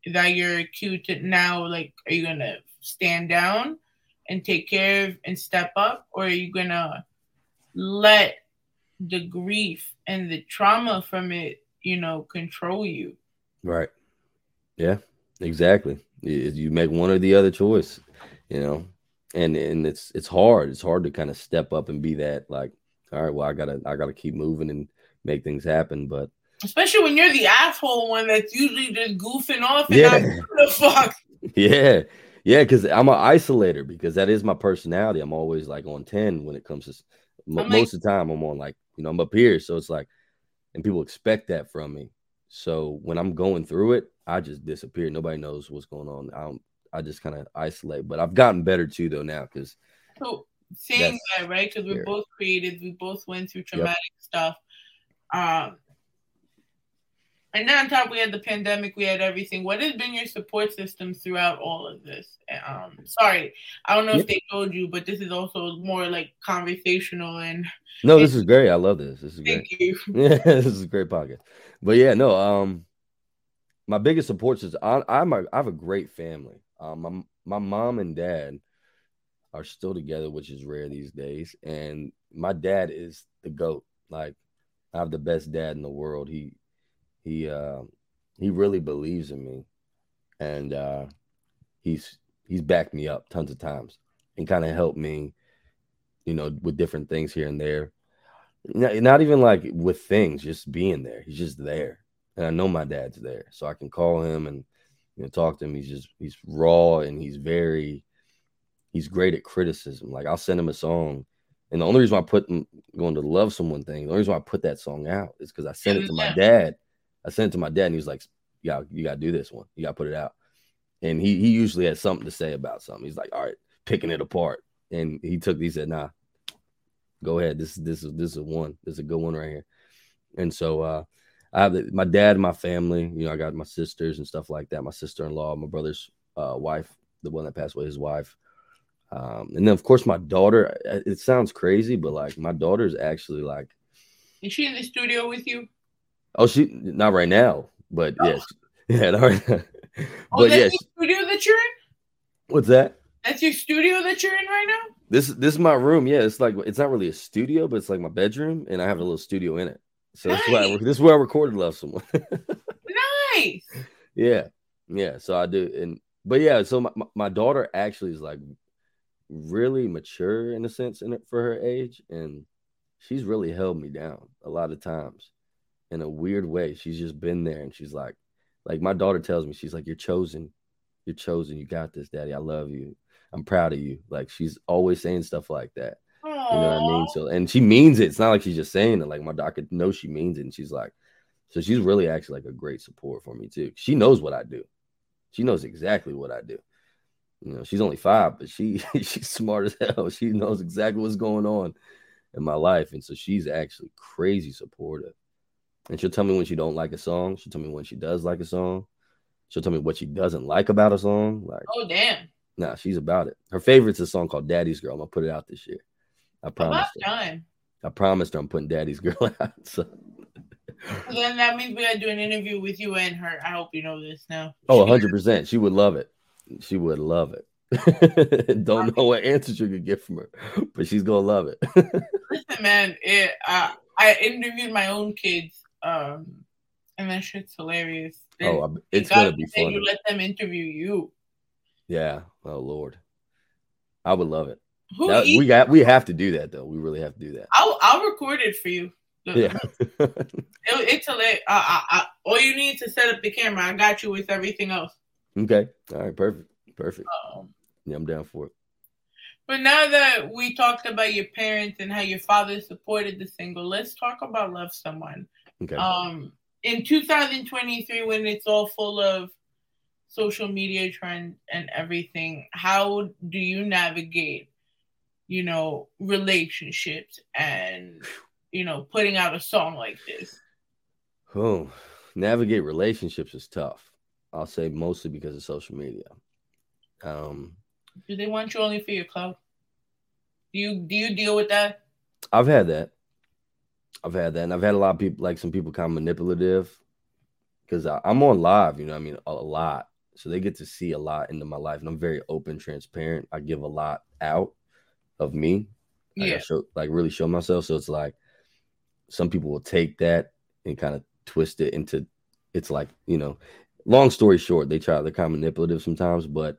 that 0.08 0.36
your 0.36 0.64
cue 0.66 0.98
to 1.00 1.20
now 1.22 1.66
like 1.66 1.94
are 2.08 2.14
you 2.14 2.26
gonna 2.26 2.58
stand 2.82 3.30
down 3.30 3.78
and 4.30 4.44
take 4.44 4.70
care 4.70 5.08
of 5.08 5.18
and 5.26 5.38
step 5.38 5.72
up 5.76 6.08
or 6.12 6.26
are 6.26 6.30
you 6.30 6.52
gonna 6.52 7.06
let 7.74 8.36
the 9.00 9.26
grief 9.26 9.94
and 10.08 10.32
the 10.32 10.42
trauma 10.42 11.02
from 11.02 11.32
it, 11.32 11.64
you 11.82 11.98
know, 11.98 12.24
control 12.24 12.86
you? 12.86 13.16
Right. 13.64 13.90
Yeah, 14.78 14.98
exactly. 15.40 16.00
You 16.22 16.72
make 16.72 16.90
one 16.90 17.10
or 17.10 17.20
the 17.20 17.36
other 17.36 17.52
choice, 17.52 18.00
you 18.50 18.60
know, 18.60 18.86
and 19.36 19.56
and 19.56 19.86
it's 19.86 20.12
it's 20.16 20.28
hard. 20.28 20.70
It's 20.70 20.82
hard 20.82 21.04
to 21.04 21.12
kind 21.12 21.30
of 21.30 21.38
step 21.38 21.74
up 21.74 21.90
and 21.90 22.02
be 22.02 22.16
that 22.16 22.50
like, 22.50 22.72
all 23.12 23.22
right, 23.22 23.34
well, 23.34 23.48
I 23.48 23.54
gotta 23.54 23.82
I 23.86 23.96
gotta 23.96 24.14
keep 24.14 24.34
moving 24.36 24.70
and 24.70 24.88
make 25.24 25.44
things 25.44 25.64
happen. 25.64 26.08
But 26.08 26.30
Especially 26.64 27.04
when 27.04 27.16
you're 27.18 27.32
the 27.32 27.46
asshole 27.48 28.10
one 28.10 28.28
that's 28.28 28.54
usually 28.56 28.92
just 28.94 29.18
goofing 29.18 29.62
off 29.62 29.90
and 29.90 29.98
Yeah. 30.00 30.40
a 30.60 30.68
fuck. 30.72 31.16
yeah, 31.56 32.02
yeah, 32.44 32.64
because 32.64 32.86
I'm 32.86 33.10
an 33.10 33.16
isolator 33.16 33.86
because 33.86 34.16
that 34.16 34.30
is 34.30 34.44
my 34.44 34.56
personality. 34.56 35.20
I'm 35.20 35.34
always 35.34 35.68
like 35.68 35.86
on 35.86 36.04
ten 36.04 36.46
when 36.46 36.56
it 36.56 36.64
comes 36.66 36.86
to 36.86 36.92
s- 36.92 37.04
like- 37.46 37.70
most 37.70 37.94
of 37.94 38.02
the 38.02 38.10
time. 38.10 38.30
I'm 38.30 38.44
on 38.44 38.58
like 38.58 38.76
you 38.96 39.04
know 39.04 39.10
I'm 39.12 39.20
up 39.20 39.34
here, 39.34 39.60
so 39.60 39.78
it's 39.78 39.90
like, 39.90 40.08
and 40.74 40.84
people 40.84 41.02
expect 41.04 41.50
that 41.50 41.72
from 41.72 41.94
me. 41.94 42.10
So 42.50 43.00
when 43.04 43.18
I'm 43.18 43.36
going 43.36 43.66
through 43.66 43.94
it, 43.94 44.06
I 44.26 44.40
just 44.42 44.66
disappear. 44.66 45.10
Nobody 45.10 45.38
knows 45.38 45.70
what's 45.70 45.86
going 45.86 46.08
on. 46.08 46.30
I 46.34 46.44
don't, 46.46 46.62
I 46.98 47.02
just 47.02 47.22
kind 47.22 47.36
of 47.36 47.48
isolate. 47.54 48.08
But 48.08 48.20
I've 48.20 48.34
gotten 48.34 48.64
better 48.64 48.88
too 48.88 49.10
though 49.10 49.24
now 49.24 49.44
because 49.44 49.76
So 50.20 50.48
saying 50.76 51.20
that, 51.38 51.48
right? 51.50 51.72
Because 51.74 51.90
we're 51.90 52.04
both 52.04 52.26
creative, 52.36 52.82
we 52.82 52.92
both 52.92 53.24
went 53.28 53.52
through 53.52 53.64
traumatic 53.64 54.14
stuff. 54.20 54.56
Um, 55.34 55.78
and 57.54 57.68
then 57.68 57.78
on 57.78 57.90
top, 57.90 58.12
we 58.12 58.20
had 58.20 58.32
the 58.32 58.40
pandemic, 58.40 58.96
we 58.96 59.06
had 59.06 59.22
everything. 59.22 59.64
What 59.64 59.82
has 59.82 59.94
been 59.94 60.14
your 60.14 60.26
support 60.26 60.74
system 60.74 61.14
throughout 61.14 61.60
all 61.60 61.88
of 61.88 62.04
this? 62.04 62.38
Um, 62.68 62.98
sorry, 63.06 63.54
I 63.86 63.96
don't 63.96 64.06
know 64.06 64.16
if 64.16 64.28
they 64.28 64.42
told 64.52 64.74
you, 64.74 64.88
but 64.90 65.06
this 65.06 65.22
is 65.22 65.32
also 65.32 65.78
more 65.78 66.08
like 66.08 66.34
conversational 66.44 67.38
and 67.38 67.66
no, 68.04 68.20
this 68.20 68.36
is 68.36 68.44
great. 68.44 68.70
I 68.70 68.76
love 68.76 69.00
this. 69.00 69.22
This 69.22 69.34
is 69.34 69.40
great. 69.40 69.68
Thank 69.70 69.82
you. 69.82 69.98
Yeah, 70.14 70.38
this 70.38 70.66
is 70.68 70.84
a 70.84 70.88
great 70.88 71.10
podcast. 71.10 71.40
But 71.82 71.98
yeah, 71.98 72.14
no, 72.14 72.36
um, 72.36 72.86
my 73.88 73.98
biggest 73.98 74.28
support 74.28 74.62
is 74.62 74.76
I, 74.82 75.02
I'm 75.08 75.34
a, 75.34 75.44
I 75.52 75.58
have 75.58 75.68
a 75.68 75.72
great 75.72 76.12
family. 76.12 76.62
Um, 76.80 77.02
my 77.02 77.58
my 77.58 77.60
mom 77.60 78.00
and 78.00 78.16
dad 78.16 78.60
are 79.54 79.64
still 79.64 79.94
together, 79.94 80.30
which 80.30 80.52
is 80.52 80.66
rare 80.66 80.90
these 80.90 81.12
days. 81.12 81.56
And 81.64 82.12
my 82.34 82.54
dad 82.54 82.92
is 82.92 83.24
the 83.44 83.50
goat. 83.50 83.84
Like 84.10 84.36
I 84.94 85.00
have 85.00 85.12
the 85.12 85.18
best 85.18 85.52
dad 85.52 85.76
in 85.76 85.82
the 85.82 85.90
world. 85.90 86.30
He 86.30 86.54
he 87.24 87.50
uh, 87.50 87.82
he 88.40 88.50
really 88.50 88.80
believes 88.80 89.32
in 89.32 89.44
me, 89.44 89.66
and 90.40 90.74
uh, 90.74 91.06
he's 91.82 92.18
he's 92.48 92.62
backed 92.62 92.94
me 92.94 93.08
up 93.08 93.30
tons 93.30 93.52
of 93.52 93.58
times 93.58 93.98
and 94.38 94.48
kind 94.48 94.64
of 94.64 94.74
helped 94.76 94.98
me, 94.98 95.34
you 96.26 96.34
know, 96.34 96.56
with 96.62 96.78
different 96.78 97.10
things 97.10 97.34
here 97.34 97.48
and 97.48 97.60
there. 97.60 97.92
Not, 98.66 98.96
not 98.98 99.22
even 99.22 99.42
like 99.42 99.64
with 99.74 100.02
things, 100.02 100.44
just 100.44 100.72
being 100.72 101.04
there. 101.04 101.22
He's 101.22 101.38
just 101.38 101.64
there, 101.64 102.00
and 102.36 102.46
I 102.46 102.50
know 102.50 102.68
my 102.68 102.86
dad's 102.86 103.18
there, 103.18 103.46
so 103.52 103.66
I 103.66 103.74
can 103.74 103.90
call 103.90 104.22
him 104.22 104.48
and 104.48 104.64
you 105.18 105.24
know 105.24 105.30
talk 105.30 105.60
to 105.60 105.66
him. 105.66 105.74
He's 105.74 105.90
just 105.90 106.10
he's 106.20 106.38
raw 106.46 107.00
and 107.00 107.22
he's 107.22 107.38
very 107.38 108.04
he's 108.94 109.08
great 109.08 109.34
at 109.34 109.44
criticism. 109.44 110.12
Like 110.12 110.28
I'll 110.28 110.38
send 110.38 110.60
him 110.60 110.70
a 110.70 110.74
song, 110.74 111.26
and 111.72 111.82
the 111.82 111.86
only 111.86 112.00
reason 112.00 112.16
why 112.16 112.22
I 112.22 112.26
put 112.26 112.48
going 112.48 113.16
to 113.16 113.22
love 113.22 113.54
someone 113.54 113.84
thing, 113.84 114.06
the 114.06 114.12
only 114.12 114.20
reason 114.20 114.32
why 114.32 114.38
I 114.38 114.42
put 114.42 114.62
that 114.62 114.80
song 114.80 115.08
out 115.08 115.36
is 115.40 115.52
because 115.52 115.66
I 115.66 115.74
sent 115.74 115.98
it 115.98 116.08
to 116.08 116.14
my 116.14 116.34
dad. 116.36 116.76
I 117.26 117.32
sent 117.32 117.50
it 117.50 117.52
to 117.54 117.58
my 117.58 117.70
dad, 117.70 117.88
and 117.88 117.96
he 117.96 117.98
was 117.98 118.08
like, 118.08 118.24
"Yeah, 118.62 118.82
you 118.92 119.04
got 119.04 119.16
to 119.16 119.18
do 119.18 119.32
this 119.32 119.52
one. 119.52 119.66
You 119.76 119.84
got 119.84 119.90
to 119.90 119.96
put 119.96 120.08
it 120.08 120.14
out." 120.14 120.34
And 121.02 121.20
he 121.20 121.40
he 121.40 121.50
usually 121.50 121.86
has 121.86 122.00
something 122.00 122.26
to 122.26 122.32
say 122.32 122.54
about 122.54 122.84
something. 122.84 123.04
He's 123.04 123.18
like, 123.18 123.30
"All 123.34 123.44
right, 123.44 123.56
picking 123.86 124.12
it 124.12 124.22
apart," 124.22 124.64
and 124.92 125.20
he 125.24 125.38
took. 125.38 125.60
He 125.60 125.72
said, 125.72 125.90
"Nah, 125.90 126.10
go 127.24 127.40
ahead. 127.40 127.58
This 127.58 127.78
is 127.78 127.84
this 127.84 128.04
is 128.04 128.14
this 128.14 128.32
is 128.34 128.40
one. 128.40 128.78
This 128.84 128.94
is 128.94 129.00
a 129.00 129.04
good 129.04 129.18
one 129.18 129.36
right 129.36 129.50
here." 129.50 129.66
And 130.38 130.54
so 130.54 130.82
uh, 130.82 131.04
I 131.54 131.64
have 131.64 131.94
my 131.94 132.06
dad 132.06 132.32
and 132.32 132.42
my 132.42 132.54
family. 132.54 133.04
You 133.16 133.26
know, 133.26 133.32
I 133.32 133.38
got 133.38 133.54
my 133.54 133.64
sisters 133.64 134.18
and 134.18 134.28
stuff 134.28 134.50
like 134.50 134.70
that. 134.70 134.84
My 134.84 134.92
sister 134.92 135.26
in 135.26 135.34
law, 135.34 135.56
my 135.56 135.68
brother's 135.68 136.10
uh, 136.36 136.56
wife, 136.58 136.92
the 137.24 137.32
one 137.32 137.46
that 137.46 137.56
passed 137.56 137.76
away, 137.76 137.86
his 137.86 138.00
wife. 138.00 138.36
Um, 139.12 139.54
and 139.56 139.66
then 139.66 139.74
of 139.74 139.84
course 139.84 140.06
my 140.06 140.18
daughter. 140.18 140.78
It 140.84 141.20
sounds 141.20 141.52
crazy, 141.52 141.96
but 141.96 142.12
like 142.14 142.38
my 142.38 142.52
daughter 142.52 142.86
is 142.86 142.96
actually 142.96 143.42
like, 143.42 143.70
is 144.42 144.54
she 144.54 144.66
in 144.66 144.76
the 144.76 144.84
studio 144.84 145.28
with 145.28 145.48
you? 145.48 145.68
oh, 146.38 146.48
she 146.48 146.70
not 146.72 147.14
right 147.14 147.28
now, 147.28 147.70
but 147.92 148.16
yes, 148.24 148.46
yeah, 148.88 149.12
not 149.12 149.22
right 149.22 149.50
now. 149.50 149.62
Oh, 150.32 150.38
but 150.38 150.52
yes, 150.52 150.72
the 150.72 150.86
studio 150.96 151.26
that 151.26 151.46
you're 151.46 151.56
in? 151.56 151.72
what's 152.50 152.68
that? 152.68 153.00
That's 153.26 153.42
your 153.42 153.54
studio 153.54 154.04
that 154.04 154.22
you're 154.24 154.38
in 154.38 154.46
right 154.46 154.66
now? 154.68 154.96
This 155.10 155.28
this 155.28 155.56
is 155.56 155.60
my 155.60 155.74
room. 155.74 156.08
Yeah, 156.08 156.20
it's 156.20 156.40
like 156.40 156.56
it's 156.66 156.78
not 156.78 156.92
really 156.92 157.10
a 157.10 157.14
studio, 157.14 157.68
but 157.68 157.78
it's 157.78 157.90
like 157.90 158.00
my 158.00 158.10
bedroom, 158.10 158.68
and 158.70 158.82
I 158.82 158.86
have 158.86 159.00
a 159.00 159.04
little 159.04 159.18
studio 159.18 159.58
in 159.58 159.70
it. 159.70 159.82
So 160.18 160.30
this 160.30 160.40
is 160.48 160.52
why 160.52 160.64
I, 160.64 160.78
this 160.78 160.98
is 160.98 161.00
where 161.00 161.14
I 161.14 161.18
recorded 161.18 161.56
"Love 161.56 161.76
Someone." 161.78 162.04
nice. 163.36 163.62
Yeah, 164.16 164.48
yeah. 164.88 165.20
So 165.20 165.38
I 165.38 165.46
do, 165.46 165.72
and 165.76 166.00
but 166.26 166.42
yeah. 166.42 166.64
So 166.64 166.82
my, 166.82 166.90
my- 166.96 167.06
my 167.14 167.30
daughter 167.30 167.70
actually 167.72 168.12
is 168.14 168.22
like 168.22 168.40
really 169.30 169.88
mature 169.88 170.54
in 170.54 170.66
a 170.66 170.70
sense 170.70 171.04
in 171.04 171.14
it 171.14 171.22
for 171.30 171.42
her 171.44 171.60
age, 171.62 172.02
and 172.10 172.46
she's 172.98 173.24
really 173.26 173.52
held 173.52 173.80
me 173.80 173.90
down 173.90 174.28
a 174.44 174.50
lot 174.50 174.72
of 174.72 174.82
times 174.82 175.30
in 175.92 176.02
a 176.02 176.10
weird 176.10 176.46
way. 176.46 176.74
She's 176.74 176.98
just 176.98 177.20
been 177.20 177.44
there, 177.44 177.62
and 177.62 177.74
she's 177.74 177.94
like, 177.94 178.16
like 178.66 178.82
my 178.82 178.94
daughter 178.94 179.20
tells 179.20 179.46
me, 179.46 179.54
she's 179.54 179.74
like, 179.74 179.86
"You're 179.86 179.96
chosen, 179.96 180.52
you're 181.06 181.16
chosen. 181.16 181.58
You 181.58 181.66
got 181.66 181.94
this, 181.94 182.10
Daddy. 182.10 182.34
I 182.34 182.40
love 182.40 182.72
you. 182.72 182.98
I'm 183.32 183.44
proud 183.44 183.74
of 183.74 183.80
you." 183.80 184.00
Like 184.10 184.32
she's 184.32 184.58
always 184.68 185.00
saying 185.00 185.24
stuff 185.24 185.52
like 185.52 185.70
that. 185.76 185.98
You 186.52 186.60
know 186.60 186.68
what 186.70 186.78
I 186.78 186.80
mean? 186.80 187.08
So, 187.14 187.28
and 187.28 187.50
she 187.50 187.60
means 187.62 188.00
it. 188.00 188.06
It's 188.06 188.20
not 188.20 188.30
like 188.30 188.42
she's 188.42 188.56
just 188.56 188.72
saying 188.72 189.02
it. 189.02 189.08
Like 189.08 189.22
my 189.22 189.34
doctor 189.34 189.66
knows 189.72 189.96
she 189.96 190.08
means 190.08 190.38
it, 190.38 190.42
and 190.42 190.54
she's 190.54 190.72
like, 190.72 190.94
so 191.50 191.62
she's 191.62 191.80
really 191.80 192.08
actually 192.08 192.42
like 192.42 192.50
a 192.50 192.54
great 192.54 192.82
support 192.82 193.24
for 193.24 193.34
me 193.34 193.48
too. 193.48 193.72
She 193.76 193.96
knows 193.96 194.22
what 194.22 194.34
I 194.34 194.44
do. 194.44 194.64
She 195.32 195.44
knows 195.44 195.64
exactly 195.64 196.14
what 196.14 196.32
I 196.32 196.42
do. 196.42 196.58
You 197.42 197.54
know, 197.54 197.64
she's 197.64 197.82
only 197.82 197.98
five, 197.98 198.40
but 198.40 198.50
she 198.50 198.78
she's 199.02 199.30
smart 199.30 199.68
as 199.68 199.78
hell. 199.96 200.10
She 200.10 200.28
knows 200.28 200.62
exactly 200.62 201.02
what's 201.02 201.16
going 201.16 201.46
on 201.46 201.74
in 202.36 202.44
my 202.44 202.56
life, 202.56 202.94
and 202.94 203.04
so 203.04 203.14
she's 203.14 203.48
actually 203.48 203.92
crazy 203.96 204.52
supportive. 204.52 205.14
And 205.90 206.00
she'll 206.00 206.10
tell 206.10 206.24
me 206.26 206.36
when 206.36 206.46
she 206.46 206.56
don't 206.56 206.76
like 206.76 206.92
a 206.92 206.98
song. 206.98 207.38
She'll 207.38 207.52
tell 207.52 207.62
me 207.62 207.70
when 207.70 207.86
she 207.86 207.96
does 207.96 208.24
like 208.26 208.42
a 208.42 208.46
song. 208.46 208.86
She'll 209.50 209.64
tell 209.64 209.72
me 209.72 209.80
what 209.80 209.96
she 209.98 210.06
doesn't 210.06 210.46
like 210.46 210.68
about 210.70 210.92
a 210.92 210.98
song. 210.98 211.44
Like, 211.46 211.64
Oh 211.74 211.88
damn. 211.88 212.28
nah, 212.58 212.76
she's 212.76 212.98
about 212.98 213.28
it. 213.28 213.38
Her 213.52 213.62
favorite's 213.62 214.02
a 214.02 214.08
song 214.08 214.28
called 214.28 214.48
"Daddy's 214.48 214.82
Girl." 214.82 214.94
I'm 214.94 215.00
gonna 215.00 215.08
put 215.08 215.24
it 215.24 215.30
out 215.30 215.48
this 215.48 215.66
year. 215.68 215.80
I 216.44 216.48
About 216.48 216.56
promised. 216.56 216.92
her. 216.96 217.02
time. 217.06 217.46
I 217.84 217.90
promised 217.90 218.34
her 218.34 218.40
I'm 218.40 218.48
putting 218.48 218.68
Daddy's 218.68 219.00
Girl 219.02 219.16
out. 219.40 219.54
So, 219.64 219.86
then 221.10 221.38
that 221.38 221.56
means 221.56 221.76
we 221.76 221.84
gotta 221.84 222.00
do 222.00 222.10
an 222.10 222.20
interview 222.20 222.60
with 222.62 222.80
you 222.80 222.96
and 222.96 223.16
her. 223.16 223.40
I 223.44 223.50
hope 223.52 223.70
you 223.74 223.84
know 223.84 224.02
this 224.02 224.26
now. 224.30 224.54
oh, 224.70 224.80
100 224.80 225.10
percent. 225.10 225.48
She 225.48 225.58
would 225.58 225.74
love 225.74 225.96
it. 225.96 226.12
She 226.62 226.78
would 226.78 227.00
love 227.00 227.34
it. 227.34 227.46
Don't 228.64 228.96
know 228.96 229.04
what 229.04 229.24
answers 229.24 229.60
you 229.60 229.68
could 229.68 229.86
get 229.86 230.02
from 230.02 230.18
her, 230.18 230.30
but 230.74 230.88
she's 230.88 231.04
gonna 231.04 231.20
love 231.20 231.48
it. 231.48 231.58
Listen, 232.32 232.64
man, 232.64 232.96
it, 233.02 233.32
uh, 233.48 233.72
I 234.00 234.16
interviewed 234.22 234.72
my 234.72 234.88
own 234.88 235.14
kids, 235.14 235.62
um, 235.84 236.28
and 236.98 237.10
that 237.12 237.24
shit's 237.24 237.56
hilarious. 237.58 238.24
Oh, 238.42 238.78
it's 238.92 239.10
gonna 239.10 239.34
be 239.34 239.46
funny. 239.48 239.74
You 239.74 239.84
let 239.84 240.00
them 240.08 240.20
interview 240.22 240.64
you. 240.64 241.12
yeah. 241.88 242.22
Oh 242.46 242.60
Lord, 242.60 242.98
I 244.06 244.14
would 244.14 244.28
love 244.28 244.48
it. 244.48 244.60
Who 244.98 245.08
That- 245.08 245.26
we 245.26 245.46
got. 245.46 245.70
We 245.70 245.80
have 245.82 246.06
to 246.06 246.14
do 246.14 246.32
that 246.34 246.52
though. 246.52 246.64
We 246.66 246.78
really 246.78 247.02
have 247.02 247.14
to 247.14 247.20
do 247.20 247.34
that. 247.34 247.48
I'll 247.54 247.78
I'll 247.82 248.06
record 248.06 248.40
it 248.42 248.56
for 248.58 248.70
you. 248.70 248.92
Yeah. 249.26 249.58
It, 250.00 250.90
it's 250.90 251.08
hilarious. 251.08 251.40
I, 251.48 251.84
I, 251.90 251.98
I, 251.98 252.06
all 252.26 252.40
you 252.42 252.54
need 252.56 252.78
to 252.80 252.90
set 252.90 253.14
up 253.14 253.22
the 253.22 253.32
camera. 253.32 253.64
I 253.64 253.74
got 253.74 254.04
you 254.04 254.10
with 254.12 254.30
everything 254.30 254.70
else. 254.70 254.92
okay. 255.38 255.68
All 255.94 256.02
right. 256.02 256.16
Perfect. 256.16 256.52
Perfect. 256.76 257.08
Um, 257.36 257.50
Yeah, 257.86 257.96
I'm 257.96 258.06
down 258.06 258.26
for 258.26 258.48
it. 258.48 258.52
But 259.48 259.62
now 259.62 259.88
that 259.88 260.30
we 260.34 260.56
talked 260.56 260.86
about 260.86 261.14
your 261.14 261.24
parents 261.34 261.78
and 261.80 261.92
how 261.92 262.02
your 262.02 262.20
father 262.20 262.60
supported 262.60 263.18
the 263.18 263.28
single, 263.28 263.66
let's 263.66 263.96
talk 263.96 264.18
about 264.22 264.52
Love 264.52 264.74
Someone. 264.74 265.26
Okay. 265.64 265.76
Um, 265.76 266.34
in 266.64 266.84
2023, 266.84 268.04
when 268.06 268.26
it's 268.26 268.46
all 268.46 268.68
full 268.68 269.00
of 269.00 269.30
social 270.10 270.50
media 270.50 270.92
trends 270.92 271.38
and 271.52 271.70
everything, 271.74 272.48
how 272.52 273.10
do 273.30 273.40
you 273.40 273.66
navigate, 273.66 274.50
you 275.28 275.44
know, 275.44 275.90
relationships 276.00 277.20
and, 277.36 278.02
you 278.52 278.64
know, 278.64 278.88
putting 278.92 279.18
out 279.18 279.36
a 279.36 279.40
song 279.40 279.76
like 279.76 280.00
this? 280.08 280.40
Oh, 281.36 281.70
navigate 282.16 282.64
relationships 282.64 283.34
is 283.34 283.48
tough. 283.48 283.92
I'll 284.34 284.46
say 284.46 284.70
mostly 284.70 285.12
because 285.12 285.36
of 285.36 285.44
social 285.44 285.76
media. 285.76 286.06
Um, 287.04 287.58
Do 288.08 288.16
they 288.16 288.28
want 288.28 288.54
you 288.54 288.62
only 288.62 288.80
for 288.80 288.92
your 288.92 289.06
clout? 289.06 289.38
Do 290.54 290.60
you 290.60 290.80
do 290.80 290.96
you 290.96 291.16
deal 291.16 291.36
with 291.36 291.50
that? 291.50 291.82
I've 292.32 292.48
had 292.48 292.68
that. 292.68 292.92
I've 294.04 294.14
had 294.14 294.34
that, 294.36 294.44
and 294.44 294.54
I've 294.54 294.62
had 294.62 294.76
a 294.76 294.78
lot 294.78 294.92
of 294.92 295.00
people, 295.00 295.24
like 295.24 295.38
some 295.38 295.52
people, 295.52 295.72
kind 295.72 295.88
of 295.88 295.94
manipulative, 295.94 296.78
because 297.66 297.86
I'm 297.86 298.24
on 298.24 298.42
live. 298.42 298.80
You 298.80 298.86
know, 298.86 298.94
what 298.94 299.00
I 299.00 299.04
mean, 299.04 299.18
a 299.26 299.34
lot, 299.34 299.90
so 300.16 300.30
they 300.30 300.40
get 300.40 300.56
to 300.58 300.66
see 300.66 300.92
a 300.92 301.00
lot 301.00 301.30
into 301.30 301.46
my 301.46 301.58
life, 301.58 301.80
and 301.80 301.88
I'm 301.88 302.00
very 302.00 302.22
open, 302.30 302.58
transparent. 302.58 303.28
I 303.32 303.40
give 303.40 303.62
a 303.62 303.68
lot 303.68 304.04
out 304.22 304.54
of 305.20 305.34
me. 305.34 305.68
Like, 306.18 306.30
I 306.30 306.34
Yeah. 306.34 306.40
show, 306.40 306.64
like 306.76 306.90
really 306.92 307.10
show 307.10 307.28
myself. 307.28 307.66
So 307.66 307.76
it's 307.76 307.90
like 307.90 308.16
some 309.10 309.30
people 309.30 309.52
will 309.52 309.60
take 309.62 309.98
that 310.00 310.32
and 310.66 310.78
kind 310.78 310.96
of 310.96 311.04
twist 311.26 311.62
it 311.62 311.74
into. 311.74 312.06
It's 312.54 312.72
like 312.72 312.90
you 313.06 313.18
know, 313.18 313.38
long 313.86 314.10
story 314.10 314.38
short, 314.38 314.70
they 314.70 314.80
try. 314.80 315.02
They're 315.02 315.12
kind 315.12 315.34
of 315.34 315.40
manipulative 315.40 315.82
sometimes, 315.82 316.28
but 316.28 316.58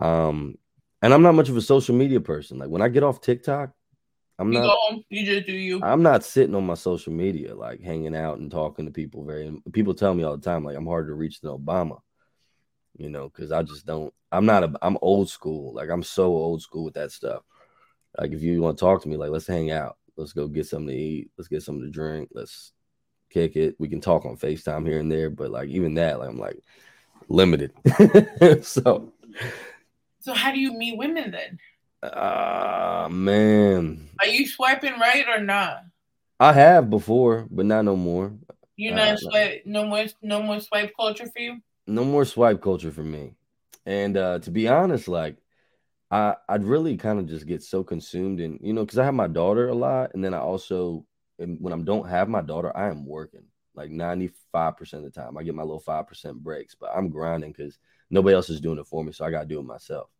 um, 0.00 0.56
and 1.00 1.14
I'm 1.14 1.22
not 1.22 1.34
much 1.34 1.48
of 1.48 1.56
a 1.56 1.60
social 1.60 1.94
media 1.94 2.20
person. 2.20 2.58
Like 2.58 2.70
when 2.70 2.82
I 2.82 2.88
get 2.88 3.02
off 3.02 3.20
TikTok, 3.20 3.70
I'm 4.38 4.52
you 4.52 4.58
not. 4.58 4.76
home, 4.80 5.04
you 5.08 5.24
just 5.24 5.46
do 5.46 5.52
you. 5.52 5.80
I'm 5.82 6.02
not 6.02 6.24
sitting 6.24 6.54
on 6.54 6.66
my 6.66 6.74
social 6.74 7.12
media 7.12 7.54
like 7.54 7.80
hanging 7.80 8.16
out 8.16 8.38
and 8.38 8.50
talking 8.50 8.86
to 8.86 8.90
people. 8.90 9.24
Very 9.24 9.54
people 9.72 9.94
tell 9.94 10.14
me 10.14 10.24
all 10.24 10.36
the 10.36 10.42
time 10.42 10.64
like 10.64 10.76
I'm 10.76 10.86
harder 10.86 11.08
to 11.08 11.14
reach 11.14 11.40
than 11.40 11.50
Obama, 11.50 12.00
you 12.96 13.08
know, 13.08 13.28
because 13.28 13.52
I 13.52 13.62
just 13.62 13.86
don't. 13.86 14.12
I'm 14.32 14.46
not 14.46 14.64
a. 14.64 14.72
I'm 14.82 14.98
old 15.02 15.28
school. 15.28 15.74
Like 15.74 15.90
I'm 15.90 16.02
so 16.02 16.24
old 16.26 16.62
school 16.62 16.84
with 16.84 16.94
that 16.94 17.12
stuff. 17.12 17.42
Like 18.18 18.32
if 18.32 18.42
you 18.42 18.60
want 18.62 18.78
to 18.78 18.80
talk 18.80 19.02
to 19.02 19.08
me, 19.08 19.16
like 19.16 19.30
let's 19.30 19.46
hang 19.46 19.70
out. 19.70 19.96
Let's 20.16 20.32
go 20.32 20.46
get 20.48 20.66
something 20.66 20.88
to 20.88 20.94
eat. 20.94 21.30
Let's 21.38 21.48
get 21.48 21.62
something 21.62 21.84
to 21.84 21.90
drink. 21.90 22.30
Let's 22.34 22.72
kick 23.30 23.56
it. 23.56 23.76
We 23.78 23.88
can 23.88 24.00
talk 24.00 24.24
on 24.26 24.36
Facetime 24.36 24.86
here 24.86 25.00
and 25.00 25.10
there, 25.10 25.30
but 25.30 25.50
like 25.50 25.68
even 25.68 25.94
that, 25.94 26.18
like 26.18 26.28
I'm 26.28 26.38
like 26.38 26.58
limited. 27.28 27.72
so, 28.62 29.12
So 30.20 30.34
how 30.34 30.52
do 30.52 30.60
you 30.60 30.72
meet 30.72 30.98
women 30.98 31.30
then? 31.30 31.58
ah 32.02 33.08
man, 33.10 34.08
Are 34.20 34.26
you 34.26 34.46
swiping 34.46 34.98
right 34.98 35.26
or 35.28 35.40
not? 35.40 35.84
I 36.40 36.52
have 36.52 36.90
before, 36.90 37.46
but 37.50 37.66
not 37.66 37.84
no 37.84 37.96
more. 37.96 38.32
You 38.76 38.92
Uh, 38.92 38.96
not 38.96 39.08
no. 39.22 39.30
swipe 39.30 39.62
no 39.66 39.86
more 39.86 40.06
no 40.22 40.42
more 40.42 40.60
swipe 40.60 40.92
culture 40.98 41.26
for 41.26 41.38
you? 41.40 41.60
no 41.86 42.04
more 42.04 42.24
swipe 42.24 42.60
culture 42.62 42.90
for 42.90 43.02
me. 43.04 43.34
And 43.86 44.16
uh 44.16 44.38
to 44.40 44.50
be 44.50 44.68
honest, 44.68 45.08
like 45.08 45.36
I 46.12 46.36
I'd 46.48 46.64
really 46.64 46.96
kind 46.96 47.18
of 47.18 47.26
just 47.26 47.46
get 47.46 47.62
so 47.64 47.82
consumed 47.82 48.40
and 48.40 48.60
you 48.62 48.74
know, 48.74 48.84
because 48.84 48.98
I 48.98 49.04
have 49.04 49.14
my 49.14 49.28
daughter 49.28 49.68
a 49.70 49.74
lot, 49.74 50.12
and 50.14 50.24
then 50.24 50.34
I 50.34 50.38
also 50.38 51.06
when 51.38 51.72
I 51.72 51.78
don't 51.78 52.08
have 52.08 52.28
my 52.28 52.42
daughter, 52.42 52.76
I 52.76 52.88
am 52.88 53.06
working 53.06 53.44
like 53.74 53.90
95% 53.90 55.04
of 55.04 55.12
the 55.12 55.20
time. 55.20 55.36
I 55.38 55.42
get 55.42 55.54
my 55.54 55.62
little 55.62 55.80
five 55.80 56.06
percent 56.06 56.42
breaks, 56.44 56.76
but 56.76 56.92
I'm 56.94 57.10
grinding 57.10 57.52
because 57.52 57.78
nobody 58.10 58.36
else 58.36 58.50
is 58.50 58.60
doing 58.60 58.78
it 58.78 58.86
for 58.86 59.02
me. 59.02 59.12
So 59.12 59.24
I 59.24 59.32
gotta 59.32 59.46
do 59.46 59.60
it 59.60 59.64
myself. 59.64 60.10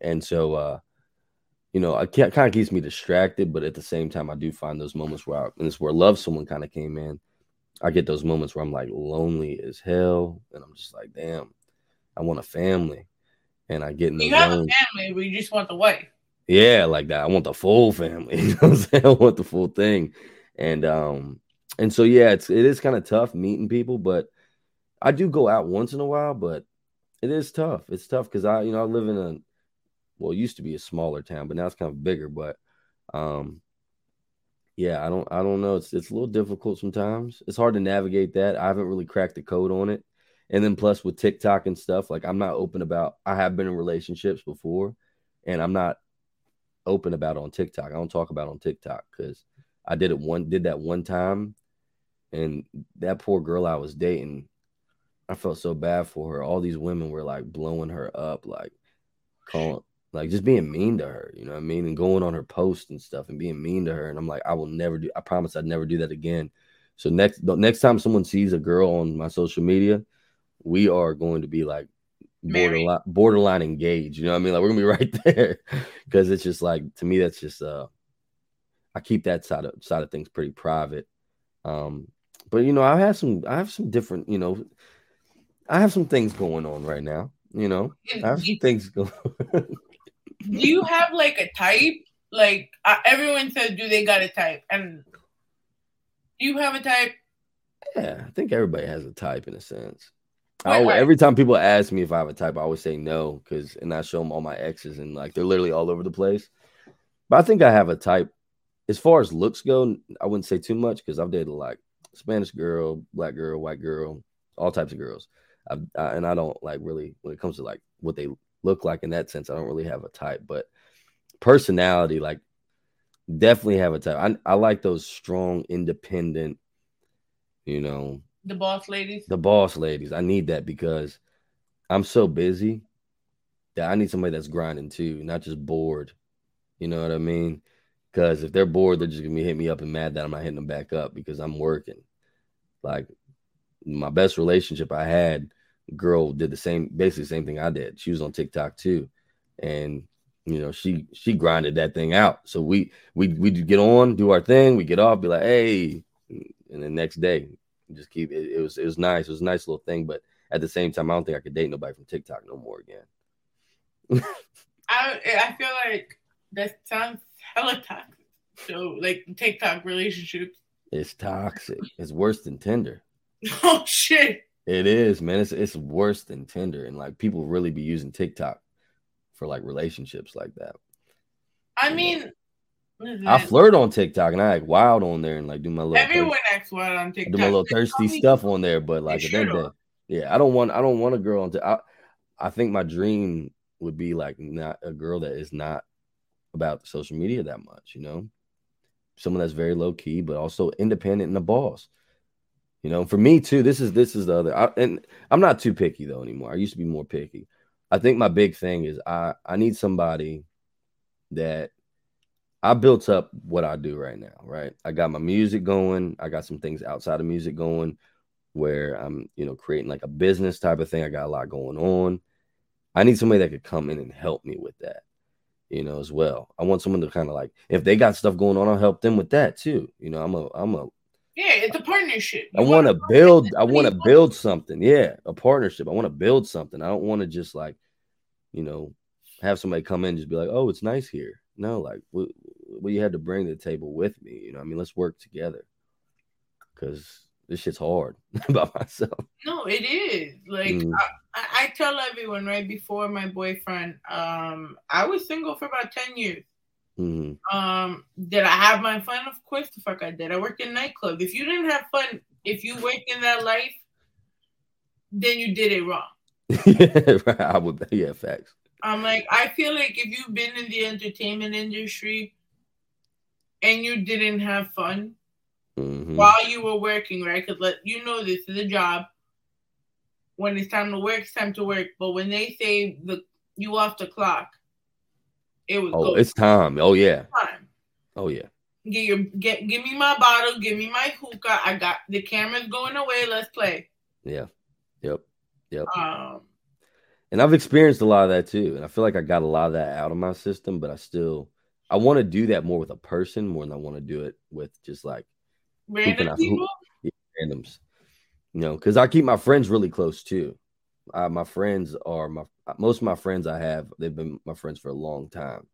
And 0.00 0.24
so 0.24 0.54
uh 0.54 0.80
you 1.72 1.80
know, 1.80 1.96
it 1.98 2.12
kind 2.12 2.36
of 2.36 2.52
keeps 2.52 2.72
me 2.72 2.80
distracted, 2.80 3.52
but 3.52 3.62
at 3.62 3.74
the 3.74 3.82
same 3.82 4.10
time, 4.10 4.28
I 4.30 4.34
do 4.34 4.50
find 4.52 4.80
those 4.80 4.96
moments 4.96 5.26
where 5.26 5.46
I, 5.46 5.50
and 5.58 5.68
it's 5.68 5.78
where 5.78 5.92
love 5.92 6.18
someone 6.18 6.46
kind 6.46 6.64
of 6.64 6.72
came 6.72 6.98
in. 6.98 7.20
I 7.82 7.90
get 7.90 8.06
those 8.06 8.24
moments 8.24 8.54
where 8.54 8.64
I'm 8.64 8.72
like 8.72 8.88
lonely 8.90 9.60
as 9.60 9.78
hell, 9.78 10.42
and 10.52 10.64
I'm 10.64 10.74
just 10.74 10.94
like, 10.94 11.12
damn, 11.14 11.54
I 12.16 12.22
want 12.22 12.40
a 12.40 12.42
family, 12.42 13.06
and 13.70 13.84
I 13.84 13.92
get 13.92 14.08
in 14.08 14.20
You 14.20 14.30
those 14.30 14.40
have 14.40 14.52
a 14.52 14.66
family, 14.66 15.12
but 15.14 15.20
you 15.20 15.38
just 15.38 15.52
want 15.52 15.68
the 15.68 15.76
wife. 15.76 16.06
Yeah, 16.48 16.86
like 16.86 17.06
that. 17.08 17.20
I 17.20 17.26
want 17.26 17.44
the 17.44 17.54
full 17.54 17.92
family. 17.92 18.36
You 18.40 18.48
know 18.48 18.54
what 18.54 18.70
I'm 18.70 18.76
saying? 18.76 19.06
I 19.06 19.10
want 19.10 19.36
the 19.36 19.44
full 19.44 19.68
thing. 19.68 20.14
And 20.58 20.84
um, 20.84 21.40
and 21.78 21.92
so 21.92 22.02
yeah, 22.02 22.30
it's 22.30 22.50
it 22.50 22.64
is 22.64 22.80
kind 22.80 22.96
of 22.96 23.04
tough 23.04 23.34
meeting 23.34 23.68
people, 23.68 23.96
but 23.96 24.26
I 25.00 25.12
do 25.12 25.30
go 25.30 25.48
out 25.48 25.68
once 25.68 25.92
in 25.92 26.00
a 26.00 26.04
while, 26.04 26.34
but 26.34 26.64
it 27.22 27.30
is 27.30 27.52
tough. 27.52 27.82
It's 27.88 28.08
tough 28.08 28.26
because 28.26 28.44
I, 28.44 28.62
you 28.62 28.72
know, 28.72 28.80
I 28.80 28.84
live 28.84 29.08
in 29.08 29.16
a 29.16 29.36
well, 30.18 30.32
it 30.32 30.36
used 30.36 30.56
to 30.56 30.62
be 30.62 30.74
a 30.74 30.78
smaller 30.78 31.22
town, 31.22 31.46
but 31.46 31.56
now 31.56 31.66
it's 31.66 31.76
kind 31.76 31.90
of 31.90 32.02
bigger. 32.02 32.28
But 32.28 32.56
um, 33.14 33.60
yeah, 34.74 35.06
I 35.06 35.08
don't 35.08 35.28
I 35.30 35.44
don't 35.44 35.60
know. 35.60 35.76
It's 35.76 35.92
it's 35.92 36.10
a 36.10 36.14
little 36.14 36.26
difficult 36.26 36.80
sometimes. 36.80 37.42
It's 37.46 37.56
hard 37.56 37.74
to 37.74 37.80
navigate 37.80 38.34
that. 38.34 38.56
I 38.56 38.66
haven't 38.66 38.86
really 38.86 39.06
cracked 39.06 39.36
the 39.36 39.42
code 39.42 39.70
on 39.70 39.88
it. 39.88 40.04
And 40.50 40.62
then 40.64 40.76
plus 40.76 41.04
with 41.04 41.16
TikTok 41.16 41.66
and 41.66 41.78
stuff, 41.78 42.10
like 42.10 42.24
I'm 42.24 42.38
not 42.38 42.54
open 42.54 42.82
about 42.82 43.16
I 43.24 43.36
have 43.36 43.56
been 43.56 43.68
in 43.68 43.74
relationships 43.74 44.42
before 44.42 44.94
and 45.46 45.62
I'm 45.62 45.72
not 45.72 45.96
open 46.84 47.14
about 47.14 47.36
on 47.36 47.50
TikTok. 47.50 47.86
I 47.86 47.94
don't 47.94 48.10
talk 48.10 48.30
about 48.30 48.48
on 48.48 48.58
TikTok 48.58 49.04
because 49.10 49.44
I 49.86 49.94
did 49.94 50.10
it 50.10 50.18
one 50.18 50.50
did 50.50 50.64
that 50.64 50.80
one 50.80 51.04
time 51.04 51.54
and 52.32 52.64
that 52.98 53.20
poor 53.20 53.40
girl 53.40 53.66
I 53.66 53.76
was 53.76 53.94
dating, 53.94 54.48
I 55.28 55.34
felt 55.34 55.58
so 55.58 55.74
bad 55.74 56.08
for 56.08 56.34
her. 56.34 56.42
All 56.42 56.60
these 56.60 56.78
women 56.78 57.10
were 57.10 57.22
like 57.22 57.44
blowing 57.44 57.90
her 57.90 58.10
up, 58.14 58.46
like 58.46 58.72
calling 59.48 59.82
like 60.12 60.30
just 60.30 60.44
being 60.44 60.70
mean 60.70 60.98
to 60.98 61.06
her, 61.06 61.32
you 61.36 61.44
know 61.44 61.52
what 61.52 61.58
I 61.58 61.60
mean? 61.60 61.86
And 61.86 61.96
going 61.96 62.24
on 62.24 62.34
her 62.34 62.42
post 62.42 62.90
and 62.90 63.00
stuff 63.00 63.28
and 63.28 63.38
being 63.38 63.62
mean 63.62 63.84
to 63.84 63.94
her. 63.94 64.10
And 64.10 64.18
I'm 64.18 64.26
like, 64.26 64.42
I 64.44 64.54
will 64.54 64.66
never 64.66 64.98
do 64.98 65.10
I 65.14 65.20
promise 65.20 65.54
I'd 65.54 65.64
never 65.64 65.86
do 65.86 65.98
that 65.98 66.10
again. 66.10 66.50
So 66.96 67.08
next 67.10 67.44
the 67.46 67.56
next 67.56 67.80
time 67.80 67.98
someone 67.98 68.24
sees 68.24 68.52
a 68.52 68.58
girl 68.58 68.90
on 68.90 69.16
my 69.16 69.28
social 69.28 69.62
media, 69.62 70.02
we 70.62 70.88
are 70.88 71.14
going 71.14 71.42
to 71.42 71.48
be 71.48 71.64
like 71.64 71.88
borderline 72.42 72.98
borderline 73.06 73.62
engaged. 73.62 74.18
You 74.18 74.26
know 74.26 74.32
what 74.32 74.36
I 74.36 74.40
mean? 74.40 74.52
Like 74.52 74.62
we're 74.62 74.68
gonna 74.68 74.80
be 74.80 74.84
right 74.86 75.24
there. 75.24 75.58
Cause 76.10 76.30
it's 76.30 76.42
just 76.42 76.62
like 76.62 76.82
to 76.96 77.04
me, 77.04 77.18
that's 77.18 77.40
just 77.40 77.62
uh 77.62 77.86
I 78.94 79.00
keep 79.00 79.24
that 79.24 79.44
side 79.44 79.64
of 79.64 79.74
side 79.82 80.02
of 80.02 80.10
things 80.10 80.28
pretty 80.28 80.52
private. 80.52 81.06
Um, 81.64 82.08
but 82.50 82.58
you 82.58 82.72
know, 82.72 82.82
I 82.82 82.98
have 82.98 83.16
some 83.16 83.44
I 83.46 83.56
have 83.56 83.70
some 83.70 83.90
different, 83.90 84.28
you 84.28 84.38
know, 84.38 84.64
I 85.68 85.80
have 85.80 85.92
some 85.92 86.06
things 86.06 86.32
going 86.32 86.66
on 86.66 86.84
right 86.84 87.02
now. 87.02 87.30
You 87.52 87.68
know, 87.68 87.94
I 88.22 88.28
have 88.28 88.44
some 88.44 88.56
things 88.60 88.88
going. 88.88 89.10
Do 89.52 89.66
you 90.58 90.82
have 90.82 91.12
like 91.12 91.38
a 91.38 91.50
type? 91.56 91.94
Like 92.32 92.70
uh, 92.84 92.96
everyone 93.04 93.50
says, 93.50 93.70
do 93.70 93.88
they 93.88 94.04
got 94.04 94.22
a 94.22 94.28
type? 94.28 94.62
And 94.70 95.02
do 96.38 96.46
you 96.46 96.58
have 96.58 96.76
a 96.76 96.80
type? 96.80 97.12
Yeah, 97.96 98.22
I 98.26 98.30
think 98.30 98.52
everybody 98.52 98.86
has 98.86 99.04
a 99.04 99.12
type 99.12 99.48
in 99.48 99.54
a 99.54 99.60
sense. 99.60 100.12
I 100.64 100.82
every 100.98 101.16
time 101.16 101.34
people 101.34 101.56
ask 101.56 101.92
me 101.92 102.02
if 102.02 102.12
I 102.12 102.18
have 102.18 102.28
a 102.28 102.34
type, 102.34 102.56
I 102.56 102.62
always 102.62 102.82
say 102.82 102.96
no 102.96 103.42
because, 103.44 103.76
and 103.76 103.94
I 103.94 104.02
show 104.02 104.18
them 104.18 104.32
all 104.32 104.40
my 104.40 104.56
exes, 104.56 104.98
and 104.98 105.14
like 105.14 105.34
they're 105.34 105.44
literally 105.44 105.72
all 105.72 105.90
over 105.90 106.02
the 106.02 106.10
place. 106.10 106.48
But 107.28 107.38
I 107.38 107.42
think 107.42 107.62
I 107.62 107.70
have 107.70 107.88
a 107.88 107.96
type. 107.96 108.32
As 108.88 108.98
far 108.98 109.20
as 109.20 109.32
looks 109.32 109.62
go, 109.62 109.96
I 110.20 110.26
wouldn't 110.26 110.46
say 110.46 110.58
too 110.58 110.74
much 110.74 111.04
because 111.04 111.18
I've 111.18 111.30
dated 111.30 111.48
like 111.48 111.78
Spanish 112.14 112.50
girl, 112.50 113.02
black 113.14 113.34
girl, 113.34 113.60
white 113.60 113.80
girl, 113.80 114.22
all 114.56 114.72
types 114.72 114.92
of 114.92 114.98
girls. 114.98 115.28
I've, 115.70 115.82
I, 115.96 116.16
and 116.16 116.26
I 116.26 116.34
don't 116.34 116.60
like 116.62 116.80
really 116.82 117.14
when 117.22 117.32
it 117.32 117.40
comes 117.40 117.56
to 117.56 117.62
like 117.62 117.80
what 118.00 118.16
they 118.16 118.28
look 118.62 118.84
like 118.84 119.02
in 119.02 119.10
that 119.10 119.30
sense. 119.30 119.48
I 119.48 119.54
don't 119.54 119.66
really 119.66 119.84
have 119.84 120.04
a 120.04 120.08
type, 120.08 120.42
but 120.46 120.66
personality, 121.38 122.20
like 122.20 122.40
definitely 123.38 123.78
have 123.78 123.94
a 123.94 123.98
type. 123.98 124.16
I, 124.16 124.50
I 124.50 124.54
like 124.54 124.82
those 124.82 125.06
strong, 125.06 125.64
independent, 125.68 126.58
you 127.64 127.80
know, 127.80 128.22
The 128.44 128.54
boss 128.54 128.88
ladies. 128.88 129.26
the 129.26 129.36
boss 129.36 129.76
ladies. 129.76 130.12
I 130.12 130.22
need 130.22 130.46
that 130.46 130.64
because 130.64 131.18
I'm 131.88 132.04
so 132.04 132.26
busy 132.26 132.82
that 133.76 133.90
I 133.90 133.94
need 133.94 134.10
somebody 134.10 134.32
that's 134.32 134.48
grinding 134.48 134.88
too, 134.88 135.22
not 135.22 135.42
just 135.42 135.64
bored. 135.64 136.12
You 136.78 136.88
know 136.88 137.02
what 137.02 137.12
I 137.12 137.18
mean? 137.18 137.62
Because 138.10 138.42
if 138.42 138.52
they're 138.52 138.66
bored, 138.66 138.98
they're 138.98 139.08
just 139.08 139.22
gonna 139.22 139.34
be 139.34 139.42
hitting 139.42 139.58
me 139.58 139.68
up 139.68 139.82
and 139.82 139.92
mad 139.92 140.14
that 140.14 140.24
I'm 140.24 140.30
not 140.30 140.40
hitting 140.40 140.54
them 140.54 140.66
back 140.66 140.92
up 140.92 141.14
because 141.14 141.38
I'm 141.38 141.58
working. 141.58 142.02
Like 142.82 143.06
my 143.84 144.10
best 144.10 144.38
relationship 144.38 144.90
I 144.90 145.04
had, 145.04 145.50
girl 145.94 146.32
did 146.32 146.50
the 146.50 146.56
same, 146.56 146.90
basically 146.94 147.24
the 147.24 147.28
same 147.28 147.46
thing 147.46 147.58
I 147.58 147.70
did. 147.70 148.00
She 148.00 148.10
was 148.10 148.22
on 148.22 148.32
TikTok 148.32 148.76
too, 148.76 149.08
and 149.58 150.04
you 150.46 150.58
know 150.60 150.72
she 150.72 151.06
she 151.12 151.34
grinded 151.34 151.74
that 151.74 151.94
thing 151.94 152.14
out. 152.14 152.40
So 152.44 152.62
we 152.62 152.92
we 153.14 153.28
we 153.28 153.50
get 153.50 153.78
on, 153.78 154.16
do 154.16 154.30
our 154.30 154.40
thing, 154.40 154.76
we 154.76 154.84
get 154.84 154.98
off, 154.98 155.20
be 155.20 155.28
like, 155.28 155.42
hey, 155.42 156.04
and 156.28 156.82
the 156.82 156.88
next 156.88 157.16
day 157.20 157.48
just 157.96 158.10
keep 158.10 158.32
it. 158.32 158.52
It 158.52 158.60
was 158.60 158.78
it 158.78 158.84
was 158.84 158.98
nice. 158.98 159.28
It 159.28 159.32
was 159.32 159.40
a 159.40 159.44
nice 159.44 159.66
little 159.66 159.82
thing, 159.84 160.06
but 160.06 160.22
at 160.50 160.60
the 160.60 160.68
same 160.68 160.92
time, 160.92 161.10
I 161.10 161.14
don't 161.14 161.24
think 161.24 161.36
I 161.36 161.40
could 161.40 161.54
date 161.54 161.70
nobody 161.70 161.94
from 161.94 162.04
TikTok 162.04 162.42
no 162.46 162.56
more 162.56 162.80
again. 162.80 163.04
I 164.88 165.20
I 165.24 165.56
feel 165.56 165.68
like 165.84 166.18
that 166.52 166.80
sounds 166.84 167.20
hella 167.54 167.82
toxic. 167.86 168.26
So 168.66 168.96
like 169.00 169.24
TikTok 169.36 169.84
relationships. 169.84 170.58
It's 170.92 171.14
toxic. 171.14 171.78
It's 171.98 172.12
worse 172.12 172.42
than 172.42 172.58
Tinder. 172.58 173.02
Oh 173.62 173.84
shit. 173.86 174.42
It 174.66 174.86
is, 174.86 175.22
man. 175.22 175.40
It's 175.40 175.52
it's 175.52 175.74
worse 175.74 176.24
than 176.24 176.44
Tinder, 176.44 176.84
and 176.84 176.96
like 176.96 177.18
people 177.18 177.46
really 177.46 177.70
be 177.70 177.82
using 177.82 178.12
TikTok 178.12 178.60
for 179.34 179.46
like 179.46 179.64
relationships 179.64 180.36
like 180.36 180.54
that. 180.56 180.76
I 181.76 181.94
mean, 181.94 182.30
I 183.00 183.04
mm-hmm. 183.04 183.46
flirt 183.46 183.74
on 183.74 183.90
TikTok 183.90 184.34
and 184.34 184.42
I 184.42 184.56
act 184.56 184.66
wild 184.66 185.02
on 185.02 185.22
there 185.22 185.38
and 185.38 185.46
like 185.46 185.62
do 185.62 185.70
my 185.70 185.82
little 185.82 185.96
everyone 185.96 186.30
thirsty, 186.30 186.54
acts 186.54 186.72
wild 186.72 186.98
on 186.98 187.06
I 187.06 187.10
TikTok. 187.10 187.32
do 187.32 187.38
my 187.38 187.44
little 187.46 187.66
thirsty 187.70 188.08
stuff 188.08 188.44
on 188.44 188.60
there, 188.60 188.80
but 188.80 189.02
like 189.02 189.24
at 189.24 189.30
the 189.30 189.36
end 189.38 189.48
of 189.48 189.54
should 189.54 189.64
the 189.64 189.68
day, 189.68 190.20
yeah, 190.20 190.34
I 190.34 190.38
don't 190.38 190.52
want 190.52 190.70
I 190.70 190.82
don't 190.82 190.98
want 190.98 191.14
a 191.14 191.18
girl 191.18 191.44
on. 191.44 191.50
T- 191.50 191.60
I 191.64 191.78
I 192.38 192.50
think 192.50 192.72
my 192.72 192.82
dream 192.82 193.52
would 193.78 193.96
be 193.96 194.12
like 194.12 194.38
not 194.38 194.78
a 194.82 194.92
girl 194.92 195.20
that 195.20 195.32
is 195.32 195.52
not 195.52 195.84
about 196.52 196.86
social 196.86 197.16
media 197.16 197.42
that 197.44 197.64
much, 197.64 197.92
you 197.94 198.02
know, 198.02 198.28
someone 199.16 199.40
that's 199.40 199.52
very 199.52 199.74
low 199.74 199.92
key 199.92 200.20
but 200.20 200.36
also 200.36 200.70
independent 200.78 201.28
and 201.28 201.36
a 201.36 201.40
boss. 201.40 201.88
You 202.82 202.90
know, 202.90 203.04
for 203.04 203.18
me 203.18 203.40
too. 203.40 203.62
This 203.62 203.80
is 203.80 203.92
this 203.92 204.14
is 204.14 204.26
the 204.26 204.38
other, 204.38 204.56
I, 204.56 204.70
and 204.76 205.06
I'm 205.30 205.40
not 205.40 205.58
too 205.58 205.74
picky 205.74 206.04
though 206.04 206.22
anymore. 206.22 206.52
I 206.52 206.56
used 206.56 206.72
to 206.72 206.78
be 206.78 206.84
more 206.84 207.04
picky. 207.04 207.46
I 207.90 207.98
think 207.98 208.18
my 208.18 208.28
big 208.28 208.56
thing 208.56 208.84
is 208.84 209.00
I 209.06 209.34
I 209.44 209.56
need 209.56 209.76
somebody 209.76 210.44
that 211.32 211.70
I 212.62 212.74
built 212.74 213.08
up 213.08 213.30
what 213.44 213.64
I 213.64 213.76
do 213.76 213.96
right 213.96 214.18
now, 214.18 214.38
right? 214.42 214.72
I 214.84 214.92
got 214.92 215.10
my 215.10 215.18
music 215.18 215.64
going. 215.64 216.16
I 216.18 216.28
got 216.28 216.44
some 216.44 216.58
things 216.58 216.82
outside 216.82 217.20
of 217.20 217.26
music 217.26 217.54
going 217.54 217.96
where 218.52 218.94
I'm, 218.94 219.28
you 219.36 219.46
know, 219.46 219.54
creating 219.54 219.88
like 219.88 220.02
a 220.02 220.08
business 220.08 220.58
type 220.58 220.80
of 220.80 220.88
thing. 220.88 221.02
I 221.02 221.08
got 221.08 221.26
a 221.26 221.28
lot 221.28 221.48
going 221.48 221.78
on. 221.78 222.20
I 222.94 223.04
need 223.04 223.18
somebody 223.18 223.38
that 223.38 223.50
could 223.50 223.62
come 223.62 223.88
in 223.88 223.98
and 223.98 224.12
help 224.12 224.44
me 224.44 224.56
with 224.58 224.76
that, 224.78 225.04
you 225.70 225.84
know, 225.84 226.00
as 226.00 226.12
well. 226.12 226.52
I 226.58 226.64
want 226.64 226.82
someone 226.82 227.00
to 227.00 227.10
kind 227.10 227.28
of 227.28 227.34
like, 227.34 227.52
if 227.68 227.84
they 227.84 227.96
got 227.96 228.16
stuff 228.16 228.36
going 228.36 228.56
on, 228.56 228.68
I'll 228.68 228.76
help 228.76 229.00
them 229.00 229.16
with 229.16 229.30
that 229.30 229.56
too. 229.56 229.90
You 229.98 230.10
know, 230.10 230.22
I'm 230.22 230.34
a, 230.34 230.48
I'm 230.52 230.74
a, 230.74 230.84
Yeah, 231.36 231.52
it's 231.54 231.76
a 231.76 231.82
partnership. 231.82 232.48
I 232.58 232.62
want 232.62 232.88
to 232.88 232.98
build. 233.08 233.48
I 233.56 233.64
want 233.64 233.86
to 233.86 233.98
build 234.04 234.34
something. 234.34 234.82
Yeah, 234.82 235.16
a 235.24 235.32
partnership. 235.32 235.88
I 235.88 235.92
want 235.92 236.06
to 236.06 236.10
build 236.10 236.46
something. 236.48 236.82
I 236.82 236.88
don't 236.88 237.04
want 237.04 237.20
to 237.20 237.26
just 237.26 237.54
like, 237.54 237.76
you 238.52 238.64
know, 238.64 238.92
have 239.40 239.58
somebody 239.58 239.82
come 239.82 240.04
in 240.04 240.10
and 240.10 240.18
just 240.18 240.28
be 240.28 240.36
like, 240.36 240.50
"Oh, 240.50 240.68
it's 240.68 240.82
nice 240.82 241.08
here." 241.08 241.39
No, 241.56 241.80
like, 241.80 242.00
what, 242.10 242.28
what 242.66 242.92
you 242.92 243.00
had 243.00 243.12
to 243.12 243.18
bring 243.18 243.46
to 243.46 243.54
the 243.54 243.60
table 243.60 243.92
with 243.92 244.20
me. 244.22 244.40
You 244.44 244.52
know, 244.52 244.60
I 244.60 244.64
mean, 244.64 244.78
let's 244.78 244.96
work 244.96 245.18
together 245.18 245.64
because 246.74 247.26
this 247.48 247.60
shit's 247.60 247.78
hard 247.78 248.16
by 248.48 248.70
myself. 248.74 249.24
No, 249.44 249.64
it 249.64 249.82
is. 249.82 250.34
Like 250.48 250.70
Mm. 250.70 250.92
I, 251.34 251.46
I, 251.52 251.66
tell 251.76 251.98
everyone 251.98 252.46
right 252.46 252.66
before 252.66 253.08
my 253.08 253.26
boyfriend, 253.28 253.96
um, 254.08 254.76
I 254.88 255.06
was 255.06 255.26
single 255.26 255.56
for 255.56 255.66
about 255.66 255.92
ten 255.92 256.16
years. 256.16 256.44
Mhm. 256.98 257.38
Um, 257.52 258.04
did 258.28 258.44
I 258.44 258.48
have 258.48 258.82
my 258.82 259.00
fun? 259.00 259.26
Of 259.26 259.44
course 259.44 259.68
the 259.70 259.80
fuck 259.80 260.02
I 260.02 260.10
did. 260.10 260.32
I 260.32 260.38
worked 260.38 260.60
in 260.60 260.74
nightclubs. 260.74 261.20
If 261.20 261.34
you 261.34 261.44
didn't 261.44 261.70
have 261.70 261.86
fun, 261.90 262.20
if 262.44 262.62
you 262.62 262.76
work 262.76 263.02
in 263.06 263.20
that 263.22 263.44
life, 263.44 263.74
then 265.10 265.38
you 265.38 265.54
did 265.54 265.72
it 265.72 265.82
wrong. 265.82 266.08
yeah, 266.66 267.18
right. 267.26 267.40
I 267.40 267.58
would. 267.58 267.86
Yeah, 267.90 268.12
facts. 268.12 268.54
I'm 268.82 269.02
like, 269.02 269.26
I 269.30 269.48
feel 269.48 269.74
like 269.74 269.98
if 269.98 270.06
you've 270.06 270.34
been 270.34 270.56
in 270.56 270.70
the 270.70 270.86
entertainment 270.86 271.54
industry 271.54 272.34
and 273.62 273.84
you 273.84 274.04
didn't 274.04 274.40
have 274.40 274.72
fun 274.72 275.14
Mhm. 275.76 276.16
while 276.16 276.48
you 276.48 276.62
were 276.62 276.76
working, 276.76 277.22
right? 277.22 277.44
Because 277.46 277.60
let 277.60 277.76
you 277.84 278.04
know 278.04 278.22
this 278.24 278.48
is 278.48 278.56
a 278.56 278.64
job. 278.64 279.06
When 280.36 280.56
it's 280.56 280.68
time 280.68 280.90
to 280.92 280.98
work, 280.98 281.20
it's 281.20 281.32
time 281.34 281.52
to 281.54 281.64
work. 281.64 281.88
But 281.98 282.12
when 282.12 282.30
they 282.30 282.56
say 282.60 282.96
the 283.04 283.22
you 283.56 283.76
off 283.76 283.98
the 283.98 284.06
clock, 284.06 284.48
it 285.68 285.78
was 285.78 285.92
Oh, 285.94 286.04
go 286.04 286.14
it's 286.14 286.32
time. 286.32 286.78
Oh 286.80 286.94
yeah. 286.94 287.24
time. 287.38 287.68
Oh 288.16 288.28
yeah. 288.28 288.48
Get 288.84 289.04
your 289.04 289.18
get 289.18 289.66
give 289.68 289.84
me 289.84 289.96
my 289.96 290.16
bottle, 290.18 290.58
give 290.58 290.78
me 290.78 290.90
my 290.90 291.14
hookah. 291.20 291.60
I 291.64 291.76
got 291.76 291.98
the 292.08 292.22
camera's 292.22 292.68
going 292.68 292.96
away. 292.96 293.26
Let's 293.26 293.50
play. 293.50 293.90
Yeah. 294.24 294.46
Yep. 295.02 295.20
Yep. 295.70 295.86
Um, 295.96 296.40
And 297.32 297.40
I've 297.40 297.54
experienced 297.54 298.00
a 298.00 298.06
lot 298.06 298.24
of 298.24 298.30
that 298.30 298.48
too. 298.48 298.74
And 298.76 298.84
I 298.84 298.88
feel 298.88 299.02
like 299.04 299.16
I 299.16 299.20
got 299.20 299.42
a 299.42 299.46
lot 299.46 299.68
of 299.68 299.72
that 299.74 299.96
out 299.96 300.10
of 300.10 300.16
my 300.16 300.32
system, 300.32 300.80
but 300.80 300.90
I 300.90 300.96
still 300.96 301.48
I 301.88 301.96
want 301.96 302.18
to 302.18 302.24
do 302.24 302.48
that 302.48 302.64
more 302.64 302.78
with 302.78 302.90
a 302.90 302.96
person 302.96 303.48
more 303.48 303.64
than 303.64 303.72
I 303.72 303.76
want 303.76 303.96
to 303.96 304.00
do 304.00 304.24
it 304.24 304.36
with 304.50 304.70
just 304.84 305.04
like 305.04 305.26
random 305.88 306.28
I- 306.28 306.36
people. 306.36 306.66
yeah, 307.02 307.10
randoms. 307.42 307.78
You 308.52 308.60
know, 308.62 308.74
because 308.74 308.96
I 308.96 309.06
keep 309.06 309.24
my 309.24 309.36
friends 309.36 309.68
really 309.68 309.90
close 309.90 310.22
too. 310.24 310.58
Uh, 311.14 311.28
my 311.28 311.44
friends 311.44 311.96
are 312.06 312.28
my 312.28 312.42
most 312.78 312.98
of 312.98 313.02
my 313.02 313.16
friends 313.16 313.46
I 313.46 313.58
have, 313.58 313.86
they've 313.98 314.14
been 314.14 314.38
my 314.44 314.54
friends 314.54 314.78
for 314.78 314.90
a 314.90 314.94
long 314.94 315.28
time. 315.28 315.66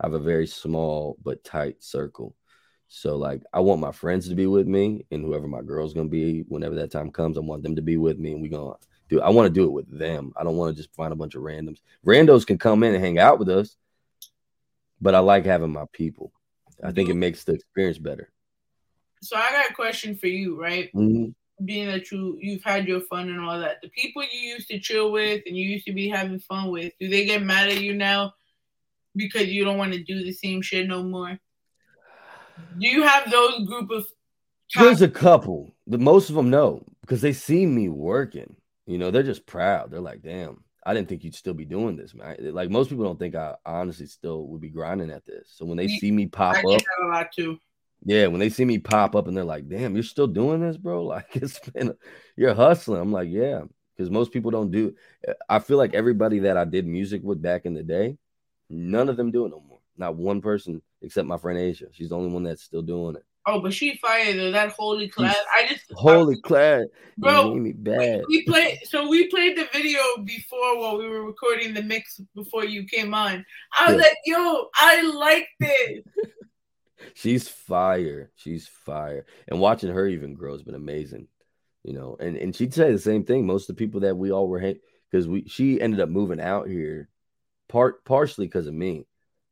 I 0.00 0.06
have 0.06 0.14
a 0.14 0.18
very 0.18 0.46
small 0.46 1.18
but 1.22 1.44
tight 1.44 1.82
circle. 1.82 2.34
So 2.88 3.16
like 3.16 3.42
I 3.52 3.60
want 3.60 3.80
my 3.80 3.92
friends 3.92 4.28
to 4.28 4.34
be 4.34 4.46
with 4.46 4.66
me 4.66 5.06
and 5.10 5.22
whoever 5.22 5.46
my 5.46 5.60
girl's 5.62 5.92
gonna 5.92 6.08
be 6.08 6.44
whenever 6.48 6.74
that 6.76 6.90
time 6.90 7.10
comes, 7.10 7.36
I 7.36 7.40
want 7.40 7.62
them 7.62 7.76
to 7.76 7.82
be 7.82 7.96
with 7.98 8.18
me 8.18 8.32
and 8.32 8.40
we 8.42 8.48
gonna 8.48 8.74
do 9.08 9.20
I 9.20 9.30
want 9.30 9.46
to 9.46 9.60
do 9.60 9.64
it 9.64 9.72
with 9.72 9.98
them. 9.98 10.32
I 10.36 10.44
don't 10.44 10.56
want 10.56 10.74
to 10.74 10.82
just 10.82 10.94
find 10.94 11.12
a 11.12 11.16
bunch 11.16 11.34
of 11.34 11.42
randoms. 11.42 11.80
Randos 12.06 12.46
can 12.46 12.58
come 12.58 12.82
in 12.82 12.94
and 12.94 13.02
hang 13.02 13.18
out 13.18 13.38
with 13.38 13.48
us, 13.48 13.76
but 15.00 15.14
I 15.14 15.20
like 15.20 15.44
having 15.44 15.72
my 15.72 15.84
people. 15.92 16.32
I 16.82 16.92
think 16.92 17.08
it 17.08 17.14
makes 17.14 17.44
the 17.44 17.54
experience 17.54 17.98
better. 17.98 18.30
So 19.20 19.36
I 19.36 19.50
got 19.50 19.70
a 19.70 19.74
question 19.74 20.16
for 20.16 20.28
you, 20.28 20.60
right? 20.60 20.92
Mhm. 20.94 21.34
Being 21.64 21.88
that 21.88 22.12
you 22.12 22.38
you've 22.40 22.62
had 22.62 22.86
your 22.86 23.00
fun 23.00 23.28
and 23.30 23.40
all 23.40 23.58
that, 23.58 23.80
the 23.82 23.88
people 23.88 24.22
you 24.22 24.38
used 24.54 24.68
to 24.68 24.78
chill 24.78 25.10
with 25.10 25.42
and 25.46 25.56
you 25.56 25.66
used 25.68 25.86
to 25.86 25.92
be 25.92 26.08
having 26.08 26.38
fun 26.38 26.70
with, 26.70 26.92
do 27.00 27.08
they 27.08 27.24
get 27.24 27.42
mad 27.42 27.68
at 27.68 27.80
you 27.80 27.94
now 27.94 28.34
because 29.16 29.48
you 29.48 29.64
don't 29.64 29.78
want 29.78 29.92
to 29.92 30.02
do 30.04 30.22
the 30.22 30.32
same 30.32 30.62
shit 30.62 30.86
no 30.86 31.02
more? 31.02 31.38
Do 32.78 32.86
you 32.86 33.02
have 33.02 33.28
those 33.30 33.66
group 33.66 33.90
of 33.90 34.06
There's 34.76 35.02
a 35.02 35.08
couple. 35.08 35.74
The 35.88 35.98
most 35.98 36.28
of 36.28 36.36
them 36.36 36.50
know 36.50 36.84
because 37.00 37.22
they 37.22 37.32
see 37.32 37.66
me 37.66 37.88
working. 37.88 38.54
You 38.88 38.96
know, 38.96 39.10
they're 39.10 39.22
just 39.22 39.44
proud. 39.44 39.90
They're 39.90 40.00
like, 40.00 40.22
"Damn, 40.22 40.64
I 40.84 40.94
didn't 40.94 41.10
think 41.10 41.22
you'd 41.22 41.34
still 41.34 41.52
be 41.52 41.66
doing 41.66 41.94
this, 41.94 42.14
man." 42.14 42.36
Like 42.40 42.70
most 42.70 42.88
people 42.88 43.04
don't 43.04 43.18
think 43.18 43.34
I 43.34 43.54
honestly 43.66 44.06
still 44.06 44.46
would 44.48 44.62
be 44.62 44.70
grinding 44.70 45.10
at 45.10 45.26
this. 45.26 45.52
So 45.54 45.66
when 45.66 45.76
they 45.76 45.88
see 45.88 46.10
me 46.10 46.26
pop 46.26 46.56
I 46.56 46.60
up, 46.60 46.80
a 47.02 47.06
lot 47.06 47.30
too. 47.30 47.58
yeah, 48.02 48.28
when 48.28 48.40
they 48.40 48.48
see 48.48 48.64
me 48.64 48.78
pop 48.78 49.14
up 49.14 49.28
and 49.28 49.36
they're 49.36 49.44
like, 49.44 49.68
"Damn, 49.68 49.94
you're 49.94 50.02
still 50.02 50.26
doing 50.26 50.62
this, 50.62 50.78
bro?" 50.78 51.02
Like 51.04 51.36
it's 51.36 51.58
been, 51.58 51.94
you're 52.34 52.54
hustling. 52.54 53.02
I'm 53.02 53.12
like, 53.12 53.28
yeah, 53.28 53.64
because 53.94 54.10
most 54.10 54.32
people 54.32 54.50
don't 54.50 54.70
do. 54.70 54.94
Eh, 55.26 55.34
I 55.50 55.58
feel 55.58 55.76
like 55.76 55.92
everybody 55.92 56.38
that 56.40 56.56
I 56.56 56.64
did 56.64 56.86
music 56.86 57.20
with 57.22 57.42
back 57.42 57.66
in 57.66 57.74
the 57.74 57.82
day, 57.82 58.16
none 58.70 59.10
of 59.10 59.18
them 59.18 59.30
do 59.30 59.44
it 59.44 59.50
no 59.50 59.60
more. 59.60 59.80
Not 59.98 60.16
one 60.16 60.40
person 60.40 60.80
except 61.02 61.28
my 61.28 61.36
friend 61.36 61.58
Asia. 61.58 61.88
She's 61.92 62.08
the 62.08 62.16
only 62.16 62.32
one 62.32 62.44
that's 62.44 62.62
still 62.62 62.82
doing 62.82 63.16
it. 63.16 63.24
Oh, 63.50 63.60
but 63.60 63.72
she 63.72 63.96
fired 63.96 64.36
though. 64.38 64.50
That 64.52 64.72
holy 64.72 65.08
class. 65.08 65.36
I 65.56 65.66
just 65.66 65.90
Holy 65.92 66.38
clad. 66.40 66.88
Bro, 67.16 67.54
me 67.54 67.72
bad. 67.72 68.22
we 68.28 68.44
played 68.44 68.78
so 68.84 69.08
we 69.08 69.26
played 69.28 69.56
the 69.56 69.66
video 69.72 70.00
before 70.22 70.78
while 70.78 70.98
we 70.98 71.08
were 71.08 71.24
recording 71.24 71.72
the 71.72 71.82
mix 71.82 72.20
before 72.34 72.64
you 72.66 72.84
came 72.84 73.14
on. 73.14 73.44
I 73.78 73.86
was 73.86 73.96
Yeah. 73.96 74.02
like, 74.02 74.16
yo, 74.26 74.66
I 74.74 75.02
like 75.02 75.48
this. 75.58 76.04
She's 77.14 77.48
fire. 77.48 78.30
She's 78.36 78.68
fire. 78.68 79.24
And 79.48 79.60
watching 79.60 79.90
her 79.90 80.06
even 80.06 80.34
grow 80.34 80.52
has 80.52 80.62
been 80.62 80.74
amazing. 80.74 81.28
You 81.84 81.94
know, 81.94 82.16
and 82.20 82.36
and 82.36 82.54
she'd 82.54 82.74
say 82.74 82.92
the 82.92 82.98
same 82.98 83.24
thing. 83.24 83.46
Most 83.46 83.70
of 83.70 83.76
the 83.76 83.78
people 83.84 84.00
that 84.00 84.16
we 84.16 84.30
all 84.30 84.46
were 84.48 84.74
because 85.10 85.26
we 85.26 85.48
she 85.48 85.80
ended 85.80 86.00
up 86.00 86.10
moving 86.10 86.40
out 86.40 86.68
here, 86.68 87.08
part 87.68 88.04
partially 88.04 88.46
because 88.46 88.66
of 88.66 88.74
me. 88.74 89.06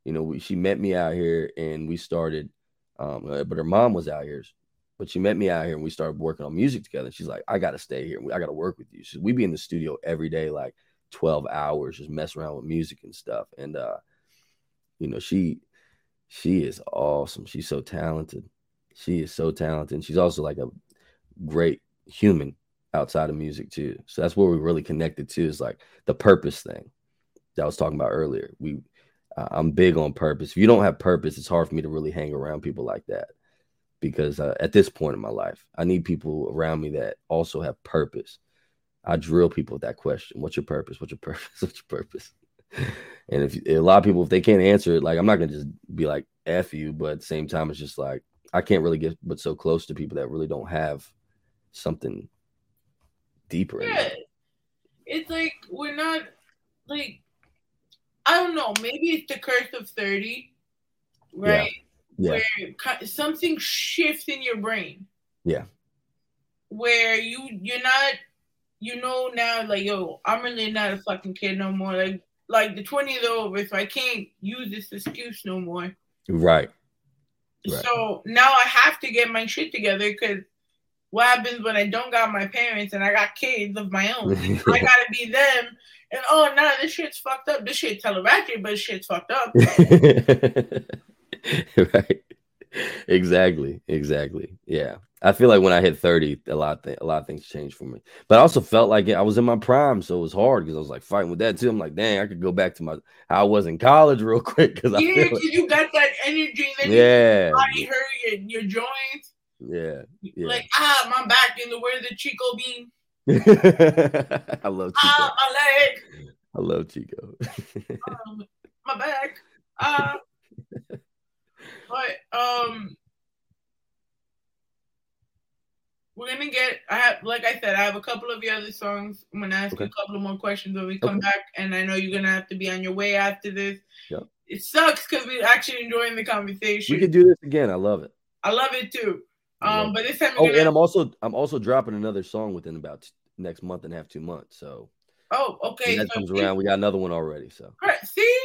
You 0.05 0.13
know, 0.13 0.23
we, 0.23 0.39
she 0.39 0.55
met 0.55 0.79
me 0.79 0.95
out 0.95 1.15
here 1.15 1.51
and 1.57 1.89
we 1.89 1.97
started. 1.97 2.51
Um, 2.99 3.27
uh, 3.31 3.45
but 3.45 3.59
her 3.59 3.65
mom 3.65 3.93
was 3.93 4.09
out 4.09 4.25
here, 4.25 4.45
but 4.99 5.11
she 5.11 5.19
met 5.19 5.37
me 5.37 5.51
out 5.51 5.67
here 5.67 5.75
and 5.75 5.83
we 5.83 5.91
started 5.91 6.19
working 6.19 6.47
on 6.47 6.55
music 6.55 6.85
together. 6.85 7.07
And 7.07 7.15
She's 7.15 7.27
like, 7.27 7.43
I 7.49 7.59
gotta 7.59 7.79
stay 7.79 8.07
here. 8.07 8.21
I 8.33 8.39
gotta 8.39 8.53
work 8.53 8.79
with 8.79 8.89
you. 8.93 9.05
So 9.05 9.21
we 9.21 9.33
be 9.33 9.45
in 9.45 9.53
the 9.53 9.59
studio 9.59 9.97
every 10.03 10.29
day, 10.29 10.51
like 10.51 10.75
12 11.13 11.47
hours, 11.51 11.99
just 11.99 12.11
mess 12.11 12.37
around 12.37 12.57
with 12.57 12.65
music 12.65 13.01
and 13.05 13.15
stuff. 13.15 13.47
And 13.59 13.77
uh, 13.77 13.97
you 14.99 15.09
know, 15.09 15.19
she 15.19 15.61
she 16.29 16.63
is 16.65 16.81
awesome. 16.93 17.47
She's 17.47 17.69
so 17.69 17.81
talented. 17.81 18.45
She 18.95 19.21
is 19.21 19.33
so 19.33 19.51
talented. 19.51 19.95
And 19.95 20.05
she's 20.05 20.19
also 20.19 20.43
like 20.43 20.59
a 20.59 20.69
great 21.45 21.83
human 22.07 22.57
outside 22.95 23.31
of 23.31 23.37
music 23.37 23.71
too. 23.71 23.99
So 24.07 24.23
that's 24.23 24.37
where 24.37 24.49
we 24.49 24.57
really 24.57 24.83
connected 24.83 25.29
to 25.31 25.45
is 25.45 25.61
like 25.61 25.81
the 26.07 26.15
purpose 26.15 26.63
thing 26.63 26.91
that 27.55 27.63
I 27.63 27.67
was 27.67 27.77
talking 27.77 27.99
about 27.99 28.11
earlier. 28.11 28.55
We 28.59 28.79
I'm 29.37 29.71
big 29.73 29.97
on 29.97 30.13
purpose. 30.13 30.51
If 30.51 30.57
you 30.57 30.67
don't 30.67 30.85
have 30.85 30.99
purpose, 30.99 31.37
it's 31.37 31.49
hard 31.49 31.69
for 31.69 31.75
me 31.75 31.83
to 31.83 31.89
really 31.89 32.11
hang 32.11 32.33
around 32.33 32.63
people 32.63 32.85
like 32.85 33.05
that 33.07 33.29
because 34.01 34.41
uh, 34.41 34.55
at 34.61 34.73
this 34.73 34.89
point 34.89 35.15
in 35.15 35.21
my 35.21 35.29
life, 35.29 35.65
I 35.77 35.85
need 35.85 36.05
people 36.05 36.51
around 36.53 36.81
me 36.81 36.91
that 36.91 37.17
also 37.29 37.61
have 37.61 37.83
purpose. 37.83 38.39
I 39.05 39.17
drill 39.17 39.51
people 39.51 39.75
with 39.75 39.83
that 39.83 39.97
question: 39.97 40.41
What's 40.41 40.57
your 40.57 40.65
purpose? 40.65 41.01
What's 41.01 41.13
your 41.13 41.19
purpose? 41.23 41.61
What's 41.61 41.83
your 41.91 41.99
purpose? 42.01 42.31
And 43.29 43.43
if 43.43 43.57
a 43.67 43.79
lot 43.81 43.99
of 43.99 44.05
people, 44.05 44.23
if 44.23 44.29
they 44.29 44.41
can't 44.41 44.63
answer 44.63 44.95
it, 44.95 45.03
like 45.03 45.19
I'm 45.19 45.27
not 45.27 45.37
gonna 45.37 45.53
just 45.53 45.67
be 45.95 46.07
like 46.07 46.27
"f 46.47 46.73
you," 46.73 46.93
but 46.93 47.13
at 47.13 47.21
the 47.21 47.27
same 47.27 47.47
time, 47.47 47.71
it's 47.71 47.79
just 47.79 47.99
like 47.99 48.23
I 48.53 48.63
can't 48.63 48.83
really 48.83 48.99
get 48.99 49.19
but 49.23 49.41
so 49.41 49.55
close 49.55 49.87
to 49.87 49.95
people 49.95 50.17
that 50.17 50.31
really 50.31 50.47
don't 50.47 50.69
have 50.69 51.09
something 51.73 52.29
deeper. 53.49 53.83
Yeah. 53.83 54.11
It's 55.05 55.31
like 55.31 55.55
we're 55.71 55.95
not 55.95 56.23
like 56.89 57.21
I 58.27 58.39
don't 58.41 58.55
know, 58.55 58.75
maybe 58.83 59.11
it's 59.11 59.33
the 59.33 59.39
curse 59.39 59.69
of 59.79 59.89
30, 59.91 60.53
right? 61.35 61.71
Yeah. 62.19 62.31
Where 62.31 62.73
ki- 62.99 63.07
something 63.07 63.57
shifts 63.59 64.25
in 64.29 64.43
your 64.43 64.57
brain 64.57 65.07
Yeah, 65.45 65.65
where 66.69 67.17
you 67.21 67.47
you're 67.61 67.83
not 67.83 68.15
you 68.81 69.01
know 69.01 69.31
now 69.35 69.67
like 69.67 69.85
yo, 69.85 70.21
I'm 70.25 70.43
really 70.43 70.71
not 70.73 70.93
a 70.93 70.97
fucking 70.99 71.35
kid 71.35 71.59
no 71.59 71.73
more. 71.73 71.93
Like 71.93 72.23
like 72.49 72.75
the 72.77 72.83
20s 72.85 73.23
are 73.25 73.37
over, 73.37 73.67
so 73.67 73.77
I 73.77 73.85
can't 73.87 74.29
use 74.41 74.71
this 74.71 74.91
excuse 74.93 75.43
no 75.45 75.61
more. 75.61 75.95
right. 76.29 76.71
Right. 77.69 77.85
So 77.85 78.23
now 78.27 78.49
I 78.49 78.63
have 78.63 79.01
to 79.01 79.11
get 79.11 79.29
my 79.29 79.47
shit 79.47 79.73
together 79.73 80.09
because 80.11 80.39
what 81.17 81.39
happens 81.39 81.65
when 81.65 81.77
I 81.77 81.87
don't 81.87 82.13
got 82.13 82.31
my 82.31 82.47
parents 82.47 82.93
and 82.93 83.03
I 83.03 83.11
got 83.13 83.35
kids 83.35 83.77
of 83.79 83.91
my 83.91 84.13
own? 84.21 84.37
I 84.37 84.79
gotta 84.79 85.07
be 85.11 85.31
them. 85.31 85.65
And 86.13 86.21
oh 86.31 86.53
no, 86.55 86.71
this 86.83 86.93
shit's 86.93 87.17
fucked 87.19 87.49
up. 87.49 87.65
This 87.65 87.79
shit's 87.79 88.05
hella 88.05 88.23
ratchet, 88.23 88.63
but 88.63 88.79
shit's 88.79 89.07
fucked 89.07 89.33
up. 89.33 89.55
right. 91.95 92.23
Exactly. 93.09 93.81
Exactly. 93.89 94.59
Yeah. 94.67 94.97
I 95.23 95.33
feel 95.33 95.49
like 95.49 95.63
when 95.63 95.73
I 95.73 95.81
hit 95.81 95.99
30, 95.99 96.43
a 96.49 96.55
lot 96.55 96.77
of 96.77 96.83
th- 96.85 96.99
a 97.01 97.07
lot 97.07 97.23
of 97.23 97.27
things 97.27 97.47
changed 97.47 97.79
for 97.79 97.85
me. 97.85 98.03
But 98.29 98.39
I 98.39 98.43
also 98.43 98.61
felt 98.61 98.91
like 98.91 99.09
I 99.09 99.23
was 99.23 99.39
in 99.39 99.45
my 99.47 99.57
prime, 99.57 100.03
so 100.03 100.19
it 100.19 100.21
was 100.21 100.35
hard 100.35 100.65
because 100.65 100.77
I 100.77 100.81
was 100.81 100.91
like 100.91 101.03
fighting 101.03 101.31
with 101.31 101.39
that 101.39 101.57
too. 101.57 101.71
I'm 101.71 101.79
like, 101.79 101.95
dang, 101.95 102.21
I 102.21 102.27
could 102.27 102.43
go 102.43 102.53
back 102.53 102.75
to 102.75 102.83
my 102.83 102.97
how 103.31 103.41
I 103.41 103.45
was 103.45 103.65
in 103.67 103.79
college 103.79 104.21
real 104.21 104.41
quick 104.41 104.75
because 104.75 104.93
I 104.93 104.99
yeah, 104.99 105.15
feel 105.15 105.29
'cause 105.31 105.43
like, 105.43 105.53
you 105.55 105.67
got 105.67 105.91
that 105.95 106.11
energy, 106.27 106.69
Yeah. 106.85 107.49
your 107.49 107.57
body 107.57 107.85
hurt 107.85 108.05
your, 108.27 108.35
your 108.43 108.63
joints. 108.65 109.33
Yeah, 109.61 110.03
yeah. 110.21 110.47
Like 110.47 110.69
ah, 110.75 111.11
my 111.11 111.27
back 111.27 111.59
in 111.63 111.71
the 111.71 111.79
where's 111.79 112.07
the 112.07 112.15
Chico 112.15 112.45
Bean? 112.57 112.91
I 114.63 114.69
love 114.69 114.93
Chico. 114.95 115.15
Ah, 115.19 115.35
my 115.37 115.55
leg, 115.55 116.33
I 116.55 116.61
love 116.61 116.89
Chico. 116.89 117.35
um, 118.27 118.45
my 118.87 118.99
back. 118.99 119.39
Ah, 119.81 120.17
but 120.91 122.39
um, 122.39 122.97
we're 126.17 126.29
gonna 126.29 126.51
get. 126.51 126.81
I 126.91 126.97
have, 126.97 127.23
like 127.23 127.45
I 127.45 127.59
said, 127.61 127.75
I 127.75 127.83
have 127.83 127.97
a 127.97 128.01
couple 128.01 128.31
of 128.31 128.43
your 128.43 128.57
other 128.57 128.73
songs. 128.73 129.25
I'm 129.33 129.41
gonna 129.41 129.57
ask 129.57 129.79
you 129.79 129.87
a 129.87 129.91
couple 129.91 130.17
of 130.17 130.23
more 130.23 130.37
questions 130.37 130.77
when 130.77 130.87
we 130.87 130.99
come 130.99 131.19
back, 131.19 131.47
and 131.57 131.75
I 131.75 131.85
know 131.85 131.95
you're 131.95 132.15
gonna 132.17 132.33
have 132.33 132.49
to 132.49 132.57
be 132.57 132.71
on 132.71 132.83
your 132.83 132.93
way 132.93 133.15
after 133.17 133.51
this. 133.51 133.79
Yep. 134.11 134.25
It 134.49 134.63
sucks 134.63 135.07
because 135.07 135.27
we're 135.27 135.45
actually 135.45 135.85
enjoying 135.85 136.15
the 136.15 136.25
conversation. 136.25 136.95
We 136.95 137.01
could 137.01 137.11
do 137.11 137.25
this 137.25 137.39
again. 137.43 137.71
I 137.71 137.75
love 137.75 138.03
it. 138.03 138.13
I 138.45 138.53
love 138.53 138.73
it 138.73 138.93
too. 138.93 139.23
Um, 139.63 139.93
but 139.93 140.05
this 140.05 140.19
time 140.19 140.33
Oh, 140.37 140.47
gonna. 140.47 140.59
and 140.59 140.69
I'm 140.69 140.77
also 140.77 141.11
I'm 141.23 141.35
also 141.35 141.59
dropping 141.59 141.95
another 141.95 142.23
song 142.23 142.53
within 142.55 142.77
about 142.77 143.03
t- 143.03 143.09
next 143.39 143.63
month 143.63 143.85
and 143.85 143.93
a 143.95 143.97
half, 143.97 144.09
two 144.09 144.21
months. 144.21 144.59
So 144.59 144.91
oh, 145.31 145.57
when 145.61 145.73
okay. 145.73 145.97
that 145.97 146.09
so 146.09 146.15
comes 146.15 146.31
see- 146.31 146.41
around, 146.43 146.57
we 146.57 146.65
got 146.65 146.75
another 146.75 146.99
one 146.99 147.13
already. 147.13 147.49
So 147.49 147.65
All 147.83 147.89
right, 147.89 148.05
see, 148.05 148.39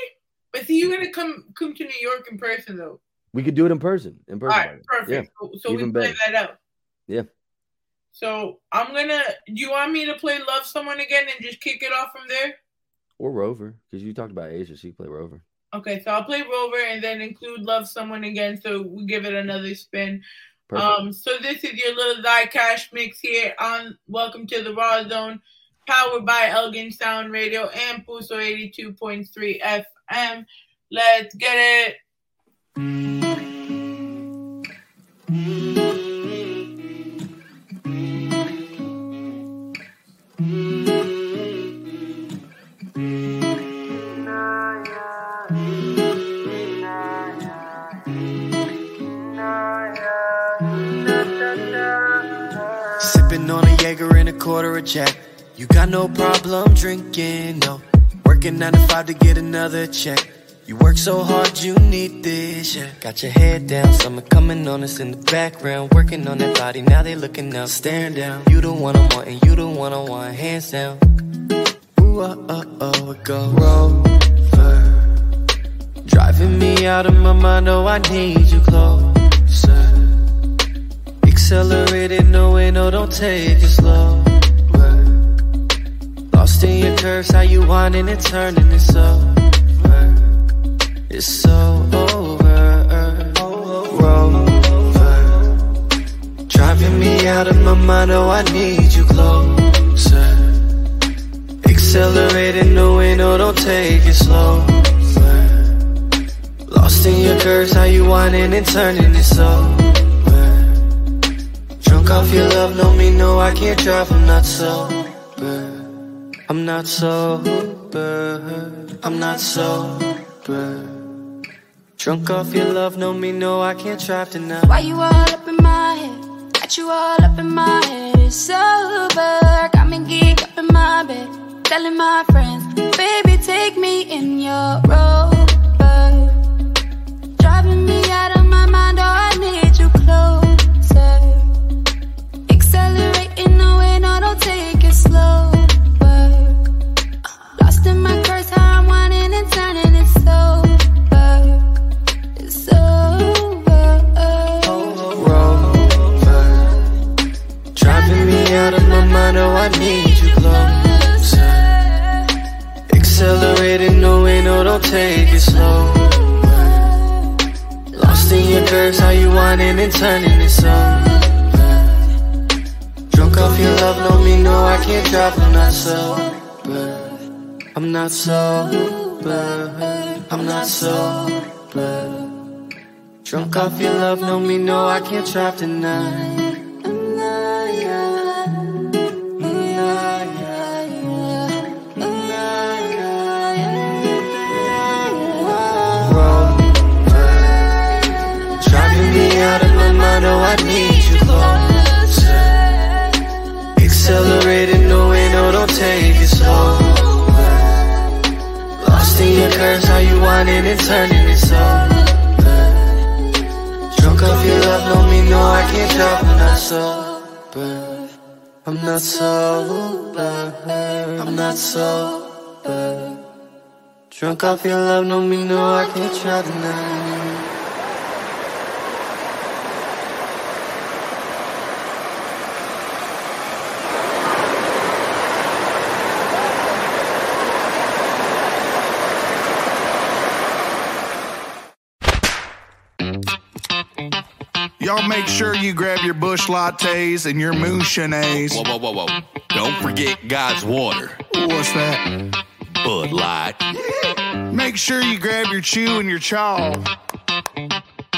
but 0.54 0.66
see, 0.66 0.80
you're 0.80 0.96
gonna 0.96 1.12
come 1.12 1.46
come 1.56 1.74
to 1.76 1.84
New 1.84 2.00
York 2.02 2.28
in 2.32 2.38
person 2.38 2.78
though. 2.78 3.02
we 3.34 3.44
could 3.44 3.56
do 3.56 3.66
it 3.66 3.72
in 3.72 3.80
person. 3.80 4.20
In 4.28 4.40
person. 4.40 4.58
right, 4.58 4.68
already. 4.68 4.84
perfect. 4.88 5.10
Yeah, 5.42 5.48
So, 5.62 5.70
so 5.70 5.74
we 5.76 5.92
play 5.92 6.14
that 6.26 6.36
out. 6.36 6.58
Yeah. 7.08 7.24
So 8.14 8.60
I'm 8.72 8.94
gonna. 8.94 9.22
Do 9.48 9.54
you 9.54 9.72
want 9.72 9.92
me 9.92 10.06
to 10.06 10.16
play 10.16 10.40
"Love 10.40 10.66
Someone" 10.66 11.00
again 11.00 11.26
and 11.34 11.44
just 11.46 11.60
kick 11.62 11.82
it 11.84 11.92
off 11.94 12.12
from 12.12 12.28
there? 12.28 12.56
Or 13.18 13.32
Rover, 13.32 13.76
because 13.90 14.04
you 14.04 14.14
talked 14.14 14.32
about 14.32 14.52
Asia. 14.52 14.76
She 14.76 14.92
play 14.92 15.08
Rover. 15.08 15.42
Okay, 15.74 16.02
so 16.04 16.12
I'll 16.12 16.26
play 16.26 16.42
Rover 16.42 16.80
and 16.90 17.02
then 17.04 17.22
include 17.22 17.62
"Love 17.62 17.88
Someone" 17.88 18.26
again. 18.26 18.60
So 18.62 18.82
we 18.82 19.06
give 19.06 19.26
it 19.26 19.34
another 19.34 19.74
spin. 19.76 20.22
Perfect. 20.72 20.90
Um, 20.90 21.12
so 21.12 21.32
this 21.42 21.66
is 21.66 21.74
your 21.74 21.94
little 21.96 22.24
Zye 22.24 22.50
Ca$h 22.50 22.90
mix 22.94 23.20
here 23.20 23.54
on 23.60 23.98
Welcome 24.08 24.48
to 24.48 24.64
the 24.64 24.70
Rawrrzone, 24.70 25.42
powered 25.86 26.26
by 26.26 26.48
El-Gin 26.48 26.92
Sound 26.92 27.34
Radio 27.34 27.68
and 27.68 28.08
Puso 28.08 28.40
82.3 28.40 29.62
FM. 29.62 30.46
Let's 30.90 31.36
get 31.36 31.98
it. 32.78 33.51
Jack. 54.86 55.18
You 55.56 55.68
got 55.68 55.90
no 55.90 56.08
problem 56.08 56.74
drinking, 56.74 57.60
no. 57.60 57.82
Working 58.26 58.58
nine 58.58 58.74
to 58.74 58.80
five 58.88 59.06
to 59.08 59.14
get 59.14 59.38
another 59.38 59.86
check. 59.88 60.30
You 60.66 60.76
work 60.78 60.98
so 60.98 61.24
hard, 61.24 61.60
you 61.60 61.76
need 61.76 62.24
this, 62.24 62.76
yeah. 62.76 62.90
Got 63.00 63.22
your 63.22 63.32
head 63.32 63.68
down, 63.68 63.94
summer 63.94 64.22
coming 64.22 64.68
on 64.68 64.84
us 64.84 65.00
in 65.00 65.12
the 65.12 65.18
background. 65.18 65.92
Working 65.94 66.28
on 66.28 66.38
that 66.40 66.58
body, 66.58 66.82
now 66.82 67.04
they 67.04 67.16
looking 67.16 67.56
up, 67.56 67.70
staring 67.70 68.14
down. 68.14 68.44
You 68.50 68.62
the 68.62 68.72
one 68.72 68.96
I 68.96 69.02
want, 69.16 69.28
and 69.28 69.44
you 69.44 69.56
the 69.56 69.68
one 69.68 69.94
I 69.94 70.02
want, 70.02 70.36
hands 70.36 70.72
down. 70.72 70.98
Ooh, 72.00 72.22
oh, 72.22 72.46
oh, 72.50 72.64
oh, 72.82 73.12
it 73.12 73.24
go 73.24 73.50
rover. 73.50 74.12
Driving 76.06 76.58
me 76.58 76.88
out 76.88 77.06
of 77.06 77.16
my 77.18 77.34
mind, 77.34 77.68
oh, 77.70 77.86
I 77.86 78.00
need 78.10 78.48
you 78.48 78.60
closer. 78.62 79.14
Accelerated, 81.28 82.28
no 82.28 82.54
way, 82.54 82.72
no, 82.72 82.90
don't 82.90 83.12
take 83.12 83.62
it 83.62 83.68
slow. 83.68 84.24
Lost 86.52 86.64
in 86.66 86.84
your 86.84 86.98
curves, 86.98 87.32
how 87.32 87.40
you 87.40 87.66
whining 87.66 88.10
and 88.10 88.20
turning, 88.20 88.72
it's 88.74 88.94
over. 88.94 89.34
It's 91.10 91.26
so 91.26 91.88
over. 91.94 92.68
Rover. 94.02 94.86
Driving 96.50 97.00
me 97.00 97.26
out 97.26 97.48
of 97.48 97.58
my 97.62 97.74
mind, 97.74 98.12
oh, 98.12 98.30
I 98.30 98.44
need 98.52 98.92
you 98.94 99.06
closer. 99.06 100.28
Accelerated, 101.70 102.68
no 102.68 102.98
way, 102.98 103.14
oh, 103.14 103.16
no, 103.16 103.38
don't 103.38 103.58
take 103.58 104.06
it 104.06 104.14
slow. 104.14 104.66
Lost 106.68 107.06
in 107.06 107.22
your 107.22 107.40
curves, 107.40 107.72
how 107.72 107.86
you 107.86 108.04
winding 108.04 108.54
and 108.54 108.66
turning, 108.66 109.16
it's 109.16 109.40
over. 109.40 109.94
Drunk 111.80 112.10
off 112.10 112.30
your 112.34 112.50
love, 112.50 112.76
no 112.76 112.94
me, 112.94 113.10
no, 113.10 113.40
I 113.40 113.54
can't 113.54 113.80
drive, 113.80 114.12
I'm 114.12 114.26
not 114.26 114.44
sober. 114.44 115.71
I'm 116.52 116.66
not 116.66 116.86
sober. 116.86 118.42
I'm 119.04 119.20
not 119.20 119.40
sober. 119.40 120.86
Drunk 121.98 122.30
off 122.30 122.54
your 122.54 122.74
love, 122.74 122.98
no 122.98 123.14
me, 123.14 123.32
no, 123.32 123.62
I 123.62 123.74
can't 123.74 124.06
drive 124.06 124.32
tonight. 124.32 124.68
Why 124.68 124.80
you 124.80 124.96
all 124.96 125.32
up 125.36 125.48
in 125.48 125.56
my 125.56 125.94
head? 125.94 126.52
Got 126.52 126.78
you 126.78 126.90
all 126.90 127.24
up 127.24 127.40
in 127.40 127.50
my 127.52 127.80
head. 127.86 128.20
It's 128.20 128.50
over. 128.50 129.70
Got 129.72 129.88
me 129.88 130.00
geek 130.04 130.44
up 130.44 130.58
in 130.58 130.68
my 130.68 131.06
bed. 131.06 131.30
Telling 131.64 131.96
my 131.96 132.26
friends, 132.30 132.66
baby, 132.98 133.42
take 133.42 133.78
me 133.78 134.02
in 134.12 134.42
your 134.42 134.82
rover. 134.92 135.48
Driving 137.40 137.86
me 137.86 138.04
out 138.12 138.36
of 138.36 138.46
my 138.46 138.66
mind, 138.66 139.00
oh, 139.00 139.04
I 139.06 139.32
need 139.38 139.80
you 139.80 139.88
closer. 140.04 141.16
Accelerating 142.50 143.62
away, 143.62 144.00
no, 144.00 144.20
don't 144.20 144.36
oh, 144.36 144.40
take 144.42 144.84
it 144.84 144.94
slow. 144.94 145.61
I 159.64 159.68
need 159.78 160.18
you 160.18 160.34
closer. 160.42 161.54
Accelerating, 162.98 164.02
no 164.02 164.24
way, 164.24 164.42
no, 164.44 164.64
don't 164.64 164.84
take 164.84 165.30
it 165.38 165.40
slow. 165.40 165.94
Lost 168.02 168.32
in 168.32 168.50
your 168.54 168.66
curves, 168.66 168.98
how 168.98 169.12
you 169.12 169.30
whining 169.30 169.78
and 169.80 169.94
turning 169.94 170.42
it 170.42 170.50
sober. 170.50 171.20
Drunk 173.12 173.38
off 173.38 173.60
your 173.60 173.76
love, 173.84 173.98
no 174.10 174.24
me, 174.24 174.42
no, 174.42 174.66
I 174.66 174.78
can't 174.84 175.08
drive, 175.12 175.38
I'm 175.38 175.54
not 175.54 175.74
sober. 175.74 176.42
I'm 177.76 177.92
not 177.92 178.10
sober. 178.10 179.06
I'm 180.32 180.44
not 180.44 180.66
sober. 180.66 181.94
Drunk 183.24 183.56
off 183.58 183.80
your 183.80 183.94
love, 183.94 184.22
no 184.22 184.40
me, 184.40 184.58
no, 184.58 184.88
I 184.88 185.02
can't 185.02 185.32
drive 185.32 185.58
tonight. 185.58 186.41
I 200.52 200.56
need 200.68 201.02
you 201.08 201.18
closer. 201.24 202.44
Accelerating, 203.86 204.86
no 204.90 205.08
way, 205.10 205.32
no, 205.32 205.50
don't 205.54 205.70
take 205.70 206.18
it 206.26 206.28
slow. 206.28 206.78
Lost 208.86 209.22
in 209.22 209.32
your 209.40 209.52
curves, 209.52 209.86
how 209.86 210.00
you 210.00 210.20
whining 210.20 210.66
and 210.72 210.80
turning 210.82 211.28
it 211.36 211.38
so. 211.38 211.64
Drunk 213.98 214.22
off 214.24 214.46
your 214.46 214.60
love, 214.60 215.10
me, 215.10 215.20
no, 215.30 215.40
I 215.40 215.64
can't 215.72 215.92
drive, 215.96 216.24
I'm 216.26 216.38
not 216.44 216.58
sober. 216.58 218.10
I'm 218.66 218.76
not 218.76 219.02
sober. 219.02 220.54
I'm 221.22 221.34
not 221.34 221.56
sober. 221.56 223.18
Drunk 224.10 224.44
off 224.44 224.66
your 224.66 224.76
love, 224.76 225.06
no 225.06 225.22
me, 225.22 225.46
no, 225.46 225.64
I 225.64 225.86
can't 225.94 226.14
try 226.14 226.42
tonight. 226.42 227.31
Y'all 244.92 245.08
make 245.08 245.26
sure 245.26 245.56
you 245.56 245.74
grab 245.74 246.04
your 246.04 246.14
bush 246.14 246.48
lattes 246.48 247.26
and 247.26 247.40
your 247.40 247.54
moonshanays. 247.54 248.54
Whoa, 248.54 248.78
whoa, 248.78 248.92
whoa, 248.92 249.06
whoa. 249.06 249.22
Don't 249.48 249.82
forget 249.82 250.28
God's 250.28 250.66
water. 250.66 251.18
What's 251.34 251.72
that? 251.72 252.44
Bud 252.84 253.14
Light. 253.14 253.56
Make 254.54 254.76
sure 254.76 255.00
you 255.02 255.18
grab 255.18 255.48
your 255.50 255.62
chew 255.62 256.02
and 256.02 256.10
your 256.10 256.20
chaw. 256.20 256.74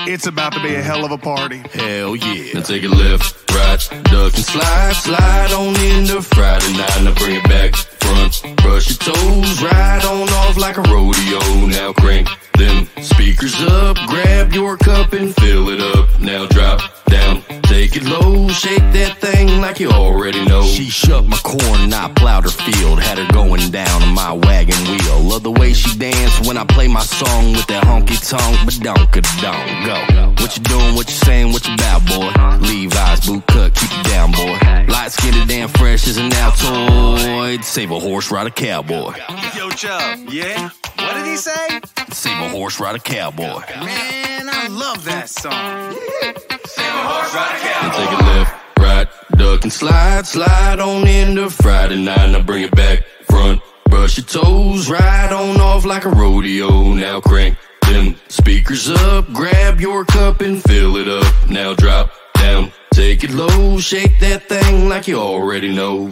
It's 0.08 0.26
about 0.26 0.54
to 0.54 0.64
be 0.64 0.74
a 0.74 0.82
hell 0.82 1.06
of 1.06 1.12
a 1.12 1.18
party. 1.20 1.60
Hell 1.74 2.16
yeah. 2.16 2.54
Now 2.56 2.62
take 2.62 2.84
a 2.84 2.88
left, 2.88 3.52
right, 3.52 3.78
duck 4.06 4.34
and 4.34 4.44
slide, 4.44 4.94
slide 4.94 5.52
on 5.52 5.80
into 5.80 6.24
Friday 6.24 6.74
night. 6.74 7.04
Now 7.04 7.14
bring 7.14 7.36
it 7.36 7.44
back, 7.44 7.76
brush 8.62 8.90
your 8.90 9.14
toes, 9.14 9.62
ride 9.62 10.06
on 10.06 10.30
off 10.30 10.58
like 10.58 10.78
a 10.78 10.82
rodeo. 10.82 11.40
Now 11.68 11.94
crank 11.94 12.28
them 12.58 12.88
speakers 13.02 13.56
up, 13.64 13.98
grab 14.08 14.54
your 14.54 14.78
cup 14.78 15.14
and 15.14 15.34
fill 15.36 15.70
it 15.70 15.80
up. 15.80 16.20
Now 16.20 16.46
drop 16.48 16.82
down, 17.06 17.44
take 17.64 17.96
it 17.96 18.04
low, 18.04 18.50
shake 18.50 18.86
that 18.94 19.18
thing 19.20 19.62
like 19.62 19.80
you 19.80 19.90
already 19.90 20.44
know. 20.46 20.64
She 20.64 20.90
shoved 20.90 21.30
my 21.30 21.38
corn 21.38 21.94
I 21.94 22.12
plowed 22.16 22.44
her 22.44 22.50
field. 22.50 23.00
Had 23.00 23.18
her 23.18 23.32
going 23.32 23.72
down 23.72 24.02
on 24.02 24.14
my 24.14 24.34
wagon 24.34 24.76
wheel. 24.90 25.20
Love 25.22 25.44
the 25.44 25.52
way 25.52 25.74
she 25.74 25.98
danced 25.98 26.46
when 26.46 26.58
I 26.58 26.66
play 26.66 26.88
my 26.88 27.02
song 27.02 27.54
with 27.54 27.68
that 27.68 27.84
honky 27.86 28.20
tonk, 28.28 28.60
but 28.66 28.76
don't 28.84 29.12
go. 29.86 30.34
What 30.42 30.58
you 30.58 30.64
doing, 30.64 30.96
what 30.96 31.08
you 31.08 31.16
saying, 31.16 31.54
what 31.54 31.66
you 31.68 31.74
about, 31.76 32.06
boy? 32.06 32.68
Levi's 32.68 33.26
boot 33.26 33.46
cut, 33.48 33.74
keep 33.74 33.90
it 33.92 34.06
down, 34.06 34.32
boy. 34.32 34.58
Light 34.92 35.12
skinned 35.12 35.38
and 35.38 35.48
damn 35.48 35.70
fresh 35.70 36.08
as 36.08 36.18
an 36.18 36.30
Altoid. 36.32 37.64
Save 37.64 37.92
a 37.92 38.00
horse, 38.04 38.32
ride 38.32 38.48
a 38.48 38.52
cowboy. 38.52 39.16
Yo, 39.56 39.70
Chubb, 39.70 40.30
yeah? 40.30 40.70
What 40.98 41.14
did 41.16 41.26
he 41.26 41.38
say? 41.38 41.80
Save 42.12 42.38
a 42.38 42.50
horse, 42.50 42.80
ride 42.80 42.96
a 42.96 43.00
cowboy. 43.00 43.62
Man, 43.80 44.50
I 44.50 44.68
love 44.68 45.06
that 45.06 45.30
song. 45.30 45.94
See 46.68 46.82
my 46.82 47.04
horse, 47.10 47.34
ride 47.34 47.56
a 47.56 47.86
And 47.86 47.94
take 47.94 48.20
a 48.20 48.24
left, 48.24 48.78
right, 48.78 49.08
duck 49.38 49.64
and 49.64 49.72
slide, 49.72 50.26
slide 50.28 50.80
on 50.80 51.08
into 51.08 51.50
Friday 51.50 52.04
night. 52.04 52.32
Now 52.32 52.42
bring 52.42 52.64
it 52.64 52.76
back, 52.76 53.06
front, 53.30 53.62
brush 53.90 54.18
your 54.18 54.26
toes, 54.26 54.90
ride 54.90 55.32
on 55.32 55.62
off 55.62 55.86
like 55.86 56.04
a 56.04 56.10
rodeo. 56.10 56.94
Now 56.94 57.22
crank 57.22 57.58
them 57.84 58.18
speakers 58.28 58.90
up, 58.90 59.32
grab 59.32 59.80
your 59.80 60.04
cup 60.04 60.42
and 60.42 60.62
fill 60.62 60.98
it 60.98 61.08
up. 61.08 61.50
Now 61.50 61.74
drop 61.74 62.12
down, 62.36 62.72
take 62.94 63.24
it 63.24 63.32
low, 63.32 63.80
shake 63.80 64.20
that 64.20 64.50
thing 64.50 64.90
like 64.90 65.08
you 65.08 65.18
already 65.18 65.74
know. 65.74 66.12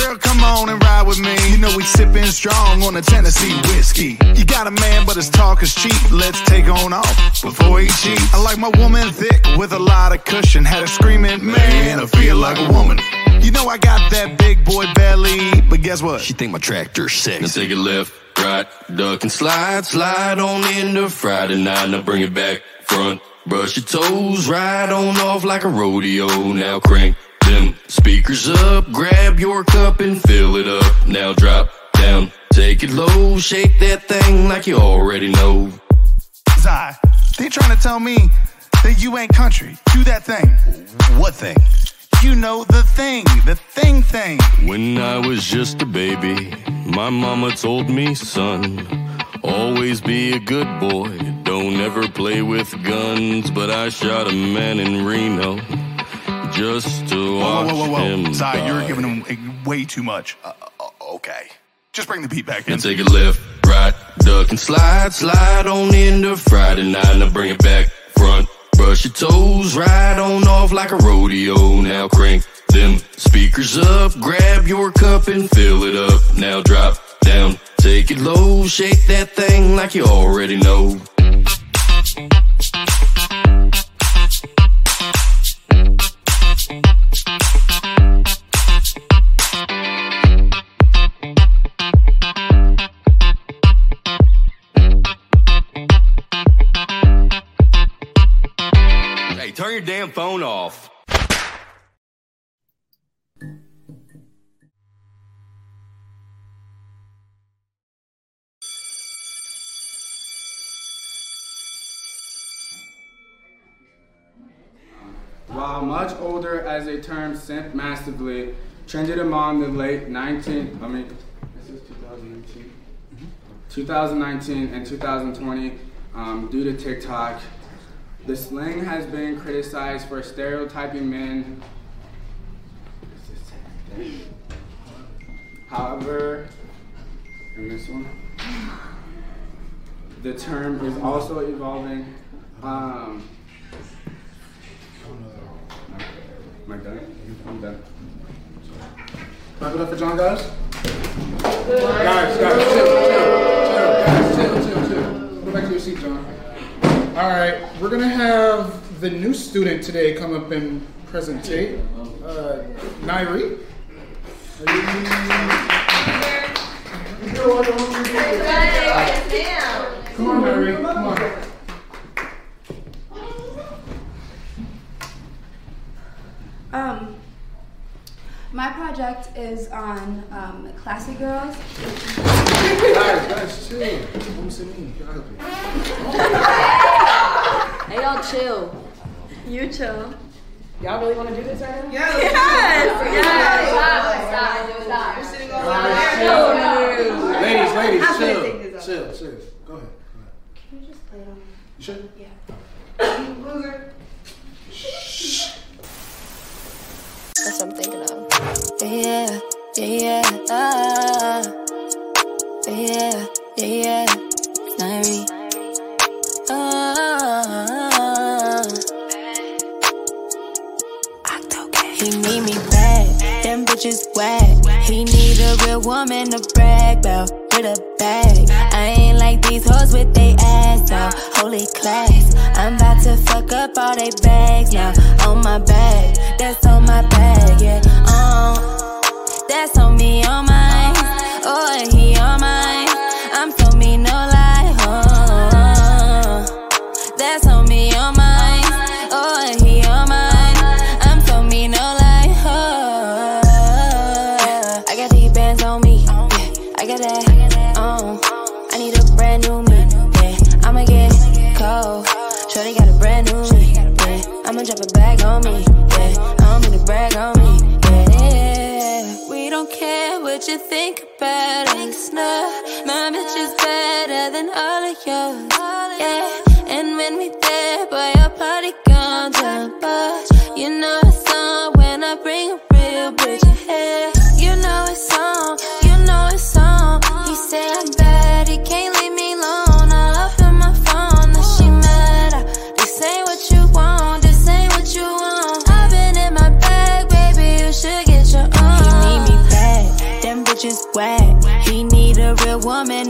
Girl, 0.00 0.16
come 0.16 0.42
on 0.42 0.70
and 0.70 0.82
ride 0.82 1.06
with 1.06 1.20
me. 1.20 1.36
You 1.50 1.58
know 1.58 1.76
we 1.76 1.82
sipping 1.82 2.24
strong 2.24 2.82
on 2.82 2.94
the 2.94 3.02
Tennessee 3.02 3.54
whiskey. 3.68 4.16
You 4.34 4.44
got 4.46 4.66
a 4.66 4.70
man, 4.70 5.04
but 5.04 5.16
his 5.16 5.28
talk 5.28 5.62
is 5.62 5.74
cheap. 5.74 6.10
Let's 6.10 6.40
take 6.48 6.66
on 6.68 6.92
off 6.94 7.42
before 7.42 7.80
he 7.80 7.88
cheats. 7.88 8.32
I 8.32 8.42
like 8.42 8.58
my 8.58 8.70
woman 8.78 9.10
thick 9.10 9.44
with 9.58 9.72
a 9.72 9.78
lot 9.78 10.14
of 10.14 10.24
cushion. 10.24 10.64
Had 10.64 10.80
her 10.80 10.86
screaming, 10.86 11.44
man, 11.44 12.00
I 12.00 12.06
feel 12.06 12.36
like 12.36 12.58
a 12.58 12.72
woman. 12.72 12.98
You 13.42 13.50
know 13.50 13.66
I 13.66 13.76
got 13.76 14.10
that 14.12 14.38
big 14.38 14.64
boy 14.64 14.86
belly, 14.94 15.60
but 15.68 15.82
guess 15.82 16.02
what? 16.02 16.22
She 16.22 16.32
think 16.32 16.52
my 16.52 16.58
tractor's 16.58 17.12
sexy. 17.12 17.42
Now 17.42 17.48
take 17.48 17.70
a 17.70 17.74
left, 17.74 18.12
right, 18.38 18.66
duck 18.94 19.22
and 19.22 19.30
slide, 19.30 19.84
slide 19.84 20.38
on 20.38 20.64
into 20.78 21.10
Friday 21.10 21.62
night. 21.62 21.90
Now 21.90 22.00
bring 22.00 22.22
it 22.22 22.32
back, 22.32 22.62
front, 22.84 23.20
brush 23.46 23.76
your 23.76 23.84
toes, 23.84 24.48
ride 24.48 24.90
on 24.90 25.18
off 25.20 25.44
like 25.44 25.64
a 25.64 25.68
rodeo. 25.68 26.26
Now 26.52 26.80
crank 26.80 27.16
them 27.50 27.74
speakers 27.88 28.48
up, 28.48 28.90
grab 28.92 29.40
your 29.40 29.64
cup 29.64 30.00
and 30.00 30.20
fill 30.22 30.56
it 30.56 30.68
up. 30.68 31.06
Now 31.06 31.32
drop 31.32 31.70
down, 31.92 32.30
take 32.52 32.82
it 32.82 32.90
low, 32.90 33.38
shake 33.38 33.78
that 33.80 34.04
thing 34.04 34.48
like 34.48 34.66
you 34.66 34.76
already 34.76 35.30
know. 35.32 35.72
Zye, 36.58 36.94
they 37.38 37.48
trying 37.48 37.76
to 37.76 37.82
tell 37.82 38.00
me 38.00 38.16
that 38.84 38.96
you 39.02 39.18
ain't 39.18 39.32
country. 39.32 39.76
Do 39.92 40.04
that 40.04 40.24
thing. 40.24 40.48
What 41.18 41.34
thing? 41.34 41.56
You 42.22 42.34
know 42.36 42.64
the 42.64 42.82
thing, 42.82 43.24
the 43.46 43.56
thing 43.56 44.02
thing. 44.02 44.38
When 44.68 44.98
I 44.98 45.26
was 45.26 45.44
just 45.44 45.82
a 45.82 45.86
baby, 45.86 46.54
my 46.86 47.10
mama 47.10 47.50
told 47.52 47.88
me, 47.88 48.14
son, 48.14 48.86
always 49.42 50.00
be 50.00 50.34
a 50.34 50.38
good 50.38 50.68
boy. 50.78 51.18
Don't 51.42 51.80
ever 51.80 52.06
play 52.08 52.42
with 52.42 52.70
guns, 52.84 53.50
but 53.50 53.70
I 53.70 53.88
shot 53.88 54.28
a 54.28 54.32
man 54.32 54.78
in 54.78 55.04
Reno 55.04 55.58
just 56.52 57.08
to 57.08 57.38
Whoa, 57.38 57.40
watch 57.40 57.72
whoa, 57.72 57.78
whoa, 57.78 57.90
whoa, 57.90 57.98
him 57.98 58.24
whoa. 58.24 58.32
Zye, 58.32 58.66
you're 58.66 58.86
giving 58.86 59.04
him 59.04 59.64
way 59.64 59.84
too 59.84 60.02
much. 60.02 60.36
Uh, 60.44 60.52
uh, 60.78 61.14
okay. 61.14 61.48
Just 61.92 62.08
bring 62.08 62.22
the 62.22 62.28
beat 62.28 62.46
back 62.46 62.66
in. 62.66 62.74
And 62.74 62.82
take 62.82 63.00
a 63.00 63.04
left, 63.04 63.40
right, 63.66 63.94
duck 64.18 64.50
and 64.50 64.60
slide, 64.60 65.12
slide 65.12 65.66
on 65.66 65.94
into 65.94 66.36
Friday 66.36 66.90
night. 66.90 67.16
Now 67.16 67.30
bring 67.30 67.50
it 67.50 67.58
back, 67.58 67.88
front, 68.16 68.48
brush 68.74 69.04
your 69.04 69.12
toes, 69.12 69.76
ride 69.76 70.18
on 70.18 70.46
off 70.46 70.72
like 70.72 70.92
a 70.92 70.96
rodeo. 70.96 71.80
Now 71.80 72.08
crank 72.08 72.44
them 72.68 72.98
speakers 73.16 73.76
up, 73.76 74.12
grab 74.20 74.68
your 74.68 74.92
cup 74.92 75.26
and 75.26 75.50
fill 75.50 75.82
it 75.82 75.96
up. 75.96 76.36
Now 76.36 76.62
drop 76.62 76.98
down, 77.22 77.58
take 77.78 78.10
it 78.10 78.18
low, 78.18 78.66
shake 78.66 79.06
that 79.08 79.30
thing 79.30 79.74
like 79.74 79.94
you 79.94 80.04
already 80.04 80.56
know. 80.56 81.00
Your 99.80 99.86
damn 99.86 100.10
phone 100.10 100.42
off. 100.42 100.90
While 115.46 115.82
much 115.82 116.14
older 116.20 116.60
as 116.60 116.86
a 116.86 117.00
term 117.00 117.34
simped 117.34 117.74
massively, 117.74 118.54
trended 118.86 119.18
among 119.18 119.60
the 119.60 119.68
late 119.68 120.08
19, 120.08 120.78
I 120.82 120.88
mean, 120.88 121.08
this 121.56 121.70
is 121.70 121.88
2019, 121.88 122.70
2019 123.70 124.74
and 124.74 124.86
2020 124.86 125.78
um, 126.14 126.48
due 126.50 126.64
to 126.64 126.76
TikTok. 126.76 127.40
The 128.26 128.36
slang 128.36 128.84
has 128.84 129.06
been 129.06 129.40
criticized 129.40 130.08
for 130.08 130.22
stereotyping 130.22 131.10
men. 131.10 131.62
However, 135.68 136.48
in 137.56 137.68
this 137.68 137.88
one, 137.88 138.06
the 140.22 140.34
term 140.34 140.84
is 140.84 141.02
also 141.02 141.40
evolving. 141.40 142.14
Um, 142.62 143.28
Am 146.66 146.72
I 146.72 146.76
done? 146.76 147.16
I'm 147.48 147.60
done. 147.60 147.82
Clap 149.58 149.74
it 149.74 149.80
up 149.80 149.88
for 149.88 149.96
John, 149.96 150.16
guys. 150.16 150.42
Guys, 150.82 152.36
guys, 152.38 152.72
chill, 152.72 152.86
chill, 152.86 153.08
chill, 153.10 154.06
guys, 154.06 154.36
chill, 154.36 154.54
chill, 154.64 154.88
chill. 154.88 155.40
Go 155.44 155.52
back 155.52 155.64
to 155.64 155.70
your 155.70 155.80
seat, 155.80 155.98
John. 155.98 156.39
All 157.16 157.28
right, 157.28 157.60
we're 157.80 157.88
gonna 157.90 158.08
have 158.08 159.00
the 159.00 159.10
new 159.10 159.34
student 159.34 159.82
today 159.82 160.14
come 160.14 160.32
up 160.32 160.52
and 160.52 160.80
presentate. 161.06 161.80
Uh, 162.24 162.62
Nairi. 163.02 163.58
Come 170.16 170.30
on, 170.30 170.42
Nairi, 170.44 170.76
come 170.76 171.06
on. 176.72 177.00
Um, 177.00 177.19
my 178.52 178.70
project 178.70 179.36
is 179.36 179.68
on 179.68 180.24
um, 180.32 180.72
classy 180.76 181.14
girls. 181.14 181.56
Guys, 182.94 183.26
guys, 183.28 183.68
chill. 183.68 184.06
Don't 184.36 184.50
say 184.50 184.64
me. 184.64 184.92
Get 184.98 185.08
out 185.08 185.16
of 185.16 185.28
here. 185.28 185.38
Hey, 187.86 188.02
y'all 188.02 188.22
chill. 188.22 188.74
You 189.46 189.68
chill. 189.68 190.14
Y'all 190.82 191.00
really 191.00 191.14
want 191.14 191.28
to 191.28 191.34
do 191.36 191.42
this 191.42 191.60
right 191.60 191.84
now? 191.84 191.92
Yes. 191.92 192.14
Ladies, 197.42 197.74
ladies, 197.74 198.02
I'm 198.02 198.20
gonna 198.20 198.32
chill, 198.32 198.42
take 198.42 198.72
this 198.72 198.86
chill, 198.86 199.08
off. 199.08 199.18
chill. 199.18 199.32
Go 199.66 199.74
ahead. 199.74 199.88
Can 200.70 200.80
you 200.80 200.86
just 200.88 201.06
play 201.08 201.20
it 201.20 201.28
on? 201.28 201.36
You 201.78 201.84
should. 201.84 202.10
Yeah. 202.18 202.28
That's 207.36 207.60
what 207.60 207.62
I'm 207.62 207.72
thinking 207.72 208.02
of. 208.02 208.19
Yeah, 208.40 209.40
yeah, 209.76 209.84
yeah. 209.84 210.22
Ah. 210.50 211.42
Yeah, 212.66 213.26
yeah. 213.56 214.06
Nairi. 214.78 215.18
Ah. 216.48 217.30
He 222.00 222.08
need 222.08 222.40
me 222.40 222.54
bad, 222.70 223.20
them 223.42 223.66
bitches 223.66 224.06
whack. 224.16 224.40
He 224.84 225.04
need 225.04 225.38
a 225.40 225.56
real 225.66 225.80
woman 225.82 226.30
to 226.30 226.40
brag 226.54 226.98
about 227.00 227.30
with 227.52 227.66
a 227.66 227.76
bag. 227.98 228.49
These 229.50 229.68
hoes 229.68 229.92
with 229.92 230.14
they 230.14 230.36
ass 230.38 230.92
out. 230.92 231.12
Holy 231.34 231.66
class, 231.74 232.36
I'm 232.56 232.76
about 232.76 233.02
to 233.02 233.16
fuck 233.16 233.50
up 233.50 233.76
all 233.76 233.96
they 233.96 234.10
bags 234.22 234.72
now. 234.72 234.92
On 235.26 235.42
my 235.42 235.58
bag, 235.58 236.14
that's 236.38 236.64
on 236.66 236.84
my 236.84 237.02
bag, 237.08 237.60
yeah. 237.60 237.80
Uh, 238.06 238.54
that's 239.48 239.76
on 239.76 239.96
me, 239.96 240.22
on 240.22 240.46
mine. 240.46 240.94
Oh, 241.42 241.76
and 241.80 241.92
he 241.92 242.14
on 242.16 242.40
mine. 242.40 242.90
I'm 243.32 243.50
so 243.50 243.76
me, 243.76 243.96
no 243.96 244.29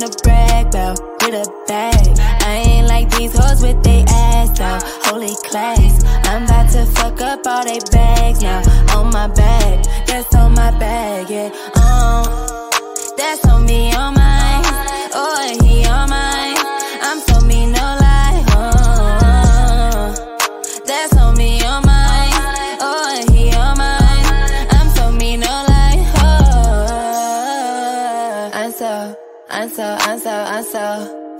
real 0.00 0.10
to 0.10 0.22
brag 0.22 0.66
about 0.66 0.98
with 1.22 1.34
a 1.34 1.64
bag. 1.66 2.18
I 2.42 2.56
ain't 2.66 2.88
like 2.88 3.10
these 3.16 3.36
hoes 3.36 3.62
with 3.62 3.82
they 3.82 4.04
ass 4.08 4.60
out. 4.60 4.82
Holy 5.06 5.34
class, 5.44 6.04
I'm 6.26 6.44
about 6.44 6.70
to 6.72 6.84
fuck 6.86 7.20
up 7.20 7.46
all 7.46 7.64
they 7.64 7.78
bags 7.90 8.42
now. 8.42 8.62
On 8.96 9.10
my 9.10 9.28
bag, 9.28 9.84
that's 10.06 10.34
on 10.34 10.54
my 10.54 10.70
bag, 10.78 11.30
yeah. 11.30 11.50
Um, 11.76 12.24
that's 13.16 13.44
on 13.46 13.66
me, 13.66 13.92
on 13.92 14.14
mine. 14.14 14.19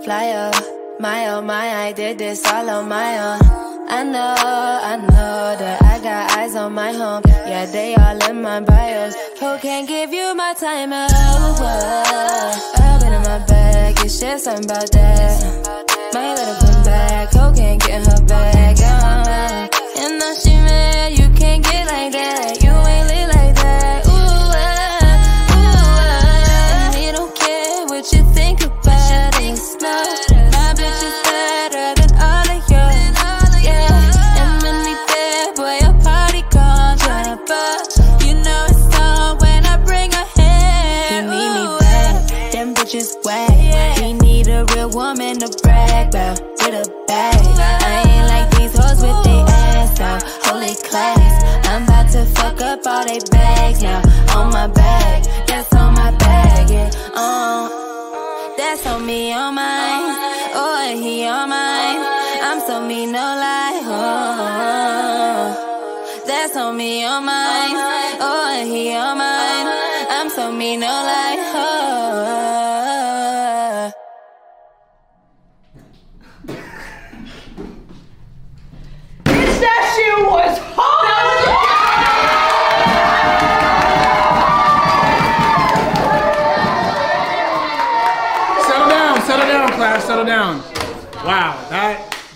So 0.01 0.05
fly 0.05 0.29
up. 0.29 0.55
My 0.99 1.27
oh 1.29 1.41
my, 1.41 1.85
I 1.85 1.93
did 1.93 2.17
this 2.17 2.45
all 2.45 2.69
on 2.69 2.87
my 2.89 3.17
own. 3.17 3.41
I 3.89 4.03
know, 4.03 4.35
I 4.37 4.95
know 4.97 5.55
that 5.59 5.81
I 5.81 5.99
got 5.99 6.37
eyes 6.37 6.55
on 6.55 6.73
my 6.73 6.91
home. 6.93 7.23
Yeah, 7.25 7.65
they 7.65 7.95
all 7.95 8.29
in 8.29 8.41
my 8.41 8.61
bios. 8.61 9.15
Who 9.39 9.57
can 9.57 9.85
give 9.85 10.13
you 10.13 10.33
my 10.35 10.53
time? 10.53 10.91
Oh, 10.93 11.07
I've 12.77 13.01
been 13.01 13.13
in 13.13 13.21
my 13.21 13.45
bag. 13.47 13.95
It's 14.05 14.19
just 14.19 14.45
something 14.45 14.65
about 14.65 14.91
that. 14.91 16.13
My 16.13 16.33
little 16.35 16.55
come 16.55 16.83
back. 16.83 17.33
Who 17.33 17.53
can 17.55 17.77
get 17.79 18.05
her 18.07 18.25
back? 18.25 18.77
Uh, 18.79 19.67
and 19.97 20.19
now 20.19 20.33
she 20.33 20.51
mad. 20.51 21.17
You 21.17 21.29
can't 21.37 21.63
get 21.63 21.87
like 21.87 22.11
that. 22.13 22.63
You 22.63 22.70
you're. 61.31 62.01
I'm 62.49 62.59
so 62.67 62.81
mean, 62.87 63.11
no 63.11 63.19
lie. 63.19 63.81
Oh, 63.85 65.43
that's 66.27 66.55
on 66.57 66.75
me, 66.77 67.01
you're 67.01 67.21
mine. 67.21 67.75
Oh, 68.19 68.63
he, 68.65 68.91
you're 68.91 69.15
mine. 69.15 69.67
I'm 70.17 70.29
so 70.29 70.51
mean, 70.51 70.79
no 70.81 70.87
lie. 70.87 71.37
Oh. 71.55 71.60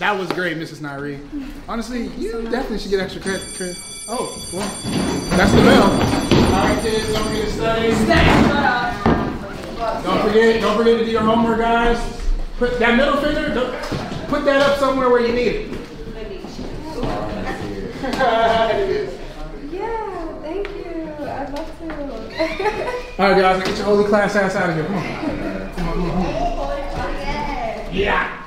That 0.06 0.12
that 0.12 0.20
was 0.20 0.30
great, 0.32 0.56
Mrs. 0.56 0.78
Nairi. 0.78 1.18
Honestly, 1.68 2.06
you 2.16 2.42
definitely 2.42 2.78
should 2.78 2.92
get 2.92 3.00
extra 3.00 3.20
credit. 3.20 3.42
credit. 3.56 3.76
Oh, 4.08 4.30
well, 4.52 4.68
that's 5.36 5.50
the 5.50 5.62
bell. 5.62 5.82
All 5.82 5.98
right, 5.98 6.80
kids, 6.80 7.12
don't 7.12 7.24
forget 7.26 7.44
to 7.44 7.50
study. 7.50 7.88
Don't 10.04 10.22
forget, 10.22 10.60
don't 10.60 10.76
forget 10.76 10.98
to 11.00 11.04
do 11.04 11.10
your 11.10 11.22
homework, 11.22 11.58
guys. 11.58 11.98
Put 12.56 12.78
that 12.78 12.96
middle 12.96 13.16
finger, 13.16 13.52
don't, 13.52 13.82
put 14.28 14.44
that 14.44 14.62
up 14.62 14.78
somewhere 14.78 15.10
where 15.10 15.26
you 15.26 15.32
need 15.32 15.48
it. 15.48 15.72
Yeah, 19.72 20.38
thank 20.40 20.68
you. 20.68 21.14
I'd 21.24 21.52
love 21.52 21.78
to. 21.80 23.22
All 23.22 23.32
right, 23.32 23.40
guys, 23.40 23.64
get 23.64 23.76
your 23.76 23.86
holy 23.86 24.04
class 24.08 24.36
ass 24.36 24.54
out 24.54 24.70
of 24.70 24.76
here. 24.76 24.84
Come 24.84 24.94
on. 24.94 25.02
Come 25.74 25.88
on, 25.88 25.94
come 25.94 26.10
on, 26.10 26.10
come 26.10 26.60
on. 26.60 26.76
Yeah. 27.92 27.92
Yeah. 27.92 28.45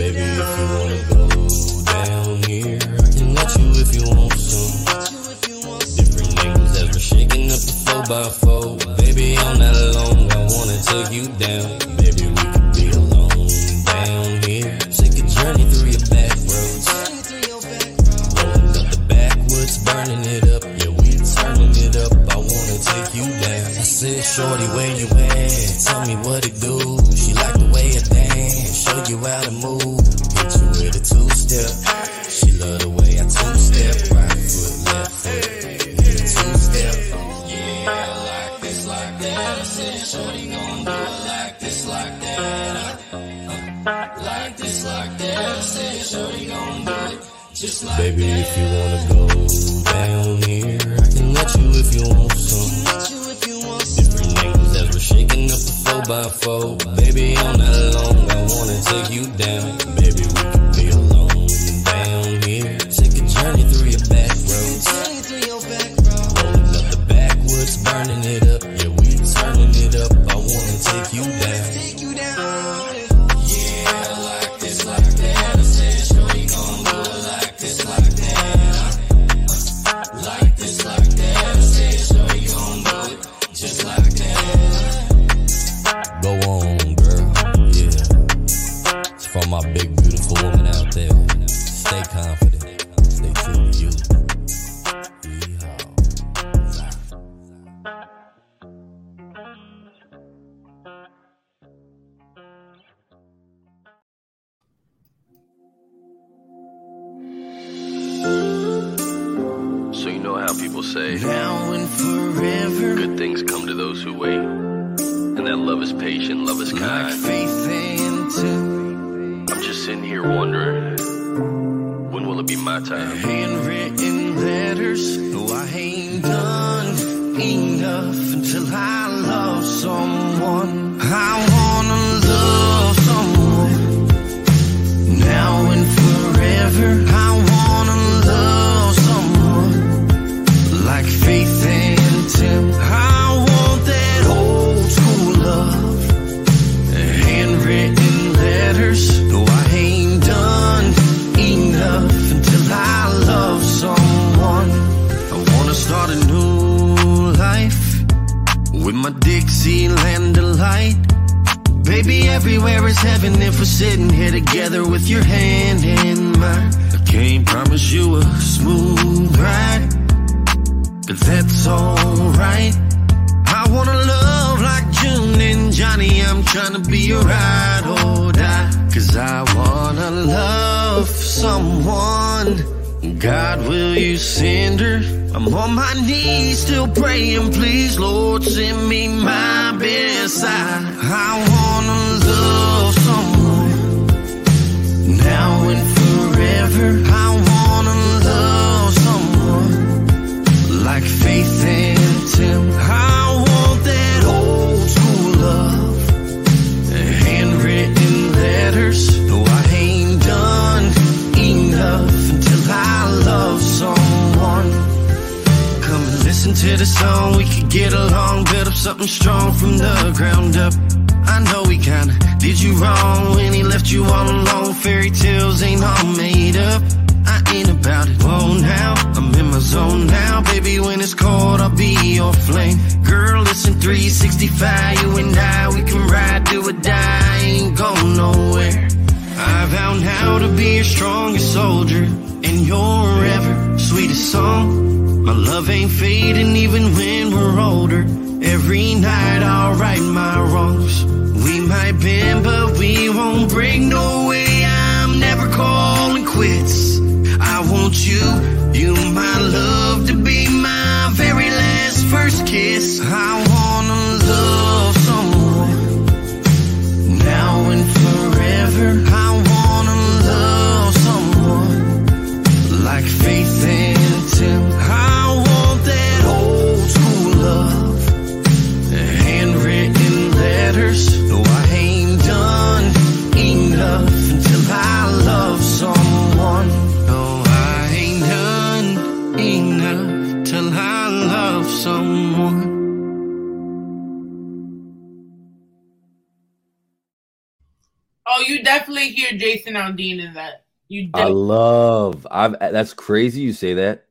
Baby, 0.00 0.22
if 0.22 0.50
you 0.58 0.66
wanna 0.76 1.00
go 1.08 1.22
down 1.84 2.42
here, 2.44 2.78
I 2.78 3.10
can 3.10 3.34
let 3.34 3.50
you 3.58 3.68
if 3.74 3.90
you 3.94 4.04
want 4.08 4.32
some. 4.34 4.84
Different 5.96 6.44
angles 6.44 6.74
we're 6.84 7.00
shaking 7.00 7.50
up 7.50 7.58
the 7.58 7.72
4 7.86 8.02
by 8.08 8.28
4 8.30 8.76
Baby, 8.98 9.36
I'm 9.36 9.58
not 9.58 9.74
alone, 9.74 10.30
I 10.30 10.46
wanna 10.48 10.78
take 10.84 11.10
you 11.12 11.26
down. 11.38 11.99
Shorty, 24.30 24.66
where 24.76 24.96
you 24.96 25.06
at? 25.06 25.50
Tell 25.86 26.06
me 26.06 26.14
what 26.22 26.46
it 26.46 26.54
do. 26.60 26.78
She 27.18 27.34
like 27.34 27.54
the 27.58 27.68
way 27.74 27.90
I 27.90 28.02
dance, 28.14 28.82
show 28.84 28.98
you 29.10 29.18
how 29.26 29.40
to 29.42 29.50
move. 29.50 30.06
Hit 30.38 30.50
you 30.54 30.66
with 30.70 30.94
a 30.94 31.02
two 31.02 31.28
step. 31.34 31.70
She 32.30 32.52
love 32.62 32.78
the 32.78 32.90
way 32.90 33.18
I 33.18 33.26
two 33.26 33.54
step. 33.58 33.96
Right 34.14 34.38
foot, 34.38 34.76
left 34.86 35.12
foot. 35.18 35.40
A 35.98 36.14
two 36.14 36.52
step. 36.62 36.94
Yeah, 37.50 37.90
like 38.30 38.60
this, 38.60 38.86
like 38.86 39.18
that. 39.18 39.58
I 39.58 39.62
said, 39.64 39.98
Shorty 40.06 40.46
gon' 40.50 40.84
do 40.84 40.92
it 40.92 41.26
like 41.26 41.58
this, 41.58 41.86
like 41.88 42.20
that. 42.20 43.00
Uh, 43.12 44.22
like 44.22 44.56
this, 44.58 44.84
like 44.84 45.18
that. 45.18 45.38
I 45.38 45.60
said, 45.60 46.06
Shorty 46.06 46.46
gon' 46.46 46.84
do 46.84 47.16
it. 47.16 47.30
Just 47.54 47.84
like 47.84 47.98
Baby, 47.98 48.24
if 48.30 48.58
you 48.58 48.64
wanna 48.64 49.34
go 49.34 49.39
by 56.10 56.24
4 56.24 56.76
Baby, 56.96 57.36
I'm 57.36 57.59
trying 176.60 176.82
to 176.82 176.90
be 176.90 176.98
your 176.98 177.22
ride 177.22 177.84
or 177.86 178.32
die. 178.32 178.70
Cause 178.92 179.16
I 179.16 179.42
wanna 179.54 180.10
love 180.10 181.08
someone. 181.08 182.50
God, 183.18 183.66
will 183.68 183.96
you 183.96 184.18
send 184.18 184.80
her? 184.80 185.00
I'm 185.34 185.46
on 185.54 185.74
my 185.74 185.92
knees 186.06 186.58
still 186.58 186.88
praying, 186.88 187.52
please, 187.52 187.98
Lord, 187.98 188.42
send 188.42 188.88
me 188.88 189.08
my 189.08 189.76
best 189.78 190.34
side. 190.42 190.84
I 191.28 191.30
wanna 191.52 192.00
love 192.30 192.94
someone 193.08 194.06
now 195.16 195.68
and 195.72 195.82
forever. 195.98 196.88
I 197.19 197.19
to 216.60 216.76
the 216.76 216.84
song, 216.84 217.38
we 217.38 217.44
could 217.44 217.70
get 217.70 217.94
along, 217.94 218.44
build 218.44 218.68
up 218.68 218.74
something 218.74 219.06
strong 219.06 219.50
from 219.54 219.78
the 219.78 220.12
ground 220.14 220.58
up. 220.58 220.74
I 221.24 221.40
know 221.44 221.62
we 221.66 221.78
kinda 221.78 222.12
did 222.38 222.60
you 222.60 222.74
wrong 222.74 223.34
when 223.34 223.54
he 223.54 223.62
left 223.62 223.90
you 223.90 224.04
all 224.04 224.28
alone. 224.28 224.74
Fairy 224.74 225.10
tales 225.10 225.62
ain't 225.62 225.82
all 225.82 226.06
made 226.24 226.56
up. 226.58 226.82
I 227.24 227.38
ain't 227.54 227.70
about 227.70 228.10
it. 228.10 228.16
Oh, 228.20 228.58
now 228.60 228.92
I'm 229.16 229.34
in 229.40 229.46
my 229.50 229.58
zone 229.58 230.06
now, 230.06 230.42
baby. 230.42 230.78
When 230.80 231.00
it's 231.00 231.14
cold, 231.14 231.62
I'll 231.62 231.74
be 231.74 231.94
your 232.20 232.34
flame. 232.34 232.78
Girl, 233.04 233.40
listen 233.42 233.80
365, 233.80 235.00
you 235.02 235.16
and 235.16 235.34
I, 235.38 235.68
we 235.74 235.82
can 235.82 236.06
ride, 236.08 236.44
do 236.44 236.68
or 236.68 236.72
die, 236.72 237.38
ain't 237.40 237.78
going 237.78 238.16
nowhere. 238.16 238.88
I 239.38 239.64
vow 239.72 239.94
now 239.94 240.38
to 240.40 240.48
be 240.48 240.74
your 240.74 240.84
strongest 240.84 241.54
soldier 241.54 242.04
and 242.48 242.66
your 242.66 243.24
ever 243.24 243.78
sweetest 243.78 244.30
song. 244.30 244.89
My 245.30 245.36
love 245.36 245.70
ain't 245.70 245.92
fading 245.92 246.56
even 246.56 246.82
when 246.96 247.30
we're 247.30 247.60
older. 247.60 248.00
Every 248.42 248.96
night 248.96 249.42
I'll 249.44 249.76
right 249.76 250.02
my 250.02 250.40
wrongs. 250.40 251.04
We 251.04 251.60
might 251.60 251.92
bend, 252.00 252.42
but 252.42 252.76
we 252.76 253.08
won't 253.10 253.48
break. 253.48 253.80
No 253.80 254.26
way, 254.28 254.64
I'm 254.64 255.20
never 255.20 255.48
calling 255.52 256.24
quits. 256.26 256.98
I 257.38 257.60
want 257.70 257.94
you, 258.04 258.24
you 258.72 258.92
my 259.14 259.38
love, 259.38 260.08
to 260.08 260.14
be 260.14 260.48
my 260.48 261.10
very 261.12 261.48
last 261.48 262.06
first 262.06 262.44
kiss. 262.48 263.00
I 263.00 263.49
definitely 298.70 299.10
hear 299.10 299.32
Jason 299.36 299.74
Aldean 299.74 300.24
in 300.24 300.34
that. 300.34 300.64
You 300.88 301.10
I 301.14 301.24
love. 301.24 302.26
I've 302.30 302.58
that's 302.58 302.94
crazy 302.94 303.42
you 303.42 303.52
say 303.52 303.74
that 303.74 304.06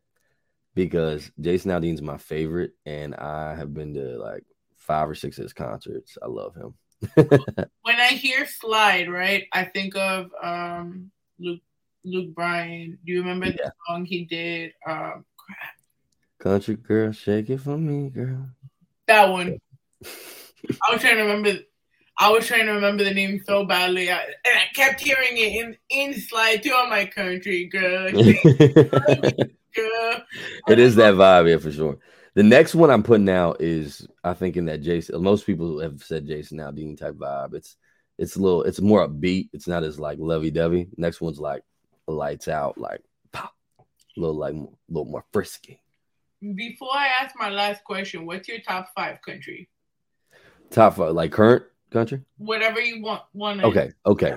because 0.75 1.31
Jason 1.39 1.71
Aldean's 1.71 2.01
my 2.01 2.17
favorite, 2.17 2.73
and 2.85 3.15
I 3.15 3.55
have 3.55 3.73
been 3.73 3.93
to 3.95 4.17
like 4.17 4.43
five 4.77 5.09
or 5.09 5.15
six 5.15 5.37
of 5.37 5.43
his 5.43 5.53
concerts. 5.53 6.17
I 6.21 6.27
love 6.27 6.55
him. 6.55 6.73
when 7.15 7.95
I 7.95 8.09
hear 8.09 8.45
Slide, 8.45 9.09
right, 9.09 9.45
I 9.53 9.65
think 9.65 9.95
of 9.95 10.31
um 10.41 11.11
Luke 11.39 11.61
Luke 12.03 12.33
Bryan. 12.33 12.97
Do 13.05 13.11
you 13.13 13.19
remember 13.21 13.51
the 13.51 13.71
song 13.87 14.05
he 14.05 14.25
did? 14.25 14.73
Um 14.85 15.25
Country 16.39 16.75
girl, 16.75 17.11
shake 17.11 17.49
it 17.49 17.59
for 17.59 17.77
me, 17.77 18.09
girl. 18.09 18.49
that 19.07 19.29
one. 19.29 19.57
I 20.05 20.93
was 20.93 21.01
trying 21.01 21.17
to 21.17 21.23
remember 21.23 21.59
I 22.21 22.29
was 22.31 22.45
trying 22.45 22.65
to 22.65 22.73
remember 22.73 23.05
the 23.05 23.13
name 23.13 23.41
so 23.45 23.63
badly. 23.63 24.11
I, 24.11 24.17
and 24.17 24.35
I 24.45 24.65
kept 24.75 24.99
hearing 24.99 25.37
it 25.37 25.55
in, 25.55 25.77
in 25.89 26.19
Slide 26.19 26.61
to 26.63 26.69
on 26.71 26.89
my 26.89 27.05
country, 27.05 27.65
girl. 27.65 28.11
girl. 28.11 28.23
it 30.67 30.79
is 30.79 30.95
that 30.95 31.13
vibe, 31.13 31.49
yeah, 31.49 31.57
for 31.57 31.71
sure. 31.71 31.97
The 32.35 32.43
next 32.43 32.75
one 32.75 32.91
I'm 32.91 33.03
putting 33.03 33.29
out 33.29 33.61
is 33.61 34.05
I 34.23 34.33
think 34.33 34.57
in 34.57 34.65
that 34.65 34.81
Jason. 34.81 35.23
Most 35.23 35.45
people 35.45 35.79
have 35.79 36.03
said 36.03 36.27
Jason 36.27 36.57
Aldean 36.57 36.97
type 36.97 37.15
vibe. 37.15 37.53
It's 37.53 37.77
it's 38.17 38.35
a 38.35 38.41
little, 38.41 38.63
it's 38.63 38.81
more 38.81 39.07
upbeat. 39.07 39.49
It's 39.53 39.67
not 39.67 39.85
as 39.85 39.97
like 39.97 40.19
lovey 40.19 40.51
dovey. 40.51 40.89
Next 40.97 41.21
one's 41.21 41.39
like 41.39 41.63
lights 42.05 42.49
out, 42.49 42.77
like 42.77 43.01
pop, 43.31 43.55
a 43.79 44.19
little 44.19 44.35
like 44.35 44.53
a 44.53 44.65
little 44.89 45.09
more 45.09 45.23
frisky. 45.31 45.81
Before 46.41 46.93
I 46.93 47.11
ask 47.21 47.33
my 47.37 47.49
last 47.49 47.85
question, 47.85 48.25
what's 48.25 48.49
your 48.49 48.59
top 48.59 48.89
five 48.93 49.21
country? 49.21 49.69
Top 50.69 50.97
five, 50.97 51.13
like 51.13 51.31
current 51.31 51.63
country. 51.89 52.21
Whatever 52.37 52.79
you 52.79 53.01
want. 53.01 53.23
want 53.33 53.63
Okay, 53.63 53.91
okay. 54.05 54.35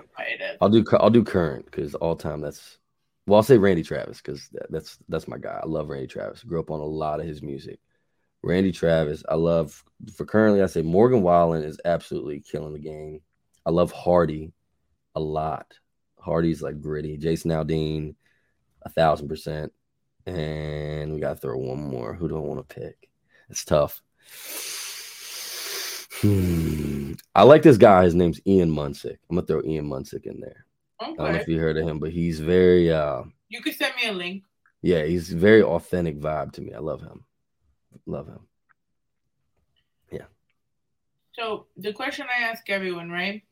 I'll 0.61 0.69
do 0.69 0.85
I'll 0.99 1.11
do 1.11 1.25
current 1.25 1.67
because 1.67 1.95
all 1.95 2.17
time 2.17 2.41
that's 2.41 2.79
well 3.27 3.37
I'll 3.37 3.43
say 3.43 3.59
Randy 3.59 3.83
Travis 3.83 4.21
because 4.21 4.49
that, 4.53 4.71
that's 4.71 4.99
that's 5.09 5.29
my 5.29 5.39
guy. 5.39 5.61
I 5.63 5.67
love 5.67 5.89
Randy 5.89 6.07
Travis. 6.07 6.43
Grew 6.43 6.61
up 6.61 6.71
on 6.71 6.81
a 6.81 6.85
lot 6.85 7.21
of 7.21 7.27
his 7.27 7.43
music. 7.43 7.79
Randy 8.43 8.73
Travis, 8.73 9.23
I 9.29 9.37
love 9.37 9.85
for 10.15 10.25
currently 10.25 10.63
I 10.63 10.67
say 10.67 10.83
Morgan 10.83 11.23
Wallen 11.23 11.63
is 11.63 11.81
absolutely 11.85 12.41
killing 12.41 12.73
the 12.73 12.79
game. 12.79 13.21
I 13.65 13.71
love 13.71 13.93
Hardy 13.93 14.53
a 15.15 15.21
lot. 15.21 15.75
Hardy's 16.19 16.63
like 16.63 16.81
gritty. 16.81 17.17
Jason 17.17 17.51
Aldean, 17.51 18.15
a 18.83 18.89
thousand 18.89 19.29
percent. 19.29 19.73
And 20.27 21.13
we 21.13 21.21
gotta 21.21 21.37
throw 21.37 21.57
one 21.57 21.83
more. 21.83 22.15
Who 22.15 22.29
do 22.29 22.37
I 22.37 22.41
want 22.41 22.69
to 22.69 22.75
pick? 22.75 23.09
It's 23.49 23.65
tough. 23.65 24.03
Hmm. 26.23 27.13
I 27.35 27.43
like 27.43 27.63
this 27.63 27.77
guy. 27.79 28.05
His 28.05 28.15
name's 28.15 28.41
Ian 28.47 28.71
Munsick. 28.71 29.19
I'm 29.29 29.37
gonna 29.37 29.47
throw 29.47 29.63
Ian 29.65 29.89
Munsick 29.89 30.25
in 30.27 30.41
there. 30.41 30.67
I 31.01 31.07
don't 31.07 31.17
know 31.19 31.27
if 31.27 31.49
you 31.49 31.59
heard 31.59 31.77
of 31.77 31.87
him, 31.87 31.99
but 31.99 32.13
he's 32.13 32.39
very 32.39 32.93
uh 32.93 33.25
You 33.49 33.61
could 33.61 33.75
send 33.75 33.95
me 33.97 34.09
a 34.09 34.13
link. 34.13 34.45
yeah, 34.83 35.05
he's 35.05 35.31
very 35.31 35.63
authentic 35.63 36.19
vibe 36.21 36.53
to 36.53 36.61
me. 36.61 36.73
I 36.75 36.79
love 36.79 37.01
him. 37.03 37.25
Love 38.07 38.29
him. 38.29 38.47
Yeah. 40.13 40.27
So 41.33 41.67
the 41.77 41.93
question 41.93 42.27
I 42.31 42.45
ask 42.45 42.71
everyone, 42.71 43.11
right? 43.11 43.43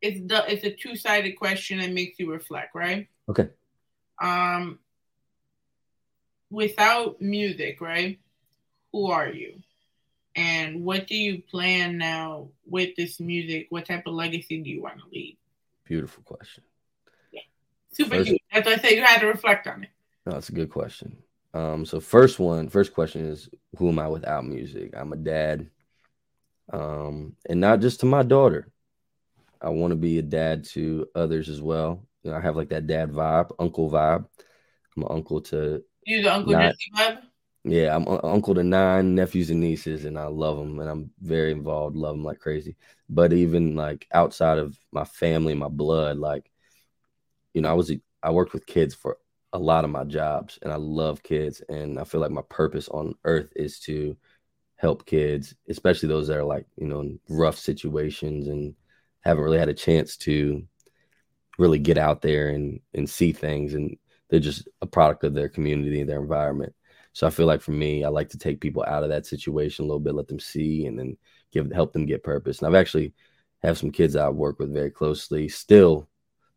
It's 0.00 0.20
the 0.26 0.44
it's 0.52 0.64
a 0.64 0.70
two 0.72 0.96
sided 0.96 1.36
question 1.36 1.78
that 1.78 1.92
makes 1.92 2.18
you 2.18 2.30
reflect, 2.32 2.74
right? 2.74 3.08
Okay. 3.28 3.50
Um, 4.20 4.80
without 6.50 7.20
music, 7.20 7.80
right? 7.80 8.18
Who 8.92 9.10
are 9.12 9.28
you? 9.28 9.60
And 10.38 10.84
what 10.84 11.08
do 11.08 11.16
you 11.16 11.42
plan 11.42 11.98
now 11.98 12.50
with 12.64 12.94
this 12.96 13.18
music? 13.18 13.66
What 13.70 13.86
type 13.86 14.06
of 14.06 14.14
legacy 14.14 14.62
do 14.62 14.70
you 14.70 14.80
want 14.82 14.98
to 15.00 15.04
leave? 15.12 15.34
Beautiful 15.84 16.22
question. 16.22 16.62
Yeah. 17.32 17.40
Super 17.92 18.16
First- 18.16 18.28
cute. 18.28 18.40
As 18.52 18.66
I 18.66 18.76
said, 18.76 18.90
you 18.92 19.02
had 19.02 19.20
to 19.20 19.26
reflect 19.26 19.66
on 19.66 19.82
it. 19.82 19.90
No, 20.26 20.32
that's 20.32 20.48
a 20.48 20.52
good 20.52 20.70
question. 20.70 21.16
Um, 21.54 21.84
so 21.84 21.98
first 21.98 22.38
one, 22.38 22.68
first 22.68 22.94
question 22.94 23.26
is 23.26 23.48
who 23.78 23.88
am 23.88 23.98
I 23.98 24.06
without 24.08 24.46
music? 24.46 24.94
I'm 24.96 25.12
a 25.12 25.16
dad. 25.16 25.68
Um, 26.72 27.34
and 27.48 27.60
not 27.60 27.80
just 27.80 28.00
to 28.00 28.06
my 28.06 28.22
daughter. 28.22 28.68
I 29.60 29.70
want 29.70 29.90
to 29.90 29.96
be 29.96 30.18
a 30.18 30.22
dad 30.22 30.64
to 30.66 31.08
others 31.16 31.48
as 31.48 31.60
well. 31.60 32.06
You 32.22 32.30
know, 32.30 32.36
I 32.36 32.40
have 32.40 32.54
like 32.54 32.68
that 32.68 32.86
dad 32.86 33.10
vibe, 33.10 33.50
uncle 33.58 33.90
vibe. 33.90 34.24
I'm 34.96 35.02
an 35.02 35.08
uncle 35.10 35.40
to 35.42 35.82
You 36.06 36.22
the 36.22 36.32
Uncle 36.32 36.52
Not- 36.52 36.74
Jesse 36.74 36.92
vibe? 36.96 37.22
Yeah, 37.70 37.94
I'm 37.94 38.06
un- 38.08 38.20
uncle 38.22 38.54
to 38.54 38.62
nine 38.64 39.14
nephews 39.14 39.50
and 39.50 39.60
nieces, 39.60 40.04
and 40.04 40.18
I 40.18 40.26
love 40.26 40.56
them, 40.58 40.78
and 40.80 40.88
I'm 40.88 41.10
very 41.20 41.52
involved, 41.52 41.96
love 41.96 42.14
them 42.16 42.24
like 42.24 42.38
crazy. 42.40 42.76
But 43.08 43.32
even 43.32 43.74
like 43.76 44.06
outside 44.12 44.58
of 44.58 44.78
my 44.92 45.04
family, 45.04 45.54
my 45.54 45.68
blood, 45.68 46.18
like 46.18 46.50
you 47.54 47.62
know, 47.62 47.70
I 47.70 47.72
was 47.74 47.92
I 48.22 48.30
worked 48.30 48.52
with 48.52 48.66
kids 48.66 48.94
for 48.94 49.18
a 49.52 49.58
lot 49.58 49.84
of 49.84 49.90
my 49.90 50.04
jobs, 50.04 50.58
and 50.62 50.72
I 50.72 50.76
love 50.76 51.22
kids, 51.22 51.62
and 51.68 51.98
I 51.98 52.04
feel 52.04 52.20
like 52.20 52.30
my 52.30 52.42
purpose 52.48 52.88
on 52.88 53.14
earth 53.24 53.52
is 53.56 53.80
to 53.80 54.16
help 54.76 55.06
kids, 55.06 55.54
especially 55.68 56.08
those 56.08 56.28
that 56.28 56.38
are 56.38 56.44
like 56.44 56.66
you 56.76 56.86
know 56.88 57.00
in 57.00 57.20
rough 57.28 57.58
situations 57.58 58.48
and 58.48 58.74
haven't 59.22 59.44
really 59.44 59.58
had 59.58 59.68
a 59.70 59.74
chance 59.74 60.16
to 60.18 60.62
really 61.58 61.78
get 61.78 61.98
out 61.98 62.22
there 62.22 62.48
and 62.50 62.80
and 62.94 63.08
see 63.08 63.32
things, 63.32 63.74
and 63.74 63.96
they're 64.30 64.40
just 64.40 64.68
a 64.82 64.86
product 64.86 65.24
of 65.24 65.34
their 65.34 65.48
community 65.48 66.02
their 66.04 66.20
environment. 66.20 66.74
So 67.18 67.26
I 67.26 67.30
feel 67.30 67.46
like 67.46 67.62
for 67.62 67.72
me, 67.72 68.04
I 68.04 68.10
like 68.10 68.28
to 68.28 68.38
take 68.38 68.60
people 68.60 68.84
out 68.86 69.02
of 69.02 69.08
that 69.08 69.26
situation 69.26 69.84
a 69.84 69.88
little 69.88 69.98
bit, 69.98 70.14
let 70.14 70.28
them 70.28 70.38
see, 70.38 70.86
and 70.86 70.96
then 70.96 71.16
give 71.50 71.68
help 71.72 71.92
them 71.92 72.06
get 72.06 72.22
purpose. 72.22 72.60
And 72.60 72.68
I've 72.68 72.80
actually 72.80 73.12
have 73.64 73.76
some 73.76 73.90
kids 73.90 74.14
I 74.14 74.28
work 74.28 74.60
with 74.60 74.72
very 74.72 74.92
closely 74.92 75.48
still 75.48 76.08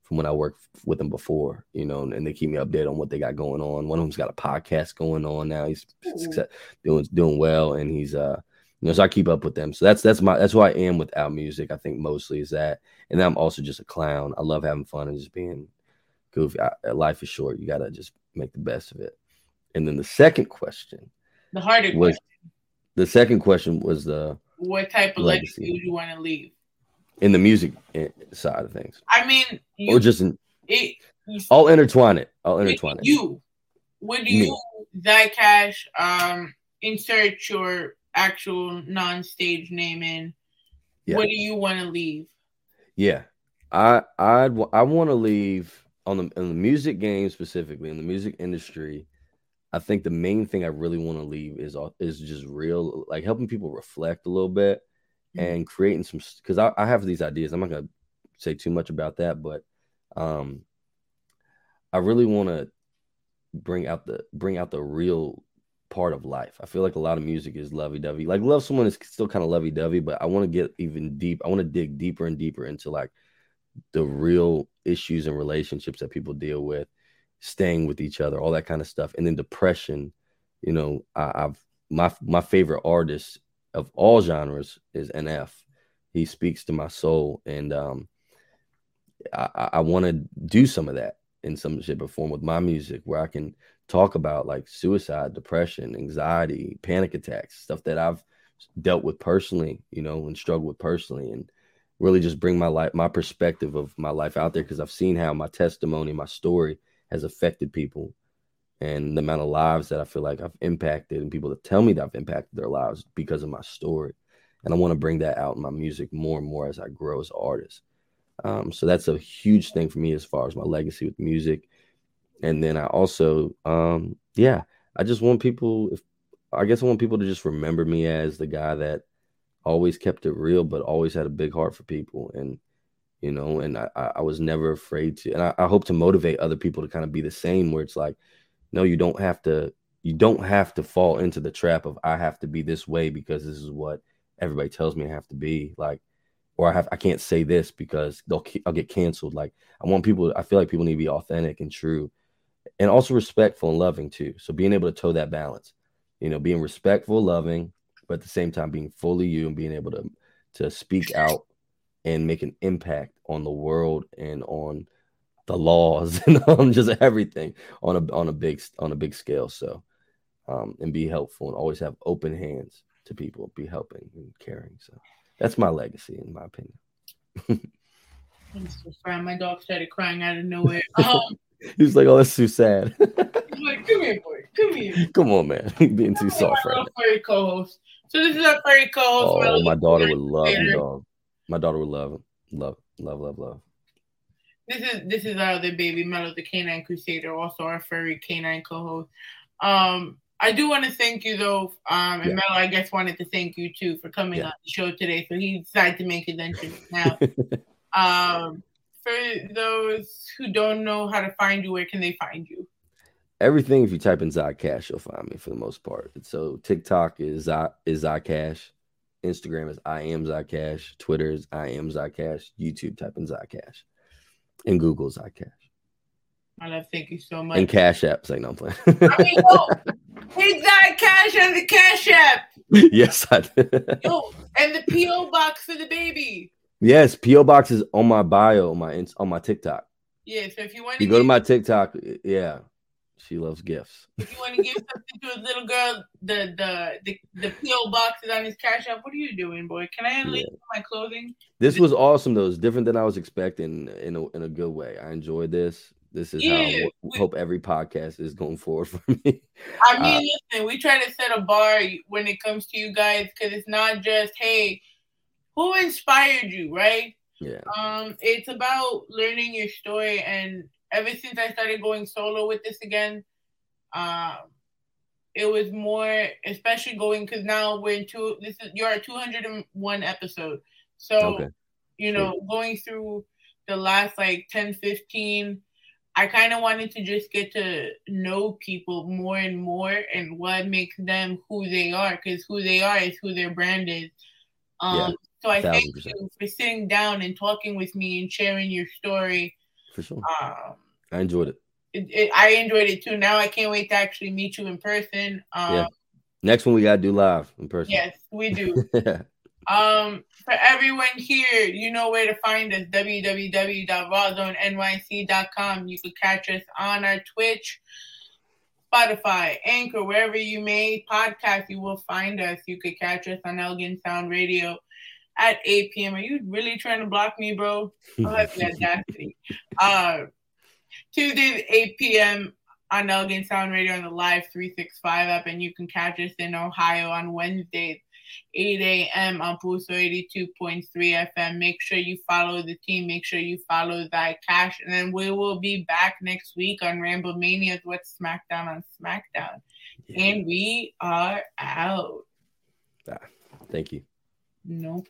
from 0.04 0.18
when 0.18 0.28
I 0.28 0.32
worked 0.32 0.62
with 0.86 1.00
them 1.00 1.10
before, 1.10 1.66
you 1.74 1.86
know, 1.86 2.04
and, 2.04 2.28
they 2.28 2.34
keep 2.34 2.52
me 2.52 2.60
updated 2.60 2.92
on 2.92 2.98
what 2.98 3.10
they 3.10 3.18
got 3.18 3.36
going 3.36 3.60
on. 3.60 3.88
One 3.88 3.98
of 3.98 4.04
them's 4.04 4.18
got 4.18 4.30
a 4.30 4.34
podcast 4.34 4.94
going 4.94 5.26
on 5.26 5.50
now. 5.50 5.66
He's 5.66 5.84
success, 6.16 6.50
doing 6.84 7.08
doing 7.12 7.40
well, 7.40 7.74
and 7.74 7.90
he's 7.90 8.14
uh, 8.14 8.40
you 8.82 8.88
know, 8.88 8.94
so 8.94 9.02
I 9.02 9.08
keep 9.08 9.30
up 9.30 9.44
with 9.44 9.56
them. 9.56 9.74
So 9.74 9.86
that's 9.86 10.04
that's 10.04 10.22
my 10.22 10.38
that's 10.38 10.54
who 10.54 10.60
I 10.60 10.74
am 10.74 11.00
without 11.00 11.34
music. 11.34 11.72
I 11.72 11.78
think 11.78 11.98
mostly 11.98 12.40
is 12.40 12.52
that, 12.52 12.82
and 13.10 13.20
then 13.20 13.26
I'm 13.26 13.38
also 13.38 13.64
just 13.64 13.80
a 13.80 13.86
clown. 13.86 14.36
I 14.38 14.44
love 14.44 14.64
having 14.64 14.86
fun 14.86 15.08
and 15.08 15.18
just 15.18 15.34
being 15.34 15.70
goofy. 16.30 16.60
I, 16.62 16.92
life 16.92 17.24
is 17.24 17.30
short. 17.30 17.58
You 17.58 17.66
gotta 17.66 17.90
just 17.90 18.12
make 18.36 18.54
the 18.54 18.60
best 18.60 18.92
of 18.92 19.00
it. 19.00 19.18
And 19.76 19.88
then 19.88 19.96
the 19.96 20.04
second 20.04 20.46
question 20.46 21.10
The 21.54 21.62
harder 21.62 21.90
was 21.98 22.16
question. 22.18 22.52
the 22.96 23.08
second 23.08 23.40
question 23.40 23.80
was 23.80 24.04
the 24.06 24.38
What 24.58 24.90
type 24.90 25.18
of 25.18 25.24
Legacy. 25.24 25.62
legacy 25.62 25.72
would 25.74 25.82
you 25.84 25.94
want 25.94 26.12
to 26.16 26.20
leave? 26.22 26.52
in 27.22 27.32
the 27.32 27.38
music 27.38 27.72
eh, 27.94 28.08
side 28.34 28.66
of 28.66 28.72
things, 28.72 29.00
I 29.08 29.24
mean, 29.28 29.46
you, 29.78 29.96
or 29.96 30.00
just 30.00 30.22
in, 30.22 30.40
it, 30.68 30.96
I'll 31.52 31.68
intertwine 31.68 32.18
it. 32.18 32.32
I'll 32.44 32.58
intertwine 32.58 32.98
it. 32.98 33.06
you 33.06 33.40
would 34.02 34.24
Me. 34.24 34.32
you 34.48 34.58
Zye 35.06 35.30
Ca$h 35.36 35.88
um 36.00 36.54
insert 36.82 37.48
your 37.48 37.94
actual 38.16 38.82
non-stage 38.88 39.70
name 39.70 40.02
in 40.02 40.34
Yeah. 41.06 41.18
what 41.18 41.28
do 41.30 41.36
you 41.40 41.54
want 41.56 41.80
to 41.80 41.86
leave 41.86 42.26
Yeah, 42.96 43.22
I 43.72 44.02
I'd 44.18 44.58
I 44.74 44.82
want 44.82 45.10
to 45.12 45.14
leave 45.14 45.86
on 46.08 46.18
the 46.18 46.24
in 46.38 46.48
the 46.50 46.56
music 46.56 46.98
game 46.98 47.30
specifically 47.30 47.90
in 47.92 47.98
the 47.98 48.04
music 48.04 48.36
industry. 48.40 49.06
I 49.74 49.80
think 49.80 50.04
the 50.04 50.10
main 50.10 50.46
thing 50.46 50.64
I 50.64 50.68
really 50.68 50.98
want 50.98 51.18
to 51.18 51.24
leave 51.24 51.60
is 51.60 51.78
is 52.00 52.20
just 52.20 52.46
real, 52.46 53.06
like 53.08 53.24
helping 53.24 53.48
people 53.48 53.72
reflect 53.72 54.26
a 54.26 54.30
little 54.30 54.50
bit 54.50 54.82
and 55.38 55.66
creating 55.66 56.04
some. 56.04 56.20
Because 56.42 56.58
I, 56.58 56.72
I 56.78 56.86
have 56.86 57.06
these 57.06 57.22
ideas. 57.22 57.54
I'm 57.54 57.62
not 57.62 57.70
gonna 57.70 57.88
say 58.38 58.54
too 58.54 58.70
much 58.70 58.90
about 58.90 59.18
that, 59.18 59.42
but 59.42 59.64
um, 60.16 60.64
I 61.94 62.00
really 62.00 62.26
want 62.26 62.50
to 62.50 62.70
bring 63.54 63.88
out 63.88 64.06
the 64.06 64.24
bring 64.34 64.58
out 64.58 64.72
the 64.72 64.82
real 64.82 65.44
part 65.90 66.14
of 66.14 66.26
life. 66.26 66.58
I 66.62 66.66
feel 66.66 66.82
like 66.82 66.96
a 66.96 67.00
lot 67.00 67.18
of 67.18 67.24
music 67.24 67.56
is 67.56 67.74
lovey 67.74 68.00
dovey. 68.00 68.26
Like 68.26 68.42
love 68.42 68.64
someone 68.64 68.88
is 68.88 68.98
still 69.04 69.28
kind 69.28 69.44
of 69.44 69.50
lovey 69.50 69.72
dovey, 69.72 70.00
but 70.00 70.22
I 70.22 70.26
want 70.26 70.44
to 70.44 70.48
get 70.48 70.74
even 70.78 71.18
deep. 71.18 71.42
I 71.46 71.50
want 71.50 71.60
to 71.60 71.66
dig 71.66 71.98
deeper 71.98 72.26
and 72.26 72.38
deeper 72.38 72.66
into 72.66 72.90
like 72.90 73.12
the 73.94 74.04
real 74.04 74.68
issues 74.86 75.28
and 75.28 75.38
relationships 75.38 76.00
that 76.00 76.10
people 76.10 76.34
deal 76.34 76.66
with, 76.66 76.88
staying 77.42 77.88
with 77.88 78.00
each 78.00 78.22
other, 78.22 78.40
all 78.40 78.52
that 78.52 78.66
kind 78.68 78.82
of 78.82 78.88
stuff, 78.88 79.14
and 79.16 79.28
then 79.28 79.36
depression. 79.36 80.14
You 80.62 80.74
know, 80.74 81.06
I, 81.16 81.32
I've 81.36 81.60
my 81.90 82.14
my 82.22 82.42
favorite 82.42 82.84
artist 82.86 83.40
of 83.74 83.92
all 83.96 84.22
genres 84.22 84.80
is 84.94 85.12
NF. 85.14 85.54
He 86.14 86.26
speaks 86.26 86.66
to 86.66 86.74
my 86.74 86.88
soul, 86.88 87.42
and 87.46 87.74
um, 87.74 88.08
I- 89.34 89.70
I 89.74 89.80
want 89.82 90.06
to 90.06 90.14
do 90.46 90.66
some 90.66 90.88
of 90.90 90.96
that 90.96 91.18
in 91.44 91.58
some 91.58 91.82
shape 91.82 92.02
or 92.02 92.08
form 92.08 92.30
with 92.32 92.42
my 92.44 92.60
music, 92.60 93.02
where 93.06 93.20
I 93.22 93.28
can 93.28 93.56
talk 93.88 94.16
about 94.16 94.46
like 94.48 94.68
suicide, 94.68 95.34
depression, 95.34 95.96
anxiety, 95.96 96.78
panic 96.82 97.14
attacks, 97.14 97.60
stuff 97.60 97.84
that 97.84 97.98
I've 97.98 98.24
dealt 98.80 99.04
with 99.04 99.20
personally, 99.20 99.82
you 99.92 100.02
know, 100.02 100.28
and 100.28 100.38
struggled 100.38 100.68
with 100.68 100.78
personally, 100.80 101.32
and 101.32 101.52
really 102.00 102.20
just 102.20 102.40
bring 102.40 102.58
my 102.58 102.68
life, 102.68 102.94
my 102.94 103.08
perspective 103.08 103.76
of 103.76 103.94
my 103.98 104.10
life 104.12 104.38
out 104.38 104.54
there 104.54 104.64
because 104.64 104.80
I've 104.80 104.92
seen 104.92 105.16
how 105.16 105.34
my 105.34 105.48
testimony, 105.48 106.14
my 106.14 106.26
story 106.26 106.78
has 107.12 107.24
affected 107.24 107.74
people 107.74 108.14
and 108.80 109.16
the 109.16 109.20
amount 109.20 109.42
of 109.42 109.48
lives 109.48 109.90
that 109.90 110.02
I 110.02 110.06
feel 110.06 110.24
like 110.24 110.42
I've 110.42 110.56
impacted 110.62 111.22
and 111.22 111.30
people 111.30 111.50
that 111.52 111.64
tell 111.64 111.82
me 111.82 111.94
that 111.94 112.04
I've 112.04 112.16
impacted 112.16 112.58
their 112.58 112.70
lives 112.70 113.06
because 113.16 113.44
of 113.44 113.50
my 113.50 113.62
story. 113.62 114.14
And 114.64 114.74
I 114.74 114.78
want 114.78 114.92
to 114.92 114.98
bring 114.98 115.20
that 115.20 115.38
out 115.38 115.56
in 115.56 115.62
my 115.62 115.70
music 115.70 116.12
more 116.12 116.40
and 116.40 116.48
more 116.48 116.68
as 116.68 116.80
I 116.80 116.88
grow 116.90 117.20
as 117.20 117.30
an 117.30 117.38
artist. 117.40 117.82
Um, 118.44 118.72
so 118.72 118.86
that's 118.86 119.08
a 119.08 119.18
huge 119.18 119.72
thing 119.72 119.90
for 119.90 120.00
me 120.00 120.14
as 120.14 120.26
far 120.26 120.48
as 120.48 120.56
my 120.56 120.64
legacy 120.64 121.06
with 121.06 121.20
music. 121.20 121.68
And 122.42 122.64
then 122.64 122.78
I 122.78 122.88
also, 122.88 123.56
um, 123.66 124.16
yeah, 124.36 124.64
I 124.96 125.04
just 125.04 125.22
want 125.22 125.42
people, 125.42 125.90
if 125.92 126.02
I 126.52 126.66
guess 126.66 126.82
I 126.82 126.86
want 126.86 127.00
people 127.00 127.20
to 127.20 127.26
just 127.26 127.46
remember 127.46 127.86
me 127.86 128.08
as 128.08 128.38
the 128.38 128.48
guy 128.48 128.76
that 128.76 129.02
always 129.64 129.98
kept 129.98 130.26
it 130.26 130.36
real, 130.36 130.64
but 130.64 130.82
always 130.82 131.14
had 131.14 131.28
a 131.28 131.30
big 131.30 131.54
heart 131.54 131.76
for 131.76 131.84
people. 131.84 132.32
And, 132.34 132.60
you 133.22 133.32
know, 133.32 133.60
and 133.60 133.78
I, 133.78 133.90
I 133.96 134.22
was 134.22 134.40
never 134.40 134.72
afraid 134.72 135.18
to, 135.18 135.32
and 135.32 135.42
I, 135.42 135.54
I 135.58 135.68
hope 135.68 135.86
to 135.86 135.94
motivate 135.94 136.40
other 136.40 136.56
people 136.56 136.84
to 136.84 136.90
kind 136.90 137.06
of 137.06 137.12
be 137.12 137.22
the 137.22 137.32
same, 137.32 137.72
where 137.72 137.84
it's 137.84 137.96
like, 137.96 138.16
no, 138.72 138.84
you 138.84 138.98
don't 138.98 139.20
have 139.20 139.42
to, 139.44 139.74
you 140.04 140.14
don't 140.14 140.44
have 140.44 140.74
to 140.76 140.84
fall 140.84 141.20
into 141.20 141.40
the 141.40 141.52
trap 141.52 141.86
of 141.86 142.00
I 142.04 142.18
have 142.18 142.40
to 142.40 142.48
be 142.48 142.62
this 142.64 142.88
way 142.88 143.10
because 143.10 143.46
this 143.46 143.58
is 143.58 143.70
what 143.70 144.02
everybody 144.40 144.70
tells 144.70 144.96
me 144.96 145.06
I 145.06 145.10
have 145.10 145.28
to 145.28 145.36
be. 145.36 145.74
Like, 145.78 146.02
or 146.58 146.70
I 146.70 146.74
have, 146.74 146.90
I 146.92 146.96
can't 146.96 147.22
say 147.22 147.44
this 147.44 147.72
because 147.72 148.24
they'll, 148.28 148.44
I'll 148.66 148.74
get 148.74 148.90
canceled. 148.90 149.34
Like, 149.34 149.54
I 149.84 149.88
want 149.88 150.04
people, 150.04 150.34
I 150.36 150.42
feel 150.42 150.60
like 150.60 150.70
people 150.70 150.86
need 150.86 150.94
to 150.94 150.98
be 150.98 151.10
authentic 151.10 151.60
and 151.60 151.72
true 151.72 152.12
and 152.80 152.90
also 152.90 153.14
respectful 153.14 153.70
and 153.70 153.80
loving 153.80 154.10
too. 154.10 154.34
So 154.38 154.54
being 154.54 154.74
able 154.74 154.92
to 154.92 155.00
toe 155.00 155.14
that 155.14 155.32
balance, 155.32 155.74
you 156.20 156.30
know, 156.30 156.40
being 156.40 156.62
respectful, 156.62 157.24
loving, 157.24 157.74
but 158.08 158.16
at 158.16 158.22
the 158.22 158.30
same 158.30 158.52
time 158.52 158.72
being 158.72 158.90
fully 158.90 159.28
you 159.28 159.48
and 159.48 159.56
being 159.56 159.72
able 159.72 159.92
to 159.92 160.10
to 160.56 160.70
speak 160.70 161.16
out 161.16 161.46
and 162.06 162.28
make 162.28 162.44
an 162.44 162.56
impact 162.62 163.14
on 163.28 163.44
the 163.44 163.52
world 163.52 164.06
and 164.18 164.44
on 164.44 164.88
the 165.48 165.58
laws 165.58 166.22
and 166.28 166.42
on 166.44 166.74
just 166.74 166.90
everything 167.02 167.54
on 167.82 167.96
a 167.96 168.14
on 168.14 168.28
a 168.28 168.34
big 168.34 168.62
on 168.80 168.92
a 168.92 168.96
big 168.96 169.14
scale. 169.14 169.50
So 169.50 169.84
um 170.48 170.76
and 170.80 170.94
be 170.94 171.08
helpful 171.08 171.48
and 171.48 171.56
always 171.56 171.80
have 171.80 171.96
open 172.06 172.38
hands 172.38 172.84
to 173.06 173.16
people, 173.16 173.52
be 173.56 173.66
helping 173.66 174.10
and 174.16 174.34
caring. 174.40 174.78
So 174.80 174.94
that's 175.40 175.58
my 175.58 175.70
legacy 175.70 176.20
in 176.24 176.34
my 176.34 176.46
opinion. 176.46 176.78
I'm 178.54 178.68
so 178.68 178.92
sorry. 179.06 179.22
My 179.22 179.38
dog 179.38 179.62
started 179.62 179.90
crying 179.90 180.24
out 180.24 180.38
of 180.38 180.46
nowhere. 180.46 180.82
Um, 180.98 181.38
He 181.78 181.84
was 181.84 181.96
like, 181.96 182.08
"Oh, 182.08 182.18
that's 182.18 182.36
too 182.36 182.48
sad." 182.48 182.96
like, 183.00 183.88
come 183.88 184.02
here, 184.02 184.20
boy. 184.20 184.40
Come 184.58 184.74
here. 184.74 185.08
Come 185.14 185.32
on, 185.32 185.48
man, 185.48 185.72
being 185.96 186.16
too 186.16 186.32
soft 186.32 186.66
right 186.66 186.88
furry 186.98 187.20
co-host. 187.20 187.80
So 188.08 188.18
this 188.18 188.36
is 188.36 188.46
our 188.46 188.60
furry 188.66 188.88
co-host. 188.88 189.48
Oh, 189.48 189.64
my 189.64 189.76
daughter 189.76 190.08
would 190.08 190.18
love 190.18 190.50
you, 190.50 190.74
dog. 190.74 191.06
My 191.52 191.58
daughter 191.58 191.78
would 191.78 191.90
love. 191.90 192.22
Love, 192.54 192.78
love, 192.98 193.20
love, 193.20 193.38
love. 193.38 193.60
This 194.70 194.82
is 194.94 195.02
this 195.06 195.26
is 195.26 195.36
our 195.36 195.52
other 195.56 195.74
baby, 195.74 196.06
Mellow 196.06 196.34
the 196.34 196.44
Canine 196.44 196.86
Crusader, 196.86 197.36
also 197.36 197.64
our 197.64 197.82
furry 197.82 198.18
canine 198.26 198.64
co-host. 198.64 199.10
Um, 199.62 200.18
I 200.40 200.54
do 200.54 200.70
want 200.70 200.86
to 200.86 200.92
thank 200.92 201.26
you 201.26 201.36
though, 201.36 201.74
um, 201.90 202.22
and 202.22 202.32
Yeah. 202.32 202.40
I 202.50 202.68
guess 202.68 202.90
wanted 202.94 203.18
to 203.18 203.26
thank 203.26 203.58
you 203.58 203.70
too 203.78 203.98
for 203.98 204.08
coming 204.10 204.40
Yeah. 204.40 204.46
on 204.46 204.54
the 204.64 204.72
show 204.72 204.92
today. 204.92 205.26
So 205.28 205.36
he 205.36 205.60
decided 205.60 205.98
to 205.98 206.06
make 206.06 206.26
his 206.26 206.40
entrance 206.40 206.78
now. 206.92 207.20
um, 207.94 208.64
for 209.04 209.54
those 209.54 210.26
who 210.38 210.54
don't 210.54 210.86
know 210.86 211.10
how 211.10 211.20
to 211.20 211.34
find 211.34 211.66
you, 211.66 211.74
where 211.74 211.86
can 211.86 212.00
they 212.00 212.14
find 212.14 212.48
you? 212.50 212.66
Everything, 213.42 213.84
if 213.84 213.92
you 213.92 213.98
type 213.98 214.22
in 214.22 214.30
Zye 214.32 214.54
Ca$h, 214.58 214.90
you'll 214.90 215.00
find 215.00 215.30
me 215.30 215.36
for 215.36 215.50
the 215.50 215.56
most 215.58 215.84
part. 215.84 216.14
So 216.22 216.58
TikTok 216.64 217.20
is 217.20 217.48
Zye, 217.48 217.72
is 217.86 218.04
Zye 218.06 218.24
Ca$h, 218.24 218.72
Instagram 219.24 219.70
is 219.70 219.80
I 219.86 220.02
am 220.02 220.26
Zye 220.26 220.44
Ca$h, 220.50 220.96
Twitter 220.98 221.32
is 221.32 221.48
I 221.52 221.68
am 221.70 221.90
Zye 221.92 222.10
Ca$h, 222.16 222.52
YouTube 222.60 222.98
type 222.98 223.14
in 223.18 223.26
Zye 223.28 223.46
Ca$h, 223.50 223.84
and 224.66 224.80
Google 224.80 225.10
Zye 225.10 225.30
Ca$h, 225.36 225.48
I 226.62 226.68
love 226.68 226.86
thank 226.92 227.10
you 227.10 227.20
so 227.20 227.44
much. 227.44 227.58
and 227.58 227.68
Cash 227.70 228.04
App. 228.04 228.26
Say 228.26 228.38
no, 228.40 228.50
I'm 228.50 228.56
playing. 228.56 228.76
I 228.88 229.24
mean, 229.24 229.36
yo, 229.36 229.68
hit 230.36 230.64
that 230.64 230.96
cash 231.00 231.36
on 231.48 231.54
the 231.56 231.66
cash 231.66 232.08
app. 232.10 232.42
yes, 232.70 233.26
I 233.32 233.40
did. 233.56 234.00
Yo, 234.04 234.32
and 234.60 234.76
the 234.76 234.84
PO 234.90 235.32
box 235.32 235.64
for 235.64 235.74
the 235.76 235.88
baby. 235.88 236.52
yes. 236.80 237.16
PO 237.16 237.44
box 237.44 237.72
is 237.72 237.84
on 237.94 238.08
my 238.08 238.22
bio 238.24 238.72
on 238.72 238.78
my 238.78 239.06
on 239.18 239.30
my 239.30 239.40
TikTok. 239.40 239.86
Yeah, 240.26 240.48
so 240.56 240.62
if 240.62 240.76
you 240.76 240.84
want 240.84 241.00
to 241.00 241.04
you 241.04 241.10
go 241.10 241.18
to 241.18 241.24
my 241.24 241.40
TikTok, 241.40 241.96
yeah, 242.24 242.60
she 243.28 243.38
loves 243.38 243.62
gifts. 243.62 244.08
if 244.18 244.32
you 244.32 244.38
want 244.40 244.56
to 244.56 244.62
give 244.62 244.76
something 244.76 245.20
to 245.22 245.40
a 245.40 245.42
little 245.42 245.66
girl, 245.68 246.04
the 246.22 246.54
the 246.58 247.00
the, 247.06 247.20
the 247.36 247.50
PO 247.50 247.92
box 247.92 248.24
is 248.24 248.30
on 248.30 248.46
his 248.46 248.56
cash 248.56 248.88
app. 248.88 249.04
What 249.04 249.14
are 249.14 249.18
you 249.18 249.36
doing, 249.36 249.68
boy? 249.68 249.88
Can 249.98 250.06
I 250.06 250.24
leave 250.30 250.46
my 250.74 250.82
clothing? 250.82 251.36
This 251.60 251.78
was 251.80 251.94
awesome 251.94 252.34
though. 252.34 252.48
It's 252.48 252.58
different 252.58 252.86
than 252.86 252.98
I 252.98 253.04
was 253.04 253.18
expecting 253.18 253.88
in 254.02 254.16
a 254.16 254.28
in 254.30 254.44
a 254.44 254.50
good 254.50 254.70
way. 254.70 254.98
I 254.98 255.12
enjoyed 255.12 255.52
this. 255.52 255.94
This 256.14 256.34
is 256.34 256.44
how 256.46 256.56
I 256.56 256.58
Yeah, 256.58 256.72
w- 256.72 256.92
hope 257.16 257.36
every 257.36 257.60
podcast 257.60 258.20
is 258.20 258.34
going 258.34 258.58
forward 258.58 258.90
for 258.90 259.02
me. 259.08 259.42
I 259.84 259.98
mean, 260.00 260.18
Uh, 260.18 260.22
listen, 260.52 260.68
we 260.68 260.78
try 260.78 261.04
to 261.04 261.12
set 261.14 261.38
a 261.38 261.42
bar 261.42 261.80
when 262.08 262.28
it 262.28 262.42
comes 262.44 262.66
to 262.68 262.80
you 262.80 262.94
guys 262.94 263.28
because 263.34 263.54
it's 263.54 263.68
not 263.68 264.02
just 264.02 264.34
hey, 264.38 264.82
who 265.56 265.74
inspired 265.76 266.52
you, 266.52 266.74
right? 266.76 267.16
yeah. 267.40 267.62
Um, 267.78 268.18
it's 268.22 268.48
about 268.50 269.04
learning 269.10 269.56
your 269.56 269.70
story, 269.70 270.22
and 270.22 270.64
ever 270.92 271.10
since 271.10 271.38
I 271.38 271.52
started 271.52 271.82
going 271.82 272.06
solo 272.06 272.48
with 272.48 272.64
this 272.64 272.78
again, 272.82 273.24
um, 273.94 274.38
it 275.34 275.46
was 275.46 275.72
more, 275.72 276.28
especially 276.46 276.98
going 276.98 277.26
because 277.26 277.46
now 277.46 277.80
we're 277.80 278.00
in 278.00 278.08
two. 278.08 278.38
This 278.42 278.56
is 278.62 278.72
you're 278.74 278.90
at 278.90 279.04
two 279.04 279.14
hundred 279.16 279.46
and 279.46 279.64
one 279.74 280.04
episode, 280.04 280.60
so 280.98 281.36
Okay. 281.36 281.48
you 281.98 282.12
know, 282.12 282.42
going 282.50 282.78
through 282.78 283.24
the 283.68 283.78
last 283.78 284.18
like 284.18 284.48
10, 284.50 284.74
15, 284.74 285.62
I 286.16 286.28
kind 286.28 286.52
of 286.52 286.62
wanted 286.62 286.92
to 286.92 287.04
just 287.04 287.32
get 287.32 287.52
to 287.54 287.92
know 288.08 288.54
people 288.54 289.08
more 289.08 289.38
and 289.38 289.58
more 289.58 289.96
and 290.14 290.38
what 290.40 290.68
makes 290.68 290.96
them 290.98 291.38
who 291.48 291.70
they 291.70 291.92
are 291.92 292.20
because 292.22 292.44
who 292.50 292.62
they 292.62 292.82
are 292.82 292.98
is 292.98 293.18
who 293.22 293.34
their 293.34 293.52
brand 293.54 293.88
is. 293.88 294.10
Um, 294.80 294.98
Yeah, 294.98 295.12
so 295.44 295.50
I 295.50 295.62
thank 295.62 295.86
1000%. 295.96 296.06
you 296.06 296.30
for 296.40 296.48
sitting 296.48 296.88
down 296.88 297.22
and 297.22 297.38
talking 297.38 297.76
with 297.76 297.94
me 297.96 298.22
and 298.22 298.32
sharing 298.32 298.72
your 298.72 298.88
story. 298.98 299.56
For 299.94 300.02
sure. 300.02 300.22
Um, 300.42 300.76
I 301.12 301.20
enjoyed 301.20 301.50
it. 301.50 301.62
it, 301.94 302.08
it, 302.10 302.32
I 302.36 302.52
enjoyed 302.52 302.90
it 302.90 303.04
too. 303.04 303.18
Now 303.18 303.38
I 303.38 303.48
can't 303.48 303.72
wait 303.72 303.90
to 303.90 303.96
actually 303.96 304.32
meet 304.32 304.58
you 304.58 304.68
in 304.68 304.78
person. 304.78 305.44
Um, 305.54 305.76
yeah. 305.76 305.88
Next 306.44 306.66
one 306.66 306.76
we 306.76 306.82
gotta 306.82 307.02
do 307.02 307.12
live 307.12 307.52
in 307.60 307.70
person. 307.70 307.92
Yes, 307.92 308.16
we 308.32 308.54
do. 308.54 308.90
Um, 309.68 310.24
for 310.44 310.54
everyone 310.54 311.06
here, 311.16 311.66
you 311.66 311.92
know 311.92 312.10
where 312.10 312.26
to 312.26 312.34
find 312.44 312.74
us 312.74 312.88
www.rawrrzonenyc.com. 312.90 315.88
You 315.88 316.00
could 316.00 316.20
catch 316.20 316.50
us 316.50 316.64
on 316.80 317.06
our 317.06 317.20
Twitch, 317.20 317.80
Spotify, 318.92 319.58
Anchor, 319.66 320.04
wherever 320.04 320.36
you 320.36 320.62
may 320.62 321.06
podcast, 321.10 321.66
you 321.70 321.80
will 321.80 322.04
find 322.08 322.42
us. 322.42 322.58
You 322.66 322.80
could 322.80 323.00
catch 323.00 323.28
us 323.28 323.38
on 323.46 323.60
El-Gin 323.60 324.02
Sound 324.06 324.32
Radio 324.32 324.78
at 325.38 325.58
8 325.66 325.92
p.m. 325.94 326.16
Are 326.16 326.20
you 326.20 326.40
really 326.48 326.78
trying 326.78 327.00
to 327.00 327.08
block 327.08 327.36
me, 327.40 327.54
bro? 327.54 327.94
I'll 328.20 328.36
have 328.36 328.56
the 328.56 328.66
audacity. 328.66 329.38
Uh, 329.80 330.26
Tuesdays, 331.14 331.64
8 331.70 331.98
p.m. 331.98 332.54
on 332.92 333.10
El-Gin 333.10 333.46
Sound 333.46 333.72
Radio 333.72 333.96
on 333.96 334.04
the 334.04 334.10
Live 334.10 334.44
365 334.52 335.30
app, 335.30 335.48
and 335.48 335.62
you 335.62 335.74
can 335.74 335.88
catch 335.88 336.20
us 336.20 336.32
in 336.38 336.56
Ohio 336.56 337.10
on 337.10 337.34
Wednesdays 337.34 338.02
8 338.54 338.82
a.m. 338.82 339.42
on 339.42 339.58
Puso 339.64 339.92
82.3 339.92 340.86
FM. 340.96 341.58
Make 341.58 341.82
sure 341.82 341.98
you 341.98 342.18
follow 342.28 342.62
the 342.62 342.76
team. 342.86 343.08
Make 343.08 343.26
sure 343.26 343.40
you 343.40 343.58
follow 343.68 344.08
Zye 344.10 344.38
Ca$h. 344.48 344.76
And 344.84 344.94
then 344.94 345.12
we 345.12 345.32
will 345.32 345.60
be 345.60 345.84
back 345.84 346.18
next 346.22 346.56
week 346.56 346.82
on 346.82 347.02
Ramble 347.02 347.36
Mania's 347.36 347.82
What's 347.84 348.16
SmackDown 348.22 348.68
on 348.68 348.84
SmackDown. 349.02 349.62
And 350.16 350.46
we 350.46 350.94
are 351.00 351.42
out. 351.58 352.26
Ah, 353.10 353.18
thank 353.72 353.94
you. 353.94 354.02
No 354.66 354.90
problem. 354.90 355.08